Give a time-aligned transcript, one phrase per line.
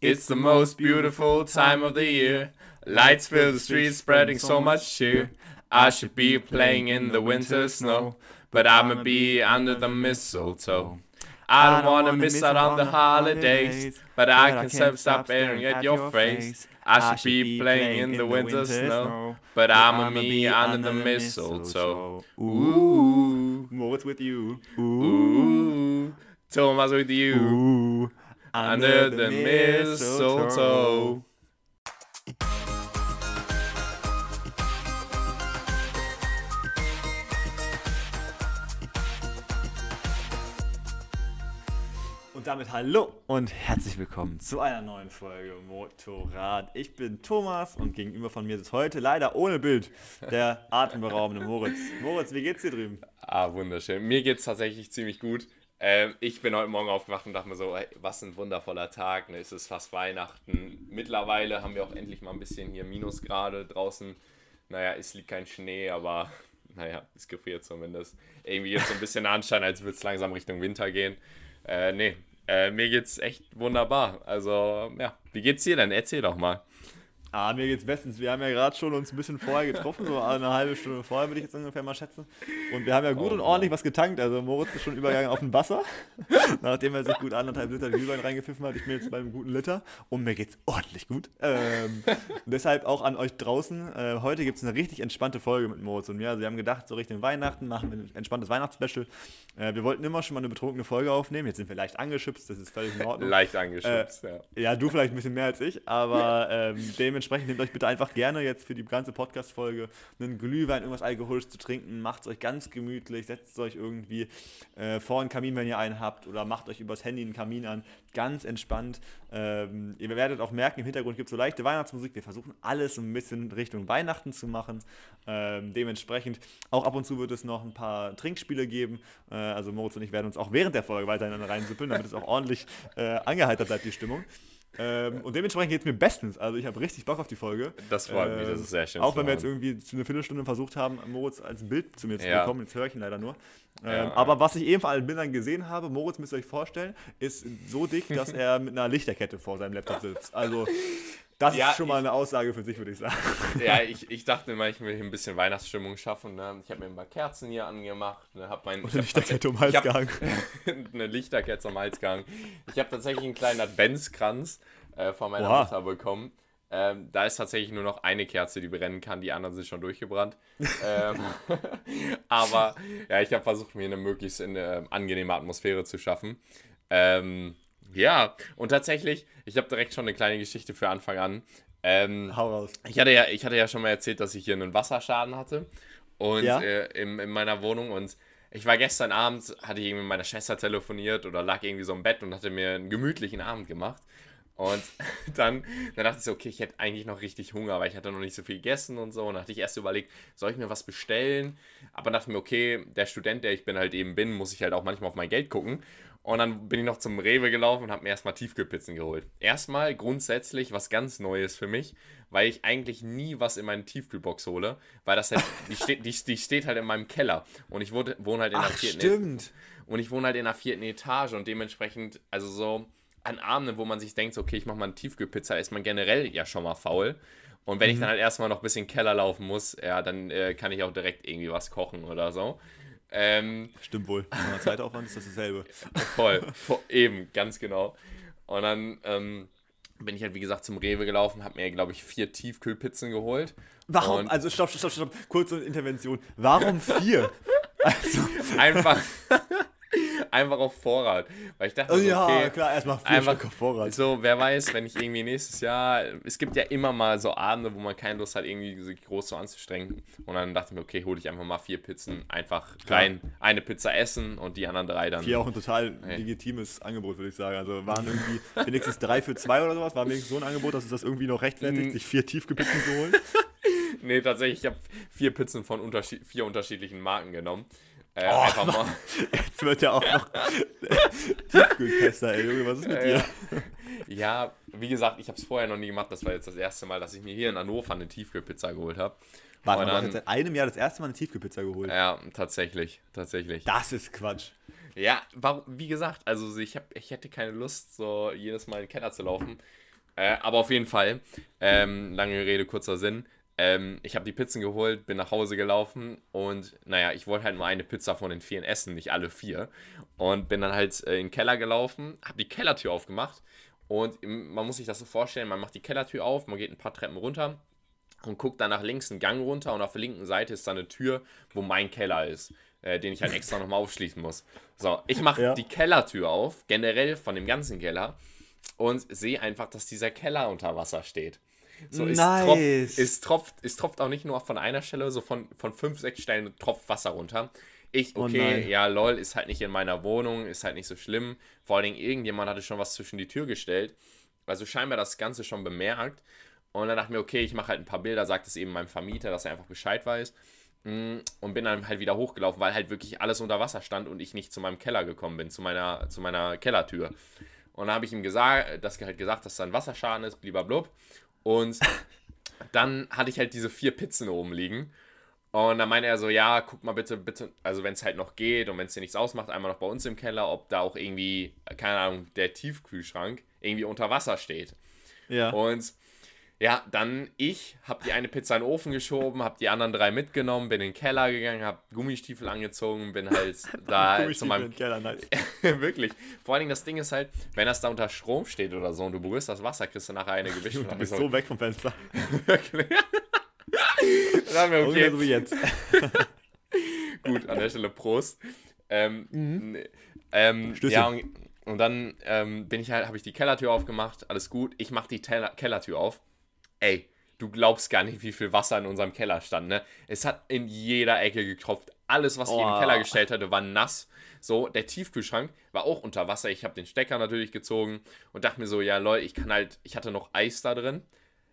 [0.00, 2.52] It's the most beautiful time of the year.
[2.86, 5.30] Lights fill the streets, spreading so much cheer.
[5.72, 8.16] I should be playing in the winter snow,
[8.50, 11.00] but I'ma be under the mistletoe.
[11.48, 15.82] I don't wanna miss out on the holidays, but I can not stop staring at
[15.82, 16.66] your face.
[16.84, 22.24] I should be playing in the winter snow, but I'ma be under the mistletoe.
[22.40, 24.60] Ooh, Moritz with you.
[24.78, 26.14] ooh,
[26.50, 27.34] Thomas with you.
[27.34, 28.10] Ooh.
[28.56, 31.22] Under the mistletoe.
[42.32, 46.70] Und damit hallo und herzlich willkommen zu einer neuen Folge Motorrad.
[46.72, 49.90] Ich bin Thomas und gegenüber von mir ist heute leider ohne Bild
[50.30, 51.76] der atemberaubende Moritz.
[52.00, 53.02] Moritz, wie geht's dir drüben?
[53.20, 54.02] Ah, wunderschön.
[54.02, 55.46] Mir geht's tatsächlich ziemlich gut.
[55.78, 59.28] Ähm, ich bin heute Morgen aufgewacht und dachte mir so, hey, was ein wundervoller Tag.
[59.28, 59.38] Ne?
[59.38, 60.86] Es ist fast Weihnachten.
[60.90, 64.16] Mittlerweile haben wir auch endlich mal ein bisschen hier Minusgrade draußen.
[64.68, 66.30] Naja, es liegt kein Schnee, aber
[66.74, 68.16] naja, es gefriert zumindest.
[68.42, 71.16] Irgendwie jetzt so ein bisschen Anschein, als würde es langsam Richtung Winter gehen.
[71.66, 72.16] Äh, nee,
[72.48, 74.22] äh, mir geht's echt wunderbar.
[74.24, 75.90] Also, ja, wie geht's dir denn?
[75.90, 76.62] Erzähl doch mal.
[77.32, 78.18] Ah, mir geht's bestens.
[78.18, 81.28] Wir haben ja gerade schon uns ein bisschen vorher getroffen, so eine halbe Stunde vorher
[81.28, 82.26] würde ich jetzt ungefähr mal schätzen.
[82.74, 84.20] Und wir haben ja gut Oh und ordentlich was getankt.
[84.20, 85.82] Also Moritz ist schon übergegangen auf ein Wasser,
[86.62, 88.76] nachdem er sich gut anderthalb Liter Glühwein reingepfiffen hat.
[88.76, 91.28] Ich bin jetzt beim guten Liter und mir geht's ordentlich gut.
[91.40, 92.04] Ähm,
[92.46, 93.94] deshalb auch an euch draußen.
[93.94, 96.30] Äh, heute gibt es eine richtig entspannte Folge mit Moritz und mir.
[96.30, 99.06] Also wir haben gedacht, so Richtung Weihnachten machen wir ein entspanntes Weihnachtsspecial.
[99.56, 101.48] Äh, wir wollten immer schon mal eine betrunkene Folge aufnehmen.
[101.48, 103.28] Jetzt sind wir leicht angeschubst, das ist völlig in Ordnung.
[103.28, 104.40] Leicht angeschubst, ja.
[104.54, 106.76] Ja, du vielleicht ein bisschen mehr als ich, aber ähm,
[107.16, 109.88] dementsprechend nehmt euch bitte einfach gerne jetzt für die ganze Podcast-Folge
[110.20, 114.28] einen Glühwein, irgendwas Alkoholisches zu trinken, macht es euch ganz gemütlich, setzt euch irgendwie
[114.76, 117.64] äh, vor einen Kamin, wenn ihr einen habt, oder macht euch übers Handy einen Kamin
[117.64, 119.00] an, ganz entspannt.
[119.32, 122.14] Ähm, ihr werdet auch merken, im Hintergrund gibt es so leichte Weihnachtsmusik.
[122.14, 124.80] Wir versuchen alles ein bisschen Richtung Weihnachten zu machen.
[125.26, 126.38] Ähm, dementsprechend
[126.70, 129.00] auch ab und zu wird es noch ein paar Trinkspiele geben.
[129.30, 132.12] Äh, also Moritz und ich werden uns auch während der Folge weiterhin reinsippeln, damit es
[132.12, 134.22] auch ordentlich äh, angeheitert bleibt, die Stimmung.
[134.78, 136.36] Ähm, und dementsprechend geht es mir bestens.
[136.36, 137.72] Also ich habe richtig Bock auf die Folge.
[137.88, 139.00] Das freut mich, das Ähm, ist sehr schön.
[139.00, 142.18] Auch wenn wir jetzt irgendwie zu einer Viertelstunde versucht haben, Moritz als Bild zu mir
[142.18, 142.40] zu Ja.
[142.40, 142.60] bekommen.
[142.60, 143.34] Jetzt höre ich ihn leider nur.
[143.84, 144.12] Ähm, Ja.
[144.14, 147.46] Aber was ich eben von allen Bildern gesehen habe, Moritz müsst ihr euch vorstellen, ist
[147.68, 150.34] so dick, dass er mit einer Lichterkette vor seinem Laptop sitzt.
[150.34, 150.66] Also
[151.38, 153.14] das Ja, ist schon mal eine Aussage für sich, würde ich sagen.
[153.64, 156.34] Ja, ich, ich dachte immer, ich will hier ein bisschen Weihnachtsstimmung schaffen.
[156.34, 156.60] Ne?
[156.64, 158.34] Ich habe mir ein paar Kerzen hier angemacht.
[158.34, 158.48] Ne?
[158.48, 160.08] Hab mein, Und ich eine Lichterkette um Hals ich hab- gehangen.
[160.94, 162.24] eine Lichterkette am Hals gehangen.
[162.72, 164.60] Ich habe tatsächlich einen kleinen Adventskranz
[164.96, 165.62] äh, von meiner Oha.
[165.64, 166.32] Mutter bekommen.
[166.70, 169.20] Ähm, da ist tatsächlich nur noch eine Kerze, die brennen kann.
[169.20, 170.36] Die anderen sind schon durchgebrannt.
[170.84, 171.16] ähm,
[172.28, 172.74] aber
[173.08, 176.40] ja, ich habe versucht, mir eine möglichst eine, angenehme Atmosphäre zu schaffen.
[176.90, 177.56] Ähm,
[177.96, 181.42] ja, und tatsächlich, ich habe direkt schon eine kleine Geschichte für Anfang an.
[181.82, 182.72] Ähm, Hau raus.
[182.88, 185.66] ich hatte, ja, ich hatte ja schon mal erzählt, dass ich hier einen Wasserschaden hatte
[186.18, 186.60] und Ja.
[186.60, 188.16] äh, in, in meiner Wohnung und
[188.50, 191.92] ich war gestern Abend, hatte ich irgendwie mit meiner Schwester telefoniert oder lag irgendwie so
[191.92, 194.02] im Bett und hatte mir einen gemütlichen Abend gemacht.
[194.54, 194.82] Und
[195.36, 195.64] dann,
[195.94, 198.20] dann dachte ich so, okay, ich hätte eigentlich noch richtig Hunger, weil ich hatte noch
[198.20, 199.26] nicht so viel gegessen und so.
[199.26, 201.58] Und dann hatte ich erst überlegt, soll ich mir was bestellen?
[201.92, 204.72] Aber dachte mir, okay, der Student, der ich bin halt eben bin, muss ich halt
[204.72, 205.82] auch manchmal auf mein Geld gucken.
[206.26, 209.28] Und dann bin ich noch zum Rewe gelaufen und habe mir erstmal Tiefkühlpizzen geholt.
[209.38, 211.94] Erstmal grundsätzlich was ganz Neues für mich,
[212.30, 216.10] weil ich eigentlich nie was in meine Tiefkühlbox hole, weil das halt, die steht, die,
[216.10, 217.44] die steht halt in meinem Keller.
[217.68, 219.52] Und ich wohne, wohne halt in der Ach, vierten stimmt.
[219.86, 222.86] und ich wohne halt in der vierten Etage und dementsprechend, also so
[223.22, 226.26] an Abenden, wo man sich denkt, okay, ich mache mal eine Tiefkühlpizza, ist man generell
[226.26, 227.14] ja schon mal faul.
[227.64, 230.54] Und wenn ich dann halt erstmal noch ein bisschen Keller laufen muss, ja, dann äh,
[230.54, 232.58] kann ich auch direkt irgendwie was kochen oder so.
[233.10, 234.26] Ähm, Stimmt wohl.
[234.30, 235.64] Wenn man Zeitaufwand ist das dasselbe.
[236.16, 237.96] voll, voll, eben, ganz genau.
[238.46, 239.48] Und dann ähm,
[239.98, 243.54] bin ich halt, wie gesagt, zum Rewe gelaufen, habe mir, glaube ich, vier Tiefkühlpizzen geholt.
[243.88, 244.20] Warum?
[244.20, 245.28] Und- Also stopp, stopp, stopp, stopp.
[245.28, 246.18] Kurze Intervention.
[246.36, 247.30] Warum vier?
[247.82, 248.20] also,
[248.58, 249.00] Einfach,
[250.32, 251.26] einfach auf Vorrat.
[251.58, 253.94] Weil ich dachte, oh so, ja, okay, klar, erstmal vier einfach- Stück auf Vorrat.
[253.94, 257.74] So, wer weiß, wenn ich irgendwie nächstes Jahr, es gibt ja immer mal so Abende,
[257.74, 260.02] wo man keine Lust hat, irgendwie sich groß so anzustrengen.
[260.24, 263.00] Und dann dachte ich mir, okay, hole ich einfach mal vier Pizzen, einfach Klar.
[263.00, 265.22] rein, eine Pizza essen und die anderen drei dann.
[265.22, 266.18] Vier auch ein total Hey.
[266.18, 267.56] legitimes Angebot, würde ich sagen.
[267.56, 269.94] Also waren irgendwie wenigstens drei für zwei oder sowas.
[269.94, 271.92] War wenigstens so ein Angebot, dass es das irgendwie noch rechtfertigt, Mm.
[271.92, 273.14] sich vier Tiefkühlpizzen zu holen.
[274.02, 274.76] Nee, tatsächlich, ich habe
[275.10, 277.64] vier Pizzen von unterschied vier unterschiedlichen Marken genommen.
[278.16, 278.86] Äh, Oh, einfach mal.
[279.32, 280.28] Jetzt wird ja auch noch
[281.50, 282.46] Tiefkühltester, ey.
[282.46, 283.24] Junge, was ist mit dir?
[284.08, 286.08] Ja, wie gesagt, ich habe es vorher noch nie gemacht.
[286.10, 288.98] Das war jetzt das erste Mal, dass ich mir hier in Hannover eine Tiefkühlpizza geholt
[288.98, 289.16] habe.
[289.64, 291.62] Warte Und mal, du hast dann- jetzt seit einem Jahr das erste Mal eine Tiefkühlpizza
[291.62, 291.90] geholt.
[291.90, 293.64] Ja, tatsächlich, tatsächlich.
[293.64, 294.50] Das ist Quatsch.
[294.94, 298.82] Ja, warum, wie gesagt, also ich, hab, ich hätte keine Lust, so jedes Mal in
[298.84, 299.58] den Keller zu laufen.
[300.14, 301.20] Äh, aber auf jeden Fall,
[301.60, 303.26] ähm, lange Rede, kurzer Sinn.
[303.58, 307.56] Ähm, ich habe die Pizzen geholt, bin nach Hause gelaufen und naja, ich wollte halt
[307.56, 309.70] nur eine Pizza von den vieren essen, nicht alle vier.
[310.18, 313.42] Und bin dann halt äh, in den Keller gelaufen, habe die Kellertür aufgemacht
[313.88, 316.76] und man muss sich das so vorstellen, man macht die Kellertür auf, man geht ein
[316.76, 317.58] paar Treppen runter
[318.24, 320.76] und guckt dann nach links einen Gang runter und auf der linken Seite ist dann
[320.76, 321.22] eine Tür,
[321.54, 322.52] wo mein Keller ist,
[322.82, 324.44] äh, den ich halt extra nochmal aufschließen muss.
[324.76, 325.54] So, ich mache ja.
[325.54, 328.18] die Kellertür auf, generell von dem ganzen Keller
[328.76, 331.40] und sehe einfach, dass dieser Keller unter Wasser steht.
[331.90, 332.18] So, nice.
[332.18, 335.72] es, tropft, es, tropft, es tropft auch nicht nur von einer Stelle, so von, von
[335.72, 337.50] fünf, sechs Stellen tropft Wasser runter.
[337.92, 340.86] Ich, oh okay, oh ja, lol, ist halt nicht in meiner Wohnung, ist halt nicht
[340.86, 341.36] so schlimm.
[341.64, 343.94] Vor allen Dingen, irgendjemand hatte schon was zwischen die Tür gestellt.
[344.46, 346.22] Also scheinbar das Ganze schon bemerkt.
[346.72, 348.70] Und dann dachte ich mir, okay, ich mache halt ein paar Bilder, sagt es eben
[348.70, 350.34] meinem Vermieter, dass er einfach Bescheid weiß.
[350.84, 354.20] Mm, und bin dann halt wieder hochgelaufen, weil halt wirklich alles unter Wasser stand und
[354.20, 357.10] ich nicht zu meinem Keller gekommen bin, zu meiner, zu meiner Kellertür.
[357.72, 360.90] Und dann habe ich ihm gesagt, dass halt gesagt, dass da ein Wasserschaden ist, blub.
[361.46, 361.78] Und
[362.72, 364.92] dann hatte ich halt diese vier Pizzen oben liegen.
[365.52, 368.34] Und dann meinte er so, ja, guck mal bitte, bitte, also wenn es halt noch
[368.34, 370.80] geht und wenn es dir nichts ausmacht, einmal noch bei uns im Keller, ob da
[370.80, 374.74] auch irgendwie, keine Ahnung, der Tiefkühlschrank irgendwie unter Wasser steht.
[375.28, 375.50] Ja.
[375.50, 375.92] Und
[376.58, 380.10] ja, dann ich habe die eine Pizza in den Ofen geschoben, habe die anderen drei
[380.10, 383.56] mitgenommen, bin in den Keller gegangen, habe Gummistiefel angezogen, bin halt
[383.86, 385.20] da zu meinem Keller, nice.
[385.62, 386.12] wirklich.
[386.44, 389.04] Vor allen Dingen das Ding ist halt, wenn das da unter Strom steht oder so
[389.04, 390.76] und du berührst das Wasser, kriegst du nachher eine gewischt.
[390.76, 391.92] Du bist so weg vom Fenster.
[392.46, 392.86] wirklich.
[394.54, 395.10] dann wir okay.
[395.10, 395.54] so wie jetzt.
[397.22, 398.40] Gut, an der Stelle Prost.
[398.88, 399.76] Ähm, mhm.
[400.32, 401.24] ähm, ja, und,
[401.66, 404.74] und dann ähm, bin ich halt, habe ich die Kellertür aufgemacht, alles gut.
[404.78, 406.20] Ich mache die Teller Kellertür auf
[406.80, 407.08] ey,
[407.38, 409.82] du glaubst gar nicht, wie viel Wasser in unserem Keller stand, ne?
[410.08, 411.90] Es hat in jeder Ecke getropft.
[412.06, 414.08] Alles, was ich in den Keller gestellt hatte, war nass.
[414.40, 416.50] So, der Tiefkühlschrank war auch unter Wasser.
[416.50, 418.00] Ich habe den Stecker natürlich gezogen
[418.32, 421.02] und dachte mir so, ja, Leute, ich kann halt, ich hatte noch Eis da drin.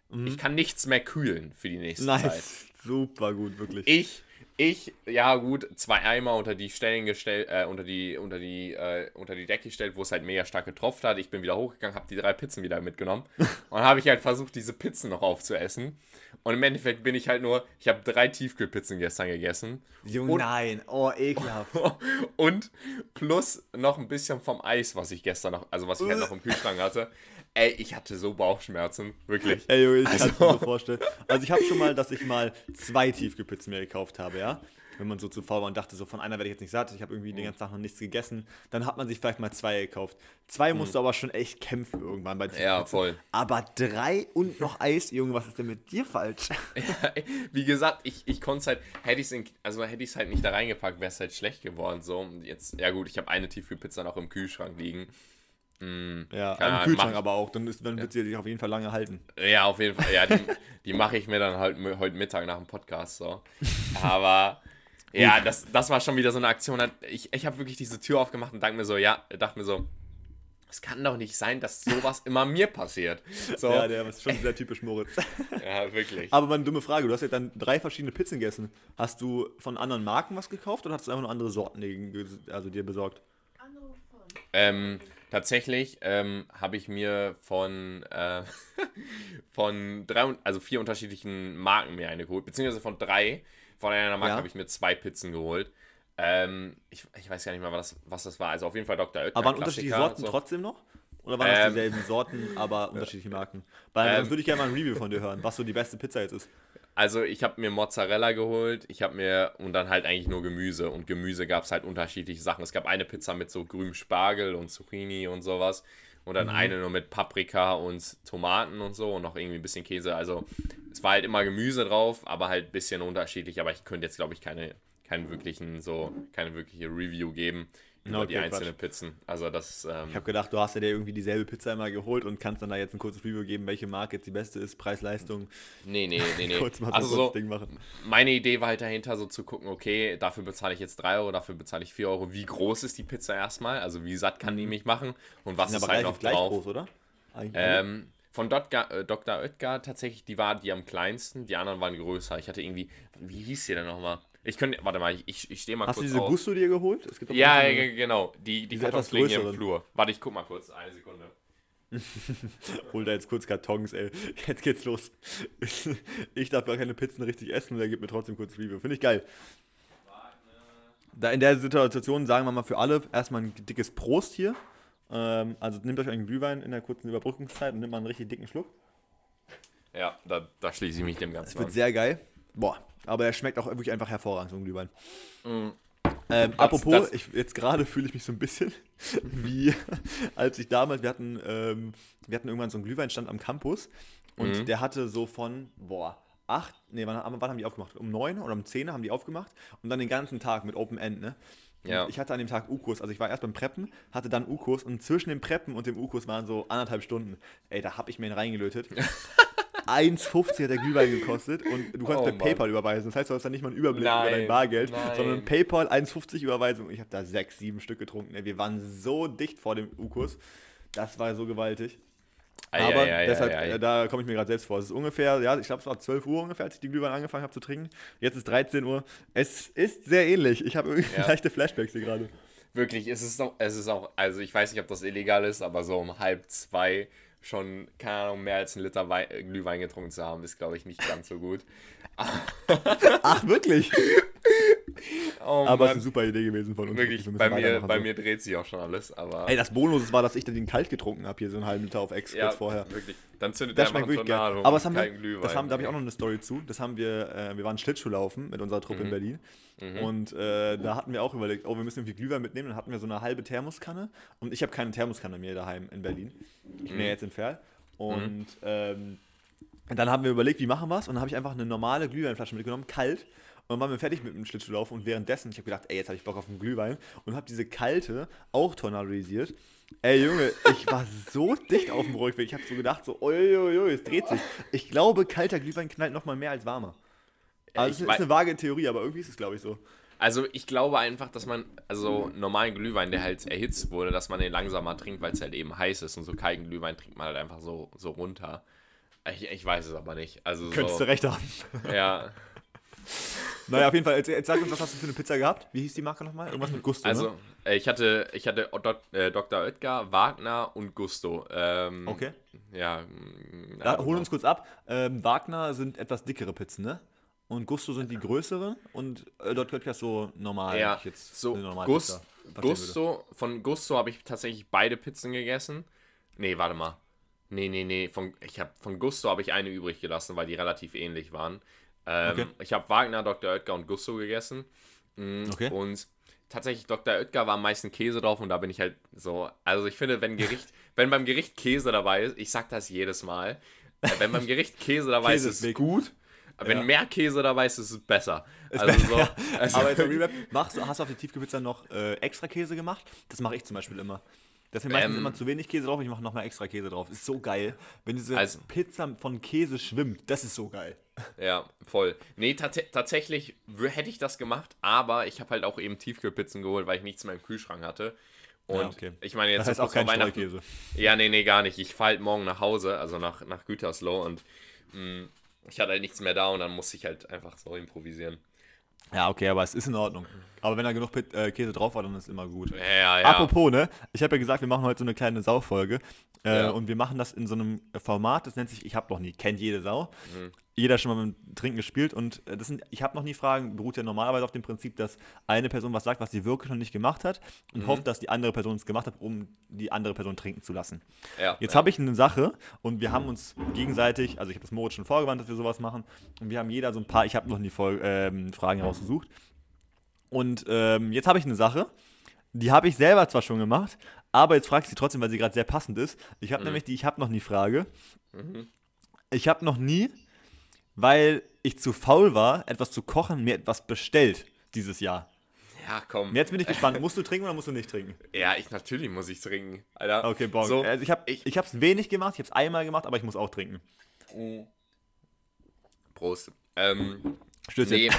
[0.09, 0.27] Mhm.
[0.27, 2.21] Ich kann nichts mehr kühlen für die nächste nice.
[2.21, 2.43] Zeit.
[2.83, 3.87] Super gut, wirklich.
[3.87, 4.22] Ich
[4.55, 9.09] ich, ja gut, zwei Eimer unter die Stellen gestellt, äh, unter die, unter die, äh,
[9.15, 11.17] unter die Decke gestellt, wo es halt mega stark getropft hat.
[11.17, 13.23] Ich bin wieder hochgegangen, habe die drei Pizzen wieder mitgenommen
[13.69, 15.97] und habe ich halt versucht, diese Pizzen noch aufzuessen.
[16.43, 19.81] Und im Endeffekt bin ich halt nur, ich habe drei Tiefkühlpizzen gestern gegessen.
[20.03, 21.71] Junge, nein, oh, ekelhaft.
[22.35, 22.69] und
[23.13, 26.31] plus noch ein bisschen vom Eis, was ich gestern noch, also was ich halt noch
[26.31, 27.09] im Kühlschrank hatte.
[27.55, 29.63] Ey, ich hatte so Bauchschmerzen, wirklich.
[29.67, 30.25] Ey, Junge, ich also.
[30.25, 30.99] kann es mir so vorstellen.
[31.27, 34.59] Also ich habe schon mal, dass ich mal zwei Tiefkühlpizzen mir gekauft habe, ja.
[34.97, 36.71] Wenn man so zu faul war und dachte, so von einer werde ich jetzt nicht
[36.71, 39.39] satt, ich habe irgendwie den ganzen Tag noch nichts gegessen, dann hat man sich vielleicht
[39.39, 40.17] mal zwei gekauft.
[40.47, 40.79] Zwei mhm.
[40.79, 42.79] musst du aber schon echt kämpfen irgendwann bei Tiefkühlpizzen.
[42.79, 43.17] Ja, voll.
[43.31, 46.49] Aber drei und noch Eis, Junge, was ist denn mit dir falsch?
[46.75, 47.13] Ja,
[47.51, 50.29] wie gesagt, ich, ich konnte es halt, hätte ich es also hätte ich es halt
[50.29, 52.01] nicht da reingepackt, wäre es halt schlecht geworden.
[52.01, 55.07] So, jetzt, ja gut, ich habe eine Tiefkühlpizza noch im Kühlschrank liegen.
[55.79, 58.59] Mm, ja, im Kühlschrank mach, aber auch, dann, ist, dann wird sie sich auf jeden
[58.59, 59.19] Fall lange halten.
[59.37, 60.13] Ja, auf jeden Fall.
[60.13, 60.39] Ja, die,
[60.85, 63.41] die mache ich mir dann halt heute Mittag nach dem Podcast so.
[64.01, 64.61] Aber
[65.13, 66.81] ja, das, das war schon wieder so eine Aktion.
[67.09, 69.87] Ich, ich habe wirklich diese Tür aufgemacht und dachte mir so, ja, dachte mir so,
[70.73, 73.21] es kann doch nicht sein, dass sowas immer mir passiert.
[73.57, 73.69] So.
[73.69, 75.15] Ja, der ist schon sehr typisch Moritz.
[75.63, 76.33] ja, wirklich.
[76.33, 78.71] Aber mal eine dumme Frage, du hast ja dann drei verschiedene Pizzen gegessen.
[78.97, 81.83] Hast du von anderen Marken was gekauft oder hast du einfach nur andere Sorten
[82.51, 83.21] also dir besorgt?
[83.59, 84.21] Andere von.
[84.53, 84.99] Ähm,
[85.33, 88.43] Tatsächlich ähm, habe ich mir von, äh,
[89.51, 93.41] von drei, also vier unterschiedlichen Marken mir eine geholt, beziehungsweise von drei.
[93.79, 94.37] Von einer Marke ja.
[94.37, 95.71] habe ich mir zwei Pizzen geholt.
[96.19, 98.49] Ähm, ich, ich weiß gar nicht mehr, was, was das war.
[98.49, 99.23] Also auf jeden Fall Dr.
[99.23, 99.35] Oetker.
[99.35, 100.27] Aber waren unterschiedliche Sorten so.
[100.27, 100.75] trotzdem noch?
[101.23, 103.63] Oder waren das ähm, dieselben Sorten, aber unterschiedliche Marken?
[103.91, 105.73] Weil ähm, dann würde ich gerne mal ein Review von dir hören, was so die
[105.73, 106.47] beste Pizza jetzt ist.
[106.95, 110.91] Also ich habe mir Mozzarella geholt, ich habe mir und dann halt eigentlich nur Gemüse
[110.91, 112.63] und Gemüse gab es halt unterschiedliche Sachen.
[112.63, 115.83] Es gab eine Pizza mit so grünem Spargel und Zucchini und sowas
[116.23, 116.53] und dann mhm.
[116.53, 120.15] eine nur mit Paprika und Tomaten und so und noch irgendwie ein bisschen Käse.
[120.15, 120.45] Also
[120.91, 123.59] es war halt immer Gemüse drauf, aber halt ein bisschen unterschiedlich.
[123.59, 127.67] Aber ich könnte jetzt glaube ich keine, keinen wirklichen so keine wirkliche Review geben
[128.05, 128.75] über okay, die einzelnen.
[128.75, 129.15] Pizzen.
[129.25, 129.85] Also das.
[129.85, 132.61] Ähm, ich habe gedacht, du hast ja dir irgendwie dieselbe Pizza immer geholt und kannst
[132.61, 135.47] dann da jetzt ein kurzes Review geben, welche Marke jetzt die beste ist, Preis-Leistung.
[135.85, 136.57] Nee, nee, nee, nee.
[136.59, 137.79] Kurz mal also so, Ding machen.
[138.05, 141.31] Meine Idee war halt dahinter so zu gucken, okay, dafür bezahle ich jetzt 3 Euro,
[141.31, 142.33] dafür bezahle ich 4 Euro.
[142.33, 143.79] Wie groß ist die Pizza erstmal?
[143.79, 144.69] Also wie satt kann die mhm.
[144.69, 145.13] mich machen?
[145.45, 146.51] Und was ist halt noch gleich drauf?
[146.51, 146.87] groß, oder?
[147.53, 148.91] Ähm, von Dr.
[148.91, 149.39] Äh, Dr.
[149.39, 152.37] Oetker tatsächlich, die war die am kleinsten, die anderen waren größer.
[152.37, 154.19] Ich hatte irgendwie, wie hieß die denn nochmal?
[154.45, 156.29] Ich könnte, warte mal, ich, ich stehe mal Hast kurz Hast du diese.
[156.29, 157.07] Gusto dir geholt?
[157.29, 158.33] ja, ja, genau.
[158.39, 159.85] Die, die Kartons liegen hier im Flur.
[159.93, 160.69] Warte, ich guck mal kurz.
[160.69, 161.31] Eine Sekunde.
[162.93, 164.09] Hol da jetzt kurz Kartons, ey.
[164.47, 165.11] Jetzt geht's los.
[166.35, 168.79] Ich darf gar keine Pizzen richtig essen und er gibt mir trotzdem kurz Review.
[168.79, 169.23] Finde ich geil.
[171.15, 174.55] Da in der Situation sagen wir mal für alle erstmal ein dickes Prost hier.
[175.11, 178.29] Ähm, also nehmt euch einen Glühwein in der kurzen Überbrückungszeit und nehmt mal einen richtig
[178.29, 178.67] dicken Schluck.
[179.93, 181.73] Ja, da, da schließe ich mich dem Das Ganzen wird an.
[181.73, 182.19] sehr geil.
[182.53, 184.89] Boah, aber er schmeckt auch wirklich einfach hervorragend, so ein Glühwein.
[185.43, 185.69] Mm.
[186.29, 188.71] Ähm, apropos, das- ich, jetzt gerade fühle ich mich so ein bisschen
[189.23, 189.73] wie
[190.35, 191.93] als ich damals, wir hatten, ähm,
[192.27, 193.89] wir hatten irgendwann so einen Glühweinstand am Campus
[194.37, 194.65] und Mhm.
[194.65, 196.17] der hatte so von, boah,
[196.47, 197.95] acht, nee, wann, wann haben die aufgemacht?
[197.95, 200.97] Um neun oder um zehn haben die aufgemacht und dann den ganzen Tag mit Open
[200.97, 201.35] End, ne?
[201.85, 202.07] Ja.
[202.07, 204.83] Ich hatte an dem Tag U-Kurs, also ich war erst beim Preppen, hatte dann U-Kurs
[204.83, 207.37] und zwischen dem Preppen und dem U-Kurs waren so anderthalb Stunden.
[207.69, 208.87] Ey, da hab ich mir ihn reingelötet.
[209.87, 212.37] 1,50 hat der Glühwein gekostet und du kannst Oh, per Mann.
[212.37, 213.05] PayPal überweisen.
[213.11, 215.01] Das heißt, du hast dann nicht mal einen Überblick über dein Nein, Bargeld, nein.
[215.15, 216.89] sondern PayPal 1,50 Überweisung.
[216.91, 218.33] Ich habe da sechs, sieben Stück getrunken.
[218.45, 220.37] Wir waren so dicht vor dem U-Kurs.
[220.93, 221.97] Das war so gewaltig.
[222.71, 224.79] Ei, Aber ei, ei, deshalb, da komme ich mir gerade selbst vor.
[224.79, 227.11] Es ist ungefähr, ja, ich glaube, es war 12 Uhr ungefähr, als ich die Glühwein
[227.11, 227.89] angefangen habe zu trinken.
[228.19, 229.03] Jetzt ist 13 Uhr.
[229.33, 230.63] Es ist sehr ähnlich.
[230.65, 231.27] Ich habe irgendwie Ja.
[231.27, 232.29] leichte Flashbacks hier gerade.
[232.75, 235.61] Wirklich, es ist, auch, es ist auch, also ich weiß nicht, ob das illegal ist,
[235.61, 237.07] aber so um halb zwei
[237.43, 240.85] schon, keine Ahnung, mehr als einen Liter Wei Glühwein getrunken zu haben, ist, glaube ich,
[240.85, 241.63] nicht ganz so gut.
[243.23, 243.91] Ach, wirklich?
[245.45, 246.97] Oh, Aber es ist eine super Idee gewesen von uns.
[246.97, 250.13] Wirklich, Wir bei mir, bei mir dreht sich auch schon alles, aber Ey, das Bonus
[250.13, 252.33] war, dass ich dann den kalt getrunken habe, hier so einen halben Liter auf Ex
[252.33, 252.85] ja, kurz vorher.
[252.89, 253.15] wirklich.
[253.39, 254.61] Dann zündet Das der schmeckt wirklich geil.
[254.63, 255.41] Aber das haben wir, Glühwein.
[255.41, 256.61] das haben, da habe ich auch noch eine Story zu.
[256.65, 259.39] Das haben wir, äh, wir waren Schlittschuhlaufen mit unserer Truppe in Berlin.
[259.81, 259.97] Mhm.
[259.99, 262.69] Und äh, da hatten wir auch überlegt, oh, wir müssen irgendwie Glühwein mitnehmen.
[262.69, 264.09] Dann hatten wir so eine halbe Thermoskanne.
[264.39, 266.31] Und ich habe keine Thermoskanne mehr daheim in Berlin.
[266.83, 267.59] Ich bin ja jetzt in Ferl.
[267.97, 269.17] Und ähm,
[269.97, 271.07] dann haben wir überlegt, wie machen wir es?
[271.07, 273.21] Und dann habe ich einfach eine normale Glühweinflasche mitgenommen, kalt.
[273.67, 274.97] Und dann waren wir fertig mit dem Schlittschuhlaufen.
[274.97, 276.97] Und währenddessen, ich habe gedacht, ey, jetzt habe ich Bock auf einen Glühwein.
[277.25, 279.53] Und habe diese kalte auch tornadisiert.
[280.01, 282.47] Ey, Junge, ich war so dicht auf dem Rückweg.
[282.47, 284.39] Ich habe so gedacht, so, uiuiui, es dreht sich.
[284.71, 286.95] Ich glaube, kalter Glühwein knallt noch mal mehr als warmer.
[287.75, 289.77] Also, ich wei- ist eine vage Theorie, aber irgendwie ist es, glaube ich, so.
[290.19, 294.39] Also ich glaube einfach, dass man, also normalen Glühwein, der halt erhitzt wurde, dass man
[294.39, 297.27] den langsamer trinkt, weil es halt eben heiß ist und so kalten Glühwein trinkt man
[297.27, 298.63] halt einfach so, so runter.
[299.31, 300.45] Ich, ich weiß es aber nicht.
[300.45, 301.43] Also Könntest so, du recht haben.
[301.93, 302.31] ja,
[303.67, 305.67] Naja, auf jeden Fall, jetzt, jetzt sag uns, was hast du für eine Pizza gehabt?
[305.71, 306.47] Wie hieß die Marke nochmal?
[306.47, 307.75] Irgendwas mit Gusto, also ne?
[307.75, 309.61] ich hatte, ich hatte Dok äh, Dr.
[309.61, 311.45] Oetker, Wagner und Gusto.
[311.49, 312.33] Ähm, Okay.
[312.71, 313.01] Ja.
[313.01, 314.67] mm, Da, hol uns kurz ab.
[314.87, 316.99] Ähm, Wagner sind etwas dickere Pizzen, ne?
[317.47, 320.79] Und Gusto sind die größeren und äh, dort Göttger ist so normal.
[320.79, 322.67] Ja, jetzt so eine normale Gus, Pizza verstehen würde.
[322.67, 325.83] Gusto, von Gusto habe ich tatsächlich beide Pizzen gegessen.
[326.37, 326.97] Nee, warte mal.
[327.53, 330.55] Nee, nee, nee, von, ich hab, von Gusto habe ich eine übrig gelassen, weil die
[330.55, 331.61] relativ ähnlich waren.
[332.05, 332.47] Ähm, Okay.
[332.59, 333.51] Ich habe Wagner, Dr.
[333.51, 334.65] Oetker und Gusto gegessen.
[335.15, 335.69] Mm, Okay.
[335.69, 336.07] Und
[336.49, 337.13] tatsächlich Dr.
[337.15, 340.19] Oetker war am meisten Käse drauf und da bin ich halt so, also ich finde,
[340.21, 343.59] wenn Gericht, wenn beim Gericht Käse dabei ist, ich sag das jedes Mal,
[344.01, 346.11] äh, wenn beim Gericht Käse dabei Käse ist, ist ist es gut.
[346.59, 346.83] Wenn Ja.
[346.83, 348.45] mehr Käse dabei ist, ist es besser.
[348.69, 351.89] Also besser, so, also Aber jetzt mal Recap, machst hast du auf die Tiefkühlpizza noch
[351.89, 353.03] äh, extra Käse gemacht?
[353.29, 354.21] Das mache ich zum Beispiel immer.
[354.73, 355.19] Da ist meistens Ähm.
[355.19, 357.09] immer zu wenig Käse drauf, ich mache nochmal extra Käse drauf.
[357.11, 357.75] Ist so geil.
[358.05, 360.97] Wenn diese Also- Pizza von Käse schwimmt, das ist so geil.
[361.37, 362.15] Ja, voll.
[362.37, 366.87] Nee, tats tatsächlich hätte ich das gemacht, aber ich habe halt auch eben Tiefkühlpizzen geholt,
[366.87, 368.15] weil ich nichts mehr im Kühlschrank hatte.
[368.65, 369.11] Und Ja, okay.
[369.21, 370.59] ich meine, jetzt Das heißt so auch kein Weihnachten-.
[370.95, 371.77] Ja, nee, nee, gar nicht.
[371.77, 374.43] Ich fahre halt morgen nach Hause, also nach, nach Gütersloh und
[374.93, 375.27] mh,
[375.69, 378.39] ich hatte halt nichts mehr da und dann musste ich halt einfach so improvisieren.
[379.13, 380.25] Ja, okay, aber es ist in Ordnung.
[380.61, 382.71] Aber wenn da genug Pit, äh, Käse drauf war, dann ist immer gut.
[382.71, 383.25] Ja, ja.
[383.25, 383.89] Apropos, ne?
[384.13, 385.99] Ich habe ja gesagt, wir machen heute so eine kleine Saufolge.
[386.45, 386.69] Äh, Ja.
[386.71, 389.31] Und wir machen das in so einem Format, das nennt sich Ich hab noch nie,
[389.33, 390.09] kennt jede Sau.
[390.35, 390.51] Mhm.
[390.75, 393.33] Jeder schon mal mit dem Trinken gespielt und äh, das sind, ich habe noch nie
[393.35, 396.69] Fragen, beruht ja normalerweise auf dem Prinzip, dass eine Person was sagt, was sie wirklich
[396.71, 397.41] noch nicht gemacht hat
[397.73, 397.87] und Mhm.
[397.87, 401.01] hofft, dass die andere Person es gemacht hat, um die andere Person trinken zu lassen.
[401.39, 401.77] ja, Jetzt ja.
[401.77, 405.05] habe ich eine Sache und wir haben uns gegenseitig, also ich habe das Moritz schon
[405.05, 406.03] vorgewandt, dass wir sowas machen
[406.41, 409.27] und wir haben jeder so ein paar, ich habe noch nie Fol ähm, Fragen rausgesucht
[410.29, 411.85] und ähm, jetzt habe ich eine Sache,
[412.53, 413.97] die habe ich selber zwar schon gemacht,
[414.31, 416.19] aber jetzt frage ich sie trotzdem, weil sie gerade sehr passend ist.
[416.39, 417.85] Ich habe nämlich die Ich habe noch nie Frage.
[419.31, 420.09] Ich habe noch nie,
[420.95, 424.45] weil ich zu faul war, etwas zu kochen, mir etwas bestellt
[424.75, 425.29] dieses Jahr.
[425.87, 426.33] Ja, komm.
[426.35, 428.15] Jetzt bin ich gespannt, musst du trinken oder musst du nicht trinken?
[428.33, 429.83] Ja, ich natürlich muss ich trinken.
[429.95, 430.27] Alter.
[430.29, 430.65] Okay, Bock.
[430.67, 433.17] So, also ich habe ich- ich, es wenig gemacht, ich habe es einmal gemacht, aber
[433.17, 433.81] ich muss auch trinken.
[436.13, 436.51] Prost.
[436.75, 437.37] Ähm,
[437.69, 437.97] Stößchen.
[437.97, 438.09] nee,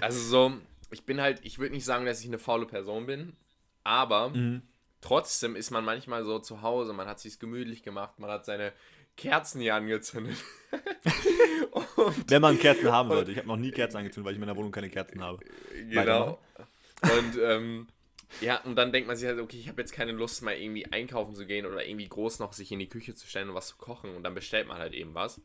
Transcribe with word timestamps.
also 0.00 0.18
so, 0.20 0.52
ich 0.90 1.04
bin 1.04 1.20
halt, 1.20 1.40
ich 1.44 1.58
würde 1.58 1.74
nicht 1.74 1.84
sagen, 1.84 2.04
dass 2.06 2.20
ich 2.20 2.26
eine 2.26 2.38
faule 2.38 2.66
Person 2.66 3.06
bin, 3.06 3.36
aber 3.84 4.30
Mhm. 4.30 4.62
trotzdem 5.00 5.56
ist 5.56 5.70
man 5.70 5.84
manchmal 5.84 6.24
so 6.24 6.38
zu 6.38 6.62
Hause, 6.62 6.92
man 6.92 7.06
hat 7.06 7.20
sich's 7.20 7.38
gemütlich 7.38 7.82
gemacht, 7.82 8.18
man 8.18 8.30
hat 8.30 8.44
seine 8.44 8.72
Kerzen 9.16 9.60
hier 9.60 9.74
angezündet. 9.74 10.36
Wenn 12.28 12.42
man 12.42 12.58
Kerzen 12.58 12.90
haben 12.90 13.08
sollte. 13.10 13.32
Ich 13.32 13.38
habe 13.38 13.48
noch 13.48 13.56
nie 13.56 13.70
Kerzen 13.70 13.98
angezündet, 13.98 14.26
weil 14.26 14.32
ich 14.32 14.36
in 14.36 14.46
meiner 14.46 14.56
Wohnung 14.56 14.72
keine 14.72 14.88
Kerzen 14.88 15.22
habe. 15.22 15.40
genau. 15.88 16.38
Und 17.02 17.38
ähm, 17.42 17.86
ja, 18.40 18.60
und 18.62 18.76
dann 18.76 18.92
denkt 18.92 19.08
man 19.08 19.16
sich 19.16 19.26
halt, 19.26 19.40
okay, 19.40 19.58
ich 19.58 19.68
habe 19.68 19.80
jetzt 19.80 19.92
keine 19.92 20.12
Lust, 20.12 20.42
mal 20.42 20.54
irgendwie 20.54 20.86
einkaufen 20.86 21.34
zu 21.34 21.46
gehen 21.46 21.66
oder 21.66 21.84
irgendwie 21.84 22.08
groß 22.08 22.38
noch 22.38 22.52
sich 22.52 22.70
in 22.70 22.78
die 22.78 22.88
Küche 22.88 23.14
zu 23.14 23.26
stellen 23.26 23.48
und 23.48 23.54
was 23.54 23.68
zu 23.68 23.76
kochen. 23.76 24.14
Und 24.14 24.22
dann 24.22 24.34
bestellt 24.34 24.68
man 24.68 24.78
halt 24.78 24.94
eben 24.94 25.14
was. 25.14 25.40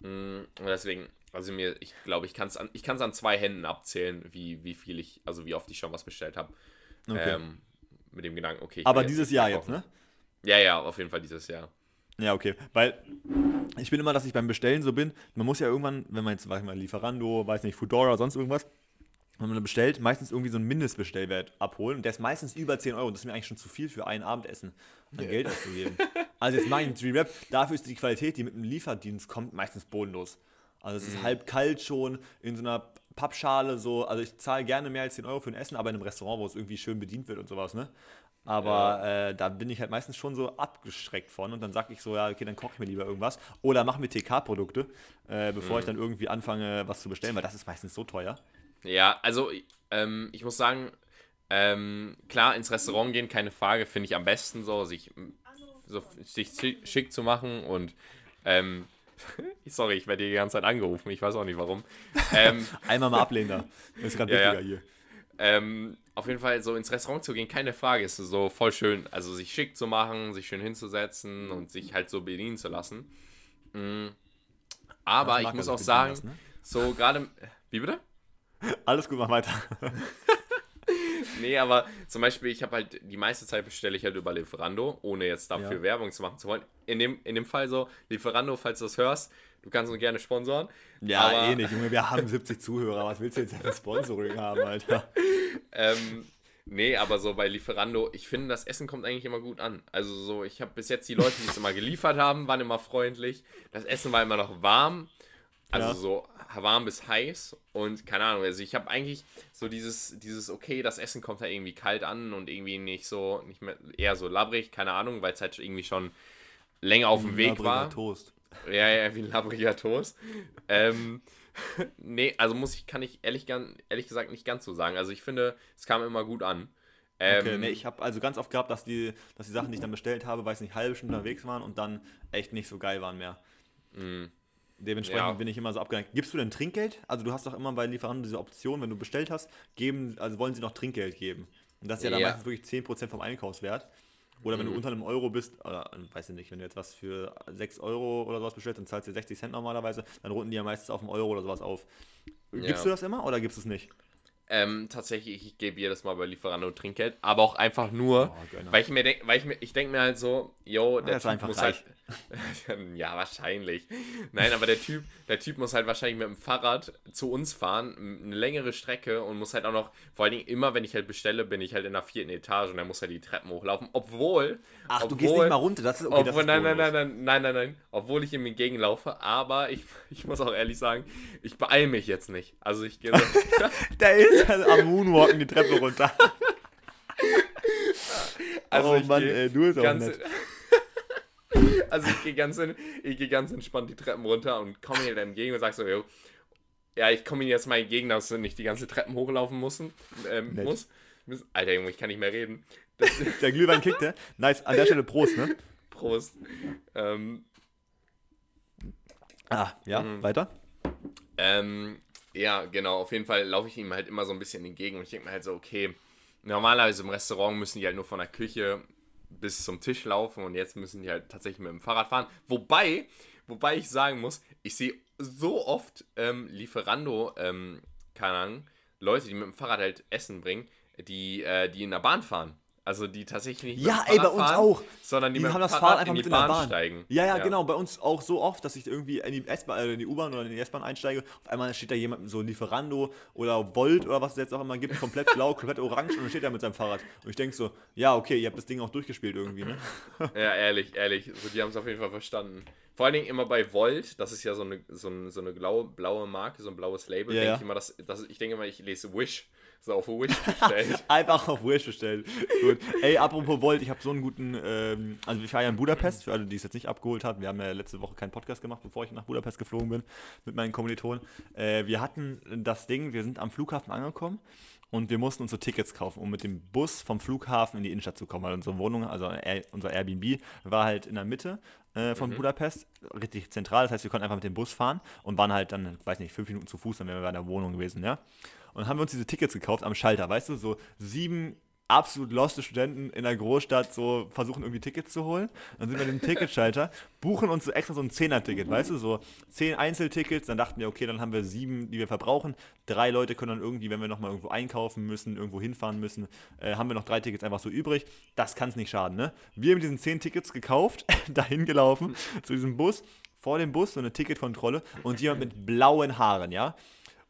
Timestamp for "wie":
4.30-4.62, 4.62-4.74, 5.44-5.54, 77.70-77.80, 119.14-119.20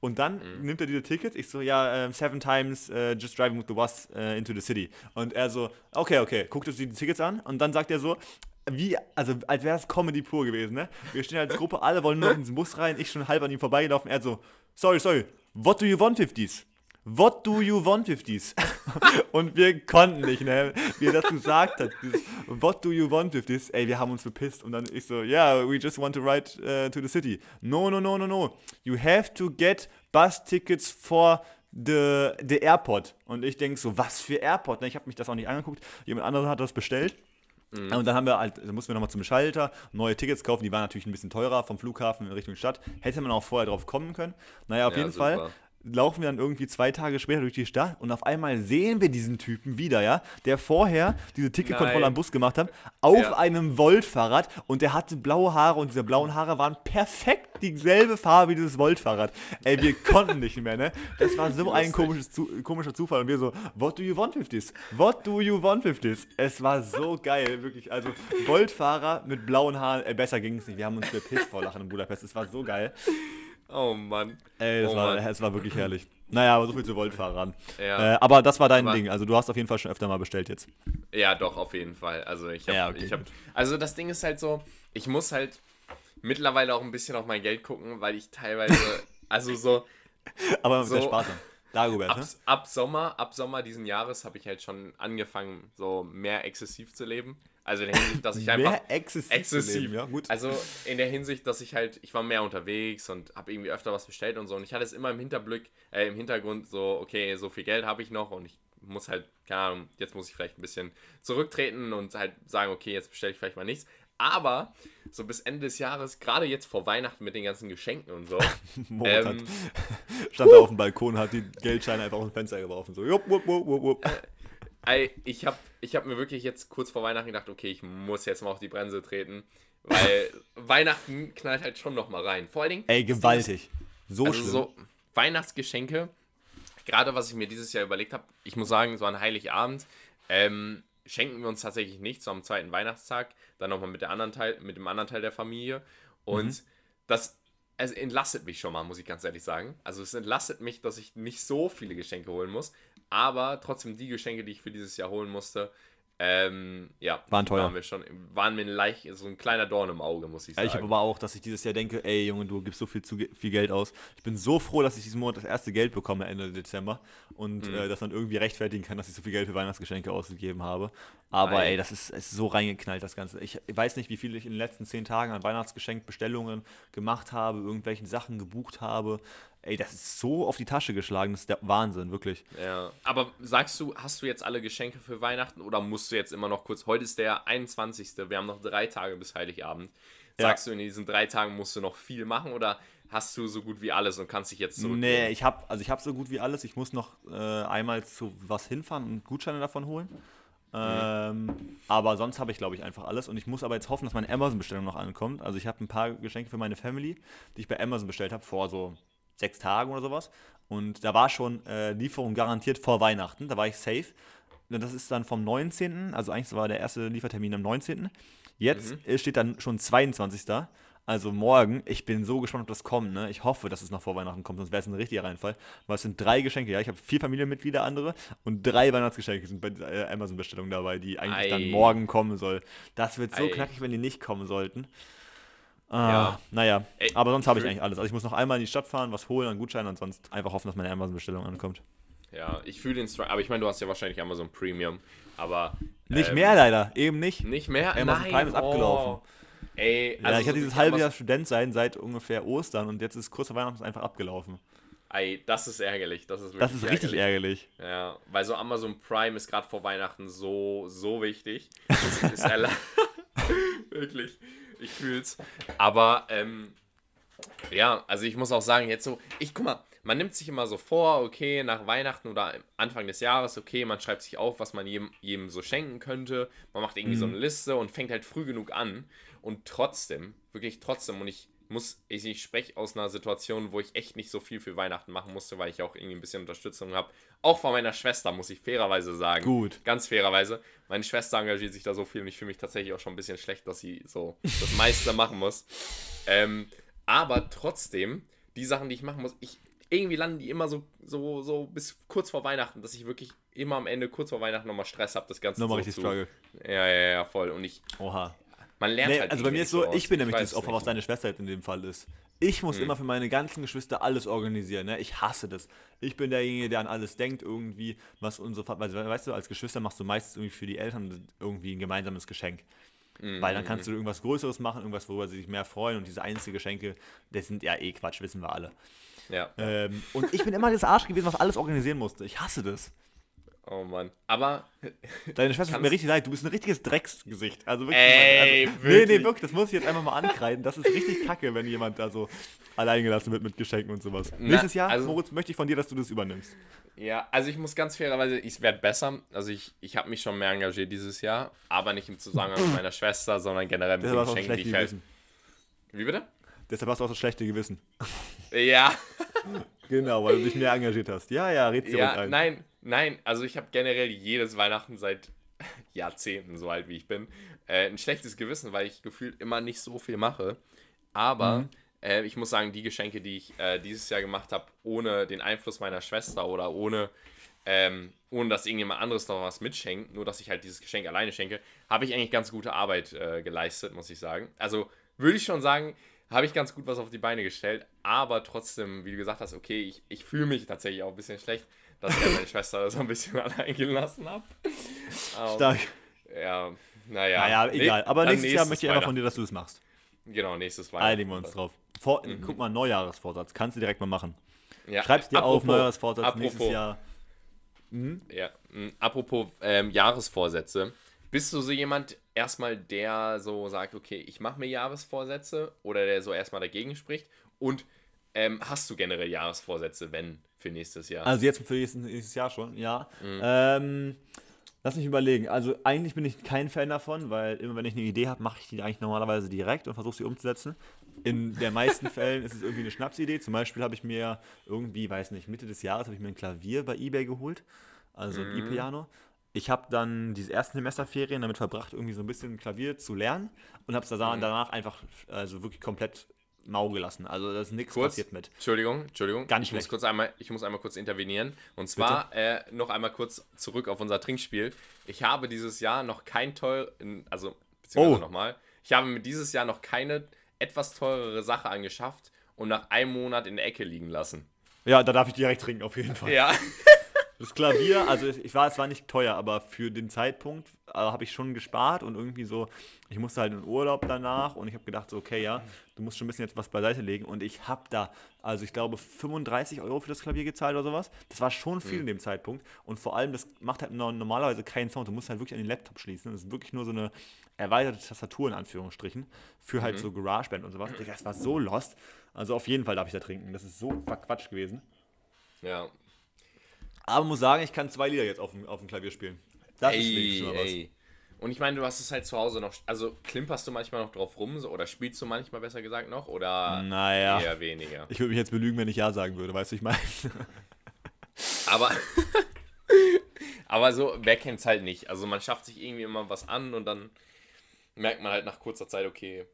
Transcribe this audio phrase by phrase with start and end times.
[0.00, 0.66] Und dann mhm.
[0.66, 1.34] nimmt er diese Tickets.
[1.34, 4.60] Ich so, ja, uh, seven times uh, just driving with the bus uh, into the
[4.60, 4.90] city.
[5.14, 7.40] Und er so, okay, okay, guckt uns die Tickets an.
[7.40, 8.16] Und dann sagt er so,
[8.70, 10.88] wie, also als wäre es Comedy pur gewesen, ne?
[11.12, 12.96] Wir stehen als Gruppe, alle wollen nur in diesen Bus rein.
[12.98, 14.10] Ich schon halb an ihm vorbeigelaufen.
[14.10, 14.40] Er so,
[14.74, 16.64] sorry, sorry, what do you want with these?
[17.10, 18.54] What do you want with these?
[19.32, 20.74] Und wir konnten nicht, ne?
[20.98, 21.90] Wie er das gesagt hat.
[22.02, 23.70] Dieses, What do you want with this?
[23.70, 24.62] Ey, wir haben uns bepisst.
[24.62, 27.40] Und dann ich so, yeah, we just want to ride uh, to the city.
[27.62, 28.56] No, no, no, no, no.
[28.84, 31.40] You have to get bus tickets for
[31.72, 33.14] the, the airport.
[33.24, 34.82] Und ich denke so, was für Airport?
[34.82, 34.88] Ne?
[34.88, 35.80] Ich habe mich das auch nicht angeguckt.
[36.04, 37.16] Jemand anderes hat das bestellt.
[37.70, 37.92] Mhm.
[37.92, 40.72] Und dann haben wir halt, dann mussten wir nochmal zum Schalter, neue Tickets kaufen, die
[40.72, 42.80] waren natürlich ein bisschen teurer vom Flughafen in Richtung Stadt.
[43.00, 44.34] Hätte man auch vorher drauf kommen können.
[44.68, 45.38] Naja, auf ja, jeden super.
[45.38, 45.50] Fall
[45.84, 49.08] laufen wir dann irgendwie zwei Tage später durch die Stadt und auf einmal sehen wir
[49.08, 53.36] diesen Typen wieder, ja, der vorher diese Ticketkontrolle am Bus gemacht hat, auf ja.
[53.36, 58.52] einem Volt-Fahrrad und der hatte blaue Haare und diese blauen Haare waren perfekt dieselbe Farbe
[58.52, 59.32] wie dieses Volt-Fahrrad.
[59.64, 60.92] Ey, wir konnten nicht mehr, ne?
[61.18, 62.30] Das war so ein komisches,
[62.62, 64.72] komischer Zufall und wir so, what do you want with this?
[64.96, 66.26] What do you want with this?
[66.36, 67.90] Es war so geil, wirklich.
[67.90, 68.10] Also,
[68.46, 70.76] Volt-Fahrer mit blauen Haaren, ey, besser ging es nicht.
[70.76, 72.22] Wir haben uns bepisst vor Lachen in Budapest.
[72.22, 72.92] Es war so geil.
[73.68, 74.38] Oh Mann.
[74.58, 76.06] Ey, das, oh war, war wirklich herrlich.
[76.30, 77.54] Naja, aber so viel zu Voltfahrern.
[77.78, 78.14] Ja.
[78.14, 79.08] Äh, aber das war dein aber Ding.
[79.08, 80.68] Also du hast auf jeden Fall schon öfter mal bestellt jetzt.
[81.12, 82.24] Ja, doch, auf jeden Fall.
[82.24, 82.76] Also ich habe.
[82.76, 83.20] Ja, okay, hab,
[83.54, 85.60] also das Ding ist halt so, ich muss halt
[86.20, 88.76] mittlerweile auch ein bisschen auf mein Geld gucken, weil ich teilweise,
[89.28, 89.86] also so.
[90.62, 91.36] aber so, sehr sparsam.
[91.72, 92.26] Darüber, ab, ne?
[92.46, 97.04] ab Sommer, ab Sommer diesen Jahres habe ich halt schon angefangen, so mehr exzessiv zu
[97.04, 97.38] leben.
[97.68, 98.80] Also in der Hinsicht, dass ich einfach.
[98.88, 99.30] Exzessiv.
[99.30, 100.08] exzessiv ja.
[100.28, 100.50] Also
[100.86, 104.06] in der Hinsicht, dass ich halt, ich war mehr unterwegs und habe irgendwie öfter was
[104.06, 104.56] bestellt und so.
[104.56, 107.84] Und ich hatte es immer im Hinterblick, äh, im Hintergrund so, okay, so viel Geld
[107.84, 110.92] habe ich noch und ich muss halt, keine Ahnung, jetzt muss ich vielleicht ein bisschen
[111.20, 113.84] zurücktreten und halt sagen, okay, jetzt bestelle ich vielleicht mal nichts.
[114.16, 114.72] Aber
[115.10, 118.38] so bis Ende des Jahres, gerade jetzt vor Weihnachten mit den ganzen Geschenken und so.
[119.04, 119.46] ähm,
[120.32, 122.94] stand da auf dem Balkon, hat die Geldscheine einfach aus dem Fenster geworfen.
[122.94, 124.06] So, jupp, wupp, wupp, wupp.
[124.06, 124.10] Äh,
[125.24, 128.42] ich habe ich hab mir wirklich jetzt kurz vor Weihnachten gedacht, okay, ich muss jetzt
[128.42, 129.44] mal auf die Bremse treten,
[129.84, 132.48] weil Weihnachten knallt halt schon noch mal rein.
[132.48, 132.84] Vor allen Dingen.
[132.86, 133.70] Ey, gewaltig.
[134.08, 134.50] So also schlimm.
[134.50, 134.74] So
[135.14, 136.08] Weihnachtsgeschenke,
[136.84, 139.86] gerade was ich mir dieses Jahr überlegt habe, ich muss sagen, so an Heiligabend,
[140.28, 144.02] ähm, schenken wir uns tatsächlich nicht, so am zweiten Weihnachtstag, dann nochmal mit,
[144.62, 145.82] mit dem anderen Teil der Familie.
[146.24, 146.66] Und mhm.
[147.06, 147.38] das
[147.78, 149.76] es entlastet mich schon mal, muss ich ganz ehrlich sagen.
[149.84, 152.72] Also es entlastet mich, dass ich nicht so viele Geschenke holen muss,
[153.10, 155.70] aber trotzdem die Geschenke, die ich für dieses Jahr holen musste,
[156.20, 157.62] ähm, ja, waren teuer.
[157.62, 158.02] Waren, wir schon,
[158.34, 160.66] waren mir leicht, so ein kleiner Dorn im Auge, muss ich sagen.
[160.66, 163.02] Ich habe aber auch, dass ich dieses Jahr denke, ey Junge, du gibst so viel,
[163.02, 163.92] zu, viel Geld aus.
[164.16, 167.00] Ich bin so froh, dass ich diesen Monat das erste Geld bekomme, Ende Dezember.
[167.36, 167.74] Und mhm.
[167.74, 170.90] äh, das dann irgendwie rechtfertigen kann, dass ich so viel Geld für Weihnachtsgeschenke ausgegeben habe.
[171.30, 171.68] Aber Nein.
[171.68, 173.38] ey, das ist, ist so reingeknallt, das Ganze.
[173.38, 177.58] Ich weiß nicht, wie viel ich in den letzten zehn Tagen an Weihnachtsgeschenkbestellungen gemacht habe,
[177.60, 179.20] irgendwelchen Sachen gebucht habe.
[179.62, 182.44] Ey, das ist so auf die Tasche geschlagen, das ist der Wahnsinn, wirklich.
[182.62, 182.92] Ja.
[183.02, 186.48] Aber sagst du, hast du jetzt alle Geschenke für Weihnachten oder musst du jetzt immer
[186.48, 188.16] noch kurz, heute ist der 21.
[188.28, 189.90] Wir haben noch drei Tage bis Heiligabend.
[190.38, 190.70] Sagst ja.
[190.70, 192.78] du, in diesen drei Tagen musst du noch viel machen oder
[193.10, 194.96] hast du so gut wie alles und kannst dich jetzt zurück?
[194.96, 196.62] Nee, ich habe also ich habe so gut wie alles.
[196.62, 200.08] Ich muss noch äh, einmal zu was hinfahren und Gutscheine davon holen.
[200.72, 200.78] Mhm.
[200.80, 203.28] Ähm, aber sonst habe ich, glaube ich, einfach alles.
[203.28, 205.40] Und ich muss aber jetzt hoffen, dass meine Amazon-Bestellung noch ankommt.
[205.40, 207.16] Also ich habe ein paar Geschenke für meine Family,
[207.56, 208.94] die ich bei Amazon bestellt habe, vor so
[209.38, 210.30] sechs Tagen oder sowas.
[210.68, 213.48] Und da war schon äh, Lieferung garantiert vor Weihnachten.
[213.48, 214.06] Da war ich safe.
[214.70, 216.12] Und das ist dann vom 19.
[216.14, 218.10] Also eigentlich war der erste Liefertermin am 19.
[218.58, 219.18] Jetzt mhm.
[219.18, 220.42] steht dann schon 22.
[221.06, 223.14] Also morgen, ich bin so gespannt, ob das kommt.
[223.14, 223.30] Ne?
[223.30, 225.56] Ich hoffe, dass es noch vor Weihnachten kommt, sonst wäre es ein richtiger Reinfall.
[225.86, 226.80] Weil es sind drei Geschenke, ja.
[226.80, 231.46] Ich habe vier Familienmitglieder, andere, und drei Weihnachtsgeschenke sind bei der Amazon-Bestellung dabei, die eigentlich
[231.46, 231.48] Ei.
[231.48, 232.60] dann morgen kommen soll.
[232.94, 233.48] Das wird so Ei.
[233.48, 234.86] knackig, wenn die nicht kommen sollten.
[235.90, 236.40] Ah, ja.
[236.50, 237.98] Naja, Ey, aber sonst habe ich eigentlich alles.
[237.98, 240.30] Also ich muss noch einmal in die Stadt fahren, was holen an Gutscheinen und sonst
[240.32, 241.80] einfach hoffen, dass meine Amazon-Bestellung ankommt.
[242.30, 243.30] Ja, ich fühle den Strike.
[243.30, 245.00] Aber ich meine, du hast ja wahrscheinlich Amazon Premium.
[245.38, 245.72] Aber.
[246.08, 247.44] Nicht ähm, mehr leider, eben nicht.
[247.44, 247.96] Nicht mehr?
[247.96, 248.32] Amazon Nein.
[248.32, 249.12] Prime ist abgelaufen.
[249.12, 249.22] Oh.
[249.76, 253.14] Ey, also ja, ich hatte dieses halbe Jahr Student sein seit ungefähr Ostern und jetzt
[253.14, 254.58] ist kurz vor Weihnachten einfach abgelaufen.
[255.10, 256.26] Ey, das ist ärgerlich.
[256.26, 257.02] Das ist, das ist ärgerlich.
[257.02, 257.68] richtig ärgerlich.
[257.78, 261.70] Ja, weil so Amazon Prime ist gerade vor Weihnachten so, so wichtig.
[261.88, 262.44] ist
[263.90, 264.38] wirklich
[264.80, 265.36] ich fühl's.
[265.76, 266.72] Aber ähm,
[267.70, 270.66] ja, also ich muss auch sagen, jetzt so, ich guck mal, man nimmt sich immer
[270.66, 274.72] so vor, okay, nach Weihnachten oder Anfang des Jahres, okay, man schreibt sich auf, was
[274.72, 276.48] man jedem, jedem so schenken könnte.
[276.72, 277.20] Man macht irgendwie mhm.
[277.20, 279.04] so eine Liste und fängt halt früh genug an.
[279.42, 283.94] Und trotzdem, wirklich trotzdem, und ich muss, ich, ich spreche aus einer Situation, wo ich
[283.94, 286.94] echt nicht so viel für Weihnachten machen musste, weil ich auch irgendwie ein bisschen Unterstützung
[286.94, 287.10] habe.
[287.42, 289.44] Auch von meiner Schwester, muss ich fairerweise sagen.
[289.44, 289.80] Gut.
[289.84, 290.62] Ganz fairerweise.
[290.88, 293.16] Meine Schwester engagiert sich da so viel und ich fühle mich tatsächlich auch schon ein
[293.16, 295.66] bisschen schlecht, dass sie so das meiste machen muss.
[296.26, 296.68] Ähm,
[297.06, 298.22] aber trotzdem,
[298.56, 301.98] die Sachen, die ich machen muss, ich, irgendwie landen die immer so, so, so bis
[302.08, 305.26] kurz vor Weihnachten, dass ich wirklich immer am Ende kurz vor Weihnachten nochmal Stress habe,
[305.28, 306.00] das Ganze nochmal so richtig zu.
[306.00, 306.28] Struggle.
[306.64, 307.50] Ja, ja, ja, voll.
[307.50, 307.82] Und ich.
[307.98, 308.34] Oha.
[308.80, 310.84] Man lernt nee, halt Also bei mir ist so, ich bin nämlich das Opfer, was
[310.84, 312.06] deine Schwester jetzt in dem Fall ist.
[312.40, 312.84] Ich muss hm.
[312.84, 314.86] immer für meine ganzen Geschwister alles organisieren.
[314.86, 314.98] Ne?
[314.98, 315.68] Ich hasse das.
[316.00, 318.78] Ich bin derjenige, der an alles denkt, irgendwie, was unsere.
[318.80, 322.26] Also, weißt du, als Geschwister machst du meistens irgendwie für die Eltern irgendwie ein gemeinsames
[322.28, 322.62] Geschenk.
[323.20, 323.40] Mhm.
[323.40, 325.96] Weil dann kannst du irgendwas Größeres machen, irgendwas, worüber sie sich mehr freuen.
[325.96, 326.94] Und diese einzelnen Geschenke,
[327.32, 328.70] das sind ja eh Quatsch, wissen wir alle.
[329.28, 329.50] Ja.
[329.58, 332.24] Ähm, und ich bin immer das Arsch gewesen, was alles organisieren musste.
[332.24, 332.92] Ich hasse das.
[333.70, 334.10] Oh Mann.
[334.26, 334.64] Aber.
[335.34, 336.26] Deine Schwester tut mir richtig leid.
[336.26, 337.66] Du bist ein richtiges Drecksgesicht.
[337.66, 337.98] Also wirklich.
[337.98, 339.08] Ey, also, wirklich?
[339.08, 339.42] Nee, nee, wirklich.
[339.42, 340.62] Das muss ich jetzt einfach mal ankreiden.
[340.62, 342.28] Das ist richtig kacke, wenn jemand da so
[342.76, 344.32] alleingelassen wird mit Geschenken und sowas.
[344.38, 346.56] Na, Nächstes Jahr, also, Moritz, möchte ich von dir, dass du das übernimmst.
[346.96, 349.20] Ja, also ich muss ganz fairerweise, ich werde besser.
[349.32, 352.76] Also ich, ich habe mich schon mehr engagiert dieses Jahr, aber nicht im Zusammenhang mit
[352.76, 354.94] meiner Schwester, sondern generell mit den Geschenken, die ich halt.
[355.92, 356.22] Wie bitte?
[356.70, 357.80] Deshalb hast du auch das schlechte Gewissen.
[358.50, 358.92] Ja.
[359.88, 361.30] genau, weil du dich mehr engagiert hast.
[361.30, 362.30] Ja, ja, red ja, ein.
[362.30, 365.30] Nein, nein, also ich habe generell jedes Weihnachten seit
[365.92, 367.28] Jahrzehnten, so alt wie ich bin,
[367.66, 370.56] äh, ein schlechtes Gewissen, weil ich gefühlt immer nicht so viel mache.
[371.12, 371.68] Aber mhm.
[372.02, 375.40] äh, ich muss sagen, die Geschenke, die ich äh, dieses Jahr gemacht habe, ohne den
[375.40, 377.10] Einfluss meiner Schwester oder ohne,
[377.66, 381.32] ähm, ohne dass irgendjemand anderes noch was mitschenkt, nur dass ich halt dieses Geschenk alleine
[381.32, 384.48] schenke, habe ich eigentlich ganz gute Arbeit äh, geleistet, muss ich sagen.
[384.58, 385.96] Also würde ich schon sagen,
[386.30, 389.54] habe ich ganz gut was auf die Beine gestellt, aber trotzdem, wie du gesagt hast,
[389.54, 391.66] okay, ich, ich fühle mich tatsächlich auch ein bisschen schlecht,
[392.00, 394.44] dass ich meine Schwester so ein bisschen allein gelassen habe.
[394.64, 395.78] Um, Stark.
[396.34, 396.72] Ja,
[397.08, 397.40] naja.
[397.40, 398.04] Naja, egal.
[398.04, 399.80] Aber nächstes, nächstes Jahr möchte ich einfach von dir, dass du es machst.
[400.26, 401.12] Genau, nächstes Weihnachten.
[401.12, 401.72] Einigen wir uns drauf.
[402.00, 402.40] Vor, mhm.
[402.42, 403.54] Guck mal, Neujahresvorsatz.
[403.54, 404.34] Kannst du direkt mal machen.
[404.86, 406.98] Ja, Schreib's dir apropos, auf, Neujahresvorsatz apropos, nächstes Jahr.
[407.90, 408.20] Mhm.
[408.30, 410.92] Ja, mh, apropos ähm, Jahresvorsätze.
[411.30, 416.22] Bist du so jemand, erstmal der so sagt, okay, ich mache mir Jahresvorsätze oder der
[416.22, 417.26] so erstmal dagegen spricht?
[417.58, 417.84] Und
[418.34, 421.26] ähm, hast du generell Jahresvorsätze, wenn für nächstes Jahr?
[421.26, 423.08] Also jetzt für nächstes Jahr schon, ja.
[423.22, 423.40] Mhm.
[423.42, 424.16] Ähm,
[424.82, 425.48] lass mich überlegen.
[425.48, 428.58] Also eigentlich bin ich kein Fan davon, weil immer wenn ich eine Idee habe, mache
[428.60, 430.76] ich die eigentlich normalerweise direkt und versuche sie umzusetzen.
[431.24, 433.40] In den meisten Fällen ist es irgendwie eine Schnapsidee.
[433.40, 436.34] Zum Beispiel habe ich mir irgendwie, weiß nicht, Mitte des Jahres habe ich mir ein
[436.34, 437.64] Klavier bei eBay geholt,
[438.12, 438.66] also ein mhm.
[438.66, 439.06] E-Piano
[439.52, 443.50] ich habe dann diese ersten Semesterferien damit verbracht, irgendwie so ein bisschen Klavier zu lernen
[443.86, 444.18] und habe es mhm.
[444.18, 446.26] danach einfach also wirklich komplett
[446.64, 447.26] mau gelassen.
[447.26, 448.50] Also da ist nichts passiert mit.
[448.54, 449.46] Entschuldigung, Entschuldigung.
[449.46, 451.56] Gar nicht ich muss kurz einmal, Ich muss einmal kurz intervenieren.
[451.76, 454.72] Und zwar äh, noch einmal kurz zurück auf unser Trinkspiel.
[455.06, 456.92] Ich habe dieses Jahr noch kein teuer,
[457.30, 458.18] also beziehungsweise oh.
[458.18, 463.12] nochmal, ich habe mir dieses Jahr noch keine etwas teurere Sache angeschafft und nach einem
[463.12, 464.46] Monat in der Ecke liegen lassen.
[464.84, 466.32] Ja, da darf ich direkt trinken, auf jeden Fall.
[466.32, 466.52] Ja.
[467.38, 471.22] Das Klavier, also ich war, es war nicht teuer, aber für den Zeitpunkt äh, habe
[471.22, 472.68] ich schon gespart und irgendwie so,
[473.10, 475.62] ich musste halt in Urlaub danach und ich habe gedacht, so, okay, ja,
[475.94, 478.10] du musst schon ein bisschen jetzt was beiseite legen und ich habe da,
[478.42, 481.12] also ich glaube 35 Euro für das Klavier gezahlt oder sowas.
[481.28, 482.00] Das war schon viel mhm.
[482.00, 485.06] in dem Zeitpunkt und vor allem, das macht halt normalerweise keinen Sound.
[485.06, 486.32] Du musst halt wirklich an den Laptop schließen.
[486.32, 487.12] Das ist wirklich nur so eine
[487.56, 489.26] erweiterte Tastatur in Anführungsstrichen
[489.60, 490.00] für halt mhm.
[490.00, 490.90] so GarageBand und sowas.
[491.06, 491.96] Das war so lost.
[492.34, 493.52] Also auf jeden Fall darf ich da trinken.
[493.52, 494.82] Das ist so verquatscht gewesen.
[495.62, 495.88] Ja,
[497.08, 499.38] aber muss sagen, ich kann zwei Lieder jetzt auf dem, auf dem Klavier spielen.
[499.80, 500.70] Das ey, ist schon mal was.
[500.70, 500.90] Ey.
[501.40, 502.74] Und ich meine, du hast es halt zu Hause noch.
[502.86, 506.26] Also klimperst du manchmal noch drauf rum so, oder spielst du manchmal besser gesagt noch?
[506.26, 508.06] Oder naja, eher weniger?
[508.08, 509.98] Ich würde mich jetzt belügen, wenn ich Ja sagen würde, weißt du, ich meine.
[511.66, 511.90] Aber.
[513.68, 515.08] aber so, wer kennt es halt nicht?
[515.10, 517.10] Also man schafft sich irgendwie immer was an und dann
[517.94, 519.46] merkt man halt nach kurzer Zeit, okay,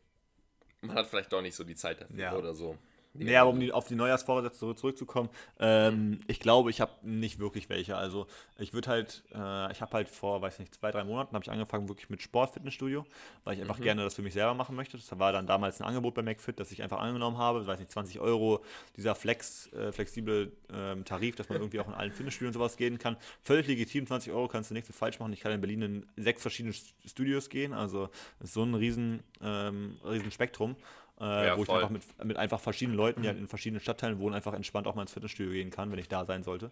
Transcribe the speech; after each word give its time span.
man 0.80 0.96
hat 0.96 1.06
vielleicht 1.06 1.32
doch 1.32 1.42
nicht 1.42 1.56
so 1.56 1.64
die 1.64 1.74
Zeit 1.74 2.00
dafür 2.00 2.16
ja. 2.16 2.34
oder 2.34 2.54
so. 2.54 2.78
Nee, 3.14 3.36
aber 3.36 3.50
um 3.50 3.60
die, 3.60 3.70
auf 3.70 3.86
die 3.86 3.94
Neujahrsvorsätze 3.94 4.74
zurückzukommen, 4.74 5.28
ähm, 5.60 6.10
mhm. 6.10 6.18
ich 6.26 6.40
glaube, 6.40 6.70
ich 6.70 6.80
habe 6.80 6.92
nicht 7.02 7.38
wirklich 7.38 7.68
welche. 7.68 7.96
Also 7.96 8.26
ich 8.58 8.72
würde 8.72 8.90
halt, 8.90 9.22
äh, 9.32 9.70
ich 9.70 9.80
habe 9.80 9.92
halt 9.92 10.08
vor, 10.08 10.42
weiß 10.42 10.58
nicht, 10.58 10.74
zwei, 10.74 10.90
drei 10.90 11.04
Monaten 11.04 11.34
habe 11.34 11.44
ich 11.44 11.50
angefangen 11.50 11.88
wirklich 11.88 12.10
mit 12.10 12.22
Sport, 12.22 12.54
Fitnessstudio, 12.54 13.06
weil 13.44 13.54
ich 13.54 13.62
einfach 13.62 13.78
mhm. 13.78 13.84
gerne 13.84 14.02
das 14.02 14.14
für 14.14 14.22
mich 14.22 14.34
selber 14.34 14.54
machen 14.54 14.74
möchte. 14.74 14.96
Das 14.96 15.18
war 15.18 15.32
dann 15.32 15.46
damals 15.46 15.80
ein 15.80 15.86
Angebot 15.86 16.14
bei 16.14 16.22
McFit, 16.22 16.58
das 16.58 16.72
ich 16.72 16.82
einfach 16.82 16.98
angenommen 16.98 17.38
habe, 17.38 17.64
weiß 17.64 17.78
nicht, 17.78 17.92
20 17.92 18.18
Euro, 18.18 18.64
dieser 18.96 19.14
Flex, 19.14 19.72
äh, 19.72 19.92
flexible 19.92 20.50
ähm, 20.72 21.04
Tarif, 21.04 21.36
dass 21.36 21.48
man 21.48 21.58
irgendwie 21.58 21.78
auch 21.78 21.88
in 21.88 21.94
allen 21.94 22.12
Fitnessstudien 22.12 22.48
und 22.48 22.54
sowas 22.54 22.76
gehen 22.76 22.98
kann. 22.98 23.16
Völlig 23.42 23.68
legitim, 23.68 24.08
20 24.08 24.32
Euro 24.32 24.48
kannst 24.48 24.70
du 24.70 24.74
nichts 24.74 24.94
falsch 24.94 25.20
machen. 25.20 25.32
Ich 25.32 25.40
kann 25.40 25.52
in 25.52 25.60
Berlin 25.60 25.82
in 25.82 26.06
sechs 26.16 26.42
verschiedene 26.42 26.74
Studios 27.06 27.48
gehen, 27.48 27.72
also 27.72 28.08
das 28.40 28.48
ist 28.48 28.54
so 28.54 28.64
ein 28.64 28.74
riesen, 28.74 29.22
ähm, 29.40 29.98
riesen 30.04 30.32
Spektrum 30.32 30.74
äh, 31.20 31.46
ja, 31.46 31.56
wo 31.56 31.64
voll. 31.64 31.76
ich 31.76 31.82
einfach 31.82 31.90
mit, 31.90 32.24
mit 32.24 32.36
einfach 32.36 32.60
verschiedenen 32.60 32.96
Leuten, 32.96 33.22
die 33.22 33.28
halt 33.28 33.38
in 33.38 33.48
verschiedenen 33.48 33.80
Stadtteilen 33.80 34.18
wohnen, 34.18 34.34
einfach 34.34 34.54
entspannt 34.54 34.86
auch 34.86 34.94
mal 34.94 35.02
ins 35.02 35.12
Fitnessstudio 35.12 35.52
gehen 35.52 35.70
kann, 35.70 35.90
wenn 35.92 35.98
ich 35.98 36.08
da 36.08 36.24
sein 36.24 36.42
sollte. 36.42 36.70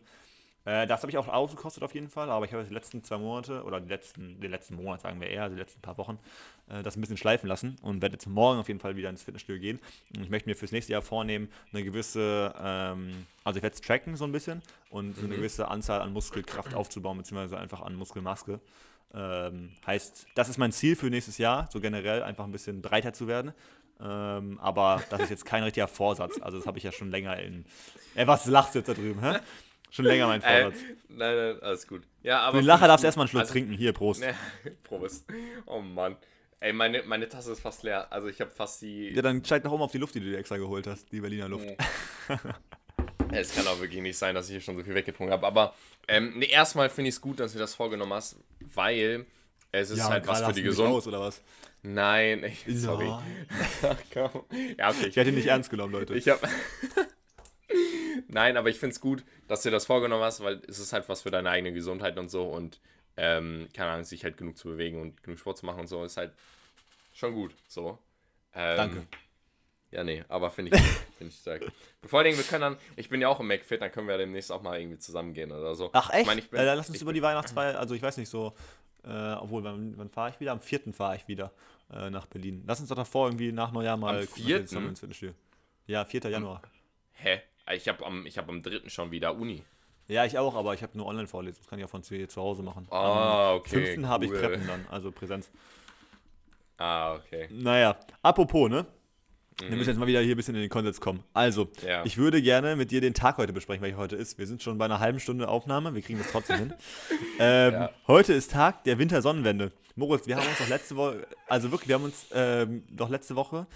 Äh, 0.64 0.86
das 0.86 1.02
habe 1.02 1.10
ich 1.10 1.18
auch 1.18 1.28
ausgekostet 1.28 1.82
auf 1.82 1.94
jeden 1.94 2.08
Fall, 2.08 2.30
aber 2.30 2.44
ich 2.44 2.52
habe 2.52 2.64
die 2.64 2.72
letzten 2.72 3.02
zwei 3.02 3.18
Monate 3.18 3.64
oder 3.64 3.80
die 3.80 3.88
letzten, 3.88 4.40
den 4.40 4.50
letzten 4.50 4.76
Monat 4.76 5.00
sagen 5.00 5.20
wir 5.20 5.28
eher, 5.28 5.44
also 5.44 5.56
die 5.56 5.60
letzten 5.60 5.80
paar 5.80 5.98
Wochen, 5.98 6.18
äh, 6.68 6.82
das 6.82 6.96
ein 6.96 7.00
bisschen 7.00 7.16
schleifen 7.16 7.48
lassen 7.48 7.76
und 7.82 8.00
werde 8.00 8.14
jetzt 8.14 8.26
morgen 8.26 8.60
auf 8.60 8.68
jeden 8.68 8.80
Fall 8.80 8.96
wieder 8.96 9.10
ins 9.10 9.22
Fitnessstudio 9.22 9.60
gehen. 9.60 9.80
Und 10.16 10.22
ich 10.22 10.30
möchte 10.30 10.48
mir 10.48 10.54
fürs 10.54 10.72
nächste 10.72 10.92
Jahr 10.92 11.02
vornehmen, 11.02 11.48
eine 11.72 11.82
gewisse, 11.82 12.54
ähm, 12.60 13.26
also 13.42 13.56
ich 13.56 13.62
werde 13.62 13.74
es 13.74 13.80
tracken 13.80 14.16
so 14.16 14.24
ein 14.24 14.32
bisschen 14.32 14.62
und 14.90 15.18
mhm. 15.18 15.24
eine 15.24 15.36
gewisse 15.36 15.68
Anzahl 15.68 16.00
an 16.00 16.12
Muskelkraft 16.12 16.74
aufzubauen, 16.74 17.18
beziehungsweise 17.18 17.58
einfach 17.58 17.80
an 17.80 17.96
Muskelmaske. 17.96 18.60
Ähm, 19.14 19.70
heißt, 19.86 20.26
das 20.34 20.48
ist 20.48 20.58
mein 20.58 20.72
Ziel 20.72 20.96
für 20.96 21.10
nächstes 21.10 21.38
Jahr, 21.38 21.68
so 21.70 21.80
generell 21.80 22.22
einfach 22.22 22.44
ein 22.44 22.52
bisschen 22.52 22.80
breiter 22.80 23.12
zu 23.12 23.26
werden. 23.26 23.52
Ähm, 24.00 24.58
aber 24.60 25.02
das 25.10 25.22
ist 25.22 25.30
jetzt 25.30 25.44
kein 25.44 25.62
richtiger 25.62 25.88
Vorsatz. 25.88 26.40
Also 26.40 26.58
das 26.58 26.66
habe 26.66 26.78
ich 26.78 26.84
ja 26.84 26.92
schon 26.92 27.10
länger 27.10 27.38
in. 27.38 27.64
Ey, 28.14 28.26
was 28.26 28.46
lachst 28.46 28.74
du 28.74 28.80
jetzt 28.80 28.88
da 28.88 28.94
drüben, 28.94 29.20
hä? 29.20 29.38
Schon 29.90 30.06
länger 30.06 30.26
mein 30.26 30.42
äh, 30.42 30.62
Vorsatz. 30.62 30.82
Äh, 30.82 30.94
nein, 31.08 31.36
nein, 31.36 31.62
alles 31.62 31.86
gut. 31.86 32.02
Ja, 32.22 32.40
aber. 32.40 32.58
Für 32.58 32.62
den 32.62 32.66
Lacher 32.66 32.86
darfst 32.88 33.04
du 33.04 33.06
erstmal 33.06 33.24
einen 33.24 33.30
Schluck 33.30 33.42
also, 33.42 33.52
trinken. 33.52 33.72
Hier, 33.72 33.92
Prost. 33.92 34.20
Ne, 34.20 34.34
Prost. 34.84 35.26
Oh 35.66 35.80
Mann. 35.80 36.16
Ey, 36.60 36.72
meine, 36.72 37.02
meine 37.02 37.28
Tasse 37.28 37.52
ist 37.52 37.60
fast 37.60 37.82
leer. 37.82 38.10
Also 38.12 38.28
ich 38.28 38.40
habe 38.40 38.50
fast 38.50 38.82
die. 38.82 39.10
Ja, 39.10 39.22
dann 39.22 39.44
steig 39.44 39.64
nach 39.64 39.72
oben 39.72 39.82
auf 39.82 39.92
die 39.92 39.98
Luft, 39.98 40.14
die 40.14 40.20
du 40.20 40.26
dir 40.26 40.38
extra 40.38 40.56
geholt 40.56 40.86
hast. 40.86 41.10
Die 41.12 41.20
Berliner 41.20 41.48
Luft. 41.48 41.66
Oh. 42.28 42.34
es 43.32 43.54
kann 43.54 43.66
auch 43.66 43.80
wirklich 43.80 44.00
nicht 44.00 44.16
sein, 44.16 44.34
dass 44.34 44.46
ich 44.46 44.52
hier 44.52 44.60
schon 44.60 44.76
so 44.76 44.82
viel 44.82 44.94
weggetrunken 44.94 45.32
habe. 45.32 45.46
Aber 45.46 45.74
ähm, 46.08 46.34
nee, 46.36 46.46
erstmal 46.46 46.88
finde 46.88 47.08
ich 47.08 47.16
es 47.16 47.20
gut, 47.20 47.40
dass 47.40 47.52
du 47.52 47.58
das 47.58 47.74
vorgenommen 47.74 48.12
hast, 48.12 48.36
weil 48.60 49.26
es 49.72 49.90
ist 49.90 49.98
ja, 49.98 50.08
halt 50.08 50.26
was 50.26 50.42
für 50.42 50.52
die 50.52 50.62
Gesundheit. 50.62 51.06
oder 51.06 51.20
was? 51.20 51.42
Nein, 51.82 52.44
ich, 52.44 52.64
sorry. 52.68 53.08
Ach, 53.82 53.96
komm. 54.12 54.44
Ja, 54.78 54.90
okay. 54.90 55.08
Ich 55.08 55.16
hätte 55.16 55.30
ihn 55.30 55.34
nicht 55.34 55.48
ernst 55.48 55.70
genommen, 55.70 55.92
Leute. 55.92 56.14
Ich 56.14 56.28
habe. 56.28 56.46
Nein, 58.28 58.56
aber 58.56 58.68
ich 58.68 58.78
finde 58.78 58.94
es 58.94 59.00
gut, 59.00 59.24
dass 59.48 59.62
du 59.62 59.70
das 59.70 59.86
vorgenommen 59.86 60.22
hast, 60.22 60.42
weil 60.42 60.62
es 60.68 60.78
ist 60.78 60.92
halt 60.92 61.08
was 61.08 61.22
für 61.22 61.30
deine 61.30 61.50
eigene 61.50 61.72
Gesundheit 61.72 62.18
und 62.18 62.30
so 62.30 62.44
und 62.44 62.80
ähm, 63.16 63.68
keine 63.74 63.90
Ahnung, 63.90 64.04
sich 64.04 64.24
halt 64.24 64.36
genug 64.36 64.56
zu 64.56 64.68
bewegen 64.68 65.00
und 65.00 65.22
genug 65.22 65.38
Sport 65.38 65.58
zu 65.58 65.66
machen 65.66 65.80
und 65.80 65.86
so 65.86 66.04
ist 66.04 66.16
halt 66.16 66.32
schon 67.14 67.34
gut. 67.34 67.54
So. 67.66 67.98
Ähm, 68.54 68.76
Danke. 68.76 69.06
Ja, 69.90 70.04
nee, 70.04 70.24
aber 70.28 70.50
finde 70.50 70.74
ich, 70.74 70.82
find 71.18 71.32
ich 71.32 71.38
stark. 71.38 71.62
Vor 72.04 72.18
allen 72.18 72.26
Dingen, 72.26 72.38
wir 72.38 72.44
können 72.44 72.62
dann, 72.62 72.76
ich 72.96 73.10
bin 73.10 73.20
ja 73.20 73.28
auch 73.28 73.40
im 73.40 73.48
McFit, 73.48 73.82
dann 73.82 73.92
können 73.92 74.08
wir 74.08 74.16
demnächst 74.16 74.50
auch 74.50 74.62
mal 74.62 74.80
irgendwie 74.80 74.98
zusammen 74.98 75.34
gehen 75.34 75.52
oder 75.52 75.74
so. 75.74 75.90
Ach, 75.92 76.08
echt? 76.10 76.22
Ich 76.22 76.26
mein, 76.26 76.38
ich 76.38 76.48
bin, 76.48 76.60
äh, 76.60 76.64
dann 76.64 76.78
lass 76.78 76.88
uns 76.88 77.02
über 77.02 77.12
die 77.12 77.20
Weihnachtsfeier, 77.20 77.78
also 77.78 77.94
ich 77.94 78.00
weiß 78.00 78.16
nicht 78.16 78.30
so, 78.30 78.54
äh, 79.04 79.32
obwohl, 79.34 79.64
wann, 79.64 79.96
wann 79.96 80.08
fahre 80.08 80.30
ich 80.30 80.40
wieder? 80.40 80.52
Am 80.52 80.60
4. 80.60 80.92
fahre 80.92 81.16
ich 81.16 81.28
wieder 81.28 81.52
äh, 81.92 82.10
nach 82.10 82.26
Berlin. 82.26 82.62
Lass 82.66 82.80
uns 82.80 82.88
doch 82.88 82.96
davor 82.96 83.28
irgendwie 83.28 83.52
nach 83.52 83.72
Neujahr 83.72 83.96
mal 83.96 84.20
Am 84.20 84.26
4. 84.26 84.66
Ja, 85.86 86.04
4. 86.04 86.20
Januar. 86.30 86.62
Hä? 87.12 87.40
Ich 87.74 87.88
habe 87.88 88.04
am, 88.04 88.26
hab 88.26 88.48
am 88.48 88.62
3. 88.62 88.88
schon 88.88 89.10
wieder 89.10 89.34
Uni. 89.34 89.62
Ja, 90.08 90.24
ich 90.24 90.38
auch, 90.38 90.54
aber 90.54 90.74
ich 90.74 90.82
habe 90.82 90.96
nur 90.96 91.06
Online-Vorlesungen. 91.06 91.62
Das 91.62 91.68
kann 91.68 91.78
ich 91.78 91.82
ja 91.82 91.86
von 91.86 92.02
zu, 92.02 92.26
zu 92.28 92.40
Hause 92.40 92.62
machen. 92.62 92.86
Ah, 92.90 93.54
okay. 93.54 93.76
Am 93.76 93.84
5. 93.84 93.98
Cool. 93.98 94.08
habe 94.08 94.24
ich 94.24 94.30
Treppen 94.32 94.66
dann, 94.66 94.86
also 94.90 95.10
Präsenz. 95.10 95.50
Ah, 96.76 97.14
okay. 97.14 97.48
Naja, 97.50 97.96
apropos, 98.22 98.68
ne? 98.68 98.86
Mhm. 99.60 99.70
Wir 99.70 99.76
müssen 99.76 99.90
jetzt 99.90 99.98
mal 99.98 100.06
wieder 100.06 100.20
hier 100.20 100.34
ein 100.34 100.36
bisschen 100.36 100.54
in 100.54 100.60
den 100.60 100.70
Konsens 100.70 101.00
kommen. 101.00 101.22
Also, 101.32 101.68
ja. 101.86 102.04
ich 102.04 102.16
würde 102.16 102.40
gerne 102.42 102.76
mit 102.76 102.90
dir 102.90 103.00
den 103.00 103.14
Tag 103.14 103.38
heute 103.38 103.52
besprechen, 103.52 103.82
welcher 103.82 103.96
heute 103.96 104.16
ist. 104.16 104.38
Wir 104.38 104.46
sind 104.46 104.62
schon 104.62 104.78
bei 104.78 104.84
einer 104.84 105.00
halben 105.00 105.20
Stunde 105.20 105.48
Aufnahme, 105.48 105.94
wir 105.94 106.02
kriegen 106.02 106.18
das 106.18 106.30
trotzdem 106.30 106.58
hin. 106.58 106.74
Ähm, 107.38 107.72
ja. 107.72 107.90
Heute 108.06 108.34
ist 108.34 108.52
Tag 108.52 108.84
der 108.84 108.98
Wintersonnenwende. 108.98 109.72
Moritz, 109.96 110.26
wir 110.26 110.36
haben 110.36 110.46
uns 110.46 110.58
doch 110.58 110.68
letzte 110.68 110.96
Woche, 110.96 111.26
also 111.48 111.70
wirklich, 111.70 111.88
wir 111.88 111.94
haben 111.96 112.04
uns 112.04 112.26
ähm, 112.32 112.84
doch 112.90 113.08
letzte 113.08 113.34
Woche 113.34 113.66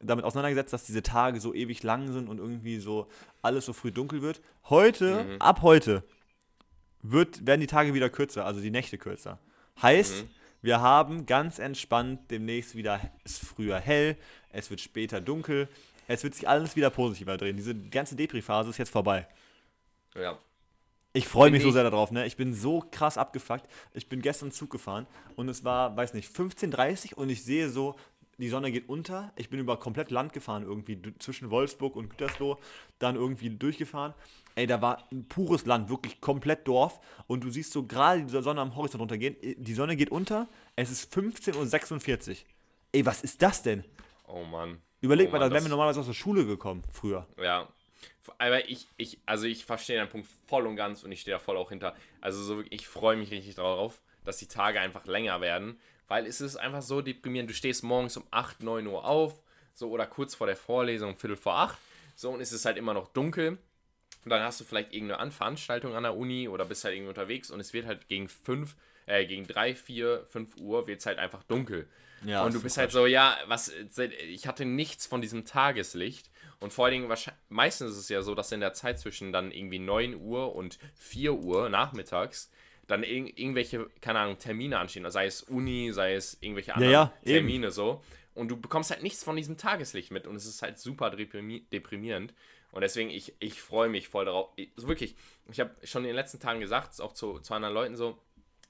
damit 0.00 0.24
auseinandergesetzt, 0.24 0.72
dass 0.72 0.84
diese 0.84 1.02
Tage 1.02 1.40
so 1.40 1.54
ewig 1.54 1.82
lang 1.82 2.12
sind 2.12 2.28
und 2.28 2.38
irgendwie 2.38 2.78
so 2.78 3.08
alles 3.42 3.66
so 3.66 3.72
früh 3.72 3.90
dunkel 3.90 4.22
wird. 4.22 4.42
Heute, 4.68 5.24
mhm. 5.24 5.40
ab 5.40 5.62
heute, 5.62 6.04
wird, 7.02 7.46
werden 7.46 7.60
die 7.60 7.66
Tage 7.66 7.94
wieder 7.94 8.10
kürzer, 8.10 8.44
also 8.44 8.60
die 8.60 8.70
Nächte 8.70 8.98
kürzer. 8.98 9.38
Heißt, 9.80 10.24
mhm. 10.24 10.30
Wir 10.62 10.80
haben 10.80 11.26
ganz 11.26 11.58
entspannt 11.58 12.30
demnächst 12.30 12.74
wieder, 12.74 13.00
es 13.24 13.38
früher 13.38 13.78
hell, 13.78 14.16
es 14.52 14.70
wird 14.70 14.80
später 14.80 15.20
dunkel, 15.20 15.68
es 16.08 16.24
wird 16.24 16.34
sich 16.34 16.48
alles 16.48 16.76
wieder 16.76 16.90
positiver 16.90 17.36
drehen. 17.36 17.56
Diese 17.56 17.74
ganze 17.74 18.16
Depri-Phase 18.16 18.70
ist 18.70 18.78
jetzt 18.78 18.90
vorbei. 18.90 19.26
Ja. 20.14 20.38
Ich 21.12 21.26
freue 21.26 21.50
mich 21.50 21.62
so 21.62 21.70
sehr 21.70 21.82
darauf, 21.82 22.10
ne? 22.10 22.26
Ich 22.26 22.36
bin 22.36 22.52
so 22.52 22.84
krass 22.90 23.16
abgefuckt. 23.16 23.66
Ich 23.94 24.06
bin 24.08 24.20
gestern 24.20 24.52
Zug 24.52 24.68
gefahren 24.68 25.06
und 25.34 25.48
es 25.48 25.64
war, 25.64 25.96
weiß 25.96 26.12
nicht, 26.12 26.30
15.30 26.30 27.12
Uhr 27.12 27.18
und 27.18 27.30
ich 27.30 27.42
sehe 27.42 27.70
so, 27.70 27.96
die 28.38 28.50
Sonne 28.50 28.70
geht 28.70 28.88
unter. 28.88 29.32
Ich 29.36 29.48
bin 29.48 29.58
über 29.58 29.78
komplett 29.78 30.10
Land 30.10 30.34
gefahren, 30.34 30.62
irgendwie 30.62 31.00
zwischen 31.18 31.50
Wolfsburg 31.50 31.96
und 31.96 32.10
Gütersloh, 32.10 32.58
dann 32.98 33.16
irgendwie 33.16 33.48
durchgefahren. 33.48 34.12
Ey, 34.56 34.66
da 34.66 34.80
war 34.80 35.06
ein 35.12 35.28
pures 35.28 35.66
Land, 35.66 35.90
wirklich 35.90 36.20
komplett 36.22 36.66
Dorf. 36.66 36.98
Und 37.26 37.44
du 37.44 37.50
siehst 37.50 37.72
so 37.72 37.86
gerade 37.86 38.24
die 38.24 38.42
Sonne 38.42 38.62
am 38.62 38.74
Horizont 38.74 39.02
runtergehen. 39.02 39.36
Die 39.42 39.74
Sonne 39.74 39.96
geht 39.96 40.10
unter, 40.10 40.48
es 40.76 40.90
ist 40.90 41.14
15.46 41.14 42.30
Uhr. 42.30 42.36
Ey, 42.92 43.04
was 43.04 43.22
ist 43.22 43.42
das 43.42 43.62
denn? 43.62 43.84
Oh 44.26 44.44
Mann. 44.44 44.80
Überleg 45.02 45.28
oh 45.28 45.32
mal, 45.32 45.38
da 45.40 45.50
wären 45.50 45.64
wir 45.64 45.68
normalerweise 45.68 46.00
aus 46.00 46.06
der 46.06 46.14
Schule 46.14 46.46
gekommen, 46.46 46.82
früher. 46.90 47.26
Ja. 47.38 47.68
Aber 48.38 48.68
ich, 48.68 48.88
ich, 48.96 49.20
also 49.26 49.46
ich 49.46 49.66
verstehe 49.66 49.98
deinen 49.98 50.08
Punkt 50.08 50.26
voll 50.48 50.66
und 50.66 50.74
ganz 50.74 51.04
und 51.04 51.12
ich 51.12 51.20
stehe 51.20 51.36
da 51.36 51.38
voll 51.38 51.58
auch 51.58 51.68
hinter. 51.68 51.94
Also 52.22 52.42
so, 52.42 52.62
ich 52.70 52.88
freue 52.88 53.16
mich 53.16 53.30
richtig 53.30 53.56
darauf, 53.56 54.00
dass 54.24 54.38
die 54.38 54.48
Tage 54.48 54.80
einfach 54.80 55.04
länger 55.04 55.42
werden, 55.42 55.78
weil 56.08 56.26
es 56.26 56.40
ist 56.40 56.56
einfach 56.56 56.82
so 56.82 57.02
deprimierend. 57.02 57.50
Du 57.50 57.54
stehst 57.54 57.84
morgens 57.84 58.16
um 58.16 58.24
8, 58.30 58.62
9 58.62 58.86
Uhr 58.86 59.04
auf, 59.04 59.38
so 59.74 59.90
oder 59.90 60.06
kurz 60.06 60.34
vor 60.34 60.46
der 60.46 60.56
Vorlesung, 60.56 61.14
Viertel 61.14 61.36
vor 61.36 61.56
8, 61.56 61.78
so 62.14 62.30
und 62.30 62.40
es 62.40 62.52
ist 62.52 62.64
halt 62.64 62.78
immer 62.78 62.94
noch 62.94 63.08
dunkel. 63.08 63.58
Und 64.26 64.30
dann 64.30 64.42
hast 64.42 64.60
du 64.60 64.64
vielleicht 64.64 64.92
irgendeine 64.92 65.30
Veranstaltung 65.30 65.94
an 65.94 66.02
der 66.02 66.16
Uni 66.16 66.48
oder 66.48 66.64
bist 66.64 66.82
halt 66.82 66.96
irgendwie 66.96 67.10
unterwegs 67.10 67.48
und 67.48 67.60
es 67.60 67.72
wird 67.72 67.86
halt 67.86 68.08
gegen 68.08 68.28
5, 68.28 68.74
äh, 69.06 69.24
gegen 69.24 69.46
3, 69.46 69.76
4, 69.76 70.26
5 70.28 70.56
Uhr 70.56 70.88
wird 70.88 70.98
es 70.98 71.06
halt 71.06 71.20
einfach 71.20 71.44
dunkel. 71.44 71.86
Ja, 72.24 72.44
und 72.44 72.52
du 72.52 72.60
bist 72.60 72.76
halt 72.76 72.90
so, 72.90 73.06
ja, 73.06 73.36
was, 73.46 73.72
ich 74.28 74.48
hatte 74.48 74.64
nichts 74.64 75.06
von 75.06 75.20
diesem 75.20 75.44
Tageslicht. 75.44 76.28
Und 76.58 76.72
vor 76.72 76.86
allen 76.86 77.02
Dingen, 77.02 77.16
meistens 77.50 77.92
ist 77.92 77.98
es 77.98 78.08
ja 78.08 78.20
so, 78.22 78.34
dass 78.34 78.50
in 78.50 78.58
der 78.58 78.72
Zeit 78.72 78.98
zwischen 78.98 79.30
dann 79.30 79.52
irgendwie 79.52 79.78
9 79.78 80.16
Uhr 80.16 80.56
und 80.56 80.80
4 80.96 81.32
Uhr 81.34 81.68
nachmittags 81.68 82.50
dann 82.88 83.04
ir 83.04 83.38
irgendwelche, 83.38 83.88
keine 84.00 84.18
Ahnung, 84.18 84.38
Termine 84.38 84.80
anstehen. 84.80 85.08
Sei 85.08 85.26
es 85.26 85.42
Uni, 85.44 85.92
sei 85.92 86.14
es 86.14 86.36
irgendwelche 86.40 86.74
anderen 86.74 86.92
ja, 86.92 87.12
ja, 87.22 87.32
Termine 87.32 87.66
eben. 87.66 87.72
so. 87.72 88.02
Und 88.34 88.48
du 88.48 88.60
bekommst 88.60 88.90
halt 88.90 89.04
nichts 89.04 89.22
von 89.22 89.36
diesem 89.36 89.56
Tageslicht 89.56 90.10
mit. 90.10 90.26
Und 90.26 90.34
es 90.34 90.46
ist 90.46 90.62
halt 90.62 90.80
super 90.80 91.10
deprimierend. 91.10 92.34
Und 92.76 92.82
deswegen, 92.82 93.08
ich, 93.08 93.34
ich 93.38 93.62
freue 93.62 93.88
mich 93.88 94.06
voll 94.06 94.26
darauf. 94.26 94.50
Ich, 94.56 94.70
also 94.76 94.86
wirklich, 94.86 95.16
ich 95.50 95.60
habe 95.60 95.74
schon 95.82 96.02
in 96.02 96.08
den 96.08 96.14
letzten 96.14 96.40
Tagen 96.40 96.60
gesagt, 96.60 97.00
auch 97.00 97.14
zu, 97.14 97.38
zu 97.38 97.54
anderen 97.54 97.72
Leuten 97.72 97.96
so, 97.96 98.18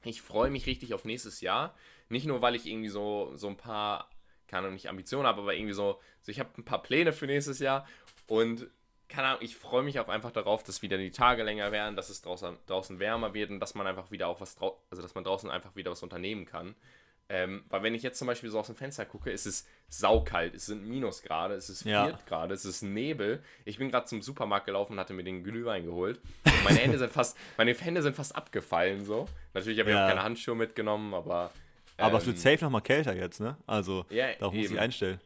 ich 0.05 0.23
freue 0.23 0.49
mich 0.49 0.67
richtig 0.67 0.95
auf 0.95 1.05
nächstes 1.05 1.41
Jahr. 1.41 1.75
Nicht 2.09 2.25
nur, 2.25 2.41
weil 2.41 2.55
ich 2.55 2.67
irgendwie 2.67 2.89
so, 2.89 3.33
so 3.35 3.49
ein 3.49 3.57
paar, 3.57 4.09
keine 4.47 4.61
Ahnung, 4.61 4.75
nicht 4.75 4.89
Ambitionen 4.89 5.27
habe, 5.27 5.41
aber 5.41 5.55
irgendwie 5.55 5.73
so, 5.73 6.01
so 6.23 6.31
ich 6.31 6.39
habe 6.39 6.51
ein 6.57 6.65
paar 6.65 6.85
Pläne 6.85 7.13
für 7.13 7.27
nächstes 7.27 7.59
Jahr 7.59 7.85
und 8.29 8.69
keine 9.09 9.27
Ahnung, 9.27 9.41
ich 9.43 9.57
freue 9.57 9.83
mich 9.83 9.99
auch 9.99 10.09
einfach 10.09 10.31
darauf, 10.31 10.63
dass 10.63 10.83
wieder 10.83 10.99
die 10.99 11.11
Tage 11.11 11.43
länger 11.43 11.73
werden, 11.73 11.97
dass 11.97 12.09
es 12.09 12.23
draußen, 12.23 12.59
draußen 12.67 13.01
wärmer 13.01 13.35
wird 13.35 13.51
und 13.51 13.59
dass 13.59 13.75
man 13.75 13.89
einfach 13.89 14.13
wieder 14.13 14.29
auch 14.29 14.41
was 14.41 14.57
also 14.61 15.03
dass 15.03 15.17
man 15.17 15.25
draußen 15.25 15.51
einfach 15.51 15.75
wieder 15.75 15.91
was 15.91 16.05
unternehmen 16.05 16.45
kann. 16.47 16.77
Ähm, 17.29 17.65
weil 17.71 17.83
wenn 17.83 17.95
ich 17.95 18.03
jetzt 18.03 18.19
zum 18.19 18.29
Beispiel 18.29 18.51
so 18.51 18.61
aus 18.61 18.67
dem 18.67 18.77
Fenster 18.77 19.05
gucke, 19.05 19.31
ist 19.31 19.47
es 19.47 19.67
saukalt, 19.89 20.55
es 20.55 20.67
sind 20.67 20.87
Minusgrade, 20.87 21.55
es 21.55 21.69
ist 21.69 21.83
4 21.83 21.93
ja. 21.93 22.19
Grad, 22.27 22.51
es 22.53 22.65
ist 22.65 22.83
Nebel. 22.83 23.43
Ich 23.65 23.79
bin 23.79 23.91
gerade 23.91 24.07
zum 24.07 24.23
Supermarkt 24.23 24.67
gelaufen 24.67 24.93
und 24.93 25.01
hatte 25.01 25.13
mir 25.13 25.25
den 25.25 25.43
Glühwein 25.43 25.85
geholt. 25.85 26.21
meine 26.65 26.79
Hände 26.79 26.99
sind 26.99 27.13
fast, 27.13 27.37
meine 27.57 27.75
Hände 27.75 28.03
sind 28.03 28.15
fast 28.15 28.37
abgefallen 28.37 29.05
so. 29.05 29.27
Natürlich 29.55 29.81
habe 29.81 29.91
ich 29.91 29.97
ja. 29.97 30.05
auch 30.05 30.09
keine 30.09 30.23
Handschuhe 30.23 30.55
mitgenommen, 30.55 31.15
aber 31.15 31.51
aber 31.99 32.13
ähm, 32.13 32.19
es 32.19 32.27
wird 32.27 32.37
ähm, 32.37 32.43
safe 32.43 32.65
nochmal 32.65 32.83
kälter 32.83 33.15
jetzt, 33.17 33.41
ne? 33.41 33.57
Also, 33.67 34.05
ja, 34.11 34.33
darauf 34.35 34.55
muss 34.55 34.71
ich 34.71 34.79
einstellen. 34.79 35.21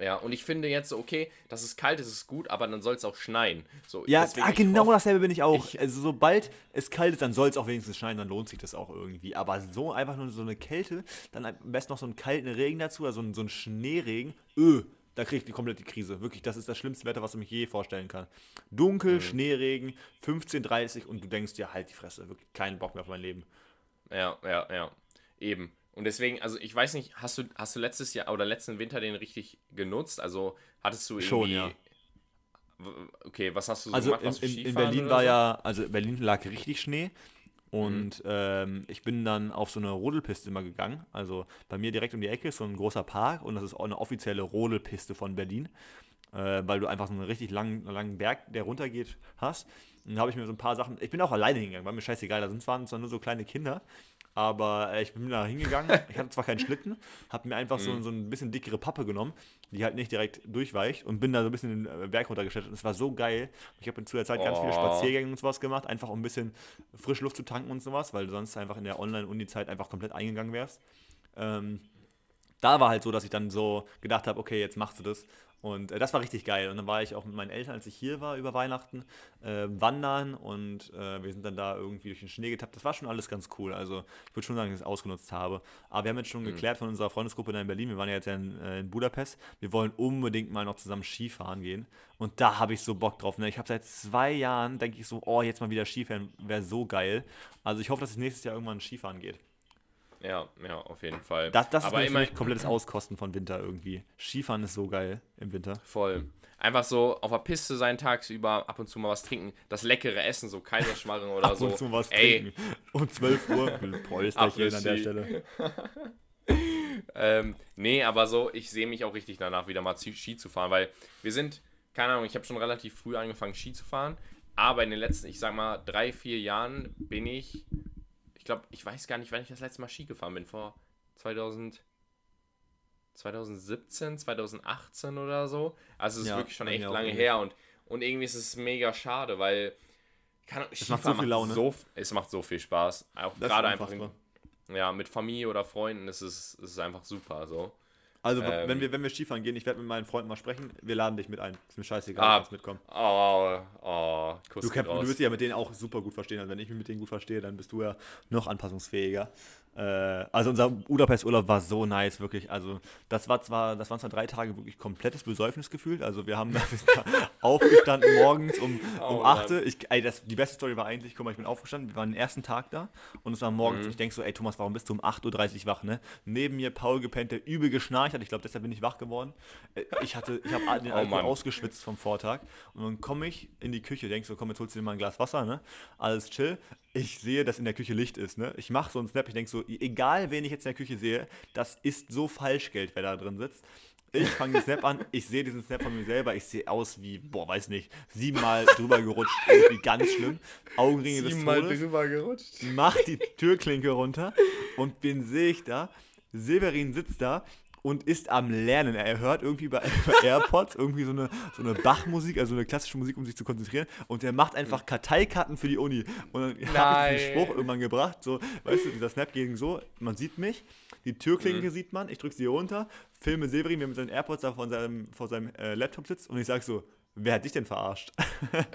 Ja, 0.00 0.16
und 0.16 0.32
ich 0.32 0.44
finde 0.44 0.68
jetzt, 0.68 0.92
okay, 0.92 1.30
dass 1.48 1.62
es 1.62 1.76
kalt 1.76 2.00
ist, 2.00 2.08
ist 2.08 2.26
gut, 2.26 2.50
aber 2.50 2.66
dann 2.66 2.82
soll 2.82 2.94
es 2.94 3.04
auch 3.04 3.16
schneien. 3.16 3.64
So, 3.86 4.04
ja, 4.06 4.28
ah, 4.40 4.50
genau 4.50 4.80
hoffe, 4.80 4.92
dasselbe 4.92 5.20
bin 5.20 5.30
ich 5.30 5.42
auch. 5.42 5.64
Ich, 5.64 5.80
also, 5.80 6.00
sobald 6.00 6.50
es 6.72 6.90
kalt 6.90 7.12
ist, 7.12 7.22
dann 7.22 7.32
soll 7.32 7.48
es 7.48 7.56
auch 7.56 7.66
wenigstens 7.66 7.96
schneien, 7.96 8.18
dann 8.18 8.28
lohnt 8.28 8.48
sich 8.48 8.58
das 8.58 8.74
auch 8.74 8.90
irgendwie. 8.90 9.34
Aber 9.34 9.60
so 9.60 9.92
einfach 9.92 10.16
nur 10.16 10.30
so 10.30 10.42
eine 10.42 10.56
Kälte, 10.56 11.04
dann 11.32 11.46
am 11.46 11.56
besten 11.64 11.92
noch 11.92 11.98
so 11.98 12.06
einen 12.06 12.16
kalten 12.16 12.48
Regen 12.48 12.78
dazu, 12.78 13.06
also 13.06 13.22
so 13.32 13.40
einen 13.40 13.48
Schneeregen, 13.48 14.34
öh, 14.56 14.82
da 15.16 15.24
kriege 15.24 15.38
ich 15.38 15.44
die 15.44 15.52
komplette 15.52 15.82
Krise. 15.82 16.20
Wirklich, 16.20 16.42
das 16.42 16.56
ist 16.56 16.68
das 16.68 16.76
schlimmste 16.76 17.06
Wetter, 17.06 17.22
was 17.22 17.34
ich 17.34 17.40
mir 17.40 17.46
je 17.46 17.66
vorstellen 17.66 18.06
kann. 18.06 18.26
Dunkel, 18.70 19.14
mhm. 19.14 19.20
Schneeregen, 19.22 19.94
15:30 20.24 21.06
und 21.06 21.24
du 21.24 21.28
denkst 21.28 21.54
dir, 21.54 21.72
halt 21.72 21.88
die 21.88 21.94
Fresse, 21.94 22.28
wirklich 22.28 22.52
keinen 22.52 22.78
Bock 22.78 22.94
mehr 22.94 23.02
auf 23.02 23.08
mein 23.08 23.22
Leben. 23.22 23.44
Ja, 24.10 24.36
ja, 24.44 24.66
ja. 24.70 24.90
Eben. 25.40 25.72
Und 25.96 26.04
deswegen, 26.04 26.42
also 26.42 26.58
ich 26.58 26.74
weiß 26.74 26.94
nicht, 26.94 27.16
hast 27.16 27.38
du, 27.38 27.44
hast 27.56 27.74
du 27.74 27.80
letztes 27.80 28.12
Jahr 28.12 28.30
oder 28.30 28.44
letzten 28.44 28.78
Winter 28.78 29.00
den 29.00 29.14
richtig 29.14 29.58
genutzt? 29.72 30.20
Also 30.20 30.56
hattest 30.84 31.08
du 31.08 31.14
irgendwie. 31.14 31.26
Schon, 31.26 31.50
ja. 31.50 31.70
Okay, 33.24 33.54
was 33.54 33.70
hast 33.70 33.86
du 33.86 33.90
so 33.90 33.96
also 33.96 34.10
gemacht? 34.10 34.26
Also 34.26 34.44
in, 34.44 34.58
in, 34.58 34.74
Berlin 34.74 35.08
war 35.08 35.20
so? 35.20 35.26
ja, 35.26 35.58
also 35.64 35.88
Berlin 35.88 36.18
lag 36.18 36.44
richtig 36.44 36.82
Schnee. 36.82 37.10
Und 37.70 38.22
mhm. 38.22 38.30
ähm, 38.30 38.82
ich 38.88 39.02
bin 39.02 39.24
dann 39.24 39.50
auf 39.50 39.70
so 39.70 39.80
eine 39.80 39.90
Rodelpiste 39.90 40.50
immer 40.50 40.62
gegangen. 40.62 41.04
Also 41.12 41.46
bei 41.70 41.78
mir 41.78 41.92
direkt 41.92 42.12
um 42.12 42.20
die 42.20 42.28
Ecke 42.28 42.48
ist 42.48 42.58
so 42.58 42.64
ein 42.64 42.76
großer 42.76 43.02
Park 43.02 43.42
und 43.42 43.54
das 43.54 43.64
ist 43.64 43.74
auch 43.74 43.86
eine 43.86 43.98
offizielle 43.98 44.42
Rodelpiste 44.42 45.14
von 45.14 45.34
Berlin. 45.34 45.70
äh, 46.32 46.62
weil 46.66 46.80
du 46.80 46.86
einfach 46.86 47.06
so 47.06 47.14
einen 47.14 47.22
richtig 47.22 47.50
langen, 47.50 47.84
langen 47.84 48.18
Berg, 48.18 48.52
der 48.52 48.64
runtergeht, 48.64 49.16
hast. 49.38 49.66
Und 50.04 50.14
da 50.14 50.20
habe 50.20 50.30
ich 50.30 50.36
mir 50.36 50.46
so 50.46 50.52
ein 50.52 50.58
paar 50.58 50.76
Sachen, 50.76 50.98
ich 51.00 51.10
bin 51.10 51.20
auch 51.20 51.32
alleine 51.32 51.58
hingegangen, 51.58 51.84
war 51.84 51.92
mir 51.92 52.02
scheißegal, 52.02 52.40
da 52.40 52.48
sind 52.48 52.62
zwar, 52.62 52.84
zwar 52.86 52.98
nur 52.98 53.08
so 53.08 53.18
kleine 53.18 53.44
Kinder, 53.44 53.82
aber 54.36 54.92
äh, 54.92 55.02
ich 55.02 55.14
bin 55.14 55.28
da 55.30 55.44
hingegangen. 55.46 55.90
Ich 56.08 56.16
hatte 56.18 56.28
zwar 56.28 56.44
keinen 56.44 56.58
Schlitten, 56.60 56.96
habe 57.30 57.48
mir 57.48 57.56
einfach 57.56 57.78
so, 57.80 57.90
Mhm. 57.90 58.02
so 58.02 58.10
ein 58.10 58.30
bisschen 58.30 58.52
dickere 58.52 58.76
Pappe 58.78 59.04
genommen, 59.06 59.32
die 59.72 59.82
halt 59.82 59.94
nicht 59.96 60.12
direkt 60.12 60.40
durchweicht 60.44 61.04
und 61.06 61.18
bin 61.18 61.32
da 61.32 61.40
so 61.40 61.46
ein 61.48 61.52
bisschen 61.52 61.84
den 61.84 62.02
äh, 62.04 62.06
Berg 62.06 62.28
runtergestellt. 62.28 62.66
Und 62.66 62.74
es 62.74 62.84
war 62.84 62.94
so 62.94 63.12
geil. 63.12 63.48
Ich 63.80 63.88
habe 63.88 64.04
zu 64.04 64.16
der 64.16 64.26
Zeit 64.26 64.44
ganz 64.44 64.58
viele 64.58 64.70
Oh. 64.70 64.74
Spaziergänge 64.74 65.28
und 65.30 65.38
sowas 65.38 65.58
gemacht, 65.58 65.86
einfach 65.86 66.10
um 66.10 66.20
ein 66.20 66.22
bisschen 66.22 66.54
Frischluft 66.94 67.36
zu 67.36 67.42
tanken 67.44 67.70
und 67.70 67.82
sowas, 67.82 68.12
weil 68.14 68.26
du 68.26 68.32
sonst 68.32 68.56
einfach 68.56 68.76
in 68.76 68.84
der 68.84 69.00
Online-Uni-Zeit 69.00 69.68
einfach 69.68 69.88
komplett 69.88 70.12
eingegangen 70.12 70.52
wärst. 70.52 70.80
Ähm, 71.36 71.80
da 72.60 72.78
war 72.80 72.88
halt 72.90 73.02
so, 73.02 73.10
dass 73.12 73.24
ich 73.24 73.30
dann 73.30 73.50
so 73.50 73.86
gedacht 74.00 74.26
habe, 74.26 74.38
okay, 74.40 74.60
jetzt 74.60 74.76
machst 74.76 74.98
du 74.98 75.02
das. 75.02 75.26
Und 75.66 75.90
äh, 75.90 75.98
das 75.98 76.14
war 76.14 76.20
richtig 76.20 76.44
geil. 76.44 76.70
Und 76.70 76.76
dann 76.76 76.86
war 76.86 77.02
ich 77.02 77.16
auch 77.16 77.24
mit 77.24 77.34
meinen 77.34 77.50
Eltern, 77.50 77.74
als 77.74 77.88
ich 77.88 77.96
hier 77.96 78.20
war 78.20 78.36
über 78.36 78.54
Weihnachten, 78.54 79.04
äh, 79.42 79.66
wandern 79.68 80.34
und 80.34 80.94
äh, 80.94 81.20
wir 81.24 81.32
sind 81.32 81.44
dann 81.44 81.56
da 81.56 81.74
irgendwie 81.74 82.06
durch 82.06 82.20
den 82.20 82.28
Schnee 82.28 82.50
getappt. 82.50 82.76
Das 82.76 82.84
war 82.84 82.94
schon 82.94 83.08
alles 83.08 83.28
ganz 83.28 83.48
cool. 83.58 83.74
Also 83.74 84.04
ich 84.28 84.36
würde 84.36 84.46
schon 84.46 84.54
sagen, 84.54 84.70
dass 84.70 84.78
ich 84.78 84.84
es 84.84 84.86
ausgenutzt 84.86 85.32
habe. 85.32 85.60
Aber 85.90 86.04
wir 86.04 86.10
haben 86.10 86.18
jetzt 86.18 86.28
schon 86.28 86.44
geklärt 86.44 86.78
von 86.78 86.86
unserer 86.86 87.10
Freundesgruppe 87.10 87.52
da 87.52 87.60
in 87.60 87.66
Berlin, 87.66 87.88
wir 87.88 87.96
waren 87.96 88.08
ja 88.08 88.14
jetzt 88.14 88.26
ja 88.26 88.34
in, 88.36 88.60
äh, 88.60 88.78
in 88.78 88.90
Budapest, 88.90 89.40
wir 89.58 89.72
wollen 89.72 89.90
unbedingt 89.96 90.52
mal 90.52 90.64
noch 90.64 90.76
zusammen 90.76 91.02
Skifahren 91.02 91.62
gehen. 91.62 91.88
Und 92.16 92.40
da 92.40 92.60
habe 92.60 92.72
ich 92.72 92.80
so 92.82 92.94
Bock 92.94 93.18
drauf. 93.18 93.36
Ne? 93.38 93.48
Ich 93.48 93.58
habe 93.58 93.66
seit 93.66 93.84
zwei 93.84 94.30
Jahren, 94.30 94.78
denke 94.78 95.00
ich 95.00 95.08
so, 95.08 95.20
oh, 95.26 95.42
jetzt 95.42 95.60
mal 95.60 95.70
wieder 95.70 95.84
Skifahren, 95.84 96.32
wäre 96.38 96.62
so 96.62 96.86
geil. 96.86 97.24
Also 97.64 97.80
ich 97.80 97.90
hoffe, 97.90 98.02
dass 98.02 98.10
es 98.10 98.18
nächstes 98.18 98.44
Jahr 98.44 98.54
irgendwann 98.54 98.80
Skifahren 98.80 99.18
geht. 99.18 99.40
Ja, 100.20 100.48
ja, 100.66 100.76
auf 100.78 101.02
jeden 101.02 101.20
Fall. 101.20 101.50
Das, 101.50 101.70
das 101.70 101.84
Aber 101.84 102.02
ist 102.02 102.10
immer 102.10 102.26
komplettes 102.26 102.64
Auskosten 102.64 103.16
von 103.16 103.34
Winter 103.34 103.58
irgendwie. 103.60 104.02
Skifahren 104.18 104.62
ist 104.64 104.74
so 104.74 104.86
geil 104.88 105.20
im 105.38 105.52
Winter. 105.52 105.74
voll. 105.84 106.24
Einfach 106.58 106.84
so 106.84 107.20
auf 107.20 107.30
der 107.30 107.38
Piste 107.40 107.76
sein 107.76 107.98
tagsüber, 107.98 108.66
ab 108.66 108.78
und 108.78 108.88
zu 108.88 108.98
mal 108.98 109.10
was 109.10 109.22
trinken, 109.22 109.52
das 109.68 109.82
leckere 109.82 110.24
Essen, 110.24 110.48
so 110.48 110.60
Kaiserschmarren 110.60 111.28
oder 111.28 111.48
Ab 111.50 111.56
so. 111.56 111.66
und 111.66 111.76
zu 111.76 111.92
was 111.92 112.10
Ey, 112.10 112.40
trinken. 112.40 112.62
Um 112.92 113.08
12 113.08 113.48
Uhr. 113.50 113.70
Polsterchen 114.08 114.74
an 114.74 114.82
der. 114.82 114.96
Stelle. 114.96 115.42
Ähm, 117.14 117.56
nee, 117.76 118.02
aber 118.02 118.26
so, 118.26 118.50
ich 118.52 118.70
sehe 118.70 118.86
mich 118.86 119.04
auch 119.04 119.14
richtig 119.14 119.36
danach, 119.38 119.66
wieder 119.68 119.80
mal 119.82 119.96
Ski 119.96 120.12
Ski 120.12 120.36
zu 120.36 120.48
fahren, 120.48 120.70
weil 120.70 120.88
wir 121.22 121.32
sind, 121.32 121.62
keine 121.94 122.12
Ahnung, 122.12 122.24
ich 122.24 122.34
habe 122.34 122.44
schon 122.44 122.56
relativ 122.56 122.94
früh 122.94 123.16
angefangen, 123.16 123.54
Ski 123.54 123.72
zu 123.72 123.84
fahren, 123.84 124.16
aber 124.54 124.82
in 124.84 124.90
den 124.90 124.98
letzten, 124.98 125.26
ich 125.28 125.38
sag 125.38 125.54
mal, 125.54 125.78
drei, 125.84 126.12
vier 126.12 126.38
Jahren 126.38 126.94
bin 126.98 127.26
ich 127.26 127.64
glaube, 128.46 128.62
ich 128.70 128.84
weiß 128.84 129.06
gar 129.06 129.18
nicht, 129.18 129.30
wann 129.32 129.42
ich 129.42 129.48
das 129.48 129.60
letzte 129.60 129.80
Mal 129.82 129.88
Ski 129.88 130.04
gefahren 130.06 130.34
bin, 130.34 130.46
vor 130.46 130.74
2000, 131.16 131.82
2017, 133.14 134.18
2018 134.18 135.18
oder 135.18 135.48
so. 135.48 135.76
Also 135.98 136.20
es 136.20 136.24
ist 136.24 136.30
Ja, 136.30 136.36
wirklich 136.38 136.56
schon 136.56 136.68
echt 136.68 136.82
lange 136.84 137.08
irgendwie. 137.08 137.22
her 137.22 137.38
und, 137.38 137.54
und 137.86 138.02
irgendwie 138.02 138.24
ist 138.24 138.34
es 138.34 138.56
mega 138.56 138.92
schade, 138.92 139.38
weil 139.38 139.74
kann, 140.46 140.64
Es 140.70 140.88
macht 140.88 141.02
so 141.02 141.14
viel 141.14 141.24
Laune. 141.28 141.54
So, 141.54 141.74
es 141.94 142.12
macht 142.12 142.30
so 142.30 142.42
viel 142.42 142.60
Spaß. 142.60 143.06
Auch 143.16 143.32
ist 143.32 143.40
gerade 143.40 143.68
einfach 143.68 143.90
in, 143.90 144.10
ja, 144.68 144.92
mit 144.92 145.08
Familie 145.08 145.48
oder 145.48 145.64
Freunden 145.64 146.08
ist 146.08 146.20
es, 146.20 146.54
ist 146.54 146.70
es 146.72 146.78
einfach 146.78 147.04
super. 147.04 147.46
So. 147.46 147.72
Also, 148.26 148.42
ähm, 148.42 148.68
wenn, 148.68 148.80
wir, 148.80 148.92
wenn 148.92 149.02
wir 149.02 149.10
Skifahren 149.10 149.42
gehen, 149.42 149.56
ich 149.56 149.64
werde 149.66 149.78
mit 149.78 149.88
meinen 149.88 150.04
Freunden 150.04 150.28
mal 150.28 150.36
sprechen, 150.36 150.70
wir 150.82 150.94
laden 150.94 151.16
dich 151.16 151.28
mit 151.28 151.40
ein. 151.40 151.56
Ist 151.68 151.78
mir 151.78 151.84
scheißegal, 151.84 152.24
Ah, 152.24 152.32
du 152.34 152.38
kannst 152.38 152.52
mitkommen. 152.52 152.80
Oh, 152.88 153.58
oh, 153.82 154.34
Kuss 154.50 154.62
Du, 154.64 154.70
Cap, 154.70 154.86
du 154.86 155.02
wirst 155.02 155.18
dich 155.18 155.24
ja 155.24 155.30
mit 155.30 155.40
denen 155.40 155.52
auch 155.52 155.72
super 155.72 156.00
gut 156.02 156.14
verstehen. 156.14 156.40
Also 156.40 156.50
wenn 156.50 156.58
ich 156.58 156.68
mich 156.68 156.78
mit 156.78 156.88
denen 156.88 157.00
gut 157.00 157.08
verstehe, 157.08 157.40
dann 157.40 157.56
bist 157.56 157.72
du 157.72 157.82
ja 157.82 157.96
noch 158.30 158.46
anpassungsfähiger. 158.46 159.30
Äh, 159.76 160.26
also 160.32 160.50
unser 160.50 160.70
Budapest-Urlaub 160.70 161.48
war 161.48 161.60
so 161.60 161.84
nice, 161.86 162.18
wirklich. 162.20 162.50
Also 162.50 162.80
das 163.08 163.28
war 163.28 163.42
zwar, 163.42 163.76
das 163.76 163.90
waren 163.90 163.98
zwar 164.00 164.10
drei 164.10 164.26
Tage 164.26 164.56
wirklich 164.56 164.78
komplettes 164.78 165.22
Besäufnis 165.24 165.68
gefühlt. 165.70 166.02
Also 166.02 166.26
wir 166.26 166.38
haben 166.38 166.52
da, 166.54 166.60
aufgestanden 167.42 168.14
morgens 168.16 168.58
um, 168.58 168.76
um 168.76 168.80
Oh, 169.18 169.22
8 169.24 169.50
Mann. 169.50 169.58
Uhr. 169.60 169.66
ich, 169.66 169.76
ey, 169.90 170.02
das, 170.02 170.24
Die 170.24 170.36
beste 170.36 170.54
Story 170.56 170.76
war 170.76 170.86
eigentlich, 170.86 171.14
guck 171.14 171.24
mal, 171.24 171.30
ich 171.30 171.36
bin 171.36 171.46
aufgestanden, 171.46 171.90
wir 171.90 171.96
waren 171.96 172.10
den 172.12 172.18
ersten 172.18 172.42
Tag 172.42 172.70
da 172.70 172.88
und 173.22 173.32
es 173.32 173.40
war 173.42 173.50
morgens, 173.50 173.84
Mhm. 173.84 173.90
ich 173.90 173.96
denke 173.96 174.14
so, 174.14 174.22
ey 174.22 174.32
Thomas, 174.32 174.58
warum 174.58 174.72
bist 174.72 174.88
du 174.88 174.94
um 174.94 175.00
8.30 175.00 175.60
Uhr 175.60 175.66
wach, 175.66 175.82
ne? 175.82 176.00
Neben 176.24 176.56
mir 176.56 176.70
Paul 176.70 177.00
gepennt, 177.00 177.32
der 177.32 177.46
übel 177.46 177.70
geschnarcht 177.70 178.14
hat. 178.14 178.22
Ich 178.22 178.28
glaube, 178.28 178.42
deshalb 178.42 178.62
bin 178.62 178.72
ich 178.72 178.82
wach 178.82 178.98
geworden. 178.98 179.32
Äh, 179.74 179.82
Ich 180.02 180.16
hatte, 180.16 180.40
ich 180.44 180.52
habe 180.52 180.80
den 180.82 180.92
Oh, 180.92 180.96
Alkohol 180.96 181.20
ausgeschwitzt 181.22 181.82
vom 181.84 181.96
Vortag. 181.96 182.40
Und 182.74 182.82
dann 182.84 183.00
komme 183.00 183.26
ich 183.26 183.48
in 183.60 183.72
die 183.72 183.82
Küche, 183.82 184.08
denk 184.08 184.24
so, 184.26 184.36
komm, 184.36 184.48
jetzt 184.48 184.60
holst 184.60 184.74
du 184.74 184.78
dir 184.78 184.82
mal 184.84 184.92
ein 184.92 184.98
Glas 184.98 185.18
Wasser, 185.18 185.44
ne? 185.44 185.60
Alles 185.98 186.30
chill. 186.30 186.58
Ich 186.92 187.18
sehe, 187.18 187.44
dass 187.44 187.58
in 187.58 187.66
der 187.66 187.74
Küche 187.74 187.92
Licht 187.92 188.16
ist, 188.16 188.38
ne? 188.38 188.54
Ich 188.56 188.70
mache 188.70 188.90
so 188.90 188.98
einen 188.98 189.08
Snap, 189.08 189.28
ich 189.28 189.34
denk 189.34 189.48
so, 189.48 189.62
egal 189.68 190.30
wen 190.30 190.44
ich 190.44 190.50
jetzt 190.50 190.66
in 190.66 190.70
der 190.70 190.74
Küche 190.74 190.98
sehe, 190.98 191.26
das 191.54 191.78
ist 191.82 192.12
so 192.12 192.28
Falschgeld, 192.28 192.92
wer 192.94 193.02
da 193.02 193.16
drin 193.16 193.38
sitzt. 193.38 193.64
Ich 194.12 194.28
fange 194.30 194.54
den 194.54 194.62
Snap 194.62 194.84
an, 194.84 195.04
ich 195.10 195.26
sehe 195.26 195.44
diesen 195.44 195.62
Snap 195.62 195.82
von 195.82 195.94
mir 195.94 196.04
selber, 196.04 196.34
ich 196.34 196.44
sehe 196.44 196.66
aus 196.66 197.02
wie, 197.02 197.18
boah, 197.18 197.46
weiß 197.46 197.68
nicht, 197.68 197.92
siebenmal 198.14 198.64
drüber 198.64 199.02
gerutscht, 199.02 199.34
irgendwie 199.48 199.82
ganz 199.82 200.10
schlimm. 200.10 200.38
Augenringe 200.76 201.22
des 201.22 201.44
Todes 201.44 201.80
drüber 201.80 202.08
gerutscht. 202.08 202.62
mach 202.74 202.96
die 203.06 203.18
Türklinke 203.18 203.90
runter 203.90 204.32
und 204.76 204.94
wen 205.02 205.24
sehe 205.24 205.50
ich 205.50 205.64
da? 205.64 205.90
Severin 206.32 206.92
sitzt 206.92 207.20
da 207.20 207.44
und 207.86 208.02
ist 208.02 208.30
am 208.30 208.50
Lernen. 208.50 208.96
Er 208.96 209.20
hört 209.20 209.44
irgendwie 209.44 209.68
bei, 209.68 209.80
bei 210.06 210.26
AirPods 210.26 210.74
irgendwie 210.74 211.04
so 211.04 211.12
eine, 211.12 211.30
so 211.56 211.62
eine 211.62 211.72
Bach-Musik, 211.74 212.36
also 212.36 212.56
eine 212.56 212.64
klassische 212.64 212.98
Musik, 212.98 213.16
um 213.16 213.24
sich 213.24 213.36
zu 213.36 213.44
konzentrieren. 213.44 213.86
Und 214.08 214.24
der 214.24 214.32
macht 214.32 214.56
einfach 214.56 214.84
Karteikarten 214.86 215.56
für 215.56 215.68
die 215.68 215.78
Uni. 215.78 216.02
Und 216.32 216.42
dann 216.42 216.74
habe 216.76 217.14
ich 217.14 217.20
diesen 217.20 217.32
Spruch 217.34 217.50
irgendwann 217.50 217.78
gebracht, 217.78 218.24
so, 218.24 218.40
weißt 218.64 218.86
du, 218.86 218.88
dieser 218.90 219.08
Snap 219.08 219.32
ging 219.32 219.54
so, 219.54 219.80
man 220.00 220.16
sieht 220.16 220.36
mich, 220.36 220.64
die 221.04 221.16
Türklinke 221.16 221.70
sieht 221.70 221.92
man, 221.92 222.08
ich 222.08 222.18
drücke 222.18 222.34
sie 222.34 222.46
runter, 222.46 222.88
filme 223.20 223.48
Severin, 223.48 223.78
der 223.78 223.86
mit 223.86 223.96
seinen 223.96 224.08
AirPods 224.08 224.42
da 224.42 224.52
vor 224.52 224.66
seinem, 224.66 225.06
vor 225.12 225.28
seinem 225.28 225.54
äh, 225.54 225.76
Laptop 225.76 226.08
sitzt 226.08 226.28
und 226.28 226.38
ich 226.38 226.46
sage 226.46 226.64
so, 226.64 226.82
wer 227.14 227.34
hat 227.34 227.44
dich 227.44 227.52
denn 227.52 227.66
verarscht? 227.66 228.10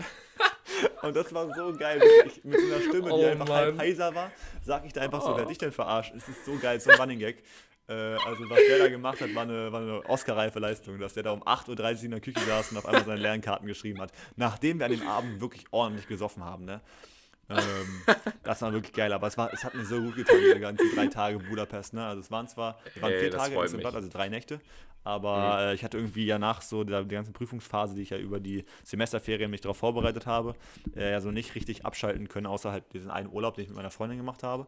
Und 1.02 1.16
das 1.16 1.34
war 1.34 1.54
so 1.54 1.74
geil. 1.74 2.02
Ich, 2.26 2.44
mit 2.44 2.60
so 2.60 2.66
einer 2.68 2.82
Stimme, 2.82 3.08
die 3.08 3.12
Oh 3.12 3.26
einfach 3.26 3.50
halb 3.50 3.78
heiser 3.78 4.14
war, 4.16 4.32
sag 4.64 4.86
ich 4.86 4.94
da 4.94 5.02
einfach 5.02 5.22
so, 5.22 5.30
Oh. 5.30 5.36
wer 5.36 5.44
hat 5.44 5.50
dich 5.50 5.58
denn 5.58 5.72
verarscht? 5.72 6.14
Es 6.16 6.28
ist 6.28 6.46
so 6.46 6.58
geil, 6.58 6.80
so 6.80 6.90
ein 6.90 7.00
Running 7.00 7.20
Gag. 7.20 7.44
Äh, 7.92 8.18
also 8.26 8.50
was 8.50 8.60
der 8.70 8.80
da 8.80 8.88
gemacht 8.88 9.20
hat, 9.20 9.36
war 9.36 9.44
eine, 9.44 9.72
war 9.72 9.82
eine 9.82 10.06
Oscar-reife 10.06 10.60
Leistung, 10.60 10.98
dass 11.00 11.14
der 11.14 11.24
da 11.24 11.32
um 11.32 11.44
8.30 11.44 11.98
Uhr 11.98 12.04
in 12.06 12.12
der 12.12 12.22
Küche 12.22 12.40
saß 12.40 12.72
und 12.72 12.78
auf 12.78 12.86
einmal 12.86 13.04
seine 13.04 13.22
Lernkarten 13.22 13.68
geschrieben 13.68 14.00
hat. 14.00 14.12
Nachdem 14.36 14.80
wir 14.80 14.86
an 14.86 14.92
dem 14.92 15.08
Abend 15.08 15.42
wirklich 15.42 15.66
ordentlich 15.72 16.08
gesoffen 16.08 16.44
haben, 16.44 16.66
ne? 16.66 16.82
ähm, 17.50 18.16
das 18.44 18.62
war 18.62 18.72
wirklich 18.72 18.94
geil, 18.94 19.12
aber 19.12 19.28
es, 19.28 19.38
war, 19.38 19.52
es 19.54 19.64
hat 19.64 19.76
mir 19.76 19.86
so 19.86 20.00
gut 20.00 20.16
getan, 20.16 20.38
diese 20.40 20.60
ganzen 20.60 20.96
drei 20.96 21.08
Tage 21.08 21.40
Budapest. 21.40 21.94
Ne? 21.94 22.06
Also 22.06 22.22
es 22.22 22.32
waren 22.32 22.48
zwar 22.48 22.80
es 22.96 23.02
waren 23.02 23.12
Ey, 23.12 23.20
vier 23.20 23.32
Tage 23.32 23.56
insgesamt, 23.56 23.96
also 23.96 24.10
drei 24.10 24.30
Nächte, 24.30 24.62
aber 25.04 25.58
äh, 25.60 25.74
ich 25.74 25.84
hatte 25.84 25.98
irgendwie 25.98 26.26
ja 26.26 26.40
nach 26.40 26.62
so 26.62 26.84
der, 26.84 27.04
der 27.04 27.18
ganzen 27.18 27.34
Prüfungsphase, 27.34 27.96
die 27.96 28.04
ich 28.04 28.12
ja 28.12 28.18
über 28.18 28.40
die 28.40 28.66
Semesterferien 28.84 29.52
mich 29.52 29.62
darauf 29.62 29.78
vorbereitet 29.78 30.26
habe, 30.26 30.56
äh, 30.96 31.12
ja 31.12 31.20
so 31.20 31.32
nicht 31.32 31.56
richtig 31.56 31.86
abschalten 31.86 32.30
können, 32.30 32.46
außer 32.46 32.72
halt 32.72 32.94
diesen 32.94 33.12
einen 33.12 33.30
Urlaub, 33.30 33.56
den 33.56 33.64
ich 33.64 33.70
mit 33.70 33.78
meiner 33.78 33.92
Freundin 33.92 34.18
gemacht 34.18 34.44
habe. 34.44 34.68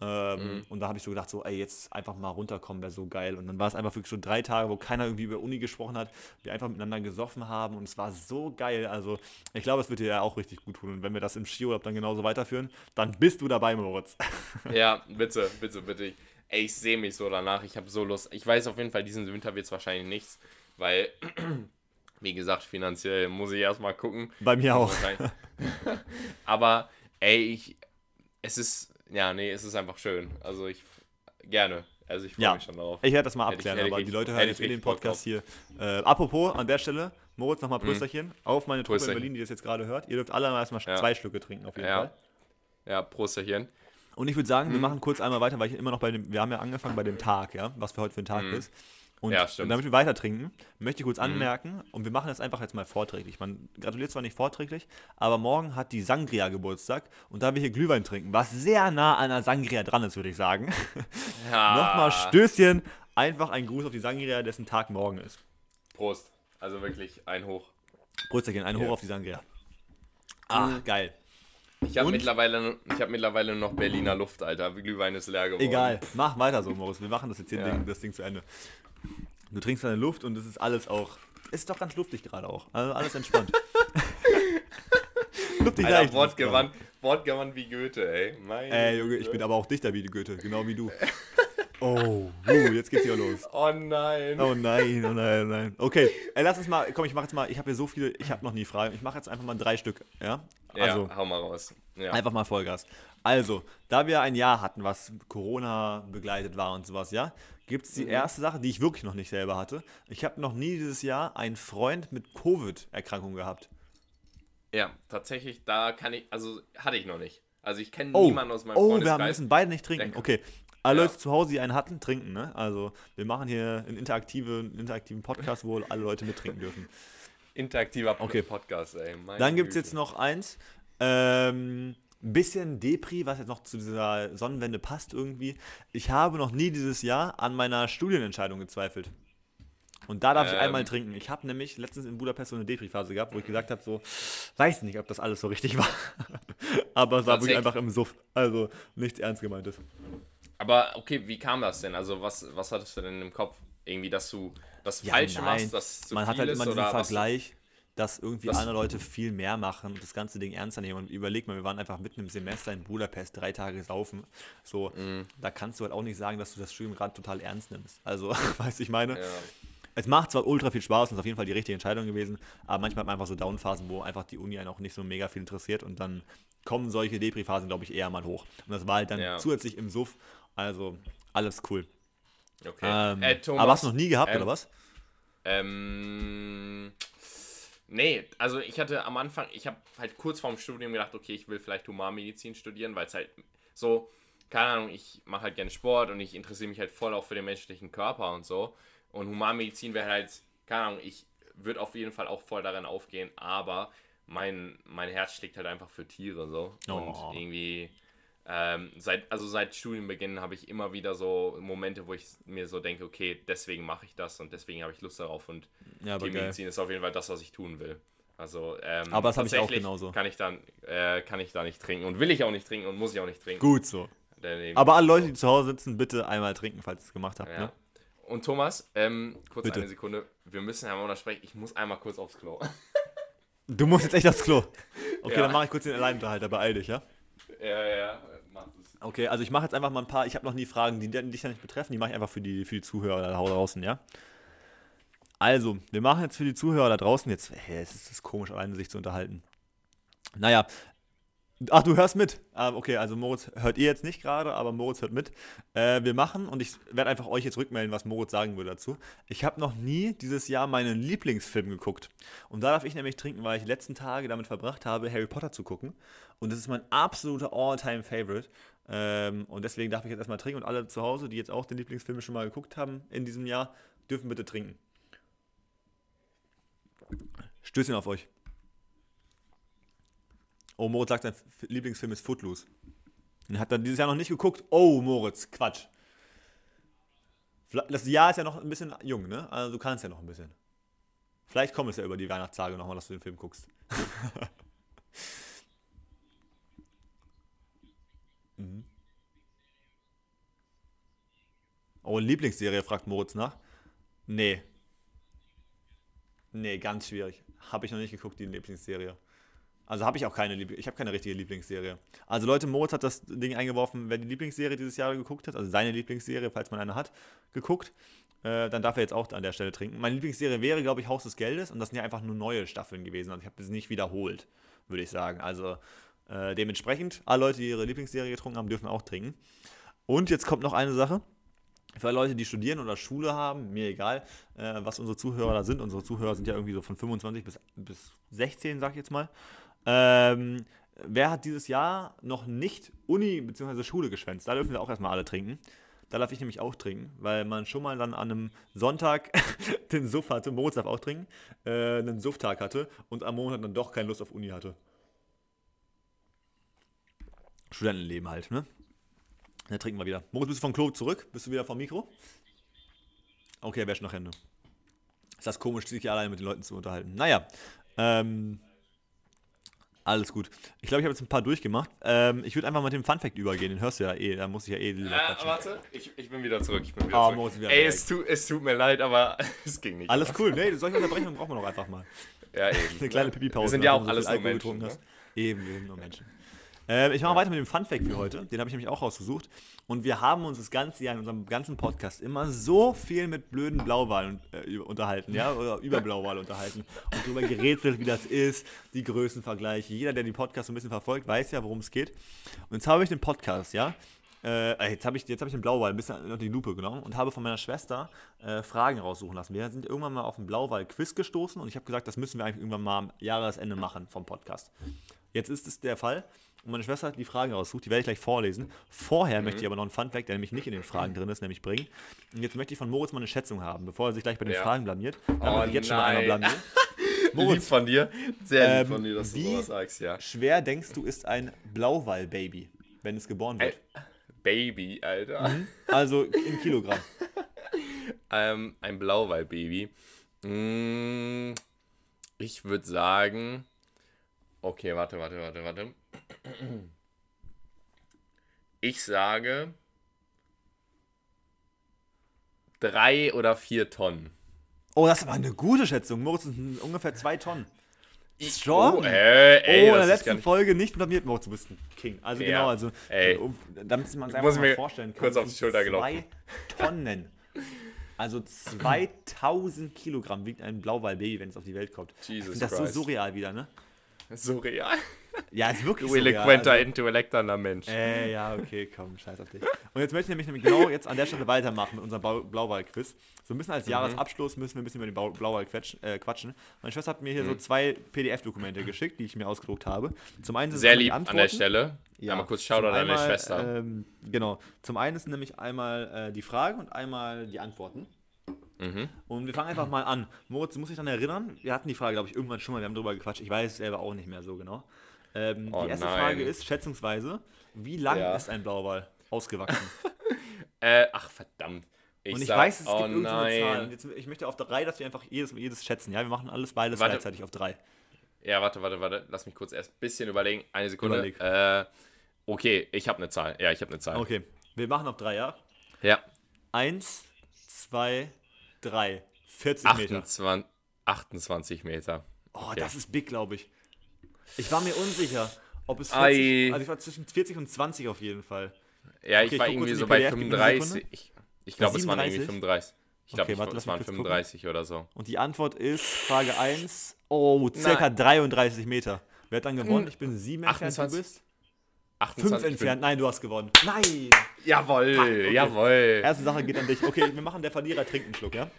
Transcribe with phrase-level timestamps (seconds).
[0.00, 0.66] Ähm, Mhm.
[0.68, 3.36] Und da habe ich so gedacht, so, ey, jetzt einfach mal runterkommen, wäre so geil.
[3.36, 5.96] Und dann war es einfach wirklich so drei Tage, wo keiner irgendwie über Uni gesprochen
[5.96, 6.10] hat,
[6.42, 8.86] wir einfach miteinander gesoffen haben und es war so geil.
[8.86, 9.18] Also,
[9.54, 10.94] ich glaube, es wird dir ja auch richtig gut tun.
[10.94, 14.16] Und wenn wir das im Skiurlaub dann genauso weiterführen, dann bist du dabei, Moritz.
[14.72, 16.14] Ja, bitte, bitte, bitte.
[16.48, 17.62] Ey, ich sehe mich so danach.
[17.62, 18.28] Ich habe so Lust.
[18.32, 20.38] Ich weiß auf jeden Fall, diesen Winter wird es wahrscheinlich nichts,
[20.76, 21.08] weil,
[22.20, 24.32] wie gesagt, finanziell muss ich erstmal gucken.
[24.40, 24.92] Bei mir auch.
[26.44, 26.90] Aber,
[27.20, 27.76] ey, ich,
[28.42, 30.30] es ist, ja, nee, es ist einfach schön.
[30.40, 30.82] Also, ich,
[31.44, 31.84] gerne.
[32.08, 32.54] Also, ich freue Ja.
[32.54, 32.98] mich schon darauf.
[33.02, 34.60] Ich werde das mal Hätte ich- abklären, hätte ich aber die richtig- Leute hören jetzt
[34.60, 35.42] ich in den Podcast hier.
[35.78, 39.14] Äh, apropos, an der Stelle, Moritz, nochmal Prösterchen auf meine Truppe in Prösterchen.
[39.20, 40.08] Berlin, die das jetzt gerade hört.
[40.08, 40.96] Ihr dürft alle mal erstmal Ja.
[40.96, 41.96] zwei Schlücke trinken, auf jeden Ja.
[41.98, 42.10] Fall.
[42.86, 43.68] Ja, Prosterchen.
[44.14, 44.72] Und ich würde sagen, Mhm.
[44.74, 46.94] wir machen kurz einmal weiter, weil ich immer noch bei dem, wir haben ja angefangen
[46.96, 48.70] bei dem Tag, ja, was für heute für ein Tag ist.
[49.22, 49.34] Und Mhm.
[49.36, 49.46] Ja.
[49.64, 49.68] Mhm.
[49.68, 50.50] damit wir weiter trinken,
[50.80, 53.38] möchte ich kurz anmerken, und wir machen das einfach jetzt mal vorträglich.
[53.40, 57.70] Man gratuliert zwar nicht vorträglich, aber morgen hat die Sangria Geburtstag und da wir hier
[57.70, 60.66] Glühwein trinken, was sehr nah an der Sangria dran ist, würde ich sagen.
[61.52, 61.76] Ja.
[61.76, 62.82] Nochmal Stößchen,
[63.14, 65.38] einfach ein Gruß auf die Sangria, dessen Tag morgen ist.
[65.94, 66.30] Prost.
[66.58, 67.70] Also wirklich ein Hoch.
[68.30, 68.90] Prösterchen, ein Hoch Ja.
[68.90, 69.40] auf die Sangria.
[70.48, 70.84] Ah, Mhm.
[70.84, 71.14] geil.
[71.84, 72.12] Ich habe Und?
[72.12, 74.70] mittlerweile, ich hab mittlerweile noch Berliner Luft, Alter.
[74.70, 75.64] Glühwein ist leer geworden.
[75.64, 77.00] Egal, mach weiter so, Moritz.
[77.00, 77.70] Wir machen das jetzt hier Ja.
[77.70, 78.42] Ding, das Ding zu Ende.
[79.50, 81.18] Du trinkst deine Luft und das ist alles auch
[81.52, 82.66] ist doch ganz luftig gerade auch.
[82.72, 83.52] Also alles entspannt.
[85.60, 86.14] luftig Alter, leicht.
[86.14, 88.38] Wortgewandt, Wortgewandt wie Goethe, ey.
[88.40, 90.90] Meine Ey, Junge, ich bin aber auch Dichter wie Goethe, genau wie du.
[91.84, 93.40] Oh, uh, jetzt geht's hier los.
[93.52, 94.40] Oh nein.
[94.40, 95.74] Oh nein, oh nein, oh nein.
[95.78, 98.10] Okay, ey, lass uns mal, komm, ich mach jetzt mal, ich habe hier so viele,
[98.10, 98.94] ich habe noch nie Fragen.
[98.94, 100.44] Ich mache jetzt einfach mal drei Stück, ja?
[100.74, 101.74] Also, ja, hau mal raus.
[101.96, 102.12] Ja.
[102.12, 102.86] einfach mal Vollgas.
[103.24, 107.32] Also, da wir ein Jahr hatten, was Corona begleitet war und sowas, ja,
[107.72, 109.82] gibt es die erste Sache, die ich wirklich noch nicht selber hatte.
[110.08, 113.68] Ich habe noch nie dieses Jahr einen Freund mit Covid-Erkrankung gehabt.
[114.72, 117.42] ja, tatsächlich, da kann ich, also hatte ich noch nicht.
[117.62, 119.12] Also ich kenne Oh, niemanden aus meinem oh wir Freundeskreis.
[119.20, 120.16] haben- müssen beide nicht trinken.
[120.16, 120.40] Okay.
[120.84, 121.04] Alle Ja.
[121.06, 122.50] Leute zu Hause, die einen hatten, trinken, ne?
[122.56, 126.88] Also, wir machen hier einen, interaktive, einen interaktiven Podcast, wo alle Leute mittrinken dürfen.
[127.54, 128.42] Interaktiver Okay.
[128.42, 129.16] Podcast, ey.
[129.16, 130.58] Meine Dann gibt es jetzt noch eins.
[130.98, 135.56] Ähm, ein bisschen Depri, was jetzt noch zu dieser Sonnenwende passt irgendwie.
[135.92, 139.10] Ich habe noch nie dieses Jahr an meiner Studienentscheidung gezweifelt.
[140.08, 140.58] Und da darf ich Ähm.
[140.60, 141.14] einmal trinken.
[141.14, 144.02] Ich habe nämlich letztens in Budapest so eine Depri-Phase gehabt, wo ich gesagt habe, so,
[144.56, 145.88] weiß nicht, ob das alles so richtig war.
[146.94, 148.14] Aber es war wirklich einfach im Suff.
[148.34, 149.78] Also nichts ernst gemeintes.
[150.58, 151.94] Aber okay, wie kam das denn?
[151.94, 153.56] Also was, was hattest du denn im Kopf?
[153.84, 154.52] Irgendwie, dass du
[154.84, 155.44] das Ja, Falsche nein.
[155.44, 156.90] machst, dass zu Man hat viel halt ist immer diesen?
[156.90, 157.56] Vergleich,
[157.94, 160.98] dass irgendwie Das- andere Leute viel mehr machen und das ganze Ding ernster nehmen.
[160.98, 164.24] Und überleg mal, wir waren einfach mitten im Semester in Budapest, drei Tage saufen.
[164.64, 165.26] So, Mhm.
[165.40, 168.00] da kannst du halt auch nicht sagen, dass du das Studium gerade total ernst nimmst.
[168.04, 169.26] Also, weißt du, ich meine, Ja.
[169.94, 172.38] es macht zwar ultra viel Spaß und ist auf jeden Fall die richtige Entscheidung gewesen,
[172.66, 175.04] aber manchmal hat man einfach so Downphasen, wo einfach die Uni einen auch nicht so
[175.04, 176.22] mega viel interessiert und dann
[176.64, 178.46] kommen solche Depri-Phasen, glaube ich, eher mal hoch.
[178.66, 179.36] Und das war halt dann Ja.
[179.38, 180.14] zusätzlich im Suff.
[180.54, 180.96] Also,
[181.34, 181.86] alles cool.
[182.64, 182.86] Okay.
[182.88, 184.68] Ähm, äh, Thomas, aber hast du noch nie gehabt, ähm, oder was?
[185.44, 186.92] Ähm,
[187.92, 191.48] nee, also ich hatte am Anfang, ich habe halt kurz vorm Studium gedacht, okay, ich
[191.48, 193.30] will vielleicht Humanmedizin studieren, weil es halt
[193.74, 194.10] so,
[194.50, 197.34] keine Ahnung, ich mache halt gerne Sport und ich interessiere mich halt voll auch für
[197.34, 198.74] den menschlichen Körper und so.
[199.10, 200.30] Und Humanmedizin wäre halt,
[200.66, 203.92] keine Ahnung, ich würde auf jeden Fall auch voll darin aufgehen, aber
[204.26, 206.78] mein, mein Herz schlägt halt einfach für Tiere so.
[206.88, 206.92] Oh.
[206.92, 207.90] Und irgendwie,
[208.46, 212.80] ähm, seit, also seit Studienbeginn habe ich immer wieder so Momente, wo ich mir so
[212.80, 215.68] denke, okay, deswegen mache ich das und deswegen habe ich Lust darauf und
[216.00, 216.30] Ja, geil.
[216.30, 218.00] Tiermedizin ist auf jeden Fall das, was ich tun will.
[218.36, 220.10] Also, ähm, Aber das habe ich auch genauso.
[220.10, 222.88] Kann ich, dann, äh, kann ich da nicht trinken und will ich auch nicht trinken
[222.88, 223.60] und muss ich auch nicht trinken.
[223.60, 224.08] Gut so.
[224.74, 227.50] Aber alle Leute, die zu Hause sitzen, bitte einmal trinken, falls ihr es gemacht habt.
[227.50, 227.58] ja.
[227.66, 227.72] Ne?
[228.24, 229.80] Und Thomas, ähm, kurz Bitte.
[229.80, 230.26] eine Sekunde.
[230.44, 231.40] Wir müssen ja mal untersprechen.
[231.44, 232.58] Ich muss einmal kurz aufs Klo.
[233.68, 234.64] Du musst jetzt echt aufs Klo.
[235.24, 235.42] Okay, Ja.
[235.42, 237.00] dann mache ich kurz den Alleinunterhalter, beeil dich, ja?
[237.60, 238.31] ja, ja, das.
[239.02, 241.08] Okay, also ich mache jetzt einfach mal ein paar, ich habe noch nie Fragen, die
[241.08, 243.82] dich ja nicht betreffen, die mache ich einfach für die, für die Zuhörer da draußen,
[243.82, 243.98] ja?
[245.38, 248.52] Also, wir machen jetzt für die Zuhörer da draußen jetzt, hey, es ist das komisch,
[248.52, 249.42] alleine sich zu unterhalten.
[250.36, 250.66] Naja,
[251.70, 252.40] ach, du hörst mit.
[252.56, 255.32] Ähm, okay, also Moritz hört ihr jetzt nicht gerade, aber Moritz hört mit.
[255.74, 258.96] Äh, wir machen, und ich werde einfach euch jetzt rückmelden, was Moritz sagen würde dazu.
[259.26, 262.08] Ich habe noch nie dieses Jahr meinen Lieblingsfilm geguckt.
[262.48, 265.26] Und da darf ich nämlich trinken, weil ich die letzten Tage damit verbracht habe, Harry
[265.26, 265.94] Potter zu gucken.
[266.38, 268.48] Und das ist mein absoluter All-Time-Favorite.
[268.88, 270.62] Ähm, und deswegen darf ich jetzt erstmal trinken.
[270.62, 273.46] Und alle zu Hause, die jetzt auch den Lieblingsfilm schon mal geguckt haben in diesem
[273.46, 273.74] Jahr,
[274.10, 274.78] dürfen bitte trinken.
[277.62, 278.26] Stößchen auf euch.
[280.76, 282.66] Oh, Moritz sagt, sein Lieblingsfilm ist Footloose.
[283.48, 284.64] Den hat er dieses Jahr noch nicht geguckt.
[284.70, 285.86] Oh, Moritz, Quatsch.
[287.70, 289.50] Das Jahr ist ja noch ein bisschen jung, ne?
[289.50, 290.50] Also du kannst ja noch ein bisschen.
[291.46, 293.66] Vielleicht kommt es ja über die Weihnachtstage nochmal, dass du den Film guckst.
[298.56, 298.84] mhm.
[302.04, 303.56] Oh, Lieblingsserie, fragt Moritz nach.
[304.26, 304.62] Nee.
[306.52, 307.42] Nee, ganz schwierig.
[307.70, 309.16] Habe ich noch nicht geguckt, die Lieblingsserie.
[309.86, 311.98] Also habe ich auch keine Liebling ich habe keine richtige Lieblingsserie.
[312.26, 315.68] Also Leute, Moritz hat das Ding eingeworfen, wer die Lieblingsserie dieses Jahr geguckt hat, also
[315.70, 317.12] seine Lieblingsserie, falls man eine hat,
[317.52, 317.92] geguckt,
[318.42, 320.00] äh, dann darf er jetzt auch an der Stelle trinken.
[320.00, 322.66] Meine Lieblingsserie wäre, glaube ich, Haus des Geldes und das sind ja einfach nur neue
[322.66, 323.30] Staffeln gewesen.
[323.30, 324.46] Also ich habe das nicht wiederholt,
[324.88, 325.40] würde ich sagen.
[325.40, 325.76] Also
[326.32, 329.34] äh, dementsprechend, alle Leute, die ihre Lieblingsserie getrunken haben, dürfen auch trinken.
[330.06, 331.20] Und jetzt kommt noch eine Sache.
[331.98, 334.22] Für Leute, die studieren oder Schule haben, mir egal,
[334.56, 335.82] äh, was unsere Zuhörer da sind.
[335.82, 339.28] Unsere Zuhörer sind ja irgendwie so von 25 bis, bis 16, sag ich jetzt mal.
[339.84, 340.64] Ähm,
[341.04, 343.82] wer hat dieses Jahr noch nicht Uni bzw.
[343.82, 344.48] Schule geschwänzt?
[344.48, 345.58] Da dürfen wir auch erstmal alle trinken.
[346.08, 349.30] Da darf ich nämlich auch trinken, weil man schon mal dann an einem Sonntag
[349.92, 351.26] den Suff hatte, Moritz darf auch trinken,
[351.64, 354.74] äh, einen Sufftag hatte und am Montag dann doch keine Lust auf Uni hatte.
[357.72, 358.64] Studentenleben halt, ne?
[359.68, 360.22] Dann trinken wir wieder.
[360.32, 361.26] Moritz, bist du vom Klo zurück?
[361.32, 362.08] Bist du wieder vom Mikro?
[363.60, 364.30] Okay, wäsch noch Hände.
[365.38, 367.14] Ist das komisch, sich hier alleine mit den Leuten zu unterhalten.
[367.14, 367.46] Naja,
[367.96, 368.60] ähm,
[370.04, 370.50] Alles gut.
[370.80, 371.88] Ich glaube, ich habe jetzt ein paar durchgemacht.
[372.02, 373.70] Ähm, ich würde einfach mal mit dem Funfact übergehen.
[373.70, 374.34] Den hörst du ja eh.
[374.34, 375.10] Da muss ich ja eh Äh,
[375.44, 376.82] warte, ich, ich bin wieder zurück.
[376.84, 377.56] Ich bin wieder Ah, zurück.
[377.56, 380.10] Wieder Ey, es tut, es tut mir leid, aber es ging nicht.
[380.10, 380.52] Alles cool.
[380.52, 382.04] Nee, solche Unterbrechungen brauchen wir doch einfach mal.
[382.52, 382.78] Ja, eben.
[382.98, 383.64] Eine kleine Pipi-Pause.
[383.66, 384.58] Wir sind ja auch alles so viel nur Menschen.
[384.58, 384.88] getrunken Ne?
[384.90, 385.00] hast.
[385.36, 386.26] Eben, wir sind nur Menschen.
[386.88, 388.44] Ähm, ich mache weiter mit dem Funfact für heute.
[388.46, 389.48] Den habe ich nämlich auch rausgesucht.
[389.86, 393.50] Und wir haben uns das ganze Jahr in unserem ganzen Podcast immer so viel mit
[393.50, 398.66] blöden Blauwahlen äh, unterhalten, ja, oder über Blauwale unterhalten und darüber gerätselt, wie das ist,
[398.94, 399.94] die Größenvergleiche.
[399.94, 402.10] Jeder, der die Podcast so ein bisschen verfolgt, weiß ja, worum es geht.
[402.70, 403.94] Und jetzt habe ich den Podcast, ja.
[404.44, 407.02] Äh, jetzt habe ich, jetzt hab ich den Blauwal ein bisschen unter die Lupe genommen
[407.02, 408.10] und habe von meiner Schwester
[408.42, 409.54] äh, Fragen raussuchen lassen.
[409.54, 412.44] Wir sind irgendwann mal auf den Blauwal-Quiz gestoßen und ich habe gesagt, das müssen wir
[412.44, 414.72] eigentlich irgendwann mal am Jahresende machen vom Podcast.
[415.32, 416.24] Jetzt ist es der Fall.
[416.64, 418.70] Und meine Schwester hat die Fragen rausgesucht, die werde ich gleich vorlesen.
[418.88, 421.42] Vorher möchte ich aber noch einen Fun-Fact, der nämlich nicht in den Fragen drin ist,
[421.42, 421.88] nämlich bringen.
[422.34, 424.44] Und jetzt möchte ich von Moritz mal eine Schätzung haben, bevor er sich gleich bei
[424.44, 424.62] den Ja.
[424.62, 425.16] Fragen blamiert.
[425.26, 426.50] Dann Oh sich jetzt schon mal einmal nein.
[427.32, 427.52] blamieren.
[427.54, 428.10] Lieb von dir.
[428.44, 430.20] Sehr lieb Ähm, von dir, dass du sowas sagst, ja.
[430.20, 432.68] Schwer denkst du, ist ein Blauwal-Baby,
[433.02, 433.74] wenn es geboren wird?
[433.94, 434.02] Ey,
[434.42, 435.50] Baby, Alter.
[435.88, 436.98] Also in Kilogramm.
[438.34, 439.90] Ähm, ein Blauwal-Baby.
[440.42, 441.52] Mm,
[442.38, 443.64] ich würde sagen.
[444.62, 445.94] Okay, warte, warte, warte, warte.
[448.80, 449.74] Ich sage.
[452.80, 454.30] Drei oder vier Tonnen.
[454.94, 456.22] Oh, das ist aber eine gute Schätzung.
[456.22, 457.66] Moritz ist ungefähr zwei Tonnen.
[458.38, 458.98] Ich- Strong.
[458.98, 461.78] Oh, äh, ey, oh, in der ist letzten Folge nicht blamiert, Moritz, du bist ein
[461.96, 462.18] King.
[462.22, 463.36] Also Ja, genau, also ey.
[463.36, 465.20] um, damit man es einfach mal vorstellen kann.
[465.20, 466.24] kurz auf die sind Schulter Zwei
[466.76, 467.30] Tonnen.
[468.16, 472.12] Also 2000 Kilogramm wiegt ein Blauwal-Baby, wenn es auf die Welt kommt.
[472.22, 472.94] ich Jesus finde das Christ.
[472.94, 473.68] so surreal wieder, ne?
[474.34, 474.96] So real.
[475.50, 476.34] Ja, ist wirklich Du surreal.
[476.34, 477.88] eloquenter, Also, intellekter Mensch.
[477.88, 479.62] äh, ja, okay, komm, scheiß auf dich.
[479.94, 482.42] Und jetzt möchte ich nämlich, nämlich genau jetzt an der Stelle weitermachen mit unserem Blau-
[482.42, 483.14] Blauwal-Quiz.
[483.44, 483.76] So ein bisschen Mhm.
[483.78, 486.54] als Jahresabschluss müssen wir ein bisschen über den Blau- Blauwal quetschen, äh, quatschen.
[486.82, 487.34] Meine Schwester hat mir Mhm.
[487.34, 490.12] hier so zwei PDF-Dokumente geschickt, die ich mir ausgedruckt habe.
[490.42, 491.54] Zum einen sind Sehr lieb an der Antworten.
[491.56, 491.96] Stelle.
[492.18, 493.78] Ja, Einmal kurz Shoutout an deine einmal, Schwester.
[493.78, 494.58] Ähm, genau.
[494.82, 498.06] Zum einen ist nämlich einmal äh, die Frage und einmal die Antworten.
[498.82, 499.08] Mhm.
[499.28, 500.26] Und wir fangen einfach mal an.
[500.48, 502.80] Moritz, du musst dich daran erinnern, wir hatten die Frage, glaube ich, irgendwann schon mal,
[502.80, 503.40] wir haben drüber gequatscht.
[503.40, 504.82] Ich weiß es selber auch nicht mehr so genau.
[505.34, 506.18] Ähm, Oh die erste nein.
[506.18, 507.40] Frage ist, schätzungsweise,
[507.74, 508.34] wie lang Ja.
[508.36, 509.88] ist ein Blauwal ausgewachsen?
[510.84, 511.86] Äh, ach, verdammt.
[512.24, 513.90] Ich und ich sag- weiß, es oh gibt irgendeine Zahl.
[513.92, 516.10] jetzt, ich möchte auf drei, dass wir einfach jedes, jedes schätzen.
[516.12, 517.12] Ja, wir machen alles beides Warte.
[517.12, 517.76] gleichzeitig auf drei.
[518.42, 519.24] Ja, warte, warte, warte.
[519.28, 520.64] Lass mich kurz erst ein bisschen überlegen.
[520.72, 521.18] Eine Sekunde.
[521.24, 521.40] Überleg.
[521.40, 521.84] Äh,
[522.46, 523.56] okay, ich habe eine Zahl.
[523.60, 524.16] Ja, ich habe eine Zahl.
[524.16, 524.42] Okay,
[524.74, 525.54] wir machen auf drei, ja?
[526.00, 526.18] Ja.
[526.72, 527.24] Eins,
[527.68, 528.32] zwei,
[528.82, 529.22] drei.
[529.48, 530.18] 40 Meter.
[530.18, 530.66] 28,
[531.04, 532.24] 28 Meter.
[532.52, 532.80] Oh, Okay.
[532.80, 533.70] das ist big, glaube ich.
[534.56, 535.50] Ich war mir unsicher,
[535.86, 536.34] ob es Ei.
[536.34, 538.72] 40, also ich war zwischen 40 und 20 auf jeden Fall.
[539.22, 540.84] Ja, ich ich war kurz irgendwie so bei PDF, gib mir eine 35.
[540.92, 541.06] Sekunde.
[541.12, 541.32] Ich,
[541.64, 542.34] ich glaube, es waren 37?
[542.48, 542.94] irgendwie 35.
[543.24, 545.06] Ich glaube, Okay, warte, es waren kurz 35 oder so.
[545.14, 547.16] Und die Antwort ist Frage 1.
[547.28, 549.22] Oh, circa 33 Meter.
[549.48, 550.08] Wer hat dann gewonnen?
[550.08, 551.18] Ich bin 7 entfernt, du 28.
[551.18, 551.42] bist
[552.22, 552.50] 28.
[552.60, 553.00] 5 entfernt.
[553.00, 553.70] Nein, du hast gewonnen.
[553.84, 554.30] Nein!
[554.64, 555.52] Jawohl, okay.
[555.52, 556.20] jawohl.
[556.22, 557.02] Erste Sache geht an dich.
[557.02, 558.70] Okay, wir machen der Verlierer trinkt einen Schluck, ja?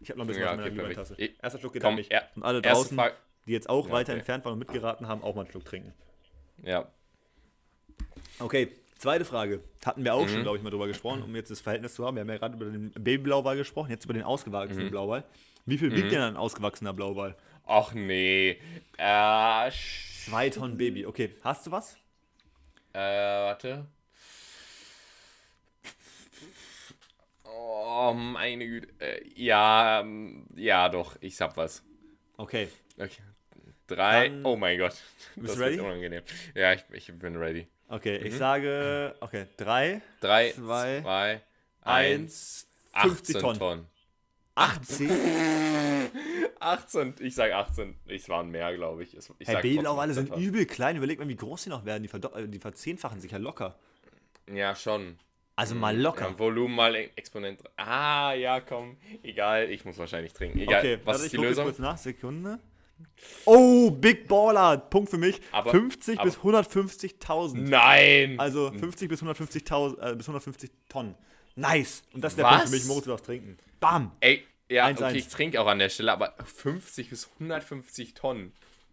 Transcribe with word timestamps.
Ich 0.00 0.10
habe 0.10 0.18
noch 0.18 0.24
ein 0.24 0.28
bisschen 0.28 0.42
Ja, 0.44 0.50
was 0.50 0.54
in 0.54 0.60
okay, 0.60 0.70
meiner. 0.70 0.82
Glühweintasse. 0.88 1.14
Ich- 1.18 1.34
Erster 1.42 1.58
Schluck 1.58 1.72
geht 1.72 1.82
Komm, 1.82 1.90
an 1.90 1.96
mich. 1.96 2.10
er- 2.10 2.28
Und 2.36 2.42
alle 2.44 2.62
draußen, 2.62 2.96
Frage. 2.96 3.14
die 3.46 3.52
jetzt 3.52 3.68
auch 3.68 3.86
Ja, 3.88 3.92
weiter 3.92 4.12
okay. 4.12 4.18
entfernt 4.20 4.44
waren 4.44 4.52
und 4.54 4.58
mitgeraten 4.60 5.08
haben, 5.08 5.22
auch 5.22 5.34
mal 5.34 5.42
einen 5.42 5.50
Schluck 5.50 5.64
trinken. 5.64 5.92
Ja. 6.62 6.86
Okay, 8.38 8.68
zweite 8.98 9.24
Frage. 9.24 9.60
Hatten 9.84 10.04
wir 10.04 10.14
auch 10.14 10.24
Mhm. 10.24 10.28
schon, 10.28 10.42
glaube 10.42 10.56
ich, 10.58 10.62
mal 10.62 10.70
drüber 10.70 10.86
gesprochen, 10.86 11.22
um 11.22 11.34
jetzt 11.34 11.50
das 11.50 11.60
Verhältnis 11.60 11.94
zu 11.94 12.04
haben. 12.06 12.16
Wir 12.16 12.20
haben 12.22 12.28
ja 12.30 12.36
gerade 12.38 12.54
über 12.54 12.66
den 12.66 12.90
Babyblauwal 12.92 13.56
gesprochen, 13.56 13.90
jetzt 13.90 14.04
über 14.04 14.14
den 14.14 14.22
Mhm. 14.22 14.28
ausgewachsenen 14.28 14.90
Blauwal. 14.90 15.24
Wie 15.66 15.78
viel 15.78 15.94
wiegt 15.94 16.12
denn 16.12 16.20
ein 16.20 16.36
ausgewachsener 16.36 16.92
Blauwal? 16.92 17.34
Ach 17.66 17.92
nee. 17.94 18.58
Äh, 18.98 19.70
Zwei 20.26 20.50
Tonnen 20.50 20.76
Baby. 20.76 21.06
Okay, 21.06 21.34
hast 21.42 21.66
du 21.66 21.70
was? 21.70 21.96
Äh, 22.94 22.98
warte. 22.98 23.86
Oh, 27.44 28.12
meine 28.14 28.66
Güte. 28.66 28.88
Äh, 29.00 29.22
ja, 29.36 30.00
ähm, 30.00 30.46
ja, 30.56 30.88
doch. 30.88 31.16
Ich 31.20 31.40
hab 31.40 31.56
was. 31.56 31.82
Okay. 32.36 32.68
Okay. 32.96 33.22
Drei. 33.86 34.28
Dann- 34.28 34.44
oh 34.44 34.56
mein 34.56 34.78
Gott. 34.78 34.94
Bist 35.36 35.56
du 35.56 35.60
ready? 35.60 35.78
unangenehm. 35.80 36.22
Ja, 36.54 36.72
ich, 36.72 36.84
ich 36.92 37.12
bin 37.18 37.36
ready. 37.36 37.66
Okay, 37.88 38.18
Mhm. 38.18 38.26
ich 38.26 38.36
sage, 38.38 39.14
okay, 39.20 39.46
drei, 39.58 40.00
Drei, 40.20 40.52
Zwei, 40.52 41.00
zwei, 41.02 41.42
eins, 41.82 42.66
eins, 42.94 43.02
50 43.02 43.36
18 43.36 43.40
Tonnen. 43.42 43.58
Tonnen. 43.58 43.86
18. 44.54 45.10
18, 46.60 47.14
ich 47.20 47.34
sag 47.34 47.52
18. 47.52 47.94
Es 48.06 48.28
waren 48.28 48.50
mehr, 48.50 48.74
glaube 48.74 49.02
ich. 49.02 49.16
Ich 49.16 49.48
Hey, 49.48 49.78
trotzdem 49.82 50.12
sind 50.14 50.30
18 50.32 50.42
übel 50.44 50.66
klein. 50.66 50.96
Überleg 50.96 51.18
mal, 51.18 51.28
wie 51.28 51.36
groß 51.36 51.64
die 51.64 51.70
noch 51.70 51.84
werden. 51.84 52.02
Die, 52.02 52.08
verdo- 52.08 52.34
äh, 52.36 52.48
die 52.48 52.58
verzehnfachen 52.58 53.20
sich 53.20 53.32
ja 53.32 53.38
locker. 53.38 53.76
Ja, 54.52 54.74
schon. 54.76 55.16
Also 55.56 55.74
mal 55.74 55.96
locker. 55.96 56.28
Ja, 56.30 56.38
Volumen 56.38 56.74
mal 56.74 56.94
Exponent. 56.94 57.62
Ah, 57.76 58.32
ja, 58.34 58.60
komm. 58.60 58.96
Egal, 59.22 59.70
ich 59.70 59.84
muss 59.84 59.98
wahrscheinlich 59.98 60.32
trinken. 60.32 60.58
Egal. 60.60 60.80
okay, 60.80 60.98
Was 60.98 61.06
warte, 61.06 61.18
ist 61.20 61.24
ich 61.26 61.30
die 61.32 61.36
Lösung? 61.46 61.64
kurz 61.64 61.78
nach. 61.78 61.96
Sekunde. 61.98 62.58
Oh, 63.44 63.90
Big 63.90 64.26
Baller. 64.28 64.78
Punkt 64.78 65.10
für 65.10 65.18
mich. 65.18 65.40
Aber- 65.52 65.70
50 65.70 66.18
aber- 66.18 66.28
bis 66.30 66.38
150.000. 66.38 67.68
Nein! 67.68 68.38
Also 68.38 68.70
50 68.72 69.08
bis 69.08 69.20
150.000, 69.22 70.12
äh, 70.12 70.14
bis 70.16 70.26
150 70.26 70.70
Tonnen. 70.88 71.14
Nice. 71.56 72.02
Und 72.12 72.22
das 72.22 72.32
ist 72.32 72.36
der 72.38 72.46
Was? 72.46 72.52
Punkt 72.56 72.68
für 72.70 72.74
mich. 72.76 72.84
Moritz, 72.86 73.04
du 73.04 73.10
darfst 73.10 73.26
trinken. 73.26 73.56
Bam. 73.84 74.12
Ey, 74.20 74.44
ja, 74.70 74.86
1-1. 74.86 74.92
okay, 75.08 75.18
ich 75.18 75.28
trinke 75.28 75.60
auch 75.60 75.66
an 75.66 75.78
der 75.78 75.88
Stelle, 75.90 76.12
aber 76.12 76.34
50 76.44 77.10
bis 77.10 77.28
150 77.34 78.14
Tonnen. 78.14 78.52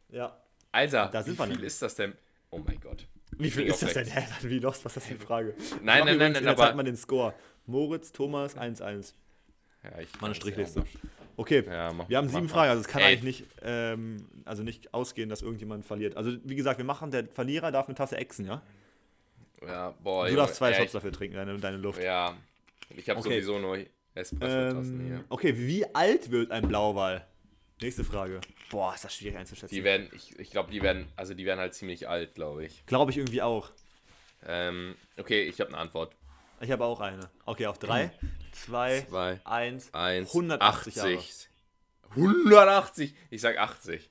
Ja. 0.09 0.37
Alter, 0.73 1.07
Da 1.11 1.25
wie 1.25 1.35
viel 1.35 1.63
ist 1.63 1.81
das 1.81 1.95
denn? 1.95 2.13
Oh 2.49 2.59
mein 2.59 2.79
Gott. 2.81 3.07
Wie 3.37 3.49
viel 3.49 3.67
ist 3.67 3.81
das 3.81 3.93
denn? 3.93 4.07
Hä, 4.07 4.25
wie 4.41 4.59
lost? 4.59 4.83
Was 4.85 4.91
ist 4.91 4.97
das 4.97 5.05
für 5.05 5.11
eine 5.15 5.19
Frage? 5.25 5.55
Nein, 5.81 5.99
mach 5.99 6.05
nein, 6.07 6.17
nein, 6.17 6.31
nein, 6.33 6.47
aber- 6.47 6.63
Zeit 6.63 6.75
mal 6.75 6.83
den 6.83 6.97
Score. 6.97 7.33
Moritz, 7.65 8.11
Thomas, 8.11 8.57
1-1. 8.57 9.13
Ja, 9.83 9.97
ich 9.99 10.11
Mal 10.15 10.27
eine 10.27 10.29
weiß, 10.31 10.37
Strichliste. 10.37 10.83
Okay. 11.37 11.63
Ja, 11.65 11.93
mach- 11.93 12.09
Wir 12.09 12.17
haben 12.17 12.25
mach 12.25 12.33
sieben 12.33 12.45
mal. 12.47 12.51
Fragen, 12.53 12.69
also 12.71 12.81
es 12.81 12.87
kann 12.87 13.01
Ey. 13.01 13.13
eigentlich 13.13 13.39
nicht, 13.41 13.45
ähm, 13.63 14.27
also 14.45 14.63
nicht 14.63 14.93
ausgehen, 14.93 15.29
dass 15.29 15.41
irgendjemand 15.41 15.85
verliert. 15.85 16.17
Also 16.17 16.31
wie 16.43 16.55
gesagt, 16.55 16.77
wir 16.77 16.85
machen, 16.85 17.09
der 17.11 17.25
Verlierer 17.27 17.71
darf 17.71 17.87
eine 17.87 17.95
Tasse 17.95 18.17
Echsen, 18.17 18.45
ja? 18.45 18.61
ja, 19.65 19.91
boah, 20.03 20.27
Du 20.27 20.35
darfst 20.35 20.55
zwei 20.55 20.73
Shots 20.73 20.91
dafür 20.91 21.11
trinken, 21.13 21.35
deine, 21.37 21.57
deine 21.57 21.77
Luft. 21.77 22.01
Ja, 22.03 22.35
ich 22.89 23.09
habe 23.09 23.19
Okay. 23.21 23.29
sowieso 23.29 23.57
nur 23.59 23.77
Espresso-Tassen 24.13 24.99
Ähm, 24.99 25.05
hier. 25.07 25.23
okay, 25.29 25.57
wie 25.57 25.85
alt 25.95 26.31
wird 26.31 26.51
ein 26.51 26.67
Blauwal? 26.67 27.25
Nächste 27.81 28.03
Frage. 28.03 28.41
Boah, 28.69 28.93
ist 28.93 29.03
das 29.03 29.15
schwierig 29.15 29.37
einzuschätzen. 29.37 29.73
Die 29.73 29.83
werden, 29.83 30.09
ich, 30.13 30.37
ich 30.39 30.51
glaube, 30.51 30.71
die 30.71 30.81
werden, 30.81 31.07
also 31.15 31.33
die 31.33 31.45
werden 31.45 31.59
halt 31.59 31.73
ziemlich 31.73 32.07
alt, 32.07 32.35
glaube 32.35 32.65
ich. 32.65 32.85
Glaube 32.85 33.11
ich 33.11 33.17
irgendwie 33.17 33.41
auch. 33.41 33.71
Ähm, 34.45 34.95
okay, 35.17 35.43
ich 35.43 35.59
habe 35.59 35.69
eine 35.69 35.77
Antwort. 35.79 36.15
Ich 36.59 36.69
habe 36.71 36.85
auch 36.85 36.99
eine. 36.99 37.29
Okay, 37.45 37.65
auf 37.65 37.79
3, 37.79 38.11
2, 38.51 39.01
Zwei, 39.09 39.39
1, 39.45 39.93
1, 39.93 40.27
180 40.27 40.95
Jahre. 40.95 41.19
180. 42.11 43.15
Ich 43.29 43.41
sag 43.41 43.57
80. 43.57 44.09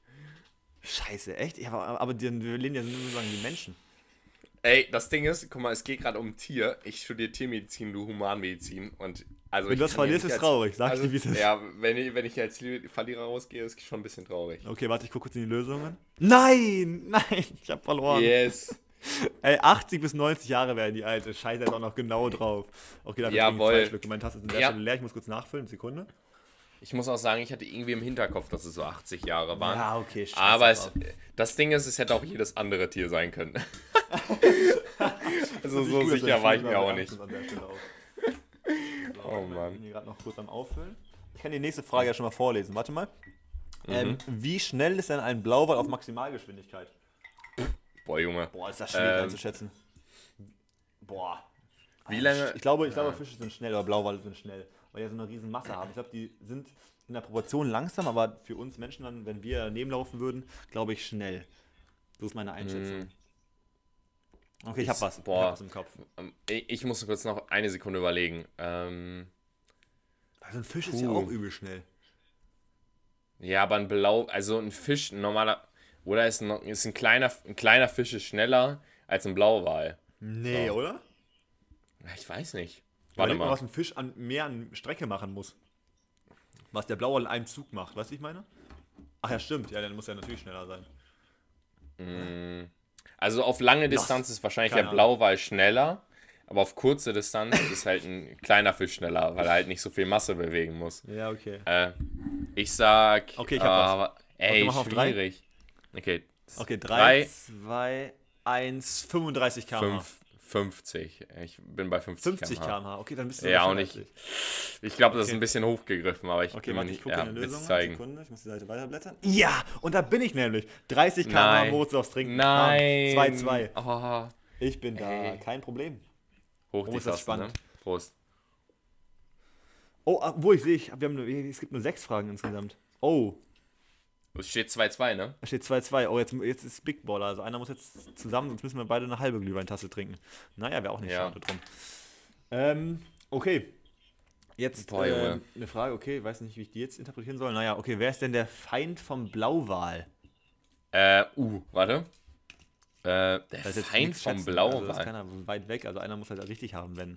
Scheiße, 0.82 1.36
echt? 1.36 1.58
Ja, 1.58 1.72
aber, 1.72 2.00
aber 2.00 2.14
die, 2.14 2.42
wir 2.42 2.58
leben 2.58 2.74
ja 2.74 2.82
nur 2.82 3.10
sagen 3.10 3.28
die 3.32 3.42
Menschen. 3.42 3.76
Ey, 4.62 4.88
das 4.90 5.08
Ding 5.08 5.24
ist, 5.26 5.48
guck 5.50 5.62
mal, 5.62 5.72
es 5.72 5.84
geht 5.84 6.00
gerade 6.00 6.18
um 6.18 6.36
Tier. 6.36 6.78
Ich 6.84 7.02
studiere 7.02 7.30
Tiermedizin, 7.30 7.92
du 7.92 8.06
Humanmedizin. 8.06 8.90
Und 8.98 9.24
also 9.50 9.68
Wenn 9.68 9.78
du 9.78 9.84
das 9.84 9.94
verlierst, 9.94 10.24
ist 10.24 10.32
als- 10.32 10.40
traurig. 10.40 10.76
Sag 10.76 10.90
also, 10.90 11.02
dir, 11.04 11.12
wie 11.12 11.16
es 11.16 11.26
ist. 11.26 11.38
Ja, 11.40 11.60
wenn 11.78 11.96
ich, 11.96 12.14
wenn 12.14 12.24
ich 12.24 12.38
als 12.40 12.58
Verlierer 12.92 13.24
rausgehe, 13.24 13.64
ist 13.64 13.80
schon 13.80 14.00
ein 14.00 14.02
bisschen 14.02 14.24
traurig. 14.24 14.60
Okay, 14.66 14.88
warte, 14.88 15.04
ich 15.06 15.10
gucke 15.10 15.24
kurz 15.24 15.34
in 15.36 15.42
die 15.42 15.48
Lösungen. 15.48 15.96
Nein, 16.18 17.02
nein, 17.08 17.44
ich 17.62 17.70
habe 17.70 17.82
verloren. 17.82 18.22
Yes. 18.22 18.74
Ey, 19.42 19.58
80 19.58 20.00
bis 20.00 20.14
90 20.14 20.48
Jahre 20.48 20.76
werden 20.76 20.94
die 20.94 21.04
alte. 21.04 21.32
Scheiße, 21.34 21.64
ist 21.64 21.72
auch 21.72 21.78
noch 21.80 21.94
genau 21.94 22.28
drauf. 22.28 22.66
Okay, 23.02 23.22
dafür 23.22 23.38
trinke 23.40 23.54
ich 23.54 23.58
Jawohl. 23.58 23.72
zwei 23.72 23.86
Stücke. 23.86 24.08
Meine 24.08 24.22
Tasse 24.22 24.38
ist 24.38 24.44
an 24.44 24.48
der 24.48 24.60
Ja. 24.60 24.68
Stelle 24.68 24.84
leer. 24.84 24.94
Ich 24.96 25.00
muss 25.00 25.12
kurz 25.14 25.26
nachfüllen. 25.26 25.66
Sekunde. 25.66 26.06
Ich 26.82 26.92
muss 26.94 27.08
auch 27.08 27.16
sagen, 27.18 27.42
ich 27.42 27.52
hatte 27.52 27.64
irgendwie 27.64 27.92
im 27.92 28.00
Hinterkopf, 28.02 28.48
dass 28.48 28.64
es 28.64 28.74
so 28.74 28.82
80 28.82 29.26
Jahre 29.26 29.58
waren. 29.60 29.78
Ja, 29.78 29.98
okay, 29.98 30.26
scheiße. 30.26 30.40
Aber 30.40 30.70
es, 30.70 30.90
das 31.36 31.54
Ding 31.56 31.72
ist, 31.72 31.86
es 31.86 31.98
hätte 31.98 32.14
auch 32.14 32.24
jedes 32.24 32.56
andere 32.56 32.88
Tier 32.88 33.08
sein 33.10 33.30
können. 33.32 33.54
also 35.62 35.84
so 35.84 36.06
sicher 36.08 36.42
war 36.42 36.54
ich 36.54 36.62
mir 36.62 36.78
auch 36.78 36.94
nicht. 36.94 37.12
ist 37.12 37.20
an 37.20 37.28
der 37.28 37.44
Stelle 37.44 37.66
auch. 37.66 37.76
So, 39.14 39.19
Oh 39.30 39.42
Mann. 39.46 39.68
Ich 39.68 39.74
bin 39.74 39.82
hier 39.82 39.92
gerade 39.92 40.06
noch 40.06 40.18
kurz 40.18 40.38
am 40.38 40.48
Auffüllen. 40.48 40.96
Ich 41.34 41.42
kann 41.42 41.52
die 41.52 41.58
nächste 41.60 41.82
Frage 41.82 42.08
ja 42.08 42.14
schon 42.14 42.24
mal 42.24 42.30
vorlesen. 42.30 42.74
Warte 42.74 42.92
mal. 42.92 43.08
Ähm, 43.86 44.18
wie 44.26 44.60
schnell 44.60 44.98
ist 44.98 45.08
denn 45.08 45.20
ein 45.20 45.42
Blauwal 45.42 45.76
auf 45.78 45.88
Maximalgeschwindigkeit? 45.88 46.88
Boah, 48.04 48.18
Junge. 48.18 48.48
Boah, 48.52 48.70
ist 48.70 48.80
das 48.80 48.90
schwierig 48.90 49.16
Ähm, 49.18 49.24
einzuschätzen. 49.24 49.70
Boah. 51.00 51.42
Wie 52.08 52.20
lange? 52.20 52.52
Ich 52.54 52.60
glaube, 52.62 52.88
ich 52.88 52.94
glaube, 52.94 53.12
Fische 53.12 53.36
sind 53.36 53.52
schnell 53.52 53.72
oder 53.72 53.84
Blauwale 53.84 54.18
sind 54.18 54.36
schnell, 54.36 54.66
weil 54.92 55.02
die 55.04 55.08
so 55.08 55.14
eine 55.14 55.28
riesen 55.28 55.50
Masse 55.50 55.74
haben. 55.74 55.90
Ich 55.90 55.94
glaube, 55.94 56.10
die 56.12 56.34
sind 56.40 56.68
in 57.08 57.14
der 57.14 57.20
Proportion 57.20 57.68
langsam, 57.68 58.08
aber 58.08 58.38
für 58.42 58.56
uns 58.56 58.78
Menschen 58.78 59.04
dann, 59.04 59.26
wenn 59.26 59.42
wir 59.42 59.58
daneben 59.64 59.90
laufen 59.90 60.20
würden, 60.20 60.44
glaube 60.70 60.92
ich 60.92 61.06
schnell. 61.06 61.46
So 62.18 62.26
ist 62.26 62.34
meine 62.34 62.52
Einschätzung. 62.52 63.08
Okay, 64.64 64.82
ich 64.82 64.88
habe 64.88 65.00
was. 65.00 65.18
Ich 65.18 65.24
boah. 65.24 65.44
hab 65.46 65.52
was 65.52 65.60
im 65.60 65.70
Kopf. 65.70 65.88
Ähm, 66.16 66.34
Ich 66.48 66.68
ich 66.70 66.84
muss 66.84 67.04
kurz 67.06 67.24
noch 67.24 67.48
eine 67.48 67.70
Sekunde 67.70 67.98
überlegen. 67.98 68.46
Ähm, 68.58 69.26
Also 70.40 70.58
ein 70.58 70.64
Fisch 70.64 70.88
ist 70.88 71.00
ja 71.00 71.08
auch 71.08 71.28
übel 71.28 71.50
schnell. 71.50 71.82
ja, 73.38 73.62
aber 73.62 73.76
ein 73.76 73.88
Blau, 73.88 74.24
also 74.26 74.58
ein 74.58 74.70
Fisch, 74.70 75.12
ein 75.12 75.20
normaler, 75.20 75.66
oder 76.04 76.26
ist 76.26 76.42
ein, 76.42 76.50
ist 76.62 76.84
ein 76.84 76.92
kleiner, 76.94 77.32
ein 77.46 77.56
kleiner 77.56 77.88
Fisch 77.88 78.12
ist 78.12 78.24
schneller 78.24 78.82
als 79.06 79.26
ein 79.26 79.34
Blauwal. 79.34 79.98
Nee, 80.20 80.68
So. 80.68 80.74
oder? 80.74 81.00
Ich 82.16 82.28
weiß 82.28 82.54
nicht. 82.54 82.82
Warte 83.16 83.34
mal, 83.34 83.46
mal. 83.46 83.50
was 83.52 83.62
ein 83.62 83.68
Fisch 83.68 83.96
an 83.96 84.12
mehr 84.16 84.44
an 84.44 84.68
Strecke 84.74 85.06
machen 85.06 85.32
muss. 85.32 85.56
Was 86.72 86.86
der 86.86 86.96
Blauwal 86.96 87.22
in 87.22 87.28
einem 87.28 87.46
Zug 87.46 87.72
macht, 87.72 87.96
weißt 87.96 88.10
du, 88.10 88.14
ich 88.14 88.20
meine? 88.20 88.44
Ach 89.22 89.30
ja, 89.30 89.38
stimmt. 89.38 89.70
Ja, 89.70 89.80
dann 89.80 89.94
muss 89.96 90.08
er 90.08 90.14
natürlich 90.14 90.40
schneller 90.40 90.66
sein. 90.66 90.86
Also 93.20 93.44
auf 93.44 93.60
lange 93.60 93.88
Distanz 93.88 94.30
ist 94.30 94.42
wahrscheinlich 94.42 94.72
Keine 94.72 94.84
der. 94.84 94.90
Blauwal 94.92 95.36
schneller, 95.38 96.02
aber 96.46 96.62
auf 96.62 96.74
kurze 96.74 97.12
Distanz 97.12 97.58
ist 97.70 97.84
halt 97.86 98.04
ein 98.04 98.36
kleiner 98.38 98.72
Fisch 98.74 98.94
schneller, 98.94 99.36
weil 99.36 99.46
er 99.46 99.52
halt 99.52 99.68
nicht 99.68 99.80
so 99.82 99.90
viel 99.90 100.06
Masse 100.06 100.34
bewegen 100.34 100.78
muss. 100.78 101.02
Ja, 101.06 101.30
okay. 101.30 101.60
Äh, 101.66 101.92
ich 102.54 102.72
sag. 102.72 103.32
Okay, 103.36 103.56
ich 103.56 103.62
hab 103.62 103.98
was. 103.98 104.10
äh, 104.38 104.58
Ey, 104.60 104.64
mach 104.64 104.76
auf 104.76 104.88
drei. 104.88 105.10
schwierig. 105.12 105.42
Okay. 105.96 106.24
Okay, 106.56 106.78
Drei. 106.78 107.20
3, 107.22 107.28
2, 107.64 108.12
1, 108.44 109.02
35 109.02 109.66
km/h. 109.66 109.78
Fünf, 109.80 110.19
50. 110.50 111.26
Ich 111.42 111.58
bin 111.62 111.90
bei 111.90 112.00
50, 112.00 112.38
50 112.38 112.60
km/h. 112.60 112.98
Okay, 112.98 113.14
dann 113.14 113.28
bist 113.28 113.42
du 113.42 113.50
Ja, 113.50 113.66
als 113.66 113.96
ich. 113.96 114.06
Ich 114.82 114.96
glaube, 114.96 115.16
das 115.16 115.26
ist 115.26 115.30
Okay. 115.30 115.36
ein 115.36 115.40
bisschen 115.40 115.64
hochgegriffen, 115.64 116.28
aber 116.28 116.44
ich 116.44 116.54
Okay, 116.54 116.72
ich 116.72 116.84
nicht. 116.84 117.02
gucke 117.04 117.14
Ja, 117.16 117.22
Lösung. 117.22 117.62
zeigen? 117.62 117.92
Sekunde, 117.92 118.22
ich 118.22 118.30
muss 118.30 118.42
die 118.42 118.48
Seite 118.48 118.66
weiterblättern. 118.66 119.16
Ja, 119.22 119.62
und 119.80 119.94
da 119.94 120.02
bin 120.02 120.20
ich 120.22 120.34
nämlich. 120.34 120.66
30 120.88 121.28
km/h. 121.28 121.66
Moritz 121.70 121.94
aufs 121.94 122.10
Trinken. 122.10 122.36
Nein. 122.36 123.14
2-2. 123.16 123.70
Oh, 123.76 124.28
Ich 124.58 124.80
bin 124.80 124.96
da. 124.96 125.08
Ey. 125.08 125.38
Kein 125.38 125.60
Problem. 125.60 126.00
hoch 126.72 126.86
Oh, 126.88 126.90
die 126.90 126.96
ist 126.98 127.06
das 127.06 127.24
Tasten, 127.24 127.30
ne? 127.30 127.36
spannend. 127.36 127.60
Prost. 127.82 128.14
Oh, 130.04 130.20
wo 130.36 130.52
ich 130.52 130.62
sehe, 130.62 130.74
ich, 130.74 130.88
wir 130.98 131.08
haben 131.08 131.14
nur, 131.14 131.28
es 131.28 131.60
gibt 131.60 131.72
nur 131.72 131.80
sechs 131.80 132.04
Fragen 132.04 132.30
insgesamt. 132.30 132.76
Oh, 133.00 133.34
Es 134.38 134.48
steht 134.48 134.68
2-2, 134.70 135.14
ne? 135.16 135.34
da 135.40 135.46
steht 135.46 135.62
2-2. 135.64 136.06
Oh, 136.08 136.18
jetzt, 136.18 136.32
jetzt 136.32 136.64
ist 136.64 136.84
Big 136.84 137.04
Baller. 137.04 137.26
Also 137.26 137.42
einer 137.42 137.58
muss 137.58 137.68
jetzt 137.68 138.16
zusammen, 138.18 138.48
sonst 138.48 138.62
müssen 138.62 138.78
wir 138.78 138.84
beide 138.84 139.04
eine 139.04 139.18
halbe 139.18 139.40
Glühweintasse 139.40 139.90
trinken. 139.90 140.16
Naja, 140.56 140.82
wäre 140.82 140.92
auch 140.92 141.00
nicht 141.00 141.10
Ja. 141.12 141.28
schade 141.28 141.40
drum. 141.40 141.58
Ähm, 142.52 143.02
okay. 143.30 143.68
Jetzt 144.56 144.90
Boah, 144.90 145.06
äh, 145.06 145.40
eine 145.56 145.66
Frage, 145.66 145.94
okay, 145.94 146.22
weiß 146.22 146.42
nicht, 146.42 146.56
wie 146.56 146.62
ich 146.62 146.70
die 146.70 146.80
jetzt 146.80 146.98
interpretieren 146.98 147.38
soll. 147.38 147.52
Naja, 147.52 147.76
okay, 147.78 147.98
wer 147.98 148.10
ist 148.10 148.20
denn 148.22 148.32
der 148.32 148.46
Feind 148.46 149.00
vom 149.00 149.30
Blauwal? 149.30 150.06
Äh, 150.92 151.24
uh, 151.36 151.62
warte. 151.72 152.04
Äh, 153.02 153.04
der 153.04 153.40
Das 153.50 153.66
ist 153.66 153.76
jetzt 153.76 153.88
Feind 153.88 154.16
vom 154.16 154.36
schätzen, 154.36 154.58
Also 154.58 154.80
das 154.86 154.98
ist 154.98 155.02
Blauwal. 155.02 155.04
keiner 155.04 155.46
weit 155.46 155.68
weg, 155.68 155.86
also 155.86 155.98
einer 156.00 156.16
muss 156.16 156.28
halt 156.30 156.46
richtig 156.48 156.74
haben, 156.74 156.96
wenn. 156.96 157.16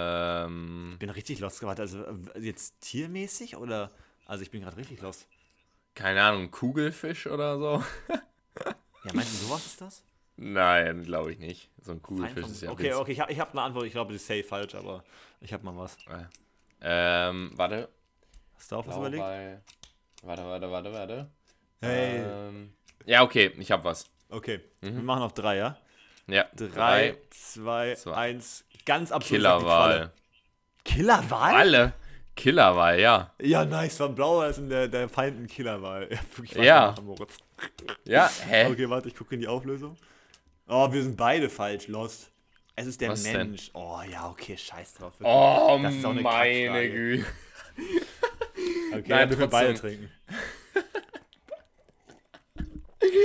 Ähm, 0.00 0.90
Ich 0.94 0.98
bin 0.98 1.10
richtig 1.10 1.38
lost 1.40 1.60
geworden. 1.60 1.80
Also 1.80 2.04
jetzt 2.40 2.80
tiermäßig 2.80 3.56
oder? 3.56 3.90
Also 4.30 4.44
ich 4.44 4.50
bin 4.52 4.62
gerade 4.62 4.76
richtig 4.76 5.00
lost. 5.00 5.26
keine 5.96 6.22
Ahnung, 6.22 6.50
Kugelfisch 6.52 7.26
oder 7.26 7.58
so? 7.58 7.84
Ja, 9.02 9.12
meinst 9.14 9.32
du, 9.32 9.46
sowas 9.46 9.64
ist 9.64 9.80
das? 9.80 10.04
Nein, 10.36 11.02
glaube 11.04 11.32
ich 11.32 11.38
nicht. 11.38 11.70
So 11.82 11.92
ein 11.92 12.02
Kugelfisch 12.02 12.42
vom- 12.42 12.52
ist 12.52 12.60
ja 12.60 12.70
okay, 12.70 12.82
witzig. 12.84 12.96
okay, 13.00 13.12
ich 13.12 13.20
habe 13.20 13.32
ich 13.32 13.40
hab 13.40 13.50
eine 13.52 13.62
Antwort. 13.62 13.86
Ich 13.86 13.92
glaube, 13.92 14.12
das 14.12 14.20
ist 14.20 14.28
safe 14.28 14.44
falsch, 14.44 14.74
aber 14.74 15.02
ich 15.40 15.52
habe 15.54 15.64
mal 15.64 15.74
was. 15.76 15.96
Ähm, 16.82 17.50
warte. 17.54 17.88
Hast 18.56 18.70
du 18.70 18.76
auch 18.76 18.86
was 18.86 18.96
überlegt? 18.96 19.22
Blauwal. 19.22 19.62
Warte, 20.22 20.44
warte, 20.44 20.70
warte, 20.70 20.92
warte. 20.92 21.30
Hey. 21.80 22.18
Ähm, 22.20 22.74
ja, 23.06 23.22
okay, 23.22 23.52
ich 23.58 23.70
habe 23.72 23.84
was. 23.84 24.04
Okay, 24.28 24.60
wir 24.82 24.92
machen 24.92 25.20
noch 25.20 25.32
drei, 25.32 25.56
ja? 25.56 25.78
Ja, 26.26 26.44
Drei, 26.54 27.16
zwei, 27.30 27.94
zwei. 27.94 28.14
eins. 28.14 28.64
Ganz 28.84 29.10
absurd. 29.12 29.40
sagt 29.42 29.60
die 29.62 30.90
Killerwal. 30.92 31.94
Killerwal, 32.36 32.98
ja. 33.00 33.34
Ja, 33.40 33.64
nice. 33.64 33.96
Von 33.98 34.14
Blauwal 34.14 34.50
ist 34.50 34.58
in 34.58 34.68
der, 34.70 34.88
der 34.88 35.08
Feind 35.08 35.38
ein 35.40 35.46
Killerwal. 35.46 36.08
Ja, 36.54 36.62
Ja. 36.62 36.94
Moritz. 37.02 37.36
Ja, 38.04 38.30
hä? 38.46 38.66
Okay, 38.70 38.88
warte, 38.88 39.08
ich 39.08 39.16
gucke 39.16 39.34
in 39.34 39.40
die 39.40 39.48
Auflösung. 39.48 39.96
Oh, 40.68 40.90
wir 40.92 41.02
sind 41.02 41.16
beide 41.16 41.50
falsch, 41.50 41.88
lost. 41.88 42.30
Es 42.76 42.86
ist 42.86 43.00
der 43.00 43.10
Was 43.10 43.22
denn? 43.24 43.50
Mensch. 43.50 43.70
Oh 43.74 44.00
ja, 44.10 44.28
okay, 44.30 44.56
scheiß 44.56 44.94
drauf. 44.94 45.14
Oh, 45.22 45.78
Das 45.82 45.94
ist 45.94 46.04
auch 46.04 46.10
eine 46.10 46.20
meine. 46.22 46.88
Güte. 46.90 47.26
Okay, 48.92 49.04
Nein, 49.06 49.30
wir 49.38 49.46
beide 49.46 49.72
trotzdem. 49.72 49.90
trinken. 49.90 50.10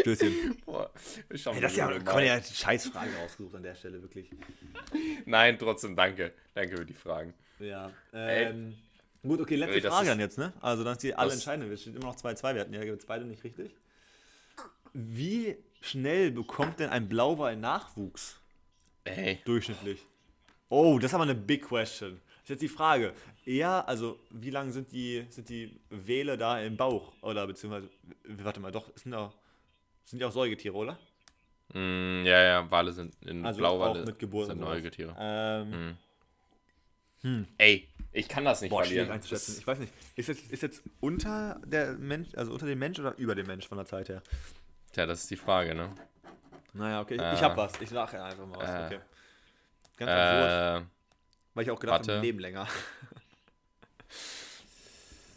Stößchen. 0.01 0.57
Boah, 0.65 0.89
Hey, 1.29 1.59
das 1.61 1.71
ist 1.71 1.77
ja, 1.77 1.87
blöd, 1.87 2.05
komm, 2.05 2.15
nein. 2.17 2.27
ja, 2.27 2.39
die 2.39 2.53
Scheißfrage 2.53 3.09
rausgesucht 3.21 3.55
an 3.55 3.63
der 3.63 3.75
Stelle, 3.75 4.01
wirklich. 4.01 4.29
Nein, 5.25 5.57
trotzdem 5.59 5.95
danke. 5.95 6.33
Danke 6.53 6.77
für 6.77 6.85
die 6.85 6.93
Fragen. 6.93 7.33
Ja. 7.59 7.91
Ähm, 8.13 8.75
gut, 9.27 9.41
okay, 9.41 9.55
letzte 9.55 9.81
das 9.81 9.93
Frage 9.93 10.07
dann 10.09 10.19
jetzt, 10.19 10.37
ne? 10.37 10.53
Also, 10.61 10.83
dann 10.83 10.93
ist 10.93 11.03
die 11.03 11.13
alle 11.15 11.27
das- 11.29 11.35
entscheidende. 11.35 11.69
Wir 11.69 11.77
stehen 11.77 11.95
immer 11.95 12.05
noch 12.05 12.15
2-2, 12.15 12.53
wir 12.55 12.61
hatten 12.61 12.73
ja 12.73 12.83
jetzt 12.83 13.07
beide 13.07 13.25
nicht 13.25 13.43
richtig. 13.43 13.75
Wie 14.93 15.57
schnell 15.81 16.31
bekommt 16.31 16.79
denn 16.79 16.89
ein 16.89 17.07
Blauwal 17.09 17.55
Nachwuchs? 17.55 18.39
Ey, 19.03 19.39
Durchschnittlich. 19.45 20.05
Oh, 20.69 20.97
das 20.99 21.11
ist 21.11 21.15
aber 21.15 21.23
eine 21.23 21.35
big 21.35 21.67
question. 21.67 22.19
Das 22.41 22.43
ist 22.43 22.49
jetzt 22.49 22.61
die 22.61 22.67
Frage. 22.69 23.13
Eher, 23.45 23.87
also, 23.87 24.17
wie 24.31 24.49
lang 24.49 24.71
sind 24.71 24.91
die, 24.91 25.25
sind 25.29 25.49
die 25.49 25.79
Wale 25.89 26.37
da 26.37 26.59
im 26.61 26.75
Bauch? 26.77 27.11
Oder 27.21 27.45
beziehungsweise, 27.45 27.89
warte 28.23 28.59
mal, 28.59 28.71
doch, 28.71 28.89
sind 28.95 29.11
ja, 29.11 29.31
sind 30.05 30.23
auch 30.23 30.31
Säugetiere, 30.31 30.73
oder? 30.75 30.97
mm, 31.73 32.23
ja, 32.25 32.43
ja, 32.43 32.71
Wale 32.71 32.91
sind 32.93 33.15
in 33.25 33.45
Also 33.45 33.57
Blauwale 33.59 34.01
auch 34.01 34.05
mit 34.05 34.17
Geburt 34.19 34.45
sind 34.47 34.57
und 34.57 34.61
sowas. 34.65 34.75
Säugetiere. 34.77 35.95
Ähm, 37.25 37.47
Ey, 37.57 37.89
ich 38.13 38.27
kann 38.29 38.45
das 38.45 38.61
nicht 38.61 38.69
Boah, 38.69 38.83
verlieren. 38.83 39.11
einzuschätzen. 39.11 39.57
Ich 39.59 39.67
weiß 39.67 39.79
nicht. 39.79 39.91
Ist 40.15 40.27
jetzt, 40.29 40.51
ist 40.51 40.61
jetzt 40.63 40.83
unter 41.01 41.59
der 41.65 41.93
Mensch, 41.93 42.29
also 42.35 42.53
unter 42.53 42.65
dem 42.67 42.79
Mensch 42.79 42.99
oder 42.99 43.17
über 43.17 43.35
dem 43.35 43.47
Mensch 43.47 43.67
von 43.67 43.77
der 43.77 43.85
Zeit 43.87 44.07
her? 44.09 44.21
Tja, 44.93 45.05
das 45.05 45.21
ist 45.21 45.31
die 45.31 45.35
Frage, 45.35 45.75
ne? 45.75 45.93
Naja, 46.73 47.01
okay. 47.01 47.17
Äh, 47.17 47.33
ich 47.33 47.41
hab 47.41 47.57
was. 47.57 47.73
Ich 47.81 47.89
sage 47.89 48.23
einfach 48.23 48.45
mal 48.45 48.59
was. 48.59 48.69
äh, 48.69 48.85
okay. 48.95 48.99
Ganz 49.97 50.11
absurd, 50.11 50.83
Äh, 50.83 50.85
weil 51.53 51.63
ich 51.63 51.71
auch 51.71 51.79
gedacht 51.79 52.01
habe, 52.07 52.19
die 52.21 52.25
leben 52.27 52.39
länger. 52.39 52.67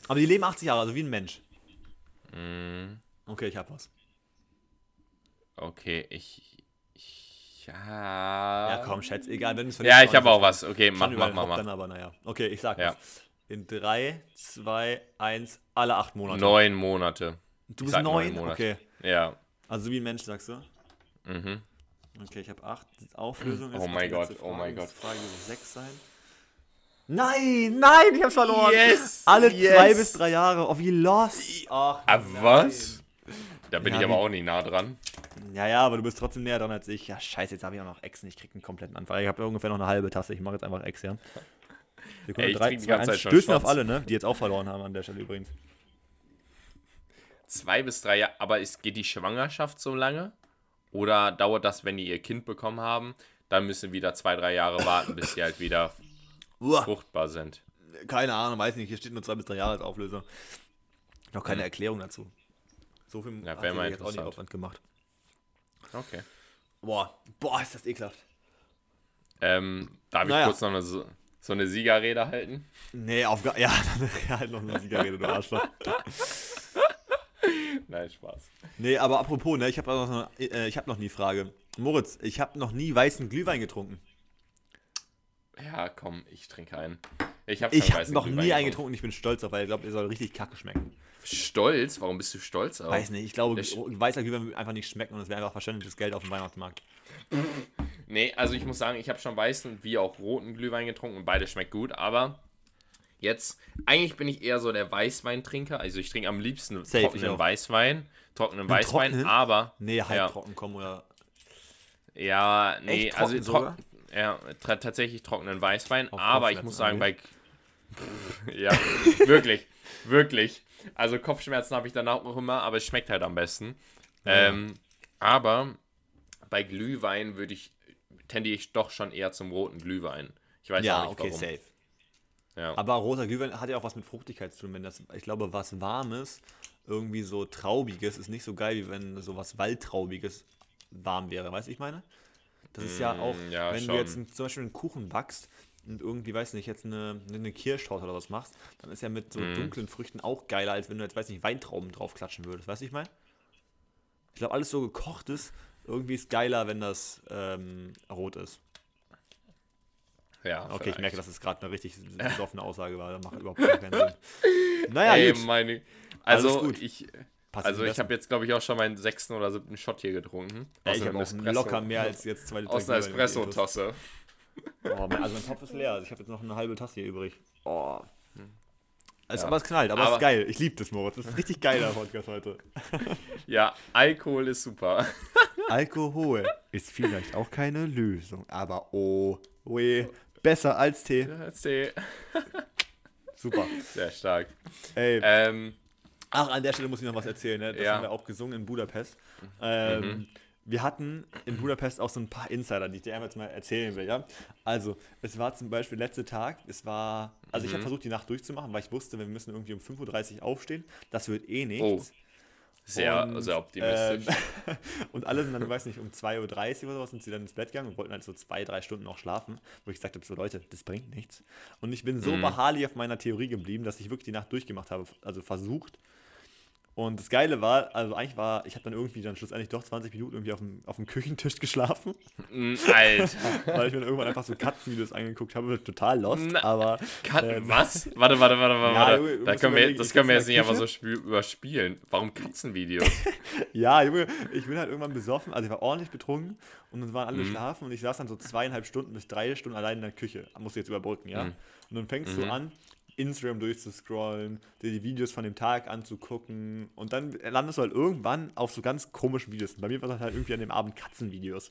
Aber 0.08 0.18
die 0.20 0.26
leben 0.26 0.44
80 0.44 0.66
Jahre, 0.66 0.80
also 0.80 0.94
wie 0.94 1.02
ein 1.02 1.10
Mensch. 1.10 1.40
mm, 2.32 2.94
Okay, 3.26 3.48
ich 3.48 3.56
hab 3.56 3.70
was. 3.70 3.90
okay, 5.56 6.06
ich. 6.10 6.57
Ja, 7.68 8.70
Ja, 8.70 8.82
komm, 8.84 9.02
Schätz, 9.02 9.26
egal, 9.28 9.56
wenn 9.56 9.70
Ja, 9.84 10.02
ich 10.02 10.14
habe 10.14 10.30
auch 10.30 10.40
was. 10.42 10.64
Okay, 10.64 10.90
mach, 10.90 11.10
mach, 11.10 11.32
mach, 11.32 11.56
Dann 11.56 11.66
mach. 11.66 11.72
aber, 11.72 11.86
naja. 11.88 12.12
Okay, 12.24 12.46
ich 12.48 12.60
sag 12.60 12.78
Ja. 12.78 12.88
was. 12.90 12.96
In 13.48 13.66
3, 13.66 14.20
2, 14.34 15.00
1, 15.18 15.58
alle 15.74 15.94
acht 15.96 16.14
Monate. 16.16 16.40
Neun 16.40 16.74
Monate. 16.74 17.38
Du 17.68 17.84
bist 17.84 17.94
sag 17.94 18.02
neun 18.02 18.26
neun? 18.26 18.34
Monate. 18.34 18.52
Okay. 18.52 19.08
Ja. 19.08 19.36
Also 19.68 19.90
wie 19.90 19.98
ein 20.00 20.02
Mensch, 20.02 20.22
sagst 20.22 20.48
du? 20.48 20.60
Mhm. 21.24 21.62
Okay, 22.22 22.40
ich 22.40 22.50
habe 22.50 22.62
acht. 22.64 22.86
Die 23.00 23.08
Auflösung 23.14 23.72
ist 23.72 23.80
Oh 23.80 23.86
mein 23.88 24.10
Gott, 24.10 24.28
oh 24.42 24.52
mein 24.52 24.74
Gott. 24.74 24.88
Frage 24.90 25.18
sechs 25.46 25.72
sein. 25.74 25.88
Nein, 27.06 27.76
nein, 27.78 28.14
ich 28.14 28.22
hab's 28.22 28.34
verloren. 28.34 28.70
Yes, 28.72 29.22
Alle 29.24 29.50
yes. 29.50 29.74
zwei 29.74 29.94
bis 29.94 30.12
drei 30.12 30.28
Jahre. 30.30 30.68
Oh, 30.68 30.78
wie 30.78 30.90
lost. 30.90 31.40
Ach, 31.70 32.00
Ah, 32.06 32.20
was? 32.42 33.02
Da 33.70 33.78
bin 33.80 33.92
Ja, 33.92 34.00
ich 34.00 34.04
aber 34.06 34.16
auch 34.16 34.28
nie 34.28 34.42
nah 34.42 34.62
dran. 34.62 34.96
Ja, 35.52 35.66
ja, 35.68 35.80
aber 35.82 35.98
du 35.98 36.02
bist 36.02 36.18
trotzdem 36.18 36.42
näher 36.42 36.58
dran 36.58 36.70
als 36.70 36.88
ich. 36.88 37.06
Ja, 37.08 37.20
scheiße, 37.20 37.54
jetzt 37.54 37.64
habe 37.64 37.74
ich 37.76 37.80
auch 37.80 37.86
noch 37.86 38.02
Echsen. 38.02 38.28
Ich 38.28 38.36
krieg 38.36 38.50
einen 38.54 38.62
kompletten 38.62 38.96
Anfall. 38.96 39.22
Ich 39.22 39.28
habe 39.28 39.46
ungefähr 39.46 39.68
noch 39.70 39.76
eine 39.76 39.86
halbe 39.86 40.08
Tasse. 40.10 40.32
Ich 40.34 40.40
mache 40.40 40.54
jetzt 40.54 40.64
einfach 40.64 40.82
Ex, 40.84 41.02
ja. 41.02 41.16
Sekunde, 42.26 42.46
Ey, 42.48 42.52
ich 42.52 42.58
3, 42.58 42.66
trink 42.68 42.80
die 42.80 42.86
2, 42.86 42.88
ganze 42.96 43.10
1. 43.12 43.16
Zeit 43.16 43.20
schon 43.20 43.32
Stößen 43.32 43.54
auf 43.54 43.66
alle, 43.66 43.84
ne? 43.84 44.02
Die 44.08 44.12
jetzt 44.14 44.24
auch 44.24 44.36
verloren 44.36 44.68
haben 44.68 44.82
an 44.82 44.94
der 44.94 45.02
Stelle 45.02 45.20
übrigens. 45.20 45.48
Zwei 47.46 47.82
bis 47.82 48.00
drei 48.02 48.18
Jahre. 48.18 48.32
Aber 48.40 48.58
ist, 48.60 48.82
geht 48.82 48.96
die 48.96 49.04
Schwangerschaft 49.04 49.80
so 49.80 49.94
lange? 49.94 50.32
Oder 50.92 51.32
dauert 51.32 51.64
das, 51.64 51.84
wenn 51.84 51.96
die 51.96 52.06
ihr 52.08 52.20
Kind 52.20 52.44
bekommen 52.44 52.80
haben? 52.80 53.14
Dann 53.48 53.66
müssen 53.66 53.92
wieder 53.92 54.14
zwei, 54.14 54.36
drei 54.36 54.54
Jahre 54.54 54.84
warten, 54.84 55.14
bis 55.16 55.34
sie 55.34 55.42
halt 55.42 55.58
wieder 55.60 55.92
fruchtbar 56.60 57.28
sind. 57.28 57.62
keine 58.06 58.34
Ahnung, 58.34 58.58
weiß 58.58 58.76
nicht. 58.76 58.88
Hier 58.88 58.96
steht 58.98 59.12
nur 59.12 59.22
zwei 59.22 59.34
bis 59.34 59.46
drei 59.46 59.56
Jahre 59.56 59.72
als 59.72 59.80
Auflösung. 59.82 60.22
Noch 61.32 61.44
keine 61.44 61.60
Hm. 61.60 61.64
Erklärung 61.64 61.98
dazu. 61.98 62.26
So 63.08 63.22
viel 63.22 63.44
Ja, 63.44 63.56
hat 63.56 63.60
sie 63.62 63.88
jetzt 63.88 64.02
auch 64.02 64.10
nicht. 64.10 64.20
Aufwand 64.20 64.50
gemacht. 64.50 64.80
Okay. 65.92 66.20
Boah, 66.80 67.18
boah, 67.40 67.60
ist 67.62 67.74
das 67.74 67.86
ekelhaft. 67.86 68.18
Ähm, 69.40 69.98
darf 70.10 70.24
ich 70.24 70.28
Naja. 70.30 70.46
kurz 70.46 70.60
noch 70.60 70.68
eine, 70.68 70.82
so, 70.82 71.04
so 71.40 71.52
eine 71.54 71.66
Siegerrede 71.66 72.28
halten? 72.28 72.66
Nee, 72.92 73.24
auf 73.24 73.42
gar 73.42 73.58
Ja, 73.58 73.72
dann 73.98 74.38
halt 74.38 74.50
noch 74.50 74.60
eine 74.60 74.78
Siegerrede, 74.78 75.18
du 75.18 75.26
Arschloch. 75.26 75.66
Nein, 77.88 78.10
Spaß. 78.10 78.42
Nee, 78.76 78.98
aber 78.98 79.20
apropos, 79.20 79.58
ne, 79.58 79.68
ich 79.68 79.78
habe 79.78 79.90
noch, 79.90 80.30
äh, 80.38 80.68
ich 80.68 80.76
hab 80.76 80.86
noch 80.86 80.98
nie 80.98 81.08
Frage. 81.08 81.52
Moritz, 81.78 82.18
ich 82.20 82.40
habe 82.40 82.58
noch 82.58 82.72
nie 82.72 82.94
weißen 82.94 83.28
Glühwein 83.28 83.60
getrunken. 83.60 83.98
Ja, 85.64 85.88
komm, 85.88 86.24
ich 86.30 86.48
trinke 86.48 86.76
einen. 86.76 86.98
Ich 87.46 87.62
habe 87.62 87.74
Ich 87.74 87.92
habe 87.92 88.12
noch 88.12 88.26
nie 88.26 88.52
einen 88.52 88.66
getrunken 88.66 88.88
und 88.88 88.94
ich 88.94 89.02
bin 89.02 89.12
stolz 89.12 89.42
auf, 89.42 89.52
weil 89.52 89.62
ich 89.62 89.68
glaube, 89.68 89.86
ihr 89.86 89.92
soll 89.92 90.06
richtig 90.06 90.34
kacke 90.34 90.56
schmecken. 90.56 90.94
Stolz? 91.36 92.00
Warum 92.00 92.18
bist 92.18 92.32
du 92.34 92.38
stolz 92.38 92.80
auf? 92.80 92.90
Weiß 92.90 93.10
nicht, 93.10 93.24
ich 93.24 93.32
glaube, 93.32 93.60
Sch- 93.60 94.00
weißer 94.00 94.22
Glühwein 94.22 94.44
würde 94.44 94.56
einfach 94.56 94.72
nicht 94.72 94.88
schmecken 94.88 95.14
und 95.14 95.20
es 95.20 95.28
wäre 95.28 95.38
einfach 95.40 95.52
verschwendetes 95.52 95.96
Geld 95.96 96.14
auf 96.14 96.22
dem 96.22 96.30
Weihnachtsmarkt. 96.30 96.82
Nee, 98.10 98.32
also 98.36 98.54
ich 98.54 98.64
muss 98.64 98.78
sagen, 98.78 98.98
ich 98.98 99.10
habe 99.10 99.18
schon 99.18 99.36
weißen 99.36 99.80
wie 99.82 99.98
auch 99.98 100.18
roten 100.18 100.54
Glühwein 100.54 100.86
getrunken 100.86 101.18
und 101.18 101.24
beide 101.26 101.46
schmeckt 101.46 101.70
gut, 101.70 101.92
aber 101.92 102.38
jetzt, 103.20 103.60
eigentlich 103.84 104.16
bin 104.16 104.28
ich 104.28 104.40
eher 104.42 104.60
so 104.60 104.72
der 104.72 104.90
Weißweintrinker. 104.90 105.78
Also 105.78 106.00
ich 106.00 106.08
trinke 106.08 106.26
am 106.26 106.40
liebsten 106.40 106.82
Safe, 106.86 107.02
trockenen. 107.02 107.38
Weißwein, 107.38 108.06
trockenen 108.34 108.66
Weißwein, 108.66 109.10
trockenen? 109.12 109.26
aber 109.26 109.74
Nee, 109.78 110.00
halb 110.00 110.16
Ja. 110.16 110.28
trocken 110.28 110.54
kommen 110.54 110.76
oder. 110.76 111.04
ja, 112.14 112.78
nee, 112.82 113.08
Echt 113.08 113.18
also 113.18 113.38
trocken 113.40 113.76
ja, 114.14 114.38
tatsächlich 114.60 115.22
trockenen 115.22 115.60
Weißwein, 115.60 116.10
Auf 116.10 116.18
aber 116.18 116.50
ich 116.50 116.62
muss 116.62 116.78
sagen, 116.78 116.98
bei 116.98 117.14
ja, 118.56 118.72
wirklich, 119.26 119.66
wirklich. 120.04 120.64
Also 120.94 121.18
Kopfschmerzen 121.18 121.74
habe 121.76 121.86
ich 121.86 121.92
danach 121.92 122.22
noch 122.24 122.36
immer, 122.36 122.62
aber 122.62 122.76
es 122.78 122.86
schmeckt 122.86 123.10
halt 123.10 123.22
am 123.22 123.34
besten. 123.34 123.76
Ja. 124.24 124.58
Ähm, 124.58 124.74
aber 125.20 125.74
bei 126.50 126.62
Glühwein 126.64 127.36
würde 127.36 127.54
ich 127.54 127.72
tendiere 128.28 128.56
ich 128.56 128.72
doch 128.72 128.90
schon 128.90 129.12
eher 129.12 129.32
zum 129.32 129.52
roten 129.52 129.78
Glühwein. 129.80 130.32
Ich 130.64 130.70
weiß 130.70 130.90
Ja, 130.90 130.92
auch 130.92 131.00
nicht 131.02 131.18
okay, 131.18 131.18
warum. 131.18 131.48
safe. 131.48 131.60
Ja. 132.56 132.76
Aber 132.76 132.94
roter 132.94 133.26
Glühwein 133.26 133.60
hat 133.60 133.68
ja 133.70 133.76
auch 133.76 133.84
was 133.84 133.96
mit 133.96 134.04
Fruchtigkeit 134.04 134.52
zu 134.54 134.60
tun. 134.62 134.74
Wenn 134.74 134.82
das, 134.82 135.02
ich 135.14 135.22
glaube, 135.22 135.52
was 135.52 135.80
Warmes, 135.80 136.40
irgendwie 136.86 137.22
so 137.22 137.44
Traubiges, 137.44 138.18
ist 138.18 138.28
nicht 138.28 138.44
so 138.44 138.54
geil, 138.54 138.76
wie 138.76 138.88
wenn 138.88 139.20
so 139.20 139.36
was 139.36 139.58
Waldtraubiges 139.58 140.44
warm 140.90 141.30
wäre. 141.30 141.50
Weißt 141.52 141.68
du, 141.68 141.72
ich 141.72 141.78
meine? 141.78 142.02
Das 142.72 142.84
ist 142.84 142.98
ja 142.98 143.16
Mm, 143.16 143.18
auch, 143.18 143.44
ja, 143.50 143.74
wenn 143.74 143.86
schon. 143.86 143.88
du 143.88 143.96
jetzt 143.96 144.14
zum 144.14 144.46
Beispiel 144.46 144.62
einen 144.64 144.72
Kuchen 144.72 145.08
backst 145.08 145.48
und 145.88 146.00
irgendwie, 146.02 146.34
weiß 146.34 146.54
nicht, 146.54 146.66
jetzt 146.66 146.84
eine, 146.84 147.20
eine 147.32 147.52
Kirschtorte 147.52 148.04
oder 148.04 148.14
was 148.14 148.28
machst, 148.28 148.54
dann 148.80 148.90
ist 148.90 149.00
ja 149.02 149.08
mit 149.08 149.32
so 149.32 149.40
Mm. 149.40 149.54
dunklen 149.54 149.88
Früchten 149.88 150.20
auch 150.20 150.46
geiler, 150.48 150.72
als 150.72 150.88
wenn 150.90 150.98
du 150.98 151.04
jetzt, 151.04 151.16
weiß 151.16 151.28
nicht, 151.28 151.42
Weintrauben 151.42 151.90
draufklatschen 151.92 152.44
würdest. 152.44 152.68
Weißt 152.68 152.82
du, 152.82 152.86
ich 152.86 152.92
meine? 152.92 153.08
Ich 154.34 154.38
glaube, 154.40 154.54
alles 154.54 154.70
so 154.70 154.80
gekocht 154.82 155.28
ist, 155.30 155.52
irgendwie 155.84 156.14
ist 156.14 156.30
geiler, 156.30 156.66
wenn 156.66 156.80
das 156.80 157.20
ähm, 157.30 157.92
rot 158.10 158.36
ist. 158.36 158.60
ja, 160.44 160.64
Okay, 160.66 160.74
ich 160.74 160.80
vielleicht. 160.82 160.98
merke, 161.00 161.16
dass 161.16 161.26
es 161.26 161.40
gerade 161.40 161.62
eine 161.62 161.70
richtig 161.72 161.94
besoffene 162.18 162.62
Aussage 162.62 162.98
war. 162.98 163.12
Das 163.12 163.22
macht 163.24 163.40
überhaupt 163.40 163.58
keinen 163.60 163.92
Sinn. 163.92 164.12
Naja, 164.90 165.16
Ey, 165.16 165.32
gut. 165.32 165.44
meine, 165.44 165.82
also 166.22 166.60
gut. 166.60 166.80
ich, 166.80 167.06
Passt 167.52 167.66
also 167.66 167.84
ich 167.84 167.98
habe 167.98 168.12
jetzt 168.14 168.28
glaube 168.28 168.44
ich 168.46 168.52
auch 168.52 168.62
schon 168.62 168.76
meinen 168.76 168.96
sechsten 168.96 169.32
oder 169.34 169.50
siebten 169.50 169.76
Shot 169.76 170.00
hier 170.00 170.12
getrunken. 170.12 170.66
Ja, 170.86 170.94
ich 170.94 171.04
habe 171.06 171.24
locker 171.50 171.80
mehr 171.80 172.02
als 172.02 172.24
jetzt 172.24 172.48
zwei 172.48 172.60
Liter 172.60 172.72
aus 172.72 172.88
einer. 172.88 172.98
Espresso-Tasse. 172.98 173.92
Oh, 174.84 175.06
mein- 175.08 175.22
also 175.22 175.34
mein 175.34 175.44
Topf 175.46 175.62
ist 175.62 175.72
leer. 175.72 175.92
Also 175.92 176.04
ich 176.04 176.10
habe 176.10 176.20
jetzt 176.22 176.28
noch 176.28 176.42
eine 176.42 176.54
halbe 176.56 176.74
Tasse 176.74 176.94
hier 176.94 177.06
übrig. 177.06 177.38
Oh. 177.64 178.00
Es, 179.30 179.42
Ja. 179.42 179.46
Aber 179.48 179.56
es 179.58 179.62
knallt, 179.64 179.90
aber, 179.90 180.00
es 180.00 180.06
Aber- 180.06 180.16
ist 180.16 180.20
geil. 180.20 180.46
Ich 180.48 180.58
liebe 180.58 180.76
das, 180.76 180.90
Moritz. 180.90 181.16
Das 181.16 181.26
ist 181.26 181.32
ein 181.32 181.36
richtig 181.36 181.60
geiler 181.60 181.90
Podcast 181.92 182.28
heute. 182.28 182.56
Ja, 183.46 183.74
Alkohol 183.92 184.48
ist 184.48 184.62
super. 184.62 185.04
Alkohol 185.68 186.46
ist 186.72 186.90
vielleicht 186.90 187.34
auch 187.34 187.50
keine 187.50 187.84
Lösung, 187.86 188.46
aber 188.48 188.88
oh, 188.92 189.38
weh, 189.64 190.06
besser 190.42 190.78
als 190.78 191.04
Tee. 191.04 191.22
Erzähl. 191.28 191.92
Super. 193.36 193.64
Sehr 193.94 194.10
stark. 194.10 194.48
Ey, 194.94 195.20
Ähm, 195.22 195.74
Ach, 196.30 196.48
an 196.50 196.62
der 196.62 196.72
Stelle 196.74 196.88
muss 196.88 197.00
ich 197.00 197.06
noch 197.06 197.14
was 197.14 197.24
erzählen. 197.26 197.58
Ne? 197.60 197.72
Das 197.72 197.82
Ja. 197.82 197.94
haben 197.94 198.02
wir 198.02 198.10
auch 198.10 198.24
gesungen 198.24 198.60
in 198.60 198.66
Budapest. 198.66 199.16
Ähm, 199.62 200.00
Mhm. 200.00 200.26
Wir 200.70 200.82
hatten 200.82 201.26
in 201.46 201.56
Budapest 201.56 202.00
auch 202.00 202.10
so 202.10 202.20
ein 202.20 202.28
paar 202.28 202.50
Insider, 202.50 202.88
die 202.88 202.96
ich 202.96 203.02
dir 203.02 203.14
einfach 203.14 203.26
jetzt 203.28 203.36
mal 203.36 203.46
erzählen 203.46 203.96
will. 203.96 204.04
Ja? 204.06 204.24
Also, 204.64 204.96
es 205.22 205.38
war 205.38 205.54
zum 205.54 205.70
Beispiel 205.70 205.98
letzter 205.98 206.24
Tag, 206.26 206.58
es 206.66 206.84
war, 206.84 207.32
also 207.52 207.64
ich 207.64 207.72
habe 207.72 207.78
Mhm. 207.78 207.82
versucht, 207.82 208.04
die 208.04 208.08
Nacht 208.10 208.28
durchzumachen, 208.28 208.72
weil 208.72 208.80
ich 208.82 208.92
wusste, 208.92 209.18
wir 209.18 209.26
müssen 209.26 209.50
irgendwie 209.54 209.72
um 209.72 209.80
5.30 209.80 210.36
Uhr 210.36 210.42
aufstehen. 210.42 210.84
Das 211.10 211.28
wird 211.28 211.48
eh 211.48 211.64
Oh, 211.80 211.96
nichts. 211.96 212.14
sehr, 212.84 213.28
Und, 213.34 213.42
sehr 213.42 213.58
optimistisch. 213.58 214.26
Ähm, 214.26 214.76
und 215.12 215.26
alle 215.26 215.44
sind 215.44 215.52
dann, 215.52 215.62
ich 215.62 215.68
weiß 215.68 215.86
nicht, 215.86 215.98
um 215.98 216.10
2.30 216.10 216.84
Uhr 216.84 216.90
oder 216.92 217.00
was 217.00 217.10
sind 217.10 217.22
sie 217.22 217.30
dann 217.30 217.42
ins 217.42 217.52
Bett 217.52 217.72
gegangen 217.72 217.88
und 217.88 217.98
wollten 217.98 218.12
halt 218.12 218.24
so 218.24 218.32
zwei, 218.32 218.64
drei 218.64 218.82
Stunden 218.82 219.04
noch 219.04 219.18
schlafen, 219.18 219.60
wo 219.84 219.90
ich 219.90 219.96
gesagt 219.98 220.16
habe, 220.16 220.24
so 220.26 220.34
Leute, 220.34 220.60
das 220.70 220.84
bringt 220.84 221.14
nichts. 221.14 221.42
Und 221.80 221.92
ich 221.92 222.04
bin 222.04 222.20
so 222.20 222.36
Mhm. 222.36 222.40
beharrlich 222.40 222.86
auf 222.86 222.94
meiner 222.94 223.18
Theorie 223.18 223.48
geblieben, 223.48 223.84
dass 223.84 224.00
ich 224.00 224.10
wirklich 224.10 224.24
die 224.26 224.32
Nacht 224.32 224.52
durchgemacht 224.52 224.90
habe, 224.90 225.04
also 225.22 225.42
versucht. 225.42 225.98
Und 226.98 227.20
das 227.20 227.30
Geile 227.30 227.60
war, 227.60 227.94
also 227.94 228.16
eigentlich 228.16 228.36
war, 228.36 228.66
ich 228.66 228.74
habe 228.74 228.82
dann 228.82 228.92
irgendwie 228.92 229.22
dann 229.22 229.36
schlussendlich 229.36 229.68
doch 229.68 229.84
20 229.84 230.12
Minuten 230.12 230.34
irgendwie 230.34 230.52
auf 230.52 230.58
dem, 230.58 230.82
auf 230.84 230.96
dem 230.96 231.06
Küchentisch 231.06 231.60
geschlafen, 231.60 232.16
Mm, 232.50 232.74
Alter. 232.92 233.28
weil 233.66 233.86
ich 233.86 233.92
mir 233.92 234.00
dann 234.00 234.02
irgendwann 234.08 234.26
einfach 234.26 234.42
so 234.42 234.56
Katzenvideos 234.56 235.12
angeguckt 235.12 235.54
habe, 235.54 235.80
total 235.84 236.18
lost, 236.20 236.48
Na, 236.50 236.64
aber 236.64 236.98
Kat 237.22 237.44
Ähm. 237.44 237.68
was? 237.68 238.10
Warte, 238.16 238.40
warte, 238.40 238.58
warte, 238.58 238.74
warte. 238.80 238.94
Ja, 238.94 239.00
warte. 239.00 239.16
Junge, 239.32 239.44
da 239.44 239.54
können 239.54 239.76
wir, 239.76 239.94
das 239.94 240.08
ich 240.08 240.12
können 240.12 240.28
wir 240.28 240.34
jetzt 240.34 240.48
nicht 240.48 240.58
einfach 240.58 240.74
so 240.74 240.88
spiel 240.88 241.12
überspielen. 241.12 242.00
Warum 242.10 242.34
Katzenvideos? 242.34 243.08
Ja, 243.72 244.02
Junge, 244.02 244.26
ich 244.52 244.66
bin 244.66 244.76
halt 244.76 244.88
irgendwann 244.88 245.12
besoffen, 245.12 245.54
also 245.54 245.66
ich 245.66 245.70
war 245.70 245.82
ordentlich 245.82 246.10
betrunken 246.10 246.58
und 246.90 247.00
dann 247.00 247.12
waren 247.14 247.28
alle 247.28 247.44
Mhm. 247.44 247.50
schlafen 247.50 247.84
und 247.84 247.92
ich 247.92 248.00
saß 248.00 248.16
dann 248.16 248.26
so 248.26 248.34
zweieinhalb 248.34 248.84
Stunden 248.86 249.12
bis 249.12 249.28
drei 249.28 249.54
Stunden 249.54 249.76
allein 249.78 249.98
in 249.98 250.02
der 250.02 250.10
Küche. 250.10 250.48
Musst 250.58 250.74
du 250.74 250.80
jetzt 250.80 250.88
überbrücken, 250.88 251.28
ja? 251.28 251.44
Mhm. 251.44 251.52
Und 251.90 251.96
dann 251.96 252.08
fängst 252.08 252.36
Mhm. 252.36 252.40
du 252.42 252.50
an, 252.50 252.72
Instagram 253.18 253.58
durchzuscrollen, 253.60 254.60
dir 254.82 254.90
die 254.92 255.02
Videos 255.02 255.32
von 255.32 255.44
dem 255.44 255.54
Tag 255.54 255.88
anzugucken 255.88 256.88
und 256.94 257.12
dann 257.12 257.32
landest 257.32 257.78
du 257.78 257.82
halt 257.82 257.92
irgendwann 257.92 258.52
auf 258.54 258.72
so 258.72 258.80
ganz 258.80 259.12
komischen 259.12 259.52
Videos. 259.52 259.74
Und 259.74 259.80
bei 259.80 259.88
mir 259.88 260.00
war 260.00 260.08
das 260.08 260.20
halt 260.20 260.34
irgendwie 260.34 260.54
an 260.54 260.60
dem 260.60 260.70
Abend 260.70 260.96
Katzenvideos. 260.96 261.70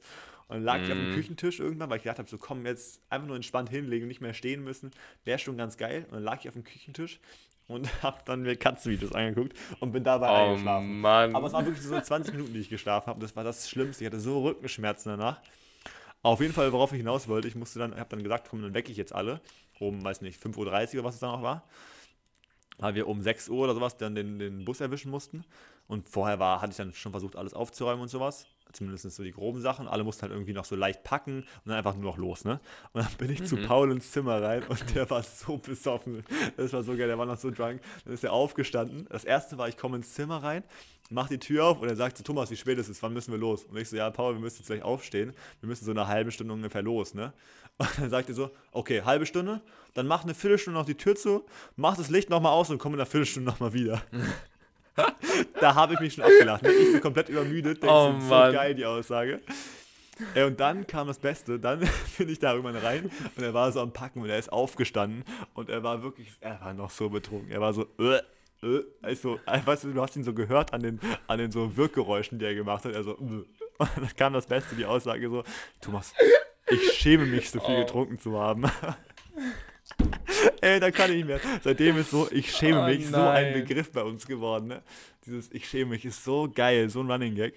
Und 0.50 0.56
dann 0.58 0.64
lag 0.64 0.78
ich 0.82 0.91
auf 0.91 0.98
dem 0.98 1.10
Mhm. 1.12 1.16
Küchentisch 1.16 1.60
irgendwann, 1.60 1.89
weil 1.89 1.98
ich 1.98 2.04
gedacht 2.04 2.20
habe, 2.20 2.30
so 2.30 2.38
komm, 2.38 2.66
jetzt 2.66 3.02
einfach 3.10 3.28
nur 3.28 3.36
entspannt 3.36 3.70
hinlegen 3.70 4.04
und 4.04 4.08
nicht 4.10 4.22
mehr 4.22 4.34
stehen 4.34 4.64
müssen, 4.64 4.91
wäre 5.26 5.39
schon 5.39 5.58
ganz 5.58 5.78
geil. 5.78 6.06
Und 6.10 6.14
dann 6.14 6.24
lag 6.24 6.39
ich 6.39 6.48
auf 6.48 6.54
dem 6.54 6.64
Küchentisch 6.64 7.20
und 7.68 7.89
habe 8.04 8.20
dann 8.26 8.43
mir 8.43 8.56
Katzenvideos 8.56 9.14
angeguckt 9.14 9.58
und 9.80 9.91
bin 9.91 10.04
dabei 10.04 10.30
Oh 10.30 10.50
eingeschlafen. 10.52 11.02
Mann. 11.02 11.36
Aber 11.36 11.48
es 11.48 11.54
waren 11.54 11.66
wirklich 11.66 11.84
so 11.84 12.00
20 12.00 12.34
Minuten, 12.34 12.54
die 12.54 12.60
ich 12.60 12.70
geschlafen 12.70 13.08
habe. 13.08 13.20
Das 13.20 13.36
war 13.36 13.43
das 13.43 13.70
Schlimmste. 13.70 14.04
Ich 14.04 14.08
hatte 14.08 14.20
so 14.20 14.41
Rückenschmerzen 14.43 15.10
danach. 15.10 15.41
Auf 16.28 16.41
jeden 16.41 16.51
Fall, 16.51 16.73
worauf 16.73 16.91
ich 16.91 16.97
hinaus 16.97 17.30
wollte, 17.30 17.47
ich 17.47 17.55
musste 17.55 17.80
dann, 17.80 17.95
habe 17.95 18.09
dann 18.09 18.21
gesagt, 18.21 18.49
komm, 18.49 18.61
dann 18.61 18.73
wecke 18.73 18.91
ich 18.91 18.97
jetzt 18.97 19.15
alle. 19.15 19.39
Um, 19.80 20.03
weiß 20.03 20.19
nicht, 20.19 20.41
5.30 20.41 20.57
Uhr 20.57 20.65
oder 20.65 21.03
was 21.05 21.13
es 21.13 21.21
dann 21.21 21.30
auch 21.30 21.41
war. 21.41 21.63
Weil 22.80 22.95
wir 22.95 23.07
um 23.07 23.21
6 23.21 23.47
Uhr 23.47 23.63
oder 23.63 23.73
sowas 23.73 23.95
dann 23.95 24.13
den, 24.13 24.38
den 24.38 24.65
Bus 24.65 24.82
erwischen 24.82 25.09
mussten. 25.09 25.45
Und 25.88 26.09
vorher 26.09 26.38
war, 26.38 26.61
hatte 26.61 26.71
ich 26.71 26.78
dann 26.78 26.93
schon 26.93 27.13
versucht, 27.13 27.38
alles 27.38 27.53
aufzuräumen 27.53 28.01
und 28.01 28.09
sowas. 28.09 28.45
Zumindest 28.73 29.09
so 29.09 29.23
die 29.23 29.32
groben 29.32 29.61
Sachen. 29.61 29.88
Alle 29.88 30.03
mussten 30.03 30.23
halt 30.23 30.34
irgendwie 30.34 30.51
noch 30.51 30.65
so 30.65 30.75
leicht 30.75 31.03
packen 31.03 31.43
und 31.43 31.67
dann 31.67 31.78
einfach 31.78 31.95
nur 31.95 32.11
noch 32.11 32.17
los, 32.17 32.43
ne? 32.43 32.59
Und 32.91 33.05
dann 33.05 33.13
bin 33.17 33.32
ich 33.32 33.45
zu 33.45 33.55
Paul 33.55 33.89
ins 33.93 34.11
Zimmer 34.11 34.41
rein 34.41 34.63
und 34.67 34.95
der 34.95 35.09
war 35.09 35.23
so 35.23 35.55
besoffen. 35.55 36.25
Das 36.57 36.73
war 36.73 36.84
so 36.84 36.91
geil, 36.97 37.07
der 37.07 37.17
war 37.17 37.25
noch 37.25 37.38
so 37.38 37.51
drunk. 37.51 37.80
Dann 38.03 38.13
ist 38.13 38.25
er 38.25 38.34
aufgestanden. 38.34 39.07
Das 39.09 39.23
erste 39.23 39.57
war, 39.57 39.69
ich 39.69 39.78
komme 39.78 39.95
ins 39.95 40.13
Zimmer 40.13 40.43
rein 40.43 40.65
mach 41.10 41.30
die 41.30 41.39
Tür 41.39 41.66
auf 41.66 41.82
und 41.82 41.89
er 41.89 41.95
sagt 41.95 42.18
zu 42.18 42.24
Thomas, 42.24 42.51
wie 42.51 42.55
spät 42.55 42.78
es 42.78 42.89
ist, 42.89 43.01
wann 43.03 43.14
müssen 43.14 43.32
wir 43.32 43.39
los? 43.39 43.66
Und 43.66 43.78
ich 43.78 43.89
so, 43.89 43.95
ja, 43.95 44.10
Paul, 44.10 44.34
wir 44.34 44.41
müssen 44.41 44.58
jetzt 44.58 44.68
gleich 44.68 44.82
aufstehen. 44.82 45.34
Wir 45.60 45.68
müssen 45.68 45.86
so 45.86 45.91
eine 45.91 46.08
halbe 46.08 46.32
Stunde 46.32 46.53
ungefähr 46.53 46.82
los, 46.82 47.14
ne? 47.14 47.34
Und 47.78 47.89
dann 47.99 48.10
sagt 48.10 48.30
er 48.30 48.36
so, 48.36 48.49
okay, 48.72 49.03
halbe 49.03 49.26
Stunde, 49.28 49.62
dann 49.93 50.08
mach 50.08 50.24
eine 50.24 50.34
Viertelstunde 50.34 50.80
noch 50.80 50.86
die 50.86 50.95
Tür 50.95 51.16
zu, 51.16 51.45
mach 51.76 51.95
das 51.95 52.10
Licht 52.10 52.30
nochmal 52.30 52.51
aus 52.53 52.72
und 52.72 52.80
komm 52.80 52.93
in 52.93 52.99
einer 52.99 53.05
Viertelstunde 53.05 53.49
nochmal 53.49 53.72
wieder. 53.74 54.01
da 55.62 55.76
habe 55.76 55.93
ich 55.93 55.99
mich 55.99 56.14
schon 56.16 56.24
abgelacht. 56.24 56.64
Ne? 56.64 56.72
Ich 56.72 56.91
bin 56.93 57.01
komplett 57.01 57.30
übermüdet. 57.30 57.84
Denkst, 57.84 57.93
Oh, 57.93 58.16
so 58.20 58.30
geil, 58.30 58.74
die 58.74 58.86
Aussage. 58.86 59.41
Ey, 60.34 60.43
und 60.45 60.60
dann 60.60 60.88
kam 60.88 61.08
das 61.08 61.20
Beste, 61.20 61.60
dann 61.60 61.80
bin 62.18 62.30
ich 62.30 62.39
da 62.39 62.53
irgendwann 62.53 62.78
rein 62.78 63.12
und 63.36 63.43
er 63.43 63.53
war 63.53 63.72
so 63.72 63.82
am 63.82 63.93
Packen 63.93 64.22
und 64.22 64.30
er 64.30 64.39
ist 64.39 64.51
aufgestanden 64.51 65.24
und 65.53 65.70
er 65.70 65.84
war 65.84 66.01
wirklich, 66.01 66.30
er 66.41 66.60
war 66.62 66.74
noch 66.74 66.89
so 66.89 67.10
betrunken. 67.10 67.51
Er 67.51 67.62
war 67.62 67.74
so, 67.74 67.84
äh, 67.99 68.20
also, 69.01 69.39
äh, 69.45 69.60
weißt 69.66 69.84
du, 69.86 69.93
du 69.93 70.01
hast 70.01 70.16
ihn 70.16 70.24
so 70.24 70.34
gehört 70.34 70.74
an 70.74 70.82
den, 70.82 70.99
an 71.28 71.38
den 71.39 71.51
so 71.51 71.76
Wirkgeräuschen, 71.78 72.39
die 72.39 72.45
er 72.45 72.55
gemacht 72.55 72.86
hat. 72.86 72.93
Er 72.93 73.03
so, 73.03 73.12
äh. 73.14 73.16
und 73.80 73.89
dann 73.97 74.16
kam 74.16 74.34
das 74.34 74.47
Beste, 74.47 74.76
die 74.76 74.86
Aussage 74.86 75.30
so, 75.30 75.43
Thomas, 75.82 76.14
ich 76.70 76.93
schäme 76.93 77.26
mich, 77.26 77.49
so 77.51 77.60
viel 77.60 77.76
Oh. 77.76 77.80
getrunken 77.82 78.20
zu 78.20 78.38
haben. 78.39 78.64
Ey, 80.62 80.80
da 80.80 80.91
kann 80.91 81.12
ich 81.12 81.18
nicht 81.18 81.28
mehr. 81.28 81.39
Seitdem 81.64 81.97
ist 81.97 82.12
so, 82.12 82.28
ich 82.32 82.51
schäme 82.51 82.82
Oh 82.84 82.86
mich, 82.88 83.08
so 83.08 83.16
ein 83.18 83.51
nein. 83.51 83.53
Begriff 83.53 83.91
bei 83.91 84.01
uns 84.03 84.26
geworden. 84.26 84.68
Ne? 84.68 84.82
Dieses 85.26 85.51
Ich 85.51 85.68
schäme 85.70 85.91
mich 85.91 86.03
ist 86.05 86.24
so 86.24 86.49
geil, 86.53 86.89
so 86.89 87.01
ein 87.01 87.10
Running 87.10 87.36
Gag. 87.36 87.53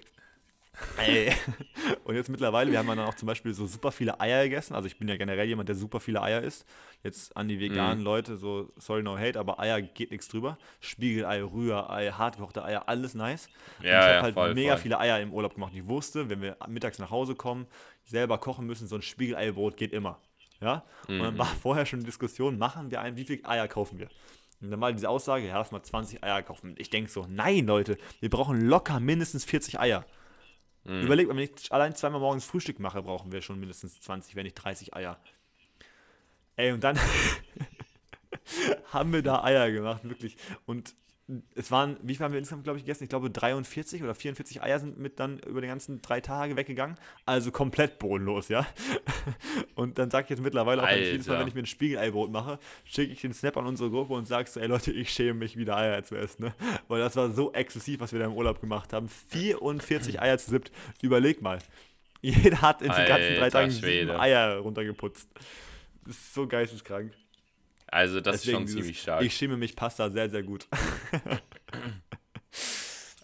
Ey. 0.97 1.33
Und 2.03 2.15
jetzt 2.15 2.29
mittlerweile, 2.29 2.71
wir 2.71 2.79
haben 2.79 2.87
ja 2.87 2.95
dann 2.95 3.05
auch 3.05 3.13
zum 3.13 3.27
Beispiel 3.27 3.53
so 3.53 3.65
super 3.67 3.91
viele 3.91 4.19
Eier 4.19 4.43
gegessen. 4.43 4.73
Also 4.73 4.87
ich 4.87 4.97
bin 4.97 5.07
ja 5.07 5.17
generell 5.17 5.47
jemand, 5.47 5.69
der 5.69 5.75
super 5.75 5.99
viele 5.99 6.21
Eier 6.21 6.41
isst. 6.41 6.65
Jetzt 7.03 7.35
an 7.35 7.47
die 7.47 7.59
veganen 7.59 7.99
Mhm. 7.99 8.05
Leute, 8.05 8.37
so 8.37 8.71
sorry 8.77 9.03
no 9.03 9.17
hate, 9.17 9.39
aber 9.39 9.59
Eier 9.59 9.81
geht 9.81 10.11
nichts 10.11 10.27
drüber. 10.27 10.57
Spiegelei, 10.79 11.43
Rührei, 11.43 12.11
hartgekochte 12.11 12.63
Eier, 12.63 12.87
alles 12.87 13.13
nice. 13.15 13.49
Und 13.79 13.85
Ja, 13.85 13.99
ich 13.99 14.05
habe 14.09 14.15
ja, 14.15 14.21
halt 14.23 14.33
voll, 14.35 14.53
mega 14.53 14.71
voll. 14.73 14.81
viele 14.83 14.99
Eier 14.99 15.19
im 15.19 15.33
Urlaub 15.33 15.55
gemacht. 15.55 15.73
Ich 15.75 15.87
wusste, 15.87 16.29
wenn 16.29 16.41
wir 16.41 16.57
mittags 16.67 16.99
nach 16.99 17.09
Hause 17.11 17.35
kommen, 17.35 17.67
selber 18.05 18.37
kochen 18.37 18.65
müssen, 18.65 18.87
so 18.87 18.95
ein 18.95 19.01
Spiegeleibrot 19.01 19.77
geht 19.77 19.93
immer. 19.93 20.19
Ja? 20.61 20.83
Und 21.07 21.17
Mhm. 21.17 21.23
dann 21.23 21.37
war 21.37 21.45
vorher 21.47 21.85
schon 21.85 21.99
die 21.99 22.05
Diskussion, 22.05 22.57
machen 22.57 22.91
wir 22.91 23.01
ein, 23.01 23.15
wie 23.17 23.25
viele 23.25 23.45
Eier 23.45 23.67
kaufen 23.67 23.99
wir? 23.99 24.09
Und 24.61 24.69
dann 24.71 24.79
war 24.79 24.91
diese 24.93 25.09
Aussage, 25.09 25.47
ja, 25.47 25.57
lass 25.57 25.71
mal 25.71 25.81
20 25.81 26.23
Eier 26.23 26.43
kaufen. 26.43 26.75
Ich 26.77 26.89
denke 26.91 27.09
so, 27.09 27.25
nein, 27.27 27.65
Leute, 27.65 27.97
wir 28.19 28.29
brauchen 28.29 28.61
locker 28.61 28.99
mindestens 28.99 29.43
40 29.43 29.79
Eier. 29.79 30.05
Mhm. 30.83 31.01
Überlegt, 31.01 31.29
mal, 31.29 31.37
wenn 31.37 31.43
ich 31.43 31.71
allein 31.71 31.95
zweimal 31.95 32.19
morgens 32.19 32.45
Frühstück 32.45 32.79
mache, 32.79 33.01
brauchen 33.03 33.31
wir 33.31 33.41
schon 33.41 33.59
mindestens 33.59 33.99
20, 34.01 34.35
wenn 34.35 34.43
nicht 34.43 34.55
30 34.55 34.95
Eier. 34.95 35.19
Ey, 36.55 36.71
und 36.71 36.83
dann 36.83 36.99
haben 38.91 39.13
wir 39.13 39.21
da 39.21 39.43
Eier 39.43 39.71
gemacht, 39.71 40.03
wirklich. 40.03 40.35
Und 40.65 40.95
es 41.55 41.71
waren, 41.71 41.97
wie 42.01 42.15
viel 42.15 42.23
haben 42.23 42.33
wir 42.33 42.39
insgesamt, 42.39 42.63
glaube 42.63 42.77
ich, 42.77 42.85
gegessen? 42.85 43.03
Ich 43.03 43.09
glaube, 43.09 43.29
43 43.29 44.03
oder 44.03 44.13
44 44.13 44.61
Eier 44.61 44.79
sind 44.79 44.97
mit 44.97 45.19
dann 45.19 45.39
über 45.39 45.61
die 45.61 45.67
ganzen 45.67 46.01
drei 46.01 46.19
Tage 46.19 46.55
weggegangen. 46.55 46.97
Also 47.25 47.51
komplett 47.51 47.99
bodenlos, 47.99 48.49
ja. 48.49 48.65
Und 49.75 49.97
dann 49.97 50.11
sage 50.11 50.25
ich 50.25 50.29
jetzt 50.31 50.41
mittlerweile 50.41 50.83
auch, 50.83 50.87
wenn 50.87 51.01
ich 51.01 51.11
jedes 51.11 51.27
Mal, 51.27 51.39
wenn 51.39 51.47
ich 51.47 51.55
mir 51.55 51.63
ein 51.63 51.67
Spiegeleibrot 51.67 52.31
mache, 52.31 52.59
schicke 52.83 53.13
ich 53.13 53.21
den 53.21 53.33
Snap 53.33 53.57
an 53.57 53.65
unsere 53.65 53.89
Gruppe 53.89 54.13
und 54.13 54.27
sage 54.27 54.49
so, 54.49 54.59
ey 54.59 54.67
Leute, 54.67 54.91
ich 54.91 55.09
schäme 55.09 55.39
mich, 55.39 55.57
wieder 55.57 55.77
Eier 55.77 56.03
zu 56.03 56.15
essen, 56.15 56.45
ne? 56.45 56.53
Weil 56.87 56.99
das 56.99 57.15
war 57.15 57.31
so 57.31 57.53
exzessiv, 57.53 57.99
was 57.99 58.11
wir 58.11 58.19
da 58.19 58.25
im 58.25 58.33
Urlaub 58.33 58.59
gemacht 58.59 58.91
haben. 58.93 59.07
44 59.07 60.21
Eier 60.21 60.37
zu 60.37 60.51
siebt. 60.51 60.71
Überleg 61.01 61.41
mal. 61.41 61.59
Jeder 62.21 62.61
hat 62.61 62.81
in 62.81 62.91
den 62.91 63.07
ganzen 63.07 63.35
drei 63.35 63.49
Tagen. 63.49 64.09
Eier 64.11 64.57
runtergeputzt. 64.57 65.29
Das 66.05 66.15
ist 66.15 66.33
so 66.33 66.47
geisteskrank. 66.47 67.13
Also 67.91 68.21
das 68.21 68.37
Deswegen 68.41 68.47
ist 68.47 68.53
schon 68.57 68.65
dieses 68.67 68.81
ziemlich 68.81 69.01
stark. 69.01 69.21
Ich 69.23 69.35
schäme 69.35 69.57
mich 69.57 69.75
passt 69.75 69.99
da 69.99 70.09
sehr, 70.09 70.29
sehr 70.29 70.43
gut. 70.43 70.65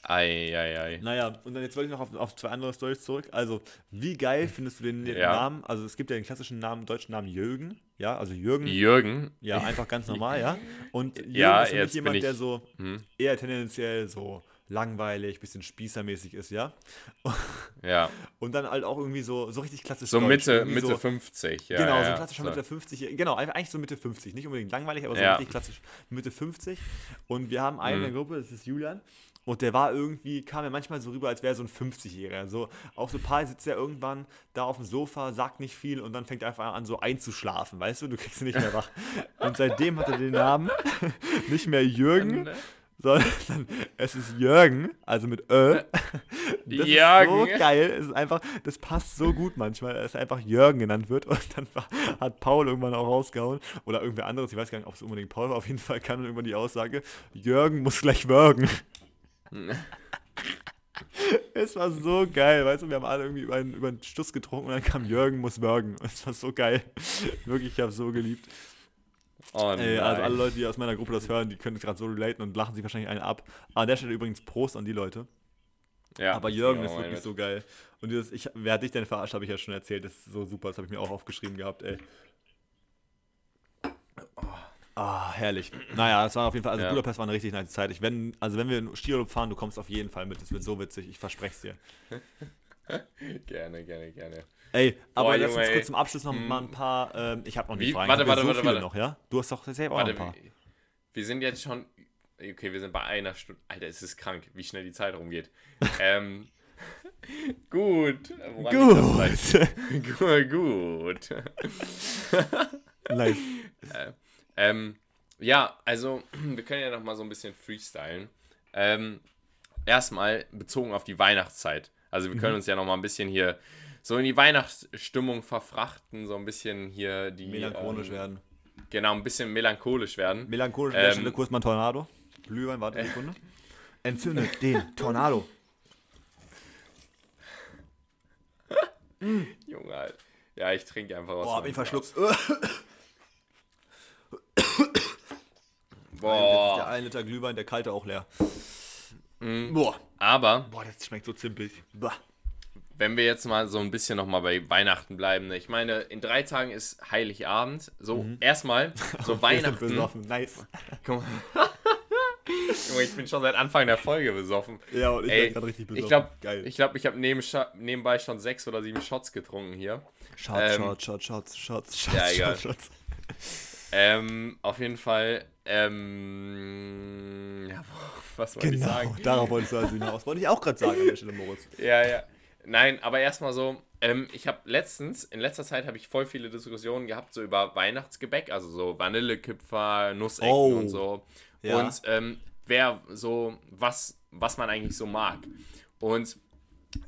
Ei, 0.09 0.55
ei, 0.57 0.79
ei. 0.79 0.99
Naja, 1.03 1.37
und 1.43 1.53
dann 1.53 1.63
jetzt 1.63 1.75
wollte 1.75 1.87
ich 1.87 1.91
noch 1.91 1.99
auf, 1.99 2.15
auf 2.15 2.33
zwei 2.37 2.47
andere 2.47 2.71
Storys 2.73 3.01
zurück. 3.03 3.27
Also, 3.31 3.61
wie 3.91 4.15
geil 4.15 4.47
findest 4.47 4.79
du 4.79 4.85
den 4.85 5.05
Ja. 5.05 5.33
Namen? 5.35 5.65
Also, 5.65 5.83
es 5.83 5.97
gibt 5.97 6.09
ja 6.09 6.15
den 6.15 6.23
klassischen 6.23 6.59
Namen, 6.59 6.85
deutschen 6.85 7.11
Namen 7.11 7.27
Jürgen. 7.27 7.77
Ja, 7.97 8.17
also 8.17 8.33
Jürgen. 8.33 8.67
Jürgen. 8.67 9.31
Ja, 9.41 9.57
einfach 9.57 9.85
ganz 9.87 10.07
normal, 10.07 10.39
ja. 10.39 10.57
Und 10.93 11.17
Jürgen 11.17 11.33
Ja, 11.35 11.63
ist 11.63 11.71
für 11.71 11.75
mich 11.83 11.93
jemand, 11.93 12.23
der 12.23 12.33
so 12.35 12.61
Hm, 12.77 12.97
eher 13.17 13.35
tendenziell 13.35 14.07
so 14.07 14.43
langweilig, 14.69 15.39
bisschen 15.39 15.61
spießermäßig 15.61 16.33
ist, 16.33 16.49
ja. 16.51 16.73
ja. 17.83 18.09
Und 18.39 18.53
dann 18.53 18.69
halt 18.69 18.83
auch 18.83 18.97
irgendwie 18.97 19.21
so, 19.21 19.51
so 19.51 19.61
richtig 19.61 19.83
klassisch 19.83 20.09
So 20.09 20.19
deutsch, 20.19 20.27
Mitte, 20.29 20.65
Mitte 20.65 20.87
so, 20.87 20.97
50. 20.97 21.69
Ja, 21.69 21.77
genau, 21.77 21.97
ja, 21.97 22.03
so 22.03 22.09
ein 22.11 22.15
klassischer 22.17 22.43
Mitte 22.43 22.63
50, 22.63 23.17
genau, 23.17 23.35
eigentlich 23.35 23.69
so 23.69 23.77
Mitte 23.79 23.97
50, 23.97 24.33
nicht 24.33 24.45
unbedingt 24.45 24.71
langweilig, 24.71 25.05
aber 25.05 25.15
so 25.15 25.21
Ja. 25.21 25.35
richtig 25.35 25.49
klassisch 25.51 25.81
Mitte 26.09 26.31
50. 26.31 26.79
Und 27.27 27.49
wir 27.49 27.61
haben 27.61 27.79
einen 27.79 27.97
in 27.97 27.99
Mhm. 28.01 28.13
der 28.13 28.21
Gruppe, 28.23 28.37
das 28.37 28.51
ist 28.51 28.65
Julian. 28.65 29.01
Und 29.45 29.61
der 29.61 29.71
war 29.71 29.93
irgendwie, 29.93 30.41
kam 30.41 30.65
er 30.65 30.69
manchmal 30.69 30.99
so 30.99 31.11
rüber, 31.11 31.29
als 31.29 31.41
wäre 31.41 31.53
er 31.53 31.55
so 31.55 31.63
ein 31.63 31.69
50-Jähriger. 31.69 32.49
So, 32.49 32.67
auf 32.95 33.11
so 33.11 33.17
Paar 33.17 33.45
sitzt 33.47 33.65
er 33.65 33.77
irgendwann 33.77 34.25
da 34.53 34.63
auf 34.63 34.75
dem 34.75 34.83
Sofa, 34.83 35.31
sagt 35.31 35.61
nicht 35.61 35.73
viel 35.73 36.01
und 36.01 36.11
dann 36.11 36.25
fängt 36.25 36.41
er 36.41 36.49
einfach 36.49 36.73
an, 36.73 36.85
so 36.85 36.99
einzuschlafen, 36.99 37.79
weißt 37.79 38.01
du? 38.01 38.07
Du 38.09 38.17
kriegst 38.17 38.41
ihn 38.41 38.47
nicht 38.47 38.59
mehr 38.59 38.73
wach. 38.73 38.89
Und 39.39 39.55
seitdem 39.55 39.99
hat 39.99 40.09
er 40.09 40.17
den 40.17 40.31
Namen 40.33 40.69
nicht 41.47 41.67
mehr 41.67 41.85
Jürgen, 41.85 42.49
sondern 42.99 43.27
es 43.97 44.15
ist 44.15 44.37
Jürgen, 44.37 44.89
also 45.05 45.27
mit 45.27 45.49
Ö. 45.51 45.81
Das 46.69 46.79
ist 46.79 46.85
so 46.85 46.87
Jürgen. 46.87 47.59
geil. 47.59 47.95
Es 47.97 48.07
ist 48.07 48.13
einfach, 48.13 48.41
das 48.63 48.77
passt 48.77 49.15
so 49.15 49.33
gut 49.33 49.55
manchmal, 49.55 49.93
dass 49.93 50.17
einfach 50.17 50.41
Jürgen 50.41 50.79
genannt 50.79 51.09
wird. 51.09 51.25
Und 51.25 51.39
dann 51.55 51.65
hat 52.19 52.41
Paul 52.41 52.67
irgendwann 52.67 52.93
auch 52.93 53.07
rausgehauen. 53.07 53.61
Oder 53.85 54.01
irgendwer 54.01 54.25
anderes, 54.25 54.51
ich 54.51 54.57
weiß 54.57 54.69
gar 54.69 54.79
nicht, 54.79 54.87
ob 54.87 54.95
es 54.95 55.01
unbedingt 55.01 55.29
Paul 55.29 55.49
war. 55.49 55.55
Auf 55.55 55.67
jeden 55.67 55.79
Fall 55.79 56.01
kam 56.01 56.17
dann 56.17 56.25
irgendwann 56.25 56.43
die 56.43 56.55
Aussage, 56.55 57.03
Jürgen 57.33 57.83
muss 57.83 58.01
gleich 58.01 58.27
würgen. 58.27 58.69
es 61.53 61.75
war 61.77 61.89
so 61.91 62.27
geil, 62.31 62.65
weißt 62.65 62.83
du, 62.83 62.89
wir 62.89 62.97
haben 62.97 63.05
alle 63.05 63.23
irgendwie 63.23 63.43
über 63.43 63.55
einen, 63.55 63.73
über 63.73 63.87
einen 63.87 64.03
Stuss 64.03 64.33
getrunken 64.33 64.67
und 64.67 64.73
dann 64.73 64.83
kam 64.83 65.05
Jürgen 65.05 65.37
muss 65.37 65.61
würgen. 65.61 65.95
Es 66.03 66.25
war 66.25 66.33
so 66.33 66.51
geil. 66.51 66.83
Wirklich, 67.45 67.71
ich 67.73 67.79
habe 67.79 67.93
so 67.93 68.11
geliebt. 68.11 68.45
Oh, 69.53 69.71
Ey, 69.77 69.97
also 69.99 70.21
alle 70.21 70.35
Leute, 70.35 70.55
die 70.55 70.65
aus 70.65 70.77
meiner 70.77 70.95
Gruppe 70.95 71.13
das 71.13 71.27
hören, 71.29 71.49
die 71.49 71.55
können 71.55 71.79
gerade 71.79 71.97
so 71.97 72.05
relaten 72.05 72.41
und 72.41 72.55
lachen 72.55 72.75
sich 72.75 72.83
wahrscheinlich 72.83 73.09
einen 73.09 73.21
ab. 73.21 73.43
An 73.73 73.87
der 73.87 73.95
Stelle 73.95 74.13
übrigens 74.13 74.41
Prost 74.41 74.75
an 74.75 74.85
die 74.85 74.91
Leute. 74.91 75.25
ja, 76.17 76.33
Aber 76.33 76.49
Jürgen 76.49 76.81
ja, 76.81 76.85
ist 76.85 76.97
wirklich 76.97 77.19
so 77.21 77.33
geil. 77.33 77.63
Und 78.01 78.09
dieses, 78.09 78.31
ich, 78.31 78.49
wer 78.53 78.73
hat 78.73 78.83
dich 78.83 78.91
denn 78.91 79.05
verarscht, 79.05 79.33
habe 79.33 79.45
ich 79.45 79.49
ja 79.49 79.57
schon 79.57 79.73
erzählt. 79.73 80.05
Das 80.05 80.11
ist 80.11 80.25
so 80.25 80.45
super, 80.45 80.69
das 80.69 80.77
habe 80.77 80.85
ich 80.85 80.91
mir 80.91 80.99
auch 80.99 81.09
aufgeschrieben 81.09 81.57
gehabt, 81.57 81.81
ey. 81.83 81.97
Ah, 84.95 85.31
herrlich. 85.31 85.71
Naja, 85.95 86.23
das 86.23 86.35
war 86.35 86.47
auf 86.47 86.55
jeden 86.55 86.63
Fall, 86.63 86.71
also 86.73 86.83
Ja. 86.83 86.89
Budapest 86.89 87.19
war 87.19 87.23
eine 87.23 87.33
richtig 87.33 87.53
nice 87.53 87.69
Zeit. 87.69 87.91
Ich, 87.91 88.01
wenn, 88.01 88.35
also 88.39 88.57
wenn 88.57 88.67
wir 88.67 88.79
in 88.79 88.95
Skiurlaub 88.95 89.29
fahren, 89.29 89.49
du 89.49 89.55
kommst 89.55 89.77
auf 89.77 89.89
jeden 89.89 90.09
Fall 90.09 90.25
mit. 90.25 90.41
Das 90.41 90.51
wird 90.51 90.63
so 90.63 90.79
witzig, 90.79 91.07
ich 91.07 91.19
verspreche 91.19 91.53
es 91.53 91.61
dir. 91.61 91.75
Gerne, 93.45 93.83
gerne, 93.83 94.11
gerne. 94.13 94.43
Ey, 94.73 94.97
aber 95.15 95.29
Boah, 95.29 95.37
lass 95.37 95.55
uns 95.55 95.69
kurz 95.71 95.85
zum 95.87 95.95
Abschluss 95.95 96.23
noch 96.23 96.33
Hm. 96.33 96.47
mal 96.47 96.59
ein 96.61 96.71
paar, 96.71 97.13
ähm, 97.15 97.43
ich 97.45 97.57
habe 97.57 97.69
noch 97.69 97.75
nicht 97.77 97.89
Wie? 97.89 97.93
Fragen. 97.93 98.09
Warte, 98.09 98.27
warte, 98.27 98.41
so 98.41 98.47
warte, 98.47 98.65
warte. 98.65 98.79
noch, 98.81 98.95
ja? 98.95 99.17
Du 99.29 99.39
hast 99.39 99.51
doch 99.51 99.63
selber 99.65 99.95
auch 99.95 99.99
Warte, 99.99 100.13
noch 100.13 100.19
ein 100.27 100.33
paar. 100.33 100.43
wir, 100.43 100.51
wir 101.13 101.25
sind 101.25 101.41
jetzt 101.41 101.61
schon. 101.61 101.85
Okay, 102.39 102.71
wir 102.71 102.79
sind 102.79 102.93
bei 102.93 103.01
einer 103.01 103.33
Stunde. 103.33 103.59
Alter, 103.67 103.87
es 103.87 104.01
ist 104.03 104.17
krank, 104.17 104.49
wie 104.53 104.63
schnell 104.63 104.83
die 104.83 104.91
Zeit 104.91 105.15
rumgeht. 105.15 105.49
ähm, 105.99 106.49
gut. 107.69 108.29
Gut. 108.29 108.69
gut, 110.19 110.49
gut. 110.51 111.29
nice. 113.09 113.37
Ähm, 114.59 114.95
ja, 115.37 115.77
also, 115.85 116.23
wir 116.33 116.65
können 116.65 116.81
ja 116.81 116.89
noch 116.89 117.03
mal 117.03 117.15
so 117.15 117.21
ein 117.21 117.29
bisschen 117.29 117.53
freestylen. 117.53 118.27
Ähm, 118.73 119.19
erstmal 119.85 120.45
bezogen 120.51 120.93
auf 120.93 121.03
die 121.03 121.19
Weihnachtszeit. 121.19 121.91
Also, 122.09 122.31
wir 122.33 122.39
können 122.39 122.53
Mhm. 122.53 122.57
uns 122.57 122.65
ja 122.65 122.75
noch 122.75 122.83
mal 122.85 122.95
ein 122.95 123.03
bisschen 123.03 123.29
hier 123.29 123.59
so 124.07 124.17
in 124.17 124.23
die 124.23 124.37
Weihnachtsstimmung 124.37 125.43
verfrachten, 125.43 126.27
so 126.27 126.37
ein 126.37 126.45
bisschen 126.45 126.89
hier 126.89 127.29
die. 127.29 127.47
Melancholisch 127.47 128.07
ähm, 128.07 128.13
werden. 128.13 128.39
Genau, 128.89 129.11
ein 129.11 129.21
bisschen 129.21 129.51
melancholisch 129.51 130.17
werden. 130.17 130.47
Melancholisch 130.49 130.95
Ähm, 130.97 131.11
Stelle, 131.11 131.33
kurz 131.33 131.49
mal 131.49 131.57
ein 131.57 131.61
Tornado. 131.61 132.07
Glühwein, 132.43 132.79
warte 132.79 132.99
eine 132.99 133.09
Sekunde. 133.09 133.35
Entzündet 134.03 134.61
den 134.61 134.95
Tornado. 134.95 135.45
Junge, 139.19 139.93
Alter. 139.93 140.15
Ja, 140.55 140.71
ich 140.71 140.85
trinke 140.85 141.17
einfach 141.17 141.35
was. 141.35 141.45
Boah, 141.45 141.57
hab 141.57 141.65
ich 141.65 141.73
verschluckt. 141.73 142.13
Glas. 142.15 142.47
Jetzt 144.57 144.79
ist 144.79 146.17
der 146.17 146.21
Boah. 146.21 146.87
1 146.87 147.03
Liter 147.03 147.23
Glühwein, 147.25 147.55
der 147.55 147.65
kalte 147.65 147.91
auch 147.91 148.05
leer. 148.05 148.25
Mhm. 149.41 149.73
Boah. 149.73 149.99
Aber 150.17 150.61
Boah, 150.71 150.85
das 150.85 151.05
schmeckt 151.05 151.25
so 151.25 151.33
zimpig. 151.33 151.83
Bah. 151.91 152.13
Wenn 152.97 153.17
wir 153.17 153.25
jetzt 153.25 153.45
mal 153.45 153.67
so 153.67 153.79
ein 153.79 153.91
bisschen 153.91 154.17
noch 154.17 154.25
mal 154.25 154.39
bei 154.41 154.67
Weihnachten 154.69 155.17
bleiben, 155.17 155.47
ne? 155.47 155.57
ich 155.57 155.69
meine, 155.69 155.99
in 156.01 156.21
drei 156.21 156.43
Tagen 156.43 156.71
ist 156.71 156.99
Heiligabend. 157.11 157.91
So, 157.99 158.25
erstmal, 158.39 158.93
so 159.19 159.33
sind 159.33 159.41
Weihnachten. 159.41 159.87
besoffen. 159.87 160.21
Nice. 160.21 160.65
Guck 161.05 161.21
mal. 161.21 161.69
Ich 163.01 163.15
bin 163.15 163.27
schon 163.27 163.41
seit 163.41 163.55
Anfang 163.55 163.87
der 163.87 163.97
Folge 163.97 164.31
besoffen. 164.31 164.79
Ja, 164.91 165.09
und 165.11 165.25
ich 165.25 165.31
Ey, 165.31 165.45
bin 165.45 165.53
gerade 165.53 165.67
richtig 165.67 165.87
besoffen. 165.87 166.03
Ich 166.03 166.09
glaube, 166.09 166.67
ich, 166.67 166.75
glaub, 166.75 166.95
ich 166.95 167.05
habe 167.05 167.19
neben, 167.19 167.41
nebenbei 167.75 168.19
schon 168.19 168.39
sechs 168.39 168.67
oder 168.67 168.81
sieben 168.81 169.01
Shots 169.01 169.31
getrunken 169.33 169.73
hier. 169.73 170.01
Shots, 170.35 170.59
ähm, 170.61 170.83
Shots, 170.83 171.03
Shots, 171.05 171.25
Shots, 171.25 171.57
Shots, 171.57 171.99
Shots, 171.99 172.15
ja, 172.15 172.29
egal. 172.31 172.57
Shots, 172.57 172.85
Shots. 172.85 172.89
Ähm, 173.91 174.57
auf 174.61 174.79
jeden 174.79 174.97
Fall, 174.97 175.45
ähm, 175.65 177.67
ja, 177.69 177.83
was 178.37 178.55
wollte 178.55 178.67
ich 178.69 178.73
Genau, 178.81 178.85
sagen? 178.93 179.17
darauf 179.23 179.49
wolltest 179.49 179.73
du 179.73 179.77
also 179.77 179.89
hinaus. 179.89 180.25
Wollte 180.25 180.41
ich 180.41 180.47
auch 180.47 180.61
gerade 180.61 180.77
sagen 180.77 180.99
an 181.01 181.07
der 181.07 181.15
Stelle, 181.15 181.33
Moritz. 181.33 181.67
Ja, 181.77 182.05
ja. 182.07 182.23
Nein, 182.69 183.01
aber 183.01 183.19
erstmal 183.21 183.53
so, 183.53 183.81
ähm, 184.01 184.27
ich 184.33 184.45
habe 184.45 184.59
letztens, 184.65 185.23
in 185.23 185.39
letzter 185.39 185.63
Zeit 185.63 185.87
habe 185.87 185.95
ich 185.95 186.09
voll 186.09 186.25
viele 186.25 186.49
Diskussionen 186.49 187.07
gehabt, 187.07 187.33
so 187.33 187.41
über 187.41 187.73
Weihnachtsgebäck, 187.75 188.51
also 188.51 188.69
so 188.69 188.99
Vanillekipferl, 188.99 190.13
Nussecken 190.15 190.51
Oh, 190.51 190.75
und 190.77 190.89
so. 190.89 191.23
ja. 191.61 191.79
Und 191.79 192.01
ähm, 192.05 192.41
wer 192.65 193.01
so, 193.07 193.57
was, 193.71 194.19
was 194.31 194.57
man 194.57 194.69
eigentlich 194.69 194.97
so 194.97 195.05
mag. 195.05 195.39
Und 195.99 196.35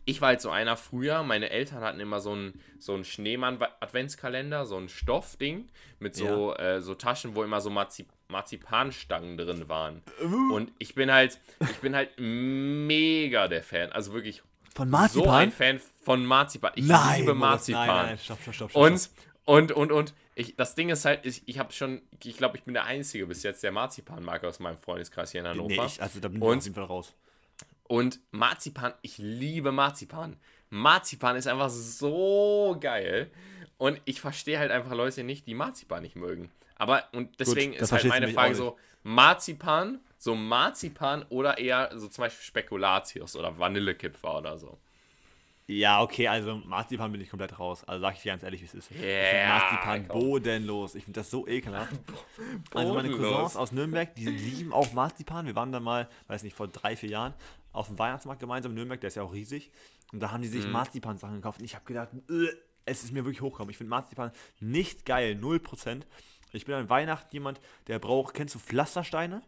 ich 0.06 0.22
war 0.22 0.30
halt 0.30 0.42
so 0.42 0.50
einer 0.50 0.78
früher, 0.78 1.24
meine 1.24 1.50
Eltern 1.50 1.82
hatten 1.82 2.00
immer 2.00 2.22
so 2.22 2.32
einen 2.32 2.62
so 2.80 2.94
einen 2.94 3.04
Schneemann-Adventskalender, 3.04 4.66
so 4.66 4.78
ein 4.78 4.88
Stoffding 4.88 5.68
mit 6.00 6.16
so, 6.16 6.56
äh, 6.56 6.80
so 6.80 6.96
Taschen, 6.96 7.36
wo 7.36 7.44
immer 7.44 7.60
so 7.60 7.70
Marzip 7.70 8.08
Marzipanstangen 8.30 9.38
drin 9.38 9.68
waren. 9.68 10.04
Uh. 10.24 10.54
Und 10.54 10.72
ich 10.78 10.96
bin 10.96 11.12
halt, 11.12 11.40
ich 11.60 11.78
bin 11.80 11.96
halt 11.96 12.12
mega 12.18 13.48
der 13.48 13.64
Fan, 13.64 13.92
also 13.92 14.14
wirklich 14.14 14.44
Von 14.76 14.88
so 14.88 14.92
Marzipan? 14.92 15.36
ein 15.36 15.52
Fan 15.52 15.82
von 16.02 16.26
Marzipan. 16.26 16.72
Ich 16.76 16.86
nein, 16.86 17.22
liebe 17.22 17.34
Marzipan. 17.34 17.88
Nein, 17.88 18.06
nein, 18.08 18.18
stopp, 18.18 18.40
stopp, 18.42 18.54
stopp. 18.56 18.70
stopp, 18.72 18.82
Und, 18.82 19.10
und, 19.46 19.72
und, 19.72 19.92
und, 19.92 20.14
ich, 20.36 20.56
das 20.56 20.76
Ding 20.76 20.90
ist 20.90 21.06
halt, 21.06 21.26
ich, 21.26 21.44
ich 21.48 21.60
habe 21.60 21.74
schon, 21.74 22.02
ich 22.24 22.38
glaube, 22.38 22.58
ich 22.58 22.64
bin 22.64 22.74
der 22.74 22.86
Einzige 22.86 23.26
bis 23.28 23.44
jetzt, 23.44 23.62
der 23.64 23.72
Marzipan 23.72 24.24
mag 24.24 24.44
aus 24.46 24.60
meinem 24.60 24.78
Freundeskreis 24.78 25.32
hier 25.32 25.42
in. 25.42 25.48
Hannover. 25.48 25.68
Nee, 25.68 25.86
ich, 25.86 26.02
also 26.02 26.20
da 26.20 26.28
bin 26.30 26.38
ich 26.38 26.44
Und- 26.44 26.58
auf 26.60 26.64
jeden 26.64 26.76
Fall 26.76 26.84
raus. 26.86 27.14
Und 27.84 28.20
Marzipan, 28.32 28.94
ich 29.02 29.18
liebe 29.18 29.72
Marzipan. 29.72 30.38
Marzipan 30.70 31.36
ist 31.36 31.48
einfach 31.48 31.70
so 31.70 32.78
geil. 32.80 33.32
Und 33.80 34.00
ich 34.06 34.22
verstehe 34.22 34.60
halt 34.60 34.72
einfach 34.72 34.94
Leute 34.94 35.24
nicht, 35.24 35.48
die 35.48 35.56
Marzipan 35.56 36.04
nicht 36.04 36.16
mögen. 36.16 36.52
Aber, 36.76 37.04
und 37.14 37.40
deswegen 37.40 37.74
das 37.74 37.84
ist 37.84 37.92
halt 37.92 38.06
meine 38.06 38.28
Frage 38.30 38.54
so, 38.54 38.78
Marzipan, 39.04 40.00
so 40.20 40.36
Marzipan 40.36 41.26
oder 41.30 41.58
eher 41.58 41.90
so 41.96 42.08
zum 42.10 42.24
Beispiel 42.24 42.44
Spekulatius 42.44 43.36
oder 43.36 43.58
Vanillekipfer 43.58 44.38
oder 44.38 44.60
so. 44.60 44.78
Ja, 45.68 46.02
okay, 46.02 46.28
also 46.28 46.56
Marzipan 46.66 47.12
bin 47.12 47.22
ich 47.22 47.30
komplett 47.30 47.58
raus. 47.60 47.84
Also 47.86 48.02
sag 48.02 48.16
ich 48.16 48.24
dir 48.24 48.30
ganz 48.32 48.42
ehrlich, 48.44 48.60
wie 48.62 48.66
es 48.66 48.74
ist. 48.74 48.90
Ja, 48.92 49.60
Marzipan 49.60 50.08
komm. 50.08 50.20
bodenlos. 50.20 50.96
Ich 50.96 51.04
finde 51.06 51.20
das 51.20 51.30
so 51.32 51.48
ekelhaft. 51.48 51.94
Also 52.74 52.94
meine. 52.94 53.10
Cousins 53.12 53.56
aus 53.56 53.72
Nürnberg, 53.72 54.14
die 54.16 54.26
lieben 54.26 54.74
auch 54.74 54.92
Marzipan. 54.94 55.46
Wir 55.46 55.56
waren 55.56 55.72
da 55.72 55.80
mal, 55.80 56.10
weiß 56.28 56.44
nicht, 56.44 56.56
vor 56.56 56.68
drei, 56.68 56.96
vier 56.96 57.10
Jahren 57.10 57.34
auf 57.72 57.88
dem 57.88 58.00
Weihnachtsmarkt 58.00 58.40
gemeinsam 58.40 58.72
in 58.72 58.78
Nürnberg, 58.78 59.00
der 59.00 59.10
ist 59.10 59.16
ja 59.16 59.24
auch 59.24 59.34
riesig. 59.34 59.72
Und 60.12 60.20
da 60.22 60.32
haben 60.32 60.42
die 60.42 60.48
sich 60.48 60.66
Mhm. 60.66 60.72
Marzipan-Sachen 60.72 61.36
gekauft. 61.36 61.60
Und 61.60 61.66
ich 61.66 61.76
habe 61.76 61.86
gedacht, 61.86 62.10
äh, 62.30 62.48
es 62.86 63.04
ist 63.04 63.14
mir 63.14 63.24
wirklich 63.26 63.42
hochgekommen. 63.42 63.70
Ich 63.70 63.78
finde 63.78 63.92
Marzipan 63.92 64.32
nicht 64.60 65.06
geil, 65.06 65.36
0%. 65.40 66.08
Ich 66.52 66.66
bin 66.66 66.74
an 66.74 66.90
Weihnachten 66.90 67.30
jemand, 67.32 67.62
der 67.88 68.00
braucht, 68.00 68.34
kennst 68.34 68.56
du 68.56 68.60
Pflastersteine? 68.60 69.44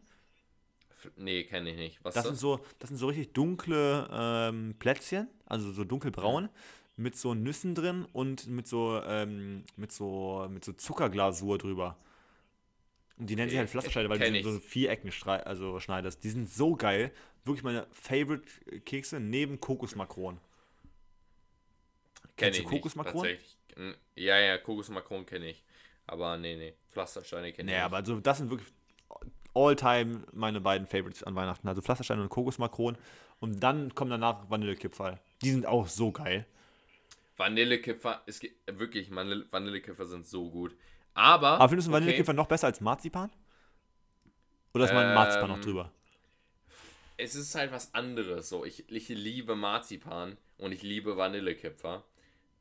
Nee, 1.17 1.43
kenne 1.43 1.71
ich 1.71 1.77
nicht. 1.77 2.03
Was 2.03 2.15
Das 2.15 2.25
sind 2.25 2.37
so, 2.37 2.59
das 2.79 2.89
sind 2.89 2.97
so 2.97 3.07
richtig 3.07 3.33
dunkle 3.33 4.07
ähm, 4.11 4.75
Plätzchen, 4.79 5.27
also 5.45 5.71
so 5.71 5.83
dunkelbraun, 5.83 6.49
mit 6.97 7.15
so 7.15 7.33
Nüssen 7.33 7.75
drin 7.75 8.05
und 8.13 8.47
mit 8.47 8.67
so, 8.67 9.01
ähm, 9.05 9.63
mit 9.77 9.91
so, 9.91 10.47
mit 10.49 10.63
so 10.65 10.73
Zuckerglasur 10.73 11.57
drüber. 11.57 11.97
Und 13.17 13.29
die 13.29 13.35
nennen 13.35 13.49
sich 13.49 13.55
Okay, 13.55 13.59
halt 13.59 13.69
Pflastersteine, 13.69 14.09
weil 14.09 14.17
kenn 14.19 14.33
sind 14.33 14.43
so. 14.43 14.59
Vierecken 14.59 15.11
also 15.45 15.79
schneidest. 15.79 16.23
Die 16.23 16.29
sind 16.29 16.49
so 16.49 16.75
geil. 16.75 17.11
Wirklich 17.45 17.63
meine 17.63 17.87
Favorite-Kekse 17.91 19.19
neben 19.19 19.59
Kokosmakron. 19.59 20.39
Kenn 22.35 22.53
Kennst 22.53 22.59
ich 22.59 22.65
du 22.65 22.71
nicht, 22.71 22.81
Kokosmakron? 22.81 23.13
tatsächlich. 23.13 23.57
Mm, 23.75 23.91
Ja, 24.15 24.39
ja, 24.39 24.57
Kokosmakron 24.57 25.25
kenne 25.25 25.49
ich. 25.51 25.63
Aber 26.07 26.37
nee, 26.37 26.55
nee. 26.55 26.73
Pflastersteine 26.89 27.53
kenne 27.53 27.71
ich 27.71 27.75
Nee, 27.75 27.81
aber 27.81 27.97
also 27.97 28.19
das 28.19 28.39
sind 28.39 28.49
wirklich 28.49 28.69
all-time 29.53 30.23
meine 30.33 30.61
beiden 30.61 30.87
Favorites 30.87 31.23
an 31.23 31.35
Weihnachten. 31.35 31.67
Also 31.67 31.81
Pflastersteine 31.81 32.21
und 32.21 32.29
Kokosmakron. 32.29 32.97
Und 33.39 33.61
dann 33.61 33.93
kommen 33.95 34.11
danach 34.11 34.49
Vanillekipferl. 34.49 35.19
Die 35.41 35.51
sind 35.51 35.65
auch 35.65 35.87
so 35.87 36.11
geil. 36.11 36.45
Vanillekipfer, 37.37 38.21
es 38.27 38.39
gibt 38.39 38.55
wirklich, 38.79 39.09
Vanille- 39.09 39.45
Vanillekipfer 39.51 40.05
sind 40.05 40.27
so 40.27 40.49
gut. 40.49 40.75
Aber. 41.13 41.49
Aber 41.59 41.69
findest 41.69 41.87
du 41.87 41.91
okay, 41.91 42.01
Vanillekipferl 42.01 42.35
noch 42.35 42.47
besser 42.47 42.67
als 42.67 42.81
Marzipan? 42.81 43.31
Oder 44.73 44.85
ist 44.85 44.93
mein 44.93 45.13
Marzipan 45.13 45.49
noch 45.49 45.55
Ähm, 45.57 45.61
drüber? 45.63 45.91
Es 47.17 47.35
ist 47.35 47.53
halt 47.55 47.71
was 47.71 47.93
anderes. 47.93 48.47
So, 48.49 48.63
ich, 48.63 48.89
ich 48.89 49.09
liebe 49.09 49.55
Marzipan 49.55 50.37
und 50.57 50.71
ich 50.71 50.81
liebe 50.83 51.17
Vanillekipfer. 51.17 52.03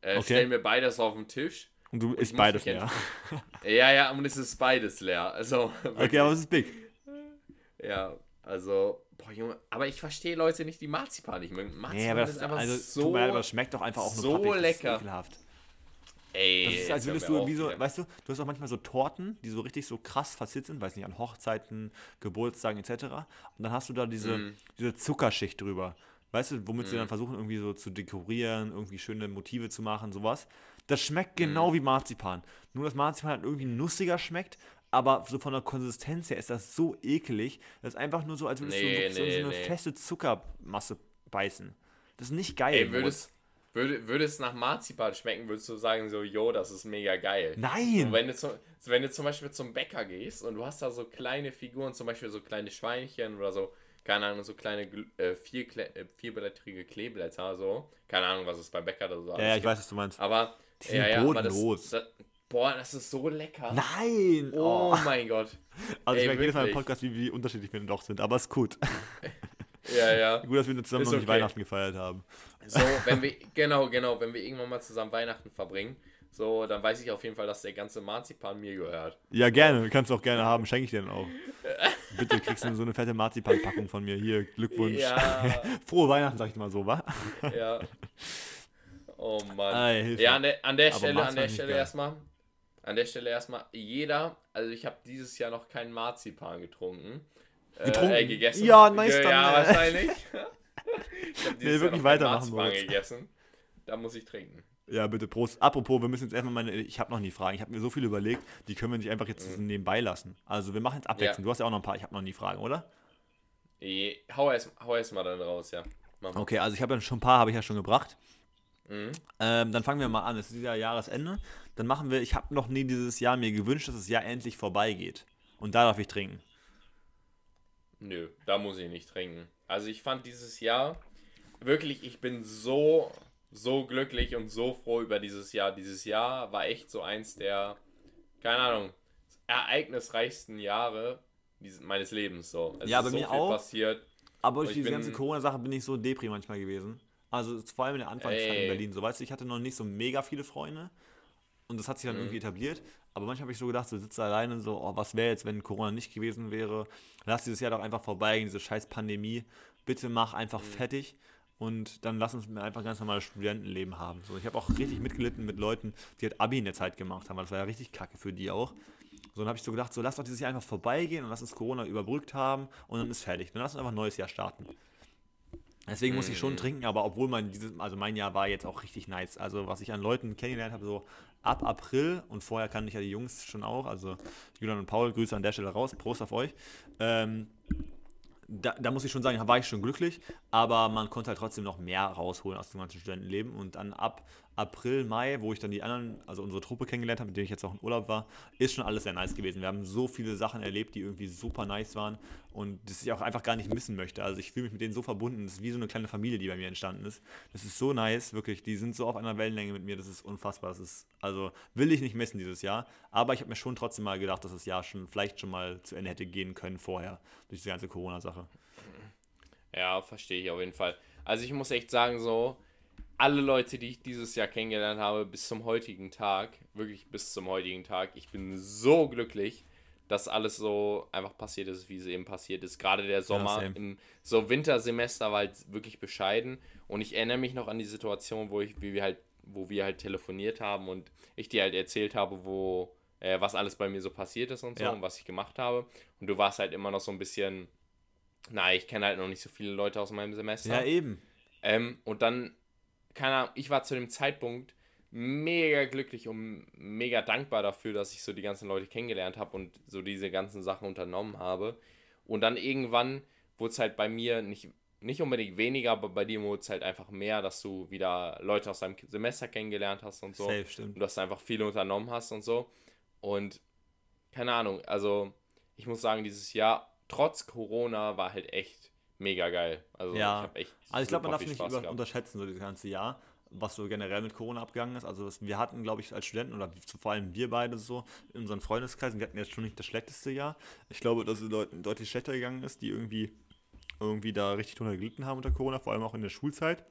Äh, 0.01 0.17
Okay. 0.17 0.23
Stellen 0.23 0.51
wir 0.51 0.63
beides 0.63 0.99
auf 0.99 1.15
den 1.15 1.29
Tisch. 1.29 1.69
Und 1.93 2.01
du 2.01 2.15
isst 2.15 2.33
muss 2.33 2.39
beides 2.39 2.65
leer. 2.65 2.91
Ja, 3.65 3.93
ja, 3.93 4.11
und 4.13 4.25
es 4.25 4.37
ist 4.37 4.57
beides 4.57 5.01
leer. 5.01 5.33
Also, 5.35 5.73
Okay, 5.97 6.19
aber 6.19 6.33
es 6.33 6.41
ist 6.41 6.51
big. 6.51 6.67
ja, 7.83 8.15
also, 8.43 9.03
boah, 9.19 9.33
Junge, 9.33 9.57
aber 9.71 9.87
ich 9.89 10.01
verstehe 10.01 10.37
Leute 10.37 10.65
nicht, 10.65 10.81
die 10.81 10.89
Marzipan 10.89 11.41
nicht 11.41 11.53
mögen. 11.53 11.77
Marzipan 11.77 11.97
Nee, 12.05 12.11
aber 12.11 12.21
das, 12.21 12.31
ist 12.31 12.39
einfach 12.43 12.59
also, 12.59 12.77
so. 12.77 13.11
mir 13.13 13.23
aber 13.25 13.39
das 13.39 13.49
schmeckt 13.49 13.75
doch 13.75 13.81
einfach 13.81 14.03
auch 14.03 14.15
nur 14.15 14.23
so 14.23 14.33
pappig. 14.39 14.47
Das 14.49 14.57
ist 14.57 14.63
lecker. 14.83 14.97
ekelhaft. 14.97 15.33
ey, 16.33 16.65
Das 16.67 16.75
ist, 16.75 16.91
als 16.93 17.07
würdest 17.07 17.29
du 17.29 17.39
auf 17.41 17.47
wie 17.49 17.55
so, 17.55 17.73
weißt 17.77 17.99
du, 17.99 18.03
du 18.03 18.33
hast 18.33 18.41
auch 18.41 18.47
manchmal 18.47 18.69
so 18.69 18.77
Torten, 18.77 19.39
die 19.43 19.51
so 19.51 19.61
richtig 19.61 19.87
so 19.87 19.99
krass 19.99 20.35
verzierrt 20.37 20.67
sind, 20.67 20.81
weiß 20.81 20.95
nicht, 20.97 21.05
an 21.05 21.19
Hochzeiten, 21.19 21.91
Geburtstagen 22.21 22.79
etc. 22.79 23.05
Und 23.05 23.25
dann 23.59 23.73
hast 23.73 23.89
du 23.89 23.93
da 23.93 24.07
diese, 24.07 24.39
Mm. 24.39 24.55
diese 24.79 24.95
Zuckerschicht 24.95 25.61
drüber. 25.61 25.97
Weißt 26.33 26.53
du, 26.53 26.69
womit 26.69 26.87
sie 26.87 26.95
dann 26.95 27.09
versuchen, 27.09 27.35
irgendwie 27.35 27.57
so 27.59 27.73
zu 27.73 27.91
dekorieren, 27.91 28.71
irgendwie 28.71 29.01
schöne 29.01 29.27
Motive 29.27 29.69
zu 29.69 29.83
machen, 29.83 30.13
sowas. 30.13 30.47
Das 30.87 31.01
schmeckt 31.01 31.35
Mm. 31.39 31.43
genau 31.43 31.73
wie 31.75 31.81
Marzipan. 31.81 32.43
Nur, 32.73 32.85
dass 32.85 32.95
Marzipan 32.95 33.31
halt 33.33 33.45
irgendwie 33.45 33.65
nussiger 33.67 34.19
schmeckt, 34.19 34.59
aber 34.91 35.25
so 35.29 35.39
von 35.39 35.53
der 35.53 35.63
Konsistenz 35.63 36.31
her 36.31 36.37
ist 36.37 36.51
das 36.51 36.75
so 36.75 36.97
eklig. 37.03 37.61
Das 37.83 37.95
ist 37.95 37.99
einfach 37.99 38.25
nur 38.25 38.37
so, 38.37 38.49
als 38.49 38.61
würdest 38.61 38.79
Nee, 38.79 39.09
du 39.09 39.15
so, 39.15 39.21
nee, 39.23 39.33
so 39.43 39.49
eine 39.49 39.57
nee. 39.57 39.65
feste 39.65 39.95
Zuckermasse 39.95 40.97
beißen. 41.31 41.75
Das 42.17 42.29
ist 42.29 42.33
nicht 42.35 42.57
geil. 42.57 42.75
Ey, 42.75 42.93
würdest, 42.93 43.33
würde, 43.73 44.07
würde 44.09 44.25
es 44.25 44.39
nach 44.41 44.53
Marzipan 44.53 45.15
schmecken, 45.15 45.49
würdest 45.49 45.69
du 45.69 45.77
sagen, 45.77 46.11
so, 46.11 46.23
yo, 46.23 46.53
das 46.53 46.71
ist 46.71 46.85
mega 46.85 47.17
geil. 47.17 47.55
Nein! 47.57 48.07
Und 48.07 48.13
wenn 48.13 48.27
du, 48.27 48.35
zum, 48.35 48.51
wenn 48.87 49.03
du 49.03 49.11
zum 49.11 49.25
Beispiel 49.25 49.51
zum 49.53 49.73
Bäcker 49.73 50.05
gehst 50.05 50.43
und 50.43 50.57
du 50.57 50.67
hast 50.67 50.83
da 50.83 50.91
so 50.91 51.05
kleine 51.05 51.53
Figuren, 51.53 51.95
zum 51.95 52.07
Beispiel 52.07 52.29
so 52.31 52.41
kleine 52.41 52.71
Schweinchen 52.71 53.37
oder 53.39 53.53
so, 53.53 53.73
keine 54.05 54.27
Ahnung, 54.27 54.43
so 54.45 54.55
kleine 54.55 54.83
äh, 55.19 55.35
vier, 55.37 55.67
äh, 55.79 56.05
vierblättrige 56.17 56.85
Kleeblätter, 56.85 57.57
so. 57.57 57.89
Keine 58.09 58.27
Ahnung, 58.27 58.45
was 58.47 58.59
es 58.59 58.71
beim 58.71 58.85
Bäcker 58.85 59.07
da 59.09 59.21
so 59.21 59.39
ja, 59.39 59.49
ich 59.51 59.55
gibt. 59.57 59.67
weiß, 59.67 59.79
was 59.79 59.89
du 59.89 59.95
meinst. 59.95 60.19
Aber, 60.21 60.57
Die 60.83 60.89
sind 60.89 60.97
ja, 60.97 61.09
ja, 61.09 61.23
bodenlos. 61.23 61.91
das, 61.91 62.03
boah, 62.49 62.75
das 62.75 62.95
ist 62.95 63.11
so 63.11 63.29
lecker. 63.29 63.73
Nein! 63.73 64.53
Oh 64.55 64.97
mein 65.05 65.29
Gott. 65.29 65.49
Also 66.05 66.19
Ey, 66.19 66.23
ich 66.23 66.27
merke 66.27 66.43
jedes 66.43 66.55
Mal 66.55 66.69
im. 66.69 66.75
Podcast, 66.75 67.03
wie, 67.03 67.15
wie 67.15 67.31
unterschiedlich 67.31 67.73
wir 67.73 67.81
doch 67.81 68.03
sind, 68.03 68.21
aber 68.21 68.37
ist 68.37 68.51
gut. 68.51 68.77
Ja, 69.97 70.13
ja. 70.13 70.37
gut, 70.39 70.59
dass 70.59 70.69
wir 70.69 70.85
zusammen 70.85 71.03
Ist 71.03 71.09
noch 71.09 71.15
nicht 71.15 71.29
okay. 71.29 71.39
Weihnachten 71.39 71.59
gefeiert 71.59 71.95
haben. 71.97 72.23
So, 72.67 72.81
wenn 73.07 73.23
wir, 73.23 73.35
genau, 73.55 73.89
genau, 73.89 74.21
wenn 74.21 74.33
wir 74.35 74.43
irgendwann 74.43 74.69
mal 74.69 74.81
zusammen 74.81 75.11
Weihnachten 75.11 75.51
verbringen, 75.51 75.97
so, 76.31 76.67
dann 76.67 76.83
weiß 76.83 77.03
ich 77.03 77.11
auf 77.11 77.25
jeden 77.25 77.35
Fall, 77.35 77.47
dass 77.47 77.63
der 77.63 77.73
ganze 77.73 78.01
Marzipan 78.01 78.61
mir 78.61 78.77
gehört. 78.77 79.19
Ja, 79.31 79.51
gerne, 79.51 79.89
kannst 79.91 80.11
du 80.11 80.15
auch 80.15 80.23
gerne 80.23 80.45
haben, 80.45 80.65
schenke 80.65 80.85
ich 80.85 80.91
dir 80.91 81.03
dann 81.03 81.11
auch. 81.11 81.27
Bitte 82.17 82.39
kriegst 82.41 82.65
du 82.65 82.75
so 82.75 82.83
eine 82.83 82.95
fette 82.95 83.15
Marzipan-Packung 83.15 83.89
von 83.89 84.05
mir. 84.05 84.17
Hier, 84.17 84.45
Glückwunsch. 84.45 84.99
Ja, 84.99 85.63
Frohe 85.87 86.09
Weihnachten, 86.09 86.39
sag 86.39 86.51
ich 86.51 86.57
mal 86.57 86.71
so, 86.71 86.87
wa? 86.87 87.03
ja. 87.57 87.81
Oh 89.23 89.39
Mann. 89.55 89.75
Hilfe. 90.03 90.23
Ja, 90.23 90.37
an 90.37 90.43
der, 90.43 90.65
an 90.65 90.77
der 90.79 90.93
Stelle, 90.93 91.23
an 91.23 91.37
der 91.37 91.49
Stelle 91.51 91.73
erstmal, 91.77 92.17
an 92.83 92.97
der 92.97 93.05
Stelle 93.05 93.29
erstmal, 93.29 93.67
jeder, 93.73 94.37
also 94.55 94.71
ich 94.71 94.87
habe 94.87 94.97
dieses 95.05 95.37
Jahr 95.37 95.51
noch 95.51 95.69
keinen 95.69 95.93
Marzipan 95.93 96.63
getrunken. 96.63 97.21
Getrunken? 97.85 98.15
Äh, 98.15 98.25
gegessen. 98.25 98.65
Ja, 98.65 98.89
nice 98.89 99.13
Ge- 99.17 99.23
dann, 99.23 99.31
Ja, 99.33 99.51
äh. 99.51 99.67
wahrscheinlich. 99.67 100.11
ich 101.35 101.47
habe 101.47 101.57
Nee, 101.59 101.71
Jahr 101.71 101.81
wirklich 101.81 101.99
noch 102.01 102.05
weitermachen, 102.05 102.51
Marzipan 102.55 102.73
gegessen. 102.73 103.29
Da 103.85 103.97
muss 103.99 104.15
ich 104.15 104.25
trinken. 104.25 104.63
Ja, 104.87 105.07
bitte, 105.07 105.29
Prost. 105.29 105.61
Apropos, 105.61 106.01
wir 106.01 106.09
müssen 106.09 106.25
jetzt 106.25 106.33
erstmal 106.33 106.55
meine, 106.55 106.73
ich 106.73 106.99
habe 106.99 107.11
noch 107.11 107.21
nie 107.21 107.31
Fragen. 107.31 107.55
Ich 107.57 107.61
habe 107.61 107.71
mir 107.73 107.81
so 107.81 107.91
viel 107.91 108.05
überlegt, 108.05 108.43
die 108.69 108.75
können 108.75 108.93
wir 108.93 108.99
nicht 108.99 109.11
einfach 109.11 109.29
jetzt 109.29 109.59
Mhm. 109.59 109.67
nebenbei 109.67 110.01
lassen. 110.01 110.35
Also 110.47 110.73
wir 110.73 110.81
machen 110.81 110.97
jetzt 110.97 111.11
abwechselnd. 111.11 111.47
Du 111.47 111.51
hast 111.51 111.59
ja 111.59 111.67
auch 111.67 111.71
noch 111.71 111.79
ein 111.79 111.83
paar, 111.83 111.97
ich 111.97 112.03
habe 112.03 112.15
noch 112.15 112.23
nie 112.23 112.33
Fragen, 112.33 112.59
oder? 112.61 112.91
Hau 114.35 114.51
erst, 114.51 114.73
hau 114.81 114.97
erst 114.97 115.13
mal 115.13 115.23
dann 115.25 115.41
raus, 115.41 115.71
ja. 115.73 115.83
Okay, 116.23 116.59
also 116.59 116.75
ich 116.75 116.83
habe 116.83 116.95
ja 116.95 117.01
schon 117.01 117.19
ein 117.19 117.21
paar, 117.21 117.39
habe 117.39 117.51
ich 117.51 117.55
ja 117.55 117.63
schon 117.63 117.77
gebracht. 117.77 118.17
Mhm. 118.91 119.13
Ähm, 119.39 119.73
dann 119.73 119.85
fangen 119.85 120.01
wir 120.01 120.09
mal 120.09 120.25
an. 120.25 120.37
Es 120.37 120.51
ist 120.51 120.61
ja 120.61 120.75
Jahresende. 120.75 121.39
Dann 121.77 121.87
machen 121.87 122.11
wir, 122.11 122.21
ich 122.21 122.35
habe 122.35 122.53
noch 122.53 122.69
nie 122.69 122.85
dieses 122.85 123.21
Jahr 123.21 123.37
mir 123.37 123.53
gewünscht, 123.53 123.89
dass 123.89 123.95
das 123.95 124.09
Jahr 124.09 124.25
endlich 124.25 124.57
vorbeigeht. 124.57 125.25
Und 125.59 125.75
da 125.75 125.85
darf 125.85 125.99
ich 125.99 126.09
trinken. 126.09 126.41
Nö, 128.01 128.29
da 128.47 128.59
muss 128.59 128.79
ich 128.79 128.91
nicht 128.91 129.09
trinken. 129.09 129.47
Also 129.69 129.89
ich 129.89 130.03
fand 130.03 130.27
dieses 130.27 130.59
Jahr 130.61 130.97
wirklich, 131.61 132.03
ich 132.03 132.21
bin 132.21 132.43
so, 132.45 133.13
so 133.53 133.87
glücklich 133.87 134.35
und 134.35 134.49
so 134.49 134.75
froh 134.75 135.03
über 135.03 135.21
dieses 135.21 135.53
Jahr. 135.53 135.73
Dieses 135.73 136.05
Jahr 136.05 136.51
war 136.51 136.67
echt 136.67 136.91
so 136.91 137.03
eins 137.03 137.37
der, 137.37 137.77
keine 138.43 138.59
Ahnung, 138.59 138.93
ereignisreichsten 139.47 140.59
Jahre 140.59 141.23
meines 141.83 142.11
Lebens. 142.11 142.51
So. 142.51 142.77
Es 142.81 142.91
Ja, 142.91 142.99
ist 142.99 143.05
bei 143.05 143.11
so 143.11 143.17
mir 143.19 143.29
viel 143.29 143.37
auch. 143.39 143.51
passiert. 143.51 144.05
Aber 144.43 144.63
durch 144.65 144.75
diese 144.75 144.91
ganze 144.91 145.13
Corona-Sache 145.13 145.59
bin 145.59 145.73
ich 145.73 145.85
so 145.85 145.97
depri 145.97 146.29
manchmal 146.29 146.59
gewesen. 146.59 146.99
Also 147.31 147.61
vor 147.75 147.85
allem 147.85 147.97
in 147.97 148.01
der 148.01 148.09
Anfangszeit 148.11 148.57
in. 148.57 148.69
Berlin. 148.69 148.93
So 148.93 149.03
weißt 149.03 149.21
du, 149.21 149.25
ich 149.25 149.33
hatte 149.33 149.45
noch 149.45 149.59
nicht 149.59 149.77
so 149.77 149.85
mega 149.85 150.23
viele 150.23 150.45
Freunde. 150.45 150.91
Und 151.69 151.79
das 151.79 151.89
hat 151.89 151.99
sich 151.99 152.09
dann 152.09 152.17
Mhm. 152.17 152.23
irgendwie 152.23 152.39
etabliert. 152.39 152.83
Aber 153.15 153.27
manchmal 153.27 153.45
habe 153.45 153.53
ich 153.53 153.59
so 153.59 153.67
gedacht, 153.67 153.89
so 153.89 153.97
sitze 153.99 154.23
alleine 154.23 154.61
so, 154.61 154.81
oh, 154.81 154.97
was 154.97 155.15
wäre 155.15 155.31
jetzt, 155.31 155.45
wenn 155.45 155.63
Corona 155.63 155.91
nicht 155.93 156.13
gewesen 156.13 156.51
wäre? 156.51 156.87
Lass 157.27 157.45
dieses 157.45 157.61
Jahr 157.61 157.71
doch 157.71 157.81
einfach 157.81 158.03
vorbeigehen, 158.03 158.47
diese 158.49 158.61
scheiß 158.61 158.87
Pandemie. 158.87 159.45
Bitte 159.87 160.09
mach 160.09 160.35
einfach 160.35 160.61
mhm. 160.61 160.67
fertig 160.67 161.15
und 161.59 162.05
dann 162.05 162.19
lass 162.19 162.35
uns 162.35 162.49
einfach 162.57 162.83
ganz 162.83 162.99
normales 163.01 163.25
Studentenleben 163.25 163.99
haben. 163.99 164.21
So, 164.25 164.37
ich 164.37 164.47
habe 164.47 164.57
auch 164.59 164.69
richtig 164.71 164.99
mitgelitten 165.01 165.45
mit 165.45 165.59
Leuten, 165.59 165.93
die 166.21 166.27
halt 166.27 166.41
Abi 166.41 166.59
in 166.59 166.65
der 166.65 166.75
Zeit 166.75 166.97
gemacht 166.97 167.29
haben, 167.29 167.37
weil 167.37 167.45
das 167.45 167.53
war 167.53 167.59
ja 167.59 167.65
richtig 167.65 167.93
kacke 167.93 168.17
für 168.19 168.33
die 168.33 168.51
auch. 168.51 168.73
So, 169.35 169.43
dann 169.43 169.49
habe 169.49 169.57
ich 169.59 169.63
so 169.63 169.71
gedacht, 169.71 169.93
so 169.93 170.03
lass 170.03 170.17
doch 170.17 170.25
dieses 170.25 170.41
Jahr 170.41 170.49
einfach 170.49 170.67
vorbeigehen 170.67 171.25
und 171.25 171.31
lass 171.31 171.41
uns 171.41 171.55
Corona 171.55 171.85
überbrückt 171.85 172.35
haben 172.35 172.69
und 172.89 172.99
dann 172.99 173.11
ist 173.11 173.23
fertig. 173.23 173.53
Dann 173.53 173.63
lass 173.63 173.75
uns 173.75 173.79
einfach 173.79 173.93
ein 173.93 173.97
neues 173.97 174.17
Jahr 174.17 174.29
starten. 174.29 174.67
Deswegen 175.91 176.15
muss 176.15 176.29
ich 176.29 176.39
schon 176.39 176.53
mhm. 176.53 176.59
trinken, 176.59 176.85
aber 176.85 177.05
obwohl 177.05 177.29
mein, 177.29 177.51
dieses, 177.51 177.79
also 177.79 177.97
mein 177.97 178.17
Jahr 178.17 178.33
war 178.33 178.47
jetzt 178.47 178.65
auch 178.65 178.83
richtig 178.83 179.09
nice. 179.09 179.37
Also 179.37 179.67
was 179.67 179.81
ich 179.81 179.93
an 179.93 180.01
Leuten 180.01 180.37
kennengelernt 180.37 180.73
habe, 180.73 180.85
so 180.85 181.07
ab 181.43 181.65
April 181.65 182.23
und 182.29 182.45
vorher 182.45 182.69
kannte 182.69 182.89
ich 182.89 182.95
ja 182.95 183.01
die 183.01 183.11
Jungs 183.11 183.45
schon 183.45 183.63
auch, 183.63 183.87
also 183.87 184.17
Julian 184.61 184.79
und 184.79 184.87
Paul, 184.87 185.13
Grüße 185.13 185.35
an 185.35 185.43
der 185.43 185.53
Stelle 185.53 185.69
raus, 185.71 185.95
Prost 185.97 186.23
auf 186.23 186.33
euch. 186.33 186.55
Ähm, 187.01 187.49
da, 188.47 188.75
da, 188.81 188.91
muss 188.91 189.05
ich 189.05 189.13
schon 189.13 189.23
sagen, 189.23 189.39
da 189.39 189.47
war 189.47 189.59
ich 189.59 189.67
schon 189.67 189.81
glücklich, 189.81 190.21
aber 190.51 190.89
man 190.89 191.09
konnte 191.09 191.29
halt 191.29 191.39
trotzdem 191.39 191.65
noch 191.65 191.79
mehr 191.79 192.03
rausholen 192.03 192.59
aus 192.59 192.71
dem 192.71 192.81
ganzen 192.81 192.99
Studentenleben. 192.99 193.55
Und 193.55 193.77
dann 193.77 193.93
ab 193.93 194.27
April, 194.61 195.05
Mai, 195.05 195.41
wo 195.41 195.53
ich 195.53 195.59
dann 195.59 195.71
die 195.71 195.83
anderen, 195.83 196.21
also 196.27 196.43
unsere 196.43 196.61
Truppe 196.61 196.87
kennengelernt 196.87 197.21
habe, 197.21 197.29
mit 197.29 197.37
denen 197.37 197.45
ich 197.45 197.51
jetzt 197.51 197.65
auch 197.65 197.73
in 197.73 197.81
Urlaub 197.83 198.09
war, 198.09 198.27
ist 198.59 198.75
schon 198.75 198.85
alles 198.85 199.05
sehr 199.05 199.13
nice 199.13 199.35
gewesen. 199.35 199.61
Wir 199.61 199.69
haben 199.69 199.85
so 199.85 200.07
viele 200.07 200.37
Sachen 200.37 200.63
erlebt, 200.63 200.95
die 200.95 201.01
irgendwie 201.01 201.27
super 201.27 201.67
nice 201.67 201.97
waren 201.97 202.19
und 202.53 202.81
das 202.89 203.03
ich 203.03 203.13
auch 203.13 203.21
einfach 203.21 203.43
gar 203.43 203.57
nicht 203.57 203.73
missen 203.73 203.97
möchte. 203.97 204.23
Also 204.23 204.39
ich 204.39 204.53
fühle 204.53 204.65
mich 204.65 204.73
mit 204.73 204.81
denen 204.81 204.93
so 204.93 205.03
verbunden. 205.03 205.45
Das 205.45 205.55
ist 205.55 205.63
wie 205.63 205.71
so 205.71 205.79
eine 205.79 205.87
kleine 205.89 206.09
Familie, 206.09 206.39
die 206.39 206.49
bei 206.49 206.57
mir 206.57 206.69
entstanden 206.69 207.05
ist. 207.05 207.23
Das 207.53 207.65
ist 207.65 207.79
so 207.79 207.93
nice, 207.93 208.33
wirklich. 208.33 208.63
Die 208.63 208.77
sind 208.77 208.95
so 208.95 209.07
auf 209.07 209.17
einer 209.17 209.39
Wellenlänge 209.39 209.73
mit 209.73 209.85
mir. 209.85 209.97
Das 209.97 210.07
ist 210.07 210.25
unfassbar. 210.25 210.71
Das 210.71 210.81
ist, 210.81 211.07
also 211.21 211.53
will 211.75 211.93
ich 211.93 212.01
nicht 212.01 212.15
missen 212.15 212.39
dieses 212.39 212.63
Jahr. 212.63 212.87
Aber 213.11 213.35
ich 213.35 213.41
habe 213.41 213.49
mir 213.49 213.57
schon 213.57 213.77
trotzdem 213.77 214.05
mal 214.05 214.19
gedacht, 214.19 214.45
dass 214.45 214.53
das 214.53 214.67
Jahr 214.67 214.83
schon 214.83 215.09
vielleicht 215.09 215.41
schon 215.41 215.51
mal 215.51 215.81
zu 215.83 215.97
Ende 215.97 216.11
hätte 216.11 216.27
gehen 216.27 216.55
können 216.55 216.79
vorher 216.79 217.21
durch 217.49 217.61
diese 217.61 217.71
ganze 217.71 217.89
Corona-Sache. 217.89 218.47
Ja, 219.75 220.03
verstehe 220.03 220.43
ich 220.43 220.51
auf 220.51 220.61
jeden 220.61 220.73
Fall. 220.73 220.97
Also 221.25 221.45
ich 221.45 221.53
muss 221.53 221.71
echt 221.71 221.91
sagen, 221.91 222.19
so, 222.19 222.57
alle 223.21 223.41
Leute, 223.41 223.79
die 223.79 223.89
ich 223.89 224.03
dieses 224.03 224.35
Jahr 224.35 224.47
kennengelernt 224.47 225.01
habe, 225.01 225.27
bis 225.27 225.47
zum 225.47 225.65
heutigen 225.65 226.11
Tag, 226.11 226.59
wirklich 226.75 227.07
bis 227.07 227.33
zum 227.33 227.47
heutigen 227.49 227.85
Tag, 227.85 228.11
ich 228.15 228.31
bin 228.31 228.57
so 228.57 229.09
glücklich, 229.09 229.65
dass 230.09 230.27
alles 230.27 230.57
so 230.57 231.09
einfach 231.13 231.37
passiert 231.37 231.69
ist, 231.69 231.89
wie 231.89 231.97
es 231.97 232.07
eben 232.07 232.25
passiert 232.25 232.65
ist. 232.65 232.79
Gerade 232.79 233.07
der 233.07 233.23
Sommer 233.23 233.63
ja, 233.63 233.71
im 233.75 233.99
so 234.23 234.49
Wintersemester 234.49 235.31
war 235.31 235.39
halt 235.39 235.73
wirklich 235.73 236.01
bescheiden. 236.01 236.59
Und 236.89 237.01
ich 237.01 237.15
erinnere 237.15 237.39
mich 237.39 237.55
noch 237.55 237.69
an 237.69 237.79
die 237.79 237.85
Situation, 237.85 238.51
wo 238.51 238.61
ich, 238.61 238.81
wie 238.81 238.93
wir 238.93 239.03
halt, 239.03 239.19
wo 239.43 239.69
wir 239.69 239.85
halt 239.85 239.99
telefoniert 239.99 240.61
haben 240.61 240.89
und 240.89 241.13
ich 241.37 241.49
dir 241.49 241.63
halt 241.63 241.75
erzählt 241.75 242.15
habe, 242.17 242.45
wo, 242.45 242.93
äh, 243.21 243.41
was 243.41 243.55
alles 243.55 243.77
bei 243.77 243.89
mir 243.89 244.01
so 244.01 244.11
passiert 244.11 244.51
ist 244.51 244.65
und 244.65 244.79
so 244.79 244.85
ja. 244.85 244.91
und 244.91 245.03
was 245.03 245.19
ich 245.19 245.25
gemacht 245.25 245.59
habe. 245.59 245.87
Und 246.21 246.27
du 246.27 246.37
warst 246.39 246.59
halt 246.59 246.73
immer 246.73 246.91
noch 246.91 247.01
so 247.01 247.13
ein 247.13 247.19
bisschen 247.19 247.69
na, 248.51 248.73
ich 248.75 248.87
kenne 248.87 249.07
halt 249.07 249.19
noch 249.19 249.29
nicht 249.29 249.41
so 249.41 249.49
viele 249.49 249.73
Leute 249.73 250.01
aus 250.01 250.11
meinem 250.11 250.35
Semester. 250.35 250.81
Ja, 250.81 250.85
eben. 250.85 251.21
Ähm, 251.63 251.99
und 252.05 252.23
dann, 252.23 252.55
keine 253.21 253.35
Ahnung, 253.35 253.51
ich 253.55 253.69
war 253.69 253.83
zu 253.83 253.95
dem 253.95 254.09
Zeitpunkt 254.09 254.75
mega 255.11 255.85
glücklich 255.85 256.27
und 256.27 256.67
mega 256.73 257.21
dankbar 257.21 257.63
dafür, 257.63 257.93
dass 257.93 258.15
ich 258.15 258.23
so 258.23 258.33
die 258.33 258.41
ganzen 258.41 258.67
Leute 258.67 258.87
kennengelernt 258.87 259.37
habe 259.37 259.55
und 259.57 259.79
so 259.87 260.01
diese 260.01 260.31
ganzen 260.31 260.63
Sachen 260.63 260.89
unternommen 260.89 261.39
habe. 261.39 261.79
Und 262.25 262.41
dann 262.41 262.57
irgendwann 262.57 263.21
wurde 263.59 263.73
es 263.73 263.79
halt 263.79 263.95
bei 263.97 264.09
mir 264.09 264.41
nicht, 264.41 264.71
nicht 265.01 265.21
unbedingt 265.21 265.59
weniger, 265.59 265.93
aber 265.93 266.09
bei 266.09 266.25
dir 266.25 266.41
wurde 266.41 266.63
es 266.63 266.71
halt 266.71 266.83
einfach 266.83 267.11
mehr, 267.11 267.43
dass 267.43 267.61
du 267.61 267.91
wieder 267.91 268.39
Leute 268.41 268.71
aus 268.71 268.81
deinem 268.81 268.97
Semester 269.11 269.49
kennengelernt 269.49 270.03
hast 270.03 270.23
und 270.23 270.35
so. 270.35 270.45
Safe, 270.45 270.67
stimmt. 270.67 270.95
Und 270.95 271.01
dass 271.01 271.17
du 271.17 271.21
einfach 271.21 271.41
viel 271.41 271.63
unternommen 271.63 272.11
hast 272.11 272.33
und 272.33 272.43
so. 272.43 272.71
Und 273.21 273.61
keine 274.33 274.55
Ahnung, 274.55 274.81
also 274.87 275.35
ich 275.77 275.87
muss 275.87 276.01
sagen, 276.01 276.25
dieses 276.25 276.55
Jahr 276.55 276.91
trotz 277.07 277.47
Corona 277.47 278.17
war 278.17 278.33
halt 278.33 278.51
echt 278.55 278.80
mega 279.21 279.49
geil. 279.51 279.85
Also 279.93 280.15
ja. 280.15 280.39
ich 280.39 280.43
habe 280.43 280.59
echt. 280.59 280.77
Also 280.91 281.03
ich 281.03 281.09
glaube, 281.09 281.23
man 281.25 281.33
darf 281.33 281.47
nicht 281.47 281.61
über, 281.61 281.91
unterschätzen, 281.91 282.39
so 282.39 282.47
das 282.47 282.59
ganze 282.59 282.89
Jahr, 282.89 283.21
was 283.51 283.77
so 283.77 283.89
generell 283.89 284.23
mit 284.23 284.35
Corona 284.35 284.63
abgegangen 284.63 284.97
ist. 284.97 285.05
Also 285.05 285.29
wir 285.41 285.59
hatten, 285.59 285.83
glaube 285.83 286.01
ich, 286.01 286.13
als 286.13 286.27
Studenten 286.27 286.55
oder 286.55 286.73
vor 287.01 287.13
allem 287.13 287.35
wir 287.35 287.51
beide 287.51 287.79
so 287.79 288.05
in 288.35 288.43
unseren 288.43 288.61
Freundeskreisen, 288.61 289.21
wir 289.21 289.27
hatten 289.27 289.39
jetzt 289.39 289.53
schon 289.53 289.65
nicht 289.65 289.79
das 289.79 289.87
schlechteste 289.87 290.31
Jahr. 290.31 290.57
Ich 290.89 291.01
glaube, 291.01 291.25
dass 291.25 291.41
es 291.41 291.51
Leuten 291.51 291.83
deutlich 291.83 292.11
schlechter 292.11 292.33
gegangen 292.33 292.63
ist, 292.63 292.83
die 292.83 292.89
irgendwie 292.89 293.37
irgendwie 294.01 294.33
da 294.33 294.55
richtig 294.55 294.77
drunter 294.77 294.97
gelitten 294.97 295.27
haben 295.27 295.37
unter 295.37 295.51
Corona, 295.51 295.79
vor 295.79 295.93
allem 295.93 296.03
auch 296.03 296.15
in 296.15 296.23
der 296.23 296.31
Schulzeit. 296.31 296.85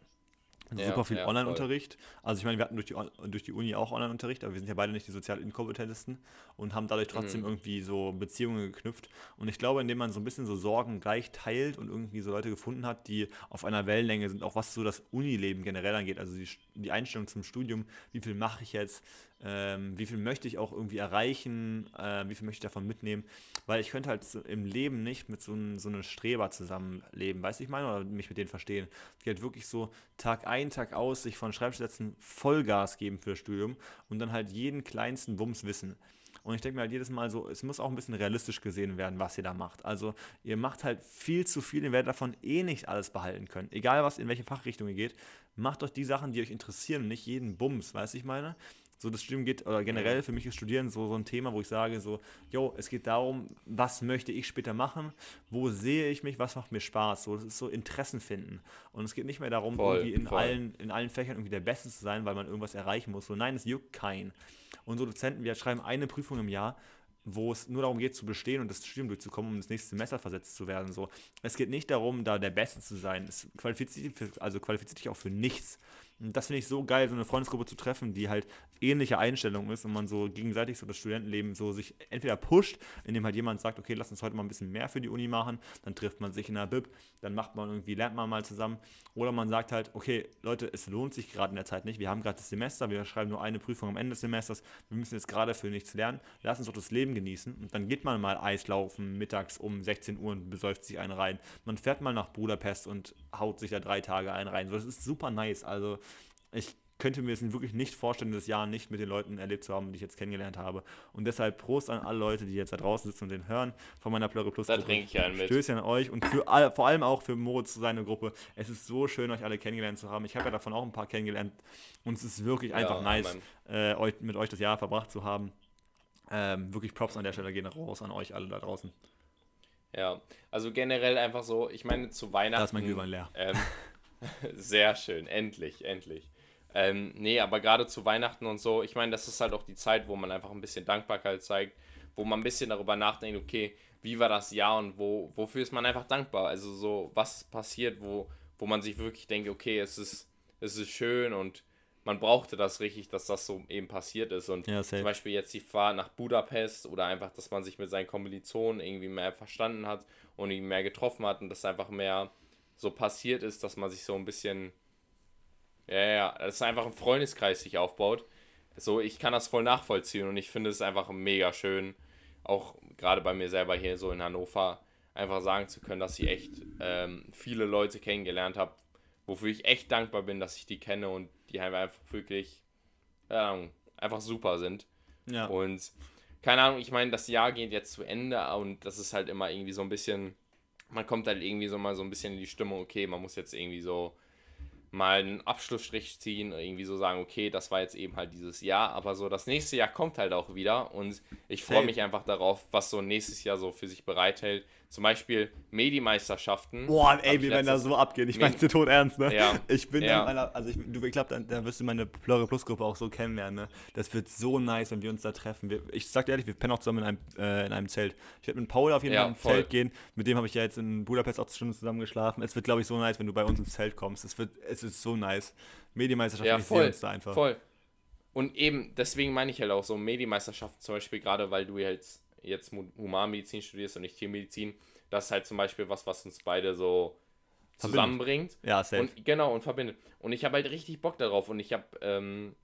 Ja, 0.75 0.87
super 0.87 1.03
viel 1.03 1.17
ja, 1.17 1.27
Online-Unterricht. 1.27 1.97
Also 2.21 2.39
ich 2.39 2.45
meine, 2.45 2.57
wir 2.57 2.65
hatten 2.65 2.75
durch 2.75 2.85
die, 2.85 2.95
durch 3.27 3.43
die 3.43 3.51
Uni 3.51 3.73
auch 3.75 3.91
Online-Unterricht, 3.91 4.43
aber 4.43 4.53
wir 4.53 4.59
sind 4.59 4.67
ja 4.67 4.75
beide 4.75 4.91
nicht 4.91 5.07
die 5.07 5.11
sozial 5.11 5.39
inkompetentesten 5.39 6.19
und 6.57 6.75
haben 6.75 6.87
dadurch 6.87 7.07
trotzdem 7.07 7.41
mhm. 7.41 7.47
irgendwie 7.47 7.81
so 7.81 8.11
Beziehungen 8.11 8.71
geknüpft. 8.71 9.09
Und 9.37 9.47
ich 9.47 9.57
glaube, 9.57 9.81
indem 9.81 9.97
man 9.97 10.11
so 10.11 10.19
ein 10.19 10.23
bisschen 10.23 10.45
so 10.45 10.55
Sorgen 10.55 10.99
gleich 10.99 11.31
teilt 11.31 11.77
und 11.77 11.89
irgendwie 11.89 12.21
so 12.21 12.31
Leute 12.31 12.49
gefunden 12.49 12.85
hat, 12.85 13.07
die 13.07 13.27
auf 13.49 13.65
einer 13.65 13.85
Wellenlänge 13.87 14.29
sind, 14.29 14.43
auch 14.43 14.55
was 14.55 14.73
so 14.73 14.83
das 14.83 15.01
Unileben 15.11 15.63
generell 15.63 15.95
angeht, 15.95 16.19
also 16.19 16.35
die, 16.35 16.47
die 16.75 16.91
Einstellung 16.91 17.27
zum 17.27 17.43
Studium, 17.43 17.85
wie 18.11 18.19
viel 18.19 18.35
mache 18.35 18.63
ich 18.63 18.73
jetzt, 18.73 19.03
ähm, 19.41 19.97
wie 19.97 20.05
viel 20.05 20.17
möchte 20.17 20.47
ich 20.47 20.57
auch 20.57 20.73
irgendwie 20.73 20.97
erreichen, 20.97 21.89
äh, 21.97 22.27
wie 22.27 22.35
viel 22.35 22.45
möchte 22.45 22.57
ich 22.57 22.71
davon 22.71 22.85
mitnehmen, 22.85 23.23
weil 23.67 23.79
ich 23.79 23.89
könnte 23.89 24.09
halt 24.09 24.23
so 24.23 24.41
im 24.41 24.65
Leben 24.65 25.03
nicht 25.03 25.29
mit 25.29 25.41
so, 25.41 25.53
ein, 25.53 25.79
so 25.79 25.87
einem 25.87 26.03
Streber 26.03 26.51
zusammenleben, 26.51 27.41
weißt 27.41 27.59
du, 27.59 27.63
ich 27.63 27.69
meine, 27.69 27.87
oder 27.87 28.03
mich 28.03 28.29
mit 28.29 28.37
denen 28.37 28.49
verstehen. 28.49 28.87
Die 29.23 29.29
halt 29.29 29.41
wirklich 29.41 29.65
so 29.65 29.93
Tag 30.17 30.45
ein, 30.45 30.58
Tag 30.67 30.93
aus 30.93 31.23
sich 31.23 31.37
von 31.37 31.53
Schreibtisch 31.53 31.79
setzen, 31.79 32.15
Vollgas 32.19 32.97
geben 32.97 33.19
für 33.19 33.31
das 33.31 33.39
Studium 33.39 33.77
und 34.09 34.19
dann 34.19 34.31
halt 34.31 34.51
jeden 34.51 34.83
kleinsten 34.83 35.39
Wumms 35.39 35.63
wissen. 35.63 35.95
Und 36.43 36.55
ich 36.55 36.61
denke 36.61 36.75
mir 36.75 36.81
halt 36.81 36.91
jedes 36.91 37.09
Mal 37.09 37.29
so, 37.29 37.47
es 37.49 37.63
muss 37.63 37.79
auch 37.79 37.89
ein 37.89 37.95
bisschen 37.95 38.13
realistisch 38.13 38.61
gesehen 38.61 38.97
werden, 38.97 39.19
was 39.19 39.37
ihr 39.37 39.43
da 39.43 39.53
macht. 39.53 39.85
Also 39.85 40.15
ihr 40.43 40.57
macht 40.57 40.83
halt 40.83 41.03
viel 41.03 41.45
zu 41.45 41.61
viel, 41.61 41.83
ihr 41.83 41.91
werdet 41.91 42.07
davon 42.07 42.35
eh 42.41 42.63
nicht 42.63 42.89
alles 42.89 43.09
behalten 43.09 43.47
können. 43.47 43.71
Egal 43.71 44.03
was, 44.03 44.19
in 44.19 44.27
welche 44.27 44.43
Fachrichtung 44.43 44.87
ihr 44.87 44.95
geht, 44.95 45.15
macht 45.55 45.83
euch 45.83 45.91
die 45.91 46.05
Sachen, 46.05 46.31
die 46.31 46.41
euch 46.41 46.51
interessieren 46.51 47.07
nicht 47.07 47.25
jeden 47.25 47.57
Bums, 47.57 47.93
weißt 47.93 48.13
du, 48.13 48.17
ich 48.17 48.23
meine? 48.23 48.55
So, 49.01 49.09
das 49.09 49.23
Studium 49.23 49.45
geht, 49.45 49.65
oder 49.65 49.83
generell 49.83 50.21
für 50.21 50.33
mich 50.33 50.45
ist 50.45 50.55
Studieren 50.55 50.89
so, 50.89 51.07
so 51.07 51.15
ein 51.15 51.23
Thema, 51.23 51.53
wo 51.53 51.61
ich 51.61 51.67
sage, 51.67 52.01
so, 52.01 52.19
yo, 52.51 52.75
es 52.77 52.89
geht 52.89 53.07
darum, 53.07 53.49
was 53.65 54.01
möchte 54.01 54.33
ich 54.33 54.45
später 54.45 54.73
machen, 54.73 55.13
wo 55.49 55.69
sehe 55.69 56.09
ich 56.11 56.21
mich, 56.21 56.37
was 56.37 56.57
macht 56.57 56.73
mir 56.73 56.81
Spaß. 56.81 57.23
So, 57.23 57.35
das 57.35 57.45
ist 57.45 57.57
so 57.57 57.69
Interessen 57.69 58.19
finden. 58.19 58.61
Und 58.91 59.05
es 59.05 59.15
geht 59.15 59.25
nicht 59.25 59.39
mehr 59.39 59.49
darum, 59.49 59.77
voll, 59.77 59.99
irgendwie 59.99 60.13
in 60.13 60.27
allen, 60.27 60.75
in 60.75 60.91
allen 60.91 61.09
Fächern 61.09 61.37
irgendwie 61.37 61.49
der 61.49 61.61
Beste 61.61 61.89
zu 61.89 62.03
sein, 62.03 62.25
weil 62.25 62.35
man 62.35 62.45
irgendwas 62.45 62.75
erreichen 62.75 63.11
muss. 63.11 63.25
So, 63.25 63.35
nein, 63.35 63.55
es 63.55 63.63
juckt 63.63 63.93
keinen. 63.93 64.33
Und 64.83 64.97
so 64.97 65.05
Dozenten, 65.05 65.45
wir 65.45 65.55
schreiben 65.55 65.79
eine 65.79 66.05
Prüfung 66.05 66.37
im 66.37 66.49
Jahr 66.49 66.75
wo 67.25 67.51
es 67.51 67.67
nur 67.67 67.81
darum 67.81 67.99
geht 67.99 68.15
zu 68.15 68.25
bestehen 68.25 68.61
und 68.61 68.69
das 68.69 68.85
Studium 68.85 69.07
durchzukommen, 69.07 69.51
um 69.51 69.57
ins 69.57 69.69
nächste 69.69 69.89
Semester 69.89 70.19
versetzt 70.19 70.55
zu 70.55 70.67
werden. 70.67 70.93
So. 70.93 71.09
Es 71.41 71.55
geht 71.55 71.69
nicht 71.69 71.89
darum, 71.91 72.23
da 72.23 72.39
der 72.39 72.49
Beste 72.49 72.79
zu 72.81 72.95
sein. 72.95 73.25
Es 73.27 73.47
qualifiziert, 73.57 74.41
also 74.41 74.59
qualifiziert 74.59 74.99
dich 74.99 75.09
auch 75.09 75.17
für 75.17 75.29
nichts. 75.29 75.79
Das 76.19 76.47
finde 76.47 76.59
ich 76.59 76.67
so 76.67 76.83
geil, 76.83 77.07
so 77.07 77.15
eine 77.15 77.23
Freundesgruppe 77.23 77.65
zu 77.65 77.75
treffen, 77.75 78.13
die 78.13 78.27
halt 78.27 78.45
ähnliche 78.81 79.17
Einstellung 79.17 79.69
ist 79.71 79.85
und 79.85 79.93
man 79.93 80.07
so 80.07 80.29
gegenseitig 80.29 80.77
so 80.77 80.85
das 80.85 80.97
Studentenleben 80.97 81.55
so 81.55 81.71
sich 81.71 81.95
entweder 82.09 82.35
pusht, 82.35 82.77
indem 83.05 83.25
halt 83.25 83.35
jemand 83.35 83.61
sagt, 83.61 83.79
okay, 83.79 83.93
lass 83.93 84.11
uns 84.11 84.21
heute 84.21 84.35
mal 84.35 84.43
ein 84.43 84.47
bisschen 84.49 84.71
mehr 84.71 84.89
für 84.89 84.99
die 84.99 85.09
Uni 85.09 85.27
machen, 85.27 85.59
dann 85.83 85.95
trifft 85.95 86.19
man 86.19 86.33
sich 86.33 86.49
in 86.49 86.55
der 86.55 86.67
Bib, 86.67 86.89
dann 87.21 87.35
macht 87.35 87.55
man 87.55 87.69
irgendwie, 87.69 87.95
lernt 87.95 88.15
man 88.15 88.29
mal 88.29 88.43
zusammen. 88.43 88.77
Oder 89.15 89.31
man 89.31 89.49
sagt 89.49 89.71
halt, 89.71 89.91
okay, 89.93 90.27
Leute, 90.41 90.69
es 90.71 90.87
lohnt 90.87 91.13
sich 91.13 91.31
gerade 91.31 91.51
in 91.51 91.55
der 91.55 91.65
Zeit 91.65 91.85
nicht. 91.85 91.99
Wir 91.99 92.09
haben 92.09 92.21
gerade 92.21 92.37
das 92.37 92.49
Semester, 92.49 92.89
wir 92.89 93.03
schreiben 93.05 93.29
nur 93.29 93.41
eine 93.41 93.59
Prüfung 93.59 93.89
am 93.89 93.97
Ende 93.97 94.11
des 94.11 94.21
Semesters, 94.21 94.61
wir 94.89 94.97
müssen 94.97 95.15
jetzt 95.15 95.27
gerade 95.27 95.53
für 95.53 95.69
nichts 95.69 95.93
lernen, 95.93 96.19
lass 96.43 96.59
uns 96.59 96.67
doch 96.67 96.73
das 96.73 96.91
Leben 96.91 97.15
genießen. 97.15 97.55
Und 97.55 97.73
dann 97.73 97.87
geht 97.87 98.03
man 98.03 98.19
mal 98.19 98.37
Eislaufen 98.37 99.17
mittags 99.17 99.57
um 99.57 99.83
16 99.83 100.17
Uhr 100.17 100.31
und 100.31 100.49
besäuft 100.49 100.83
sich 100.83 100.99
einen 100.99 101.13
rein. 101.13 101.39
Man 101.65 101.77
fährt 101.77 102.01
mal 102.01 102.13
nach 102.13 102.27
Budapest 102.27 102.87
und 102.87 103.15
haut 103.37 103.59
sich 103.59 103.71
da 103.71 103.79
drei 103.79 104.01
Tage 104.01 104.31
einen 104.33 104.49
rein. 104.49 104.67
So, 104.67 104.75
das 104.75 104.85
ist 104.85 105.03
super 105.03 105.31
nice. 105.31 105.63
Also 105.63 105.99
ich 106.51 106.75
könnte 106.99 107.21
mir 107.21 107.31
es 107.31 107.53
wirklich 107.53 107.73
nicht 107.73 107.95
vorstellen, 107.95 108.31
das 108.31 108.45
Jahr 108.45 108.67
nicht 108.67 108.91
mit 108.91 108.99
den 108.99 109.07
Leuten 109.07 109.37
erlebt 109.37 109.63
zu 109.63 109.73
haben, 109.73 109.91
die 109.91 109.95
ich 109.95 110.01
jetzt 110.01 110.17
kennengelernt 110.17 110.57
habe. 110.57 110.83
Und 111.13 111.25
deshalb 111.25 111.57
Prost 111.57 111.89
an 111.89 111.99
alle 112.05 112.19
Leute, 112.19 112.45
die 112.45 112.53
jetzt 112.53 112.73
da 112.73 112.77
draußen 112.77 113.09
sitzen 113.09 113.23
und 113.23 113.29
den 113.29 113.47
hören 113.47 113.73
von 113.99 114.11
meiner 114.11 114.27
Plöre 114.27 114.51
Plus. 114.51 114.67
Da 114.67 114.77
trinke 114.77 115.05
ich 115.05 115.19
einen 115.19 115.37
mit. 115.37 115.45
Stößchen 115.45 115.77
an 115.77 115.85
euch 115.85 116.09
und 116.09 116.25
für 116.25 116.47
all, 116.47 116.71
vor 116.71 116.87
allem 116.87 117.01
auch 117.01 117.21
für 117.21 117.37
Moritz, 117.37 117.73
seine 117.73 118.03
Gruppe. 118.03 118.33
Es 118.55 118.69
ist 118.69 118.85
so 118.85 119.07
schön, 119.07 119.31
euch 119.31 119.43
alle 119.43 119.57
kennengelernt 119.57 119.97
zu 119.97 120.09
haben. 120.09 120.25
Ich 120.25 120.35
habe 120.35 120.45
ja 120.45 120.51
davon 120.51 120.73
auch 120.73 120.83
ein 120.83 120.91
paar 120.91 121.07
kennengelernt 121.07 121.53
und 122.03 122.17
es 122.17 122.23
ist 122.23 122.43
wirklich 122.43 122.73
einfach 122.73 122.97
ja, 122.97 123.01
nice, 123.01 123.37
äh, 123.69 123.95
euch, 123.95 124.15
mit 124.19 124.35
euch 124.35 124.49
das 124.49 124.59
Jahr 124.59 124.77
verbracht 124.77 125.09
zu 125.09 125.23
haben. 125.23 125.53
Ähm, 126.29 126.73
wirklich 126.73 126.93
Props 126.93 127.15
an 127.15 127.23
der 127.23 127.31
Stelle 127.31 127.53
gehen 127.53 127.65
raus 127.65 128.01
an 128.01 128.11
euch 128.11 128.35
alle 128.35 128.49
da 128.49 128.59
draußen. 128.59 128.91
Ja, 129.95 130.21
also 130.51 130.71
generell 130.71 131.17
einfach 131.17 131.43
so, 131.43 131.69
ich 131.69 131.85
meine 131.85 132.09
zu 132.09 132.33
Weihnachten. 132.33 132.59
Da 132.59 132.65
ist 132.65 132.73
mein 132.73 132.83
Glühwein 132.83 133.09
leer. 133.09 133.29
Ähm, 133.33 133.55
sehr 134.53 134.95
schön, 134.95 135.25
endlich, 135.25 135.85
endlich. 135.85 136.29
Ähm, 136.73 137.13
nee, 137.15 137.39
aber 137.39 137.59
gerade 137.59 137.87
zu 137.87 138.05
Weihnachten 138.05 138.45
und 138.45 138.59
so, 138.59 138.83
ich 138.83 138.95
meine, 138.95 139.11
das 139.11 139.27
ist 139.27 139.41
halt 139.41 139.53
auch 139.53 139.63
die 139.63 139.75
Zeit, 139.75 140.07
wo 140.07 140.15
man 140.15 140.31
einfach 140.31 140.51
ein 140.51 140.61
bisschen 140.61 140.85
Dankbarkeit 140.85 141.41
zeigt, 141.41 141.77
wo 142.15 142.23
man 142.23 142.39
ein 142.39 142.43
bisschen 142.43 142.69
darüber 142.69 142.95
nachdenkt, 142.95 143.39
okay, 143.39 143.75
wie 144.01 144.19
war 144.19 144.29
das 144.29 144.51
Jahr 144.51 144.77
und 144.77 144.97
wo, 144.97 145.31
wofür 145.35 145.61
ist 145.61 145.73
man 145.73 145.85
einfach 145.85 146.05
dankbar? 146.05 146.47
Also 146.47 146.73
so, 146.73 147.11
was 147.15 147.37
ist 147.37 147.51
passiert, 147.51 147.99
wo, 148.01 148.29
wo 148.57 148.65
man 148.65 148.81
sich 148.81 148.97
wirklich 148.97 149.27
denkt, 149.27 149.49
okay, 149.49 149.79
es 149.79 149.97
ist, 149.97 150.29
es 150.59 150.77
ist 150.77 150.89
schön 150.89 151.33
und 151.33 151.63
man 152.05 152.19
brauchte 152.19 152.55
das 152.55 152.79
richtig, 152.79 153.09
dass 153.09 153.25
das 153.25 153.45
so 153.45 153.63
eben 153.67 153.87
passiert 153.87 154.31
ist. 154.31 154.49
Und 154.49 154.67
Ja, 154.67 154.81
zum. 154.83 155.03
Beispiel 155.03 155.33
jetzt 155.33 155.53
die 155.53 155.59
Fahrt 155.59 155.95
nach 155.95 156.09
Budapest 156.09 156.85
oder 156.85 157.05
einfach, 157.05 157.31
dass 157.31 157.51
man 157.51 157.63
sich 157.63 157.77
mit 157.77 157.89
seinen 157.89 158.07
Kommilitonen 158.07 158.79
irgendwie 158.79 159.09
mehr 159.09 159.33
verstanden 159.33 159.85
hat 159.85 160.05
und 160.35 160.51
ihn 160.51 160.65
mehr 160.65 160.83
getroffen 160.83 161.25
hat 161.25 161.41
und 161.41 161.49
das 161.49 161.65
einfach 161.65 161.89
mehr 161.89 162.31
so 162.77 162.91
passiert 162.91 163.43
ist, 163.43 163.63
dass 163.63 163.75
man 163.75 163.89
sich 163.89 164.03
so 164.03 164.15
ein 164.15 164.25
bisschen, 164.25 164.71
ja, 165.89 166.05
ja, 166.05 166.37
dass 166.37 166.61
einfach 166.61 166.85
ein 166.85 166.93
Freundeskreis 166.93 167.61
sich 167.61 167.77
aufbaut. 167.77 168.25
So, 168.77 169.01
ich 169.01 169.19
kann 169.19 169.33
das 169.33 169.47
voll 169.47 169.63
nachvollziehen 169.63 170.27
und 170.27 170.37
ich 170.37 170.49
finde 170.49 170.69
es 170.69 170.81
einfach 170.81 171.09
mega 171.09 171.51
schön, 171.51 171.95
auch 172.43 172.75
gerade 172.97 173.21
bei 173.21 173.33
mir 173.33 173.49
selber 173.49 173.75
hier 173.75 173.97
so 173.97 174.11
in 174.11 174.21
Hannover, 174.21 174.79
einfach 175.13 175.41
sagen 175.41 175.67
zu 175.67 175.81
können, 175.81 175.99
dass 175.99 176.19
ich 176.19 176.27
echt 176.27 176.51
ähm, 176.79 177.25
viele 177.31 177.65
Leute 177.65 177.99
kennengelernt 177.99 178.55
habe, 178.55 178.73
wofür 179.25 179.49
ich 179.49 179.65
echt 179.65 179.91
dankbar 179.91 180.23
bin, 180.23 180.39
dass 180.39 180.55
ich 180.55 180.65
die 180.65 180.79
kenne 180.79 181.09
und 181.09 181.29
die 181.49 181.59
halt 181.59 181.73
einfach 181.73 181.99
wirklich, 182.11 182.61
Ahnung, 183.27 183.71
einfach 183.97 184.21
super 184.21 184.59
sind. 184.59 184.85
Ja. 185.25 185.47
Und 185.47 185.91
keine 186.41 186.61
Ahnung, 186.61 186.79
ich 186.79 186.91
meine, 186.91 187.11
das 187.11 187.27
Jahr 187.27 187.51
geht 187.51 187.71
jetzt 187.71 187.93
zu 187.93 188.03
Ende 188.03 188.55
und 188.55 188.85
das 188.85 188.97
ist 188.97 189.13
halt 189.13 189.27
immer 189.27 189.49
irgendwie 189.49 189.73
so 189.73 189.81
ein 189.81 189.89
bisschen, 189.89 190.35
man 190.87 191.05
kommt 191.05 191.27
halt 191.27 191.43
irgendwie 191.43 191.67
so 191.67 191.77
mal 191.77 191.95
so 191.95 192.03
ein 192.03 192.09
bisschen 192.09 192.33
in 192.33 192.39
die 192.39 192.47
Stimmung, 192.47 192.79
okay, 192.79 193.07
man 193.07 193.21
muss 193.21 193.35
jetzt 193.35 193.53
irgendwie 193.53 193.81
so 193.81 194.15
mal 194.91 195.19
einen 195.19 195.41
Abschlussstrich 195.41 196.19
ziehen, 196.19 196.51
irgendwie 196.51 196.85
so 196.85 196.97
sagen, 196.97 197.19
okay, 197.21 197.49
das 197.49 197.71
war 197.71 197.81
jetzt 197.81 197.95
eben 197.95 198.15
halt 198.15 198.33
dieses 198.33 198.61
Jahr, 198.61 198.91
aber 198.91 199.15
so 199.15 199.29
das 199.29 199.47
nächste 199.47 199.75
Jahr 199.75 199.87
kommt 199.87 200.17
halt 200.17 200.33
auch 200.33 200.55
wieder 200.55 200.93
und 200.93 201.21
ich 201.47 201.63
freue 201.63 201.85
mich 201.85 202.01
einfach 202.01 202.23
darauf, 202.23 202.63
was 202.71 202.89
so 202.89 203.01
nächstes 203.01 203.43
Jahr 203.43 203.57
so 203.57 203.71
für 203.71 203.87
sich 203.87 204.03
bereithält. 204.03 204.65
Zum 204.89 205.03
Beispiel 205.03 205.51
Medi-Meisterschaften. 205.69 206.87
Boah, 206.87 207.19
ey, 207.21 207.39
wir 207.43 207.51
werden 207.51 207.67
da 207.67 207.77
so 207.77 207.95
abgehen. 207.95 208.27
Ich 208.27 208.39
dir 208.39 208.67
tot 208.69 208.87
ernst, 208.87 209.19
ne? 209.19 209.31
Ja. 209.35 209.59
Ich 209.67 209.87
bin 209.89 210.01
Ja. 210.03 210.21
in 210.21 210.25
meiner, 210.25 210.55
also 210.55 210.69
ich, 210.69 210.77
du, 210.83 211.05
ich 211.05 211.11
glaube, 211.11 211.29
da, 211.29 211.39
da 211.39 211.63
wirst 211.63 211.79
du 211.79 211.83
meine 211.83 212.07
Plöre 212.07 212.47
Plus 212.47 212.65
Gruppe 212.65 212.83
auch 212.83 212.95
so 212.95 213.07
kennenlernen, 213.07 213.65
ne? 213.65 213.69
Das 213.93 214.11
wird 214.15 214.27
so 214.27 214.57
nice, 214.57 214.89
wenn 214.89 215.03
wir 215.03 215.11
uns 215.11 215.21
da 215.21 215.31
treffen. 215.31 215.69
Wir, 215.69 215.83
ich 215.91 216.09
sag 216.09 216.25
dir 216.25 216.31
ehrlich, 216.31 216.47
wir 216.47 216.55
pennen 216.55 216.73
auch 216.73 216.79
zusammen 216.79 216.99
in 216.99 217.03
einem, 217.05 217.17
äh, 217.37 217.67
in 217.67 217.71
einem 217.71 217.87
Zelt. 217.87 218.15
Ich 218.41 218.47
werde 218.47 218.59
mit 218.59 218.67
Paul 218.67 218.91
auf 218.91 219.03
jeden 219.03 219.13
Ja, 219.13 219.21
Fall 219.21 219.29
ins 219.29 219.41
voll. 219.41 219.53
Zelt 219.53 219.69
gehen. 219.69 219.91
Mit 220.15 220.25
dem 220.25 220.37
habe 220.37 220.47
ich 220.47 220.55
ja 220.55 220.63
jetzt 220.63 220.79
in 220.79 221.05
Budapest 221.05 221.39
auch 221.39 221.49
Stunden 221.49 221.75
zusammen 221.75 221.99
geschlafen. 221.99 222.41
Es 222.41 222.55
wird, 222.55 222.65
glaube 222.65 222.81
ich, 222.81 222.87
so 222.87 222.97
nice, 222.97 223.19
wenn 223.19 223.27
du 223.27 223.33
bei 223.33 223.45
uns 223.45 223.59
ins 223.59 223.73
Zelt 223.73 223.95
kommst. 223.95 224.25
Es 224.25 224.39
wird, 224.39 224.49
es 224.67 224.81
ist 224.81 225.03
so 225.03 225.15
nice. 225.15 225.53
Medienmeisterschaft, 225.93 226.47
Ja, 226.47 226.57
voll, 226.57 226.85
uns 226.87 226.99
da 226.99 227.09
einfach. 227.11 227.35
voll. 227.35 227.57
Und 228.33 228.55
eben, 228.55 228.93
deswegen 228.95 229.33
meine 229.33 229.51
ich 229.51 229.61
halt 229.61 229.69
auch 229.69 229.83
so 229.83 229.97
Medi-Meisterschaften 229.97 230.81
zum 230.81 230.95
Beispiel, 230.95 231.19
gerade 231.19 231.51
weil 231.51 231.65
du 231.67 231.77
jetzt, 231.77 232.23
jetzt 232.43 232.71
Humanmedizin 232.97 233.61
studierst 233.61 233.95
und 233.97 234.03
nicht 234.03 234.17
Tiermedizin, 234.17 234.75
das 235.09 235.25
ist 235.25 235.31
halt 235.31 235.45
zum 235.45 235.57
Beispiel 235.57 235.89
was, 235.89 236.05
was 236.07 236.25
uns 236.25 236.39
beide 236.43 236.75
so 236.75 237.17
Verbindet. 237.77 237.79
zusammenbringt. 237.79 238.57
Ja, 238.63 238.83
safe. 238.83 239.01
Und 239.03 239.25
genau, 239.25 239.53
und 239.53 239.61
verbindet. 239.63 239.97
Und 240.19 240.33
ich 240.33 240.45
habe 240.45 240.55
halt 240.55 240.69
richtig 240.69 241.01
Bock 241.01 241.17
darauf. 241.17 241.49
Und 241.49 241.59
ich 241.59 241.73
habe 241.73 241.85
ähm, 242.01 242.55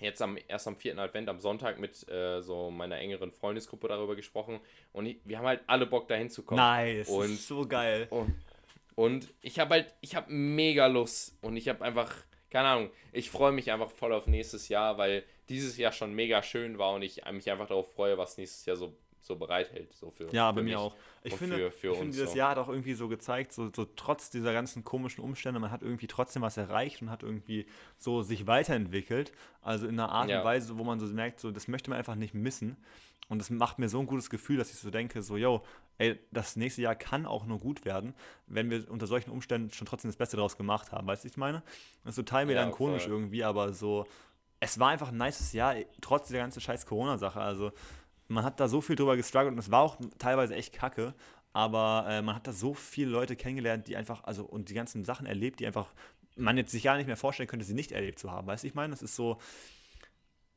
jetzt 0.00 0.20
am, 0.20 0.36
erst 0.48 0.66
am 0.68 0.76
vierten 0.76 0.98
Advent, 0.98 1.28
am 1.28 1.40
Sonntag, 1.40 1.78
mit 1.78 2.08
äh, 2.08 2.42
so 2.42 2.70
meiner 2.70 2.98
engeren 2.98 3.32
Freundesgruppe 3.32 3.88
darüber 3.88 4.16
gesprochen. 4.16 4.60
Und 4.92 5.06
ich, 5.06 5.18
wir 5.24 5.38
haben 5.38 5.46
halt 5.46 5.62
alle 5.68 5.86
Bock, 5.86 6.08
dahin 6.08 6.28
zu 6.30 6.42
kommen. 6.42 6.58
nice. 6.58 7.08
Und- 7.08 7.38
so 7.38 7.66
geil. 7.66 8.08
Und, 8.10 8.34
und 8.94 9.32
ich 9.40 9.58
habe 9.58 9.70
halt, 9.74 9.94
ich 10.00 10.14
habe 10.16 10.32
mega 10.32 10.86
Lust. 10.86 11.38
Und 11.42 11.56
ich 11.56 11.68
habe 11.68 11.84
einfach, 11.84 12.14
keine 12.50 12.68
Ahnung, 12.68 12.90
ich 13.12 13.30
freue 13.30 13.52
mich 13.52 13.70
einfach 13.70 13.90
voll 13.90 14.12
auf 14.12 14.26
nächstes 14.26 14.68
Jahr, 14.68 14.98
weil 14.98 15.22
dieses 15.48 15.76
Jahr 15.76 15.92
schon 15.92 16.12
mega 16.12 16.42
schön 16.42 16.76
war 16.78 16.92
und 16.92 17.02
ich 17.02 17.22
mich 17.30 17.50
einfach 17.50 17.68
darauf 17.68 17.92
freue, 17.94 18.18
was 18.18 18.36
nächstes 18.36 18.66
Jahr 18.66 18.76
so, 18.76 18.96
so 19.26 19.36
bereithält. 19.36 19.92
So 19.94 20.10
für, 20.10 20.28
Ja, 20.32 20.48
für 20.50 20.56
bei 20.56 20.62
mich. 20.62 20.72
mir 20.74 20.80
auch. 20.80 20.94
Ich 21.22 21.32
und 21.32 21.38
finde, 21.38 21.56
für- 21.56 21.70
für 21.72 21.90
ich 21.92 21.98
finde 21.98 22.12
dieses 22.12 22.30
so. 22.32 22.36
Jahr 22.38 22.50
hat 22.50 22.58
auch 22.58 22.68
irgendwie 22.68 22.94
so 22.94 23.08
gezeigt, 23.08 23.52
so, 23.52 23.70
so 23.74 23.84
trotz 23.96 24.30
dieser 24.30 24.52
ganzen 24.52 24.84
komischen 24.84 25.22
Umstände, 25.24 25.60
man 25.60 25.70
hat 25.70 25.82
irgendwie 25.82 26.06
trotzdem 26.06 26.42
was 26.42 26.56
erreicht 26.56 27.02
und 27.02 27.10
hat 27.10 27.22
irgendwie 27.22 27.66
so 27.98 28.22
sich 28.22 28.46
weiterentwickelt. 28.46 29.32
Also 29.62 29.86
in 29.86 29.98
einer 29.98 30.10
Art 30.10 30.30
Ja. 30.30 30.38
und 30.40 30.44
Weise, 30.44 30.78
wo 30.78 30.84
man 30.84 31.00
so 31.00 31.06
merkt, 31.06 31.40
so 31.40 31.50
das 31.50 31.68
möchte 31.68 31.90
man 31.90 31.98
einfach 31.98 32.14
nicht 32.14 32.34
missen. 32.34 32.76
Und 33.28 33.40
das 33.40 33.50
macht 33.50 33.80
mir 33.80 33.88
so 33.88 33.98
ein 33.98 34.06
gutes 34.06 34.30
Gefühl, 34.30 34.56
dass 34.56 34.70
ich 34.70 34.76
so 34.76 34.88
denke, 34.90 35.20
so, 35.20 35.36
yo, 35.36 35.64
ey, 35.98 36.16
das 36.30 36.54
nächste 36.54 36.82
Jahr 36.82 36.94
kann 36.94 37.26
auch 37.26 37.44
nur 37.44 37.58
gut 37.58 37.84
werden, 37.84 38.14
wenn 38.46 38.70
wir 38.70 38.88
unter 38.88 39.08
solchen 39.08 39.30
Umständen 39.30 39.72
schon 39.72 39.84
trotzdem 39.88 40.08
das 40.10 40.16
Beste 40.16 40.36
draus 40.36 40.56
gemacht 40.56 40.92
haben. 40.92 41.08
Weißt 41.08 41.24
du, 41.24 41.26
was 41.26 41.32
ich 41.32 41.36
meine? 41.36 41.64
Das 42.04 42.12
ist 42.16 42.24
total 42.24 42.46
melancholisch 42.46 43.02
voll. 43.02 43.12
irgendwie, 43.12 43.42
aber 43.42 43.72
so, 43.72 44.06
es 44.60 44.78
war 44.78 44.90
einfach 44.90 45.08
ein 45.10 45.16
nices 45.16 45.52
Jahr, 45.52 45.74
trotz 46.00 46.28
der 46.28 46.38
ganzen 46.40 46.60
scheiß 46.60 46.86
Corona-Sache. 46.86 47.40
Also, 47.40 47.72
man 48.28 48.44
hat 48.44 48.60
da 48.60 48.68
so 48.68 48.80
viel 48.80 48.96
drüber 48.96 49.16
gestruggelt 49.16 49.52
und 49.52 49.58
es 49.58 49.70
war 49.70 49.82
auch 49.82 49.96
teilweise 50.18 50.54
echt 50.54 50.72
kacke, 50.72 51.14
aber 51.52 52.06
äh, 52.08 52.22
man 52.22 52.34
hat 52.34 52.46
da 52.46 52.52
so 52.52 52.74
viele 52.74 53.10
Leute 53.10 53.36
kennengelernt, 53.36 53.88
die 53.88 53.96
einfach, 53.96 54.24
also 54.24 54.44
und 54.44 54.68
die 54.68 54.74
ganzen 54.74 55.04
Sachen 55.04 55.26
erlebt, 55.26 55.60
die 55.60 55.66
einfach 55.66 55.88
man 56.36 56.56
jetzt 56.58 56.70
sich 56.70 56.82
gar 56.82 56.96
nicht 56.96 57.06
mehr 57.06 57.16
vorstellen 57.16 57.48
könnte, 57.48 57.64
sie 57.64 57.74
nicht 57.74 57.92
erlebt 57.92 58.18
zu 58.18 58.30
haben. 58.30 58.46
Weißt 58.46 58.62
du, 58.62 58.68
ich 58.68 58.74
meine, 58.74 58.92
es 58.92 59.02
ist 59.02 59.16
so, 59.16 59.38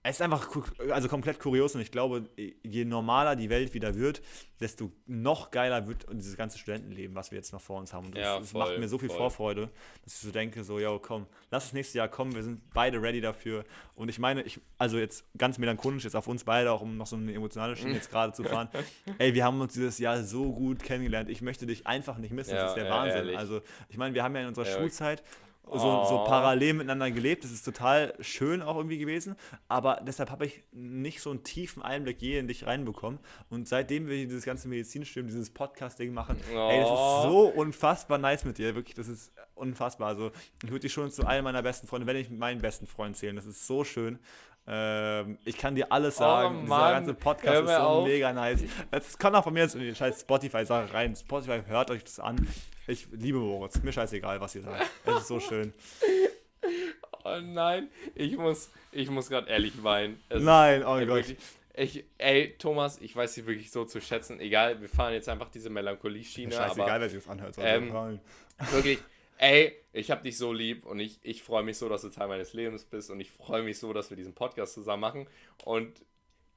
es 0.01 0.15
ist 0.15 0.21
einfach 0.21 0.47
also 0.91 1.09
komplett 1.09 1.39
kurios 1.41 1.75
und 1.75 1.81
ich 1.81 1.91
glaube, 1.91 2.29
je 2.63 2.85
normaler 2.85 3.35
die 3.35 3.49
Welt 3.49 3.73
wieder 3.73 3.95
wird, 3.95 4.21
desto 4.61 4.93
noch 5.07 5.51
geiler 5.51 5.87
wird 5.89 6.05
dieses 6.13 6.37
ganze 6.37 6.57
Studentenleben, 6.57 7.15
was 7.17 7.31
wir 7.31 7.37
jetzt 7.37 7.51
noch 7.51 7.59
vor 7.59 7.79
uns 7.79 7.91
haben. 7.93 8.05
Und 8.05 8.15
das, 8.15 8.23
Ja, 8.23 8.39
das 8.39 8.51
voll, 8.51 8.59
macht 8.65 8.79
mir 8.79 8.87
so 8.87 8.97
viel 8.97 9.09
voll. 9.09 9.17
Vorfreude, 9.17 9.69
dass 10.05 10.13
ich 10.13 10.19
so 10.21 10.31
denke, 10.31 10.63
so, 10.63 10.79
yo, 10.79 10.99
komm, 10.99 11.25
lass 11.51 11.65
das 11.65 11.73
nächste 11.73 11.97
Jahr 11.97 12.07
kommen, 12.07 12.33
wir 12.33 12.43
sind 12.43 12.61
beide 12.73 13.01
ready 13.01 13.19
dafür. 13.19 13.65
Und 13.95 14.07
ich 14.07 14.19
meine, 14.19 14.41
ich, 14.43 14.61
also 14.77 14.97
jetzt 14.97 15.25
ganz 15.37 15.57
melancholisch 15.57 16.05
jetzt 16.05 16.15
auf 16.15 16.27
uns 16.29 16.45
beide, 16.45 16.71
auch 16.71 16.81
um 16.81 16.95
noch 16.95 17.07
so 17.07 17.17
eine 17.17 17.33
emotionale 17.33 17.75
Schiene 17.75 17.95
jetzt 17.95 18.09
gerade 18.09 18.31
zu 18.31 18.45
fahren. 18.45 18.69
Ey, 19.17 19.33
wir 19.33 19.43
haben 19.43 19.59
uns 19.59 19.73
dieses 19.73 19.99
Jahr 19.99 20.23
so 20.23 20.53
gut 20.53 20.81
kennengelernt. 20.81 21.29
Ich 21.29 21.41
möchte 21.41 21.65
dich 21.65 21.87
einfach 21.87 22.17
nicht 22.19 22.31
missen. 22.31 22.51
das 22.51 22.61
Ja, 22.61 22.67
ist 22.69 22.75
der 22.75 22.85
ja, 22.85 22.91
Wahnsinn. 22.91 23.17
ehrlich. 23.17 23.37
Also, 23.37 23.61
ich 23.89 23.97
meine, 23.97 24.15
wir 24.15 24.23
haben 24.23 24.33
ja 24.33 24.41
in 24.43 24.47
unserer 24.47 24.65
Ja. 24.65 24.77
Schulzeit 24.77 25.23
so, 25.71 26.03
so 26.05 26.21
Oh. 26.21 26.25
parallel 26.25 26.73
miteinander 26.73 27.11
gelebt. 27.11 27.43
Das 27.43 27.51
ist 27.51 27.63
total 27.63 28.13
schön 28.19 28.61
auch 28.61 28.75
irgendwie 28.77 28.97
gewesen. 28.97 29.35
Aber 29.67 30.01
deshalb 30.05 30.31
habe 30.31 30.45
ich 30.45 30.63
nicht 30.71 31.21
so 31.21 31.29
einen 31.29 31.43
tiefen 31.43 31.83
Einblick 31.83 32.21
je 32.21 32.39
in 32.39 32.47
dich 32.47 32.65
reinbekommen. 32.65 33.19
Und 33.49 33.67
seitdem 33.67 34.07
wir 34.07 34.15
dieses 34.25 34.45
ganze 34.45 34.67
Medizinstudium, 34.67 35.27
dieses 35.27 35.49
Podcast-Ding 35.51 36.13
machen, 36.13 36.37
ey, 36.51 36.79
das 36.79 36.89
ist 36.89 36.95
Oh. 36.95 37.21
so 37.23 37.47
unfassbar 37.47 38.17
nice 38.17 38.45
mit 38.45 38.57
dir. 38.57 38.75
Wirklich, 38.75 38.95
das 38.95 39.07
ist 39.07 39.31
unfassbar. 39.55 40.07
Also, 40.07 40.31
ich 40.63 40.69
würde 40.71 40.81
dich 40.81 40.93
schon 40.93 41.11
zu 41.11 41.25
einem 41.27 41.43
meiner 41.43 41.61
besten 41.61 41.87
Freunde, 41.87 42.07
wenn 42.07 42.15
nicht 42.15 42.31
meinen 42.31 42.61
besten 42.61 42.87
Freund 42.87 43.15
zählen. 43.17 43.35
Das 43.35 43.45
ist 43.45 43.67
so 43.67 43.83
schön. 43.83 44.19
Ähm, 44.71 45.39
ich 45.45 45.57
kann 45.57 45.73
dir 45.75 45.91
alles 45.91 46.17
sagen. 46.17 46.61
Dieser 46.61 46.65
Oh 46.65 46.77
Mann, 46.77 46.91
ganze 46.93 47.13
Podcast 47.15 47.61
ist 47.63 47.67
so 47.69 47.81
auf. 47.81 48.07
mega 48.07 48.31
nice. 48.31 48.63
Das 48.91 49.17
kann 49.17 49.33
auch 49.35 49.43
von 49.43 49.53
mir 49.53 49.61
jetzt 49.61 49.73
in 49.75 49.81
die 49.81 49.95
scheiß 49.95 50.21
Spotify-Sache 50.21 50.93
rein. 50.93 51.15
Spotify, 51.15 51.61
hört 51.65 51.89
euch 51.91 52.03
das 52.03 52.19
an. 52.19 52.47
Ich 52.87 53.07
liebe 53.11 53.39
Moritz. 53.39 53.81
Mir 53.81 53.91
scheißegal, 53.91 54.39
was 54.41 54.53
ihr 54.55 54.61
sagt. 54.61 54.85
Es 55.05 55.15
ist 55.21 55.27
so 55.27 55.39
schön. 55.39 55.73
Oh 57.23 57.39
nein, 57.41 57.89
ich 58.15 58.37
muss, 58.37 58.69
ich 58.91 59.09
muss 59.09 59.29
gerade 59.29 59.49
ehrlich 59.49 59.83
weinen. 59.83 60.21
Es 60.29 60.41
Nein, 60.41 60.81
oh 60.83 60.97
Gott. 60.99 61.07
wirklich, 61.07 61.37
ich, 61.73 62.05
ey, 62.17 62.55
Thomas, 62.57 62.99
ich 63.01 63.15
weiß 63.15 63.33
dich 63.35 63.45
wirklich 63.45 63.71
so 63.71 63.85
zu 63.85 63.99
schätzen. 64.01 64.39
Egal, 64.39 64.79
wir 64.81 64.89
fahren 64.89 65.13
jetzt 65.13 65.27
einfach 65.29 65.49
diese 65.49 65.69
Melancholie-Schiene, 65.69 66.53
scheißegal, 66.53 66.89
aber 66.89 67.01
wer 67.01 67.09
sich 67.09 67.19
das 67.19 67.29
anhört. 67.29 67.55
ähm, 67.59 68.19
wirklich, 68.71 68.99
ey, 69.39 69.73
ich 69.93 70.11
hab 70.11 70.21
dich 70.21 70.37
so 70.37 70.53
lieb 70.53 70.85
und 70.85 70.99
ich, 70.99 71.19
ich 71.23 71.41
freue 71.41 71.63
mich 71.63 71.77
so, 71.77 71.89
dass 71.89 72.01
du 72.01 72.09
Teil 72.09 72.27
meines 72.27 72.53
Lebens 72.53 72.85
bist 72.85 73.09
und 73.09 73.19
ich 73.19 73.31
freue 73.31 73.63
mich 73.63 73.79
so, 73.79 73.91
dass 73.93 74.09
wir 74.09 74.17
diesen 74.17 74.35
Podcast 74.35 74.73
zusammen 74.73 75.01
machen 75.01 75.27
und 75.65 76.05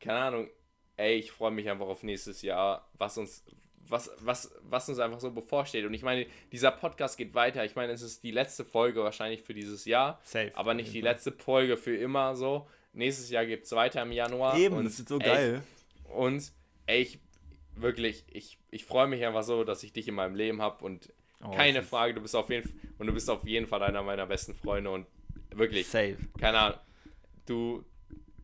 keine 0.01 0.19
Ahnung, 0.19 0.51
ey, 0.97 1.15
ich 1.15 1.31
freue 1.31 1.53
mich 1.53 1.71
einfach 1.71 1.87
auf 1.87 2.03
nächstes 2.03 2.43
Jahr, 2.43 2.91
was 2.99 3.17
uns, 3.17 3.45
was, 3.89 4.11
was, 4.19 4.53
was 4.63 4.89
uns 4.89 4.99
einfach 4.99 5.21
so 5.21 5.31
bevorsteht. 5.31 5.85
Und 5.85 5.95
ich 5.95 6.03
meine, 6.03 6.27
dieser 6.51 6.73
Podcast 6.73 7.17
geht 7.17 7.35
weiter. 7.35 7.65
Ich 7.65 7.77
meine, 7.77 7.93
es 7.93 8.03
ist 8.03 8.25
die 8.25 8.33
letzte 8.33 8.65
Folge 8.65 9.03
wahrscheinlich 9.03 9.43
für 9.43 9.55
dieses 9.55 9.85
Jahr, 9.85 10.21
Safe. 10.25 10.51
aber 10.55 10.75
nicht 10.75 10.93
die 10.93 11.01
letzte 11.01 11.31
Folge 11.31 11.77
für 11.77 11.97
immer 11.97 12.35
so. 12.35 12.69
Nächstes 12.93 13.31
Jahr 13.31 13.47
gibt 13.47 13.65
es 13.65 13.73
weiter 13.73 14.03
im 14.03 14.13
Januar. 14.13 14.59
Eben, 14.59 14.77
und, 14.77 14.85
das 14.85 14.99
ist 14.99 15.09
so 15.09 15.19
ey, 15.19 15.27
geil. 15.27 15.63
Und 16.13 16.53
ey, 16.87 17.03
ich 17.03 17.21
wirklich, 17.77 18.25
ich, 18.29 18.59
ich 18.71 18.85
freue 18.85 19.07
mich 19.07 19.25
einfach 19.25 19.45
so, 19.45 19.65
dass 19.65 19.83
ich 19.83 19.93
dich 19.93 20.09
in 20.09 20.15
meinem 20.15 20.35
Leben 20.35 20.61
habe 20.61 20.85
und 20.85 21.13
Oh, 21.45 21.51
keine 21.51 21.83
Frage, 21.83 22.15
du 22.15 22.21
bist 22.21 22.37
auf 22.37 22.49
jeden 22.51 22.69
und 22.99 23.07
du 23.07 23.13
bist 23.13 23.29
auf 23.29 23.45
jeden 23.47 23.67
Fall 23.67 23.83
einer 23.83 24.03
meiner 24.03 24.27
besten 24.27 24.55
Freunde 24.55 24.91
und 24.91 25.07
wirklich, 25.55 25.87
Safe. 25.89 26.17
keine 26.39 26.59
Ahnung, 26.59 26.79
du, 27.47 27.85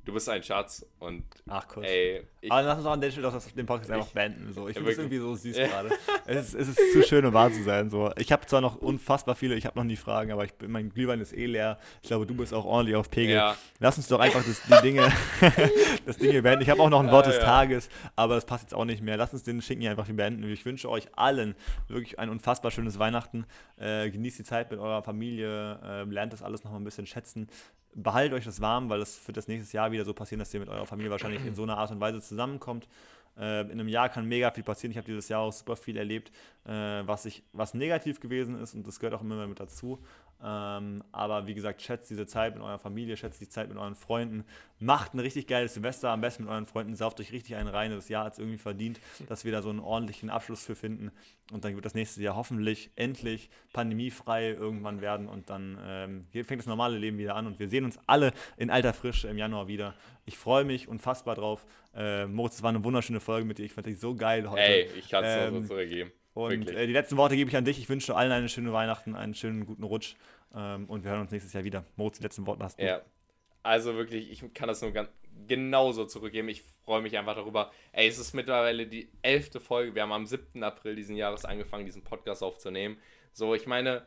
du 0.08 0.14
bist 0.14 0.28
ein 0.28 0.42
Schatz 0.42 0.84
und 0.98 1.22
Ach, 1.48 1.68
kurz. 1.68 1.86
ey, 1.86 2.26
ich, 2.40 2.50
Aber 2.50 2.62
lass 2.62 2.78
uns 2.78 2.86
auch 2.86 2.92
an 2.92 3.00
der 3.00 3.10
Stelle 3.10 3.30
das- 3.30 3.52
den 3.54 3.66
Podcast 3.66 3.90
einfach 3.90 4.06
Ich- 4.06 4.12
beenden. 4.14 4.52
So. 4.52 4.66
Ich 4.68 4.74
finde 4.74 4.90
es 4.90 4.98
irgendwie 4.98 5.18
so 5.18 5.34
süß 5.34 5.56
Ja. 5.56 5.66
gerade. 5.66 5.90
Es, 6.24 6.54
ist- 6.54 6.54
es 6.54 6.68
ist 6.78 6.92
zu 6.92 7.02
schön, 7.02 7.26
um 7.26 7.34
wahr 7.34 7.52
zu 7.52 7.62
sein. 7.62 7.90
So. 7.90 8.10
Ich 8.16 8.32
habe 8.32 8.46
zwar 8.46 8.60
noch 8.60 8.76
unfassbar 8.76 9.34
viele, 9.34 9.54
ich 9.54 9.66
habe 9.66 9.76
noch 9.78 9.84
nie 9.84 9.96
Fragen, 9.96 10.32
aber 10.32 10.44
ich 10.44 10.54
bin, 10.54 10.70
mein 10.70 10.88
Glühwein 10.90 11.20
ist 11.20 11.32
eh 11.34 11.46
leer. 11.46 11.78
Ich 12.02 12.08
glaube, 12.08 12.26
du 12.26 12.34
bist 12.34 12.54
auch 12.54 12.64
ordentlich 12.64 12.96
auf 12.96 13.10
Pegel. 13.10 13.34
ja, 13.34 13.56
Lass 13.80 13.96
uns 13.98 14.08
doch 14.08 14.18
einfach 14.20 14.42
das, 14.44 14.62
die 14.62 14.82
Dinge, 14.82 15.12
das 16.06 16.16
Ding 16.16 16.30
hier 16.30 16.42
beenden. 16.42 16.62
Ich 16.62 16.70
habe 16.70 16.80
auch 16.82 16.90
noch 16.90 17.00
ein 17.00 17.10
Wort 17.10 17.26
Ah, 17.26 17.28
des 17.30 17.36
ja. 17.38 17.44
Tages, 17.44 17.88
aber 18.16 18.34
das 18.36 18.46
passt 18.46 18.62
jetzt 18.64 18.74
auch 18.74 18.84
nicht 18.86 19.02
mehr. 19.02 19.16
Lass 19.16 19.32
uns 19.32 19.42
den 19.42 19.60
Schinken 19.60 19.82
hier 19.82 19.90
einfach 19.90 20.06
beenden. 20.08 20.42
Ich 20.50 20.64
wünsche 20.64 20.88
euch 20.90 21.06
allen 21.16 21.54
wirklich 21.88 22.18
ein 22.18 22.30
unfassbar 22.30 22.70
schönes 22.70 22.98
Weihnachten. 22.98 23.44
Äh, 23.76 24.10
genießt 24.10 24.38
die 24.38 24.44
Zeit 24.44 24.70
mit 24.70 24.80
eurer 24.80 25.02
Familie, 25.02 25.78
äh, 25.84 26.02
lernt 26.04 26.32
das 26.32 26.42
alles 26.42 26.64
noch 26.64 26.70
mal 26.72 26.78
ein 26.78 26.84
bisschen 26.84 27.06
schätzen. 27.06 27.48
Behaltet 27.94 28.34
euch 28.34 28.44
das 28.44 28.60
warm, 28.60 28.90
weil 28.90 29.00
das 29.00 29.26
wird 29.26 29.36
das 29.36 29.48
nächste 29.48 29.76
Jahr 29.76 29.90
wieder 29.90 30.04
so 30.04 30.14
passieren, 30.14 30.38
dass 30.38 30.52
ihr 30.54 30.60
mit 30.60 30.68
eurer 30.68 30.86
Familie 30.86 31.10
wahrscheinlich 31.10 31.44
in 31.44 31.54
so 31.54 31.62
einer 31.62 31.78
Art 31.78 31.90
und 31.90 32.00
Weise 32.00 32.20
zusammenkommt. 32.20 32.86
Äh, 33.38 33.62
in 33.62 33.72
einem 33.72 33.88
Jahr 33.88 34.08
kann 34.08 34.26
mega 34.26 34.50
viel 34.50 34.64
passieren. 34.64 34.90
Ich 34.90 34.96
habe 34.96 35.06
dieses 35.06 35.28
Jahr 35.28 35.40
auch 35.40 35.52
super 35.52 35.76
viel 35.76 35.96
erlebt, 35.96 36.30
äh, 36.64 36.70
was, 36.70 37.24
ich, 37.24 37.42
was 37.52 37.74
negativ 37.74 38.20
gewesen 38.20 38.60
ist 38.60 38.74
und 38.74 38.86
das 38.86 38.98
gehört 38.98 39.14
auch 39.14 39.22
immer 39.22 39.46
mit 39.46 39.60
dazu. 39.60 39.98
Ähm, 40.40 41.02
aber 41.10 41.48
wie 41.48 41.54
gesagt, 41.54 41.82
schätzt 41.82 42.10
diese 42.10 42.26
Zeit 42.26 42.54
mit 42.54 42.62
eurer 42.62 42.78
Familie, 42.78 43.16
schätzt 43.16 43.40
die 43.40 43.48
Zeit 43.48 43.68
mit 43.68 43.76
euren 43.76 43.96
Freunden. 43.96 44.44
Macht 44.78 45.14
ein 45.14 45.18
richtig 45.18 45.48
geiles 45.48 45.74
Silvester, 45.74 46.10
am 46.10 46.20
besten 46.20 46.44
mit 46.44 46.52
euren 46.52 46.66
Freunden. 46.66 46.94
Sauft 46.94 47.18
euch 47.20 47.32
richtig 47.32 47.56
einen 47.56 47.68
rein. 47.68 47.90
Das 47.90 48.08
Jahr 48.08 48.24
hat 48.26 48.34
es 48.34 48.38
irgendwie 48.38 48.58
verdient, 48.58 49.00
dass 49.28 49.44
wir 49.44 49.50
da 49.50 49.62
so 49.62 49.70
einen 49.70 49.80
ordentlichen 49.80 50.30
Abschluss 50.30 50.64
für 50.64 50.76
finden. 50.76 51.10
Und 51.50 51.64
dann 51.64 51.74
wird 51.74 51.84
das 51.84 51.94
nächste 51.94 52.22
Jahr 52.22 52.36
hoffentlich 52.36 52.90
endlich 52.94 53.50
pandemiefrei 53.72 54.50
irgendwann 54.50 55.00
werden. 55.00 55.26
Und 55.26 55.50
dann 55.50 55.76
ähm, 55.82 56.26
fängt 56.30 56.60
das 56.60 56.66
normale 56.66 56.98
Leben 56.98 57.18
wieder 57.18 57.34
an. 57.34 57.46
Und 57.48 57.58
wir 57.58 57.68
sehen 57.68 57.84
uns 57.84 57.98
alle 58.06 58.32
in 58.56 58.70
alter 58.70 58.92
Frische 58.92 59.26
im 59.26 59.38
Januar 59.38 59.66
wieder. 59.66 59.94
Ich 60.24 60.38
freue 60.38 60.64
mich 60.64 60.86
unfassbar 60.86 61.34
drauf. 61.34 61.66
Äh, 61.94 62.26
Moritz, 62.26 62.56
es 62.56 62.62
war 62.62 62.70
eine 62.70 62.82
wunderschöne 62.84 63.20
Folge 63.20 63.46
mit 63.46 63.58
dir. 63.58 63.64
Ich 63.64 63.72
fand 63.72 63.86
dich 63.86 63.98
so 63.98 64.14
geil 64.14 64.48
heute. 64.48 64.62
Ey, 64.62 64.88
ich 64.98 65.08
kann 65.08 65.24
es 65.24 65.36
ähm, 65.36 65.52
nur 65.52 65.62
so 65.62 65.68
zurückgeben. 65.68 66.12
Und 66.34 66.70
äh, 66.70 66.86
die 66.86 66.92
letzten 66.92 67.16
Worte 67.16 67.34
gebe 67.34 67.50
ich 67.50 67.56
an 67.56 67.64
dich. 67.64 67.78
Ich 67.78 67.88
wünsche 67.88 68.14
allen 68.14 68.30
eine 68.30 68.48
schöne 68.48 68.72
Weihnachten, 68.72 69.16
einen 69.16 69.34
schönen 69.34 69.66
guten 69.66 69.82
Rutsch. 69.82 70.14
Ähm, 70.54 70.86
und 70.86 71.02
wir 71.04 71.10
hören 71.10 71.22
uns 71.22 71.32
nächstes 71.32 71.52
Jahr 71.52 71.64
wieder. 71.64 71.84
Moritz, 71.96 72.18
die 72.18 72.22
letzten 72.22 72.46
Worte 72.46 72.62
hast 72.62 72.78
du. 72.78 72.84
Ja. 72.84 73.02
Also 73.62 73.96
wirklich, 73.96 74.30
ich 74.30 74.54
kann 74.54 74.68
das 74.68 74.80
nur 74.80 74.92
ganz 74.92 75.10
genauso 75.46 76.04
zurückgeben. 76.04 76.48
Ich 76.48 76.62
freue 76.84 77.02
mich 77.02 77.16
einfach 77.18 77.34
darüber. 77.34 77.72
Ey, 77.92 78.06
es 78.08 78.18
ist 78.18 78.34
mittlerweile 78.34 78.86
die 78.86 79.10
elfte 79.22 79.60
Folge. 79.60 79.94
Wir 79.94 80.02
haben 80.02 80.12
am 80.12 80.26
7. 80.26 80.62
April 80.62 80.94
diesen 80.94 81.16
Jahres 81.16 81.44
angefangen, 81.44 81.84
diesen 81.84 82.02
Podcast 82.02 82.42
aufzunehmen. 82.42 82.98
So, 83.32 83.54
ich 83.54 83.66
meine, 83.66 84.06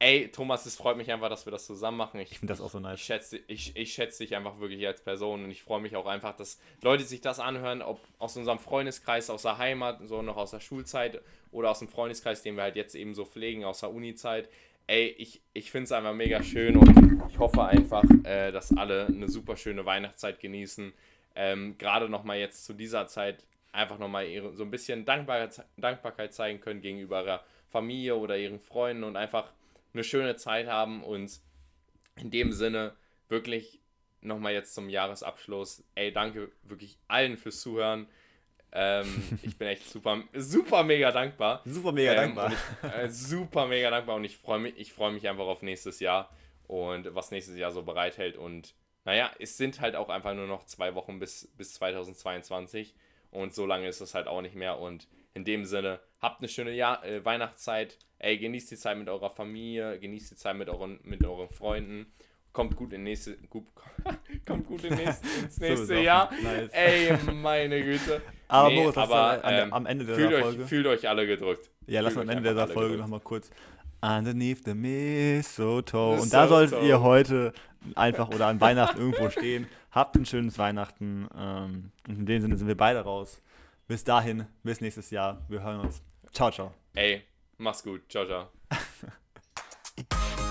ey, 0.00 0.28
Thomas, 0.28 0.66
es 0.66 0.76
freut 0.76 0.96
mich 0.96 1.12
einfach, 1.12 1.28
dass 1.28 1.46
wir 1.46 1.52
das 1.52 1.66
zusammen 1.66 1.98
machen. 1.98 2.18
Ich, 2.20 2.32
ich 2.32 2.38
finde 2.38 2.52
das 2.52 2.60
auch 2.60 2.70
so 2.70 2.80
nice. 2.80 2.98
Ich 2.98 3.04
schätze, 3.04 3.38
ich, 3.46 3.76
ich 3.76 3.92
schätze 3.92 4.24
dich 4.24 4.34
einfach 4.34 4.58
wirklich 4.58 4.84
als 4.86 5.02
Person 5.02 5.44
und 5.44 5.50
ich 5.50 5.62
freue 5.62 5.80
mich 5.80 5.94
auch 5.94 6.06
einfach, 6.06 6.34
dass 6.34 6.58
Leute 6.82 7.04
sich 7.04 7.20
das 7.20 7.38
anhören, 7.38 7.82
ob 7.82 8.00
aus 8.18 8.36
unserem 8.36 8.58
Freundeskreis, 8.58 9.30
aus 9.30 9.42
der 9.42 9.58
Heimat, 9.58 10.00
so 10.08 10.22
noch 10.22 10.38
aus 10.38 10.50
der 10.50 10.60
Schulzeit 10.60 11.20
oder 11.52 11.70
aus 11.70 11.78
dem 11.78 11.88
Freundeskreis, 11.88 12.42
den 12.42 12.56
wir 12.56 12.62
halt 12.62 12.76
jetzt 12.76 12.94
eben 12.94 13.14
so 13.14 13.24
pflegen, 13.24 13.64
aus 13.64 13.80
der 13.80 13.92
Uni-Zeit. 13.92 14.48
Ey, 14.86 15.08
ich, 15.18 15.42
ich 15.52 15.70
finde 15.70 15.84
es 15.84 15.92
einfach 15.92 16.14
mega 16.14 16.42
schön 16.42 16.76
und 16.76 17.30
ich 17.30 17.38
hoffe 17.38 17.62
einfach, 17.62 18.02
äh, 18.24 18.50
dass 18.50 18.76
alle 18.76 19.06
eine 19.06 19.28
super 19.28 19.56
schöne 19.56 19.84
Weihnachtszeit 19.84 20.40
genießen. 20.40 20.92
Ähm, 21.36 21.76
Gerade 21.78 22.08
nochmal 22.08 22.38
jetzt 22.38 22.64
zu 22.64 22.72
dieser 22.72 23.06
Zeit 23.06 23.44
einfach 23.70 23.98
nochmal 23.98 24.26
so 24.54 24.64
ein 24.64 24.70
bisschen 24.70 25.04
Dankbarkeit, 25.04 25.64
Dankbarkeit 25.76 26.32
zeigen 26.32 26.60
können 26.60 26.80
gegenüber 26.80 27.22
ihrer 27.22 27.44
Familie 27.68 28.16
oder 28.16 28.36
ihren 28.36 28.58
Freunden 28.58 29.04
und 29.04 29.16
einfach 29.16 29.52
eine 29.92 30.04
schöne 30.04 30.36
Zeit 30.36 30.66
haben 30.66 31.02
und 31.02 31.40
in 32.16 32.30
dem 32.30 32.52
Sinne 32.52 32.94
wirklich 33.28 33.80
nochmal 34.20 34.52
jetzt 34.52 34.74
zum 34.74 34.88
Jahresabschluss, 34.88 35.84
ey, 35.94 36.12
danke 36.12 36.50
wirklich 36.62 36.98
allen 37.08 37.36
fürs 37.36 37.60
Zuhören. 37.60 38.06
Ähm, 38.72 39.38
ich 39.42 39.56
bin 39.56 39.68
echt 39.68 39.88
super, 39.88 40.22
super 40.34 40.82
mega 40.84 41.10
dankbar. 41.12 41.62
Super 41.64 41.92
mega 41.92 42.12
ähm, 42.12 42.34
dankbar. 42.34 42.52
Ich, 42.82 42.94
äh, 42.94 43.08
super 43.08 43.66
mega 43.66 43.90
dankbar 43.90 44.16
und 44.16 44.24
ich 44.24 44.36
freue 44.36 44.60
mich, 44.60 44.74
ich 44.76 44.92
freue 44.92 45.12
mich 45.12 45.28
einfach 45.28 45.46
auf 45.46 45.62
nächstes 45.62 46.00
Jahr 46.00 46.30
und 46.66 47.14
was 47.14 47.30
nächstes 47.30 47.56
Jahr 47.56 47.72
so 47.72 47.82
bereithält. 47.82 48.36
Und 48.36 48.74
naja, 49.04 49.30
es 49.38 49.56
sind 49.56 49.80
halt 49.80 49.96
auch 49.96 50.08
einfach 50.08 50.34
nur 50.34 50.46
noch 50.46 50.64
zwei 50.64 50.94
Wochen 50.94 51.18
bis, 51.18 51.50
bis 51.56 51.74
2022 51.74 52.94
und 53.30 53.54
so 53.54 53.66
lange 53.66 53.88
ist 53.88 54.00
es 54.00 54.14
halt 54.14 54.26
auch 54.26 54.42
nicht 54.42 54.54
mehr. 54.54 54.78
Und 54.78 55.08
in 55.34 55.44
dem 55.44 55.64
Sinne, 55.64 56.00
habt 56.20 56.40
eine 56.40 56.48
schöne 56.48 56.72
Jahr, 56.72 57.04
äh, 57.04 57.24
Weihnachtszeit. 57.24 57.98
Ey, 58.18 58.38
genießt 58.38 58.70
die 58.70 58.76
Zeit 58.76 58.98
mit 58.98 59.08
eurer 59.08 59.30
Familie, 59.30 59.98
genießt 59.98 60.32
die 60.32 60.36
Zeit 60.36 60.56
mit 60.56 60.68
euren, 60.68 61.00
mit 61.02 61.24
euren 61.24 61.48
Freunden. 61.48 62.12
Kommt 62.52 62.76
gut, 62.76 62.92
in 62.92 63.04
nächste, 63.04 63.36
gut, 63.48 63.64
kommt 64.46 64.66
gut 64.66 64.84
in 64.84 64.94
nächste, 64.96 65.26
ins 65.42 65.58
nächste 65.58 65.86
so, 65.86 65.94
Jahr. 65.94 66.30
Nice. 66.42 66.70
Ey, 66.72 67.16
meine 67.32 67.82
Güte. 67.82 68.20
Aber, 68.48 68.68
nee, 68.68 68.82
Boris, 68.82 68.96
aber 68.96 69.42
ähm, 69.44 69.72
am 69.72 69.86
Ende 69.86 70.04
der 70.04 70.16
fühlt 70.16 70.32
Folge. 70.32 70.62
Euch, 70.62 70.68
fühlt 70.68 70.86
euch 70.88 71.08
alle 71.08 71.24
gedrückt. 71.24 71.70
Ja, 71.86 72.00
lass 72.00 72.16
uns 72.16 72.28
am 72.28 72.36
Ende 72.36 72.52
der 72.52 72.66
Folge 72.66 72.96
nochmal 72.96 73.20
kurz. 73.20 73.48
Underneath 74.00 74.64
the 74.64 74.74
mistletoe. 74.74 76.20
Und 76.20 76.32
da 76.32 76.48
solltet 76.48 76.82
ihr 76.82 77.00
heute 77.00 77.52
einfach 77.94 78.28
oder 78.28 78.48
an 78.48 78.60
Weihnachten 78.60 78.98
irgendwo 78.98 79.30
stehen. 79.30 79.68
Habt 79.92 80.16
ein 80.16 80.26
schönes 80.26 80.58
Weihnachten. 80.58 81.28
Ähm, 81.38 81.92
und 82.08 82.18
in 82.18 82.26
dem 82.26 82.42
Sinne 82.42 82.56
sind 82.56 82.66
wir 82.66 82.76
beide 82.76 83.00
raus. 83.00 83.40
Bis 83.90 84.04
dahin, 84.04 84.46
bis 84.62 84.80
nächstes 84.80 85.10
Jahr. 85.10 85.44
Wir 85.48 85.64
hören 85.64 85.80
uns. 85.80 86.00
Ciao, 86.30 86.48
ciao. 86.52 86.72
Ey, 86.94 87.24
mach's 87.58 87.82
gut. 87.82 88.02
Ciao, 88.08 88.24
ciao. 88.24 88.48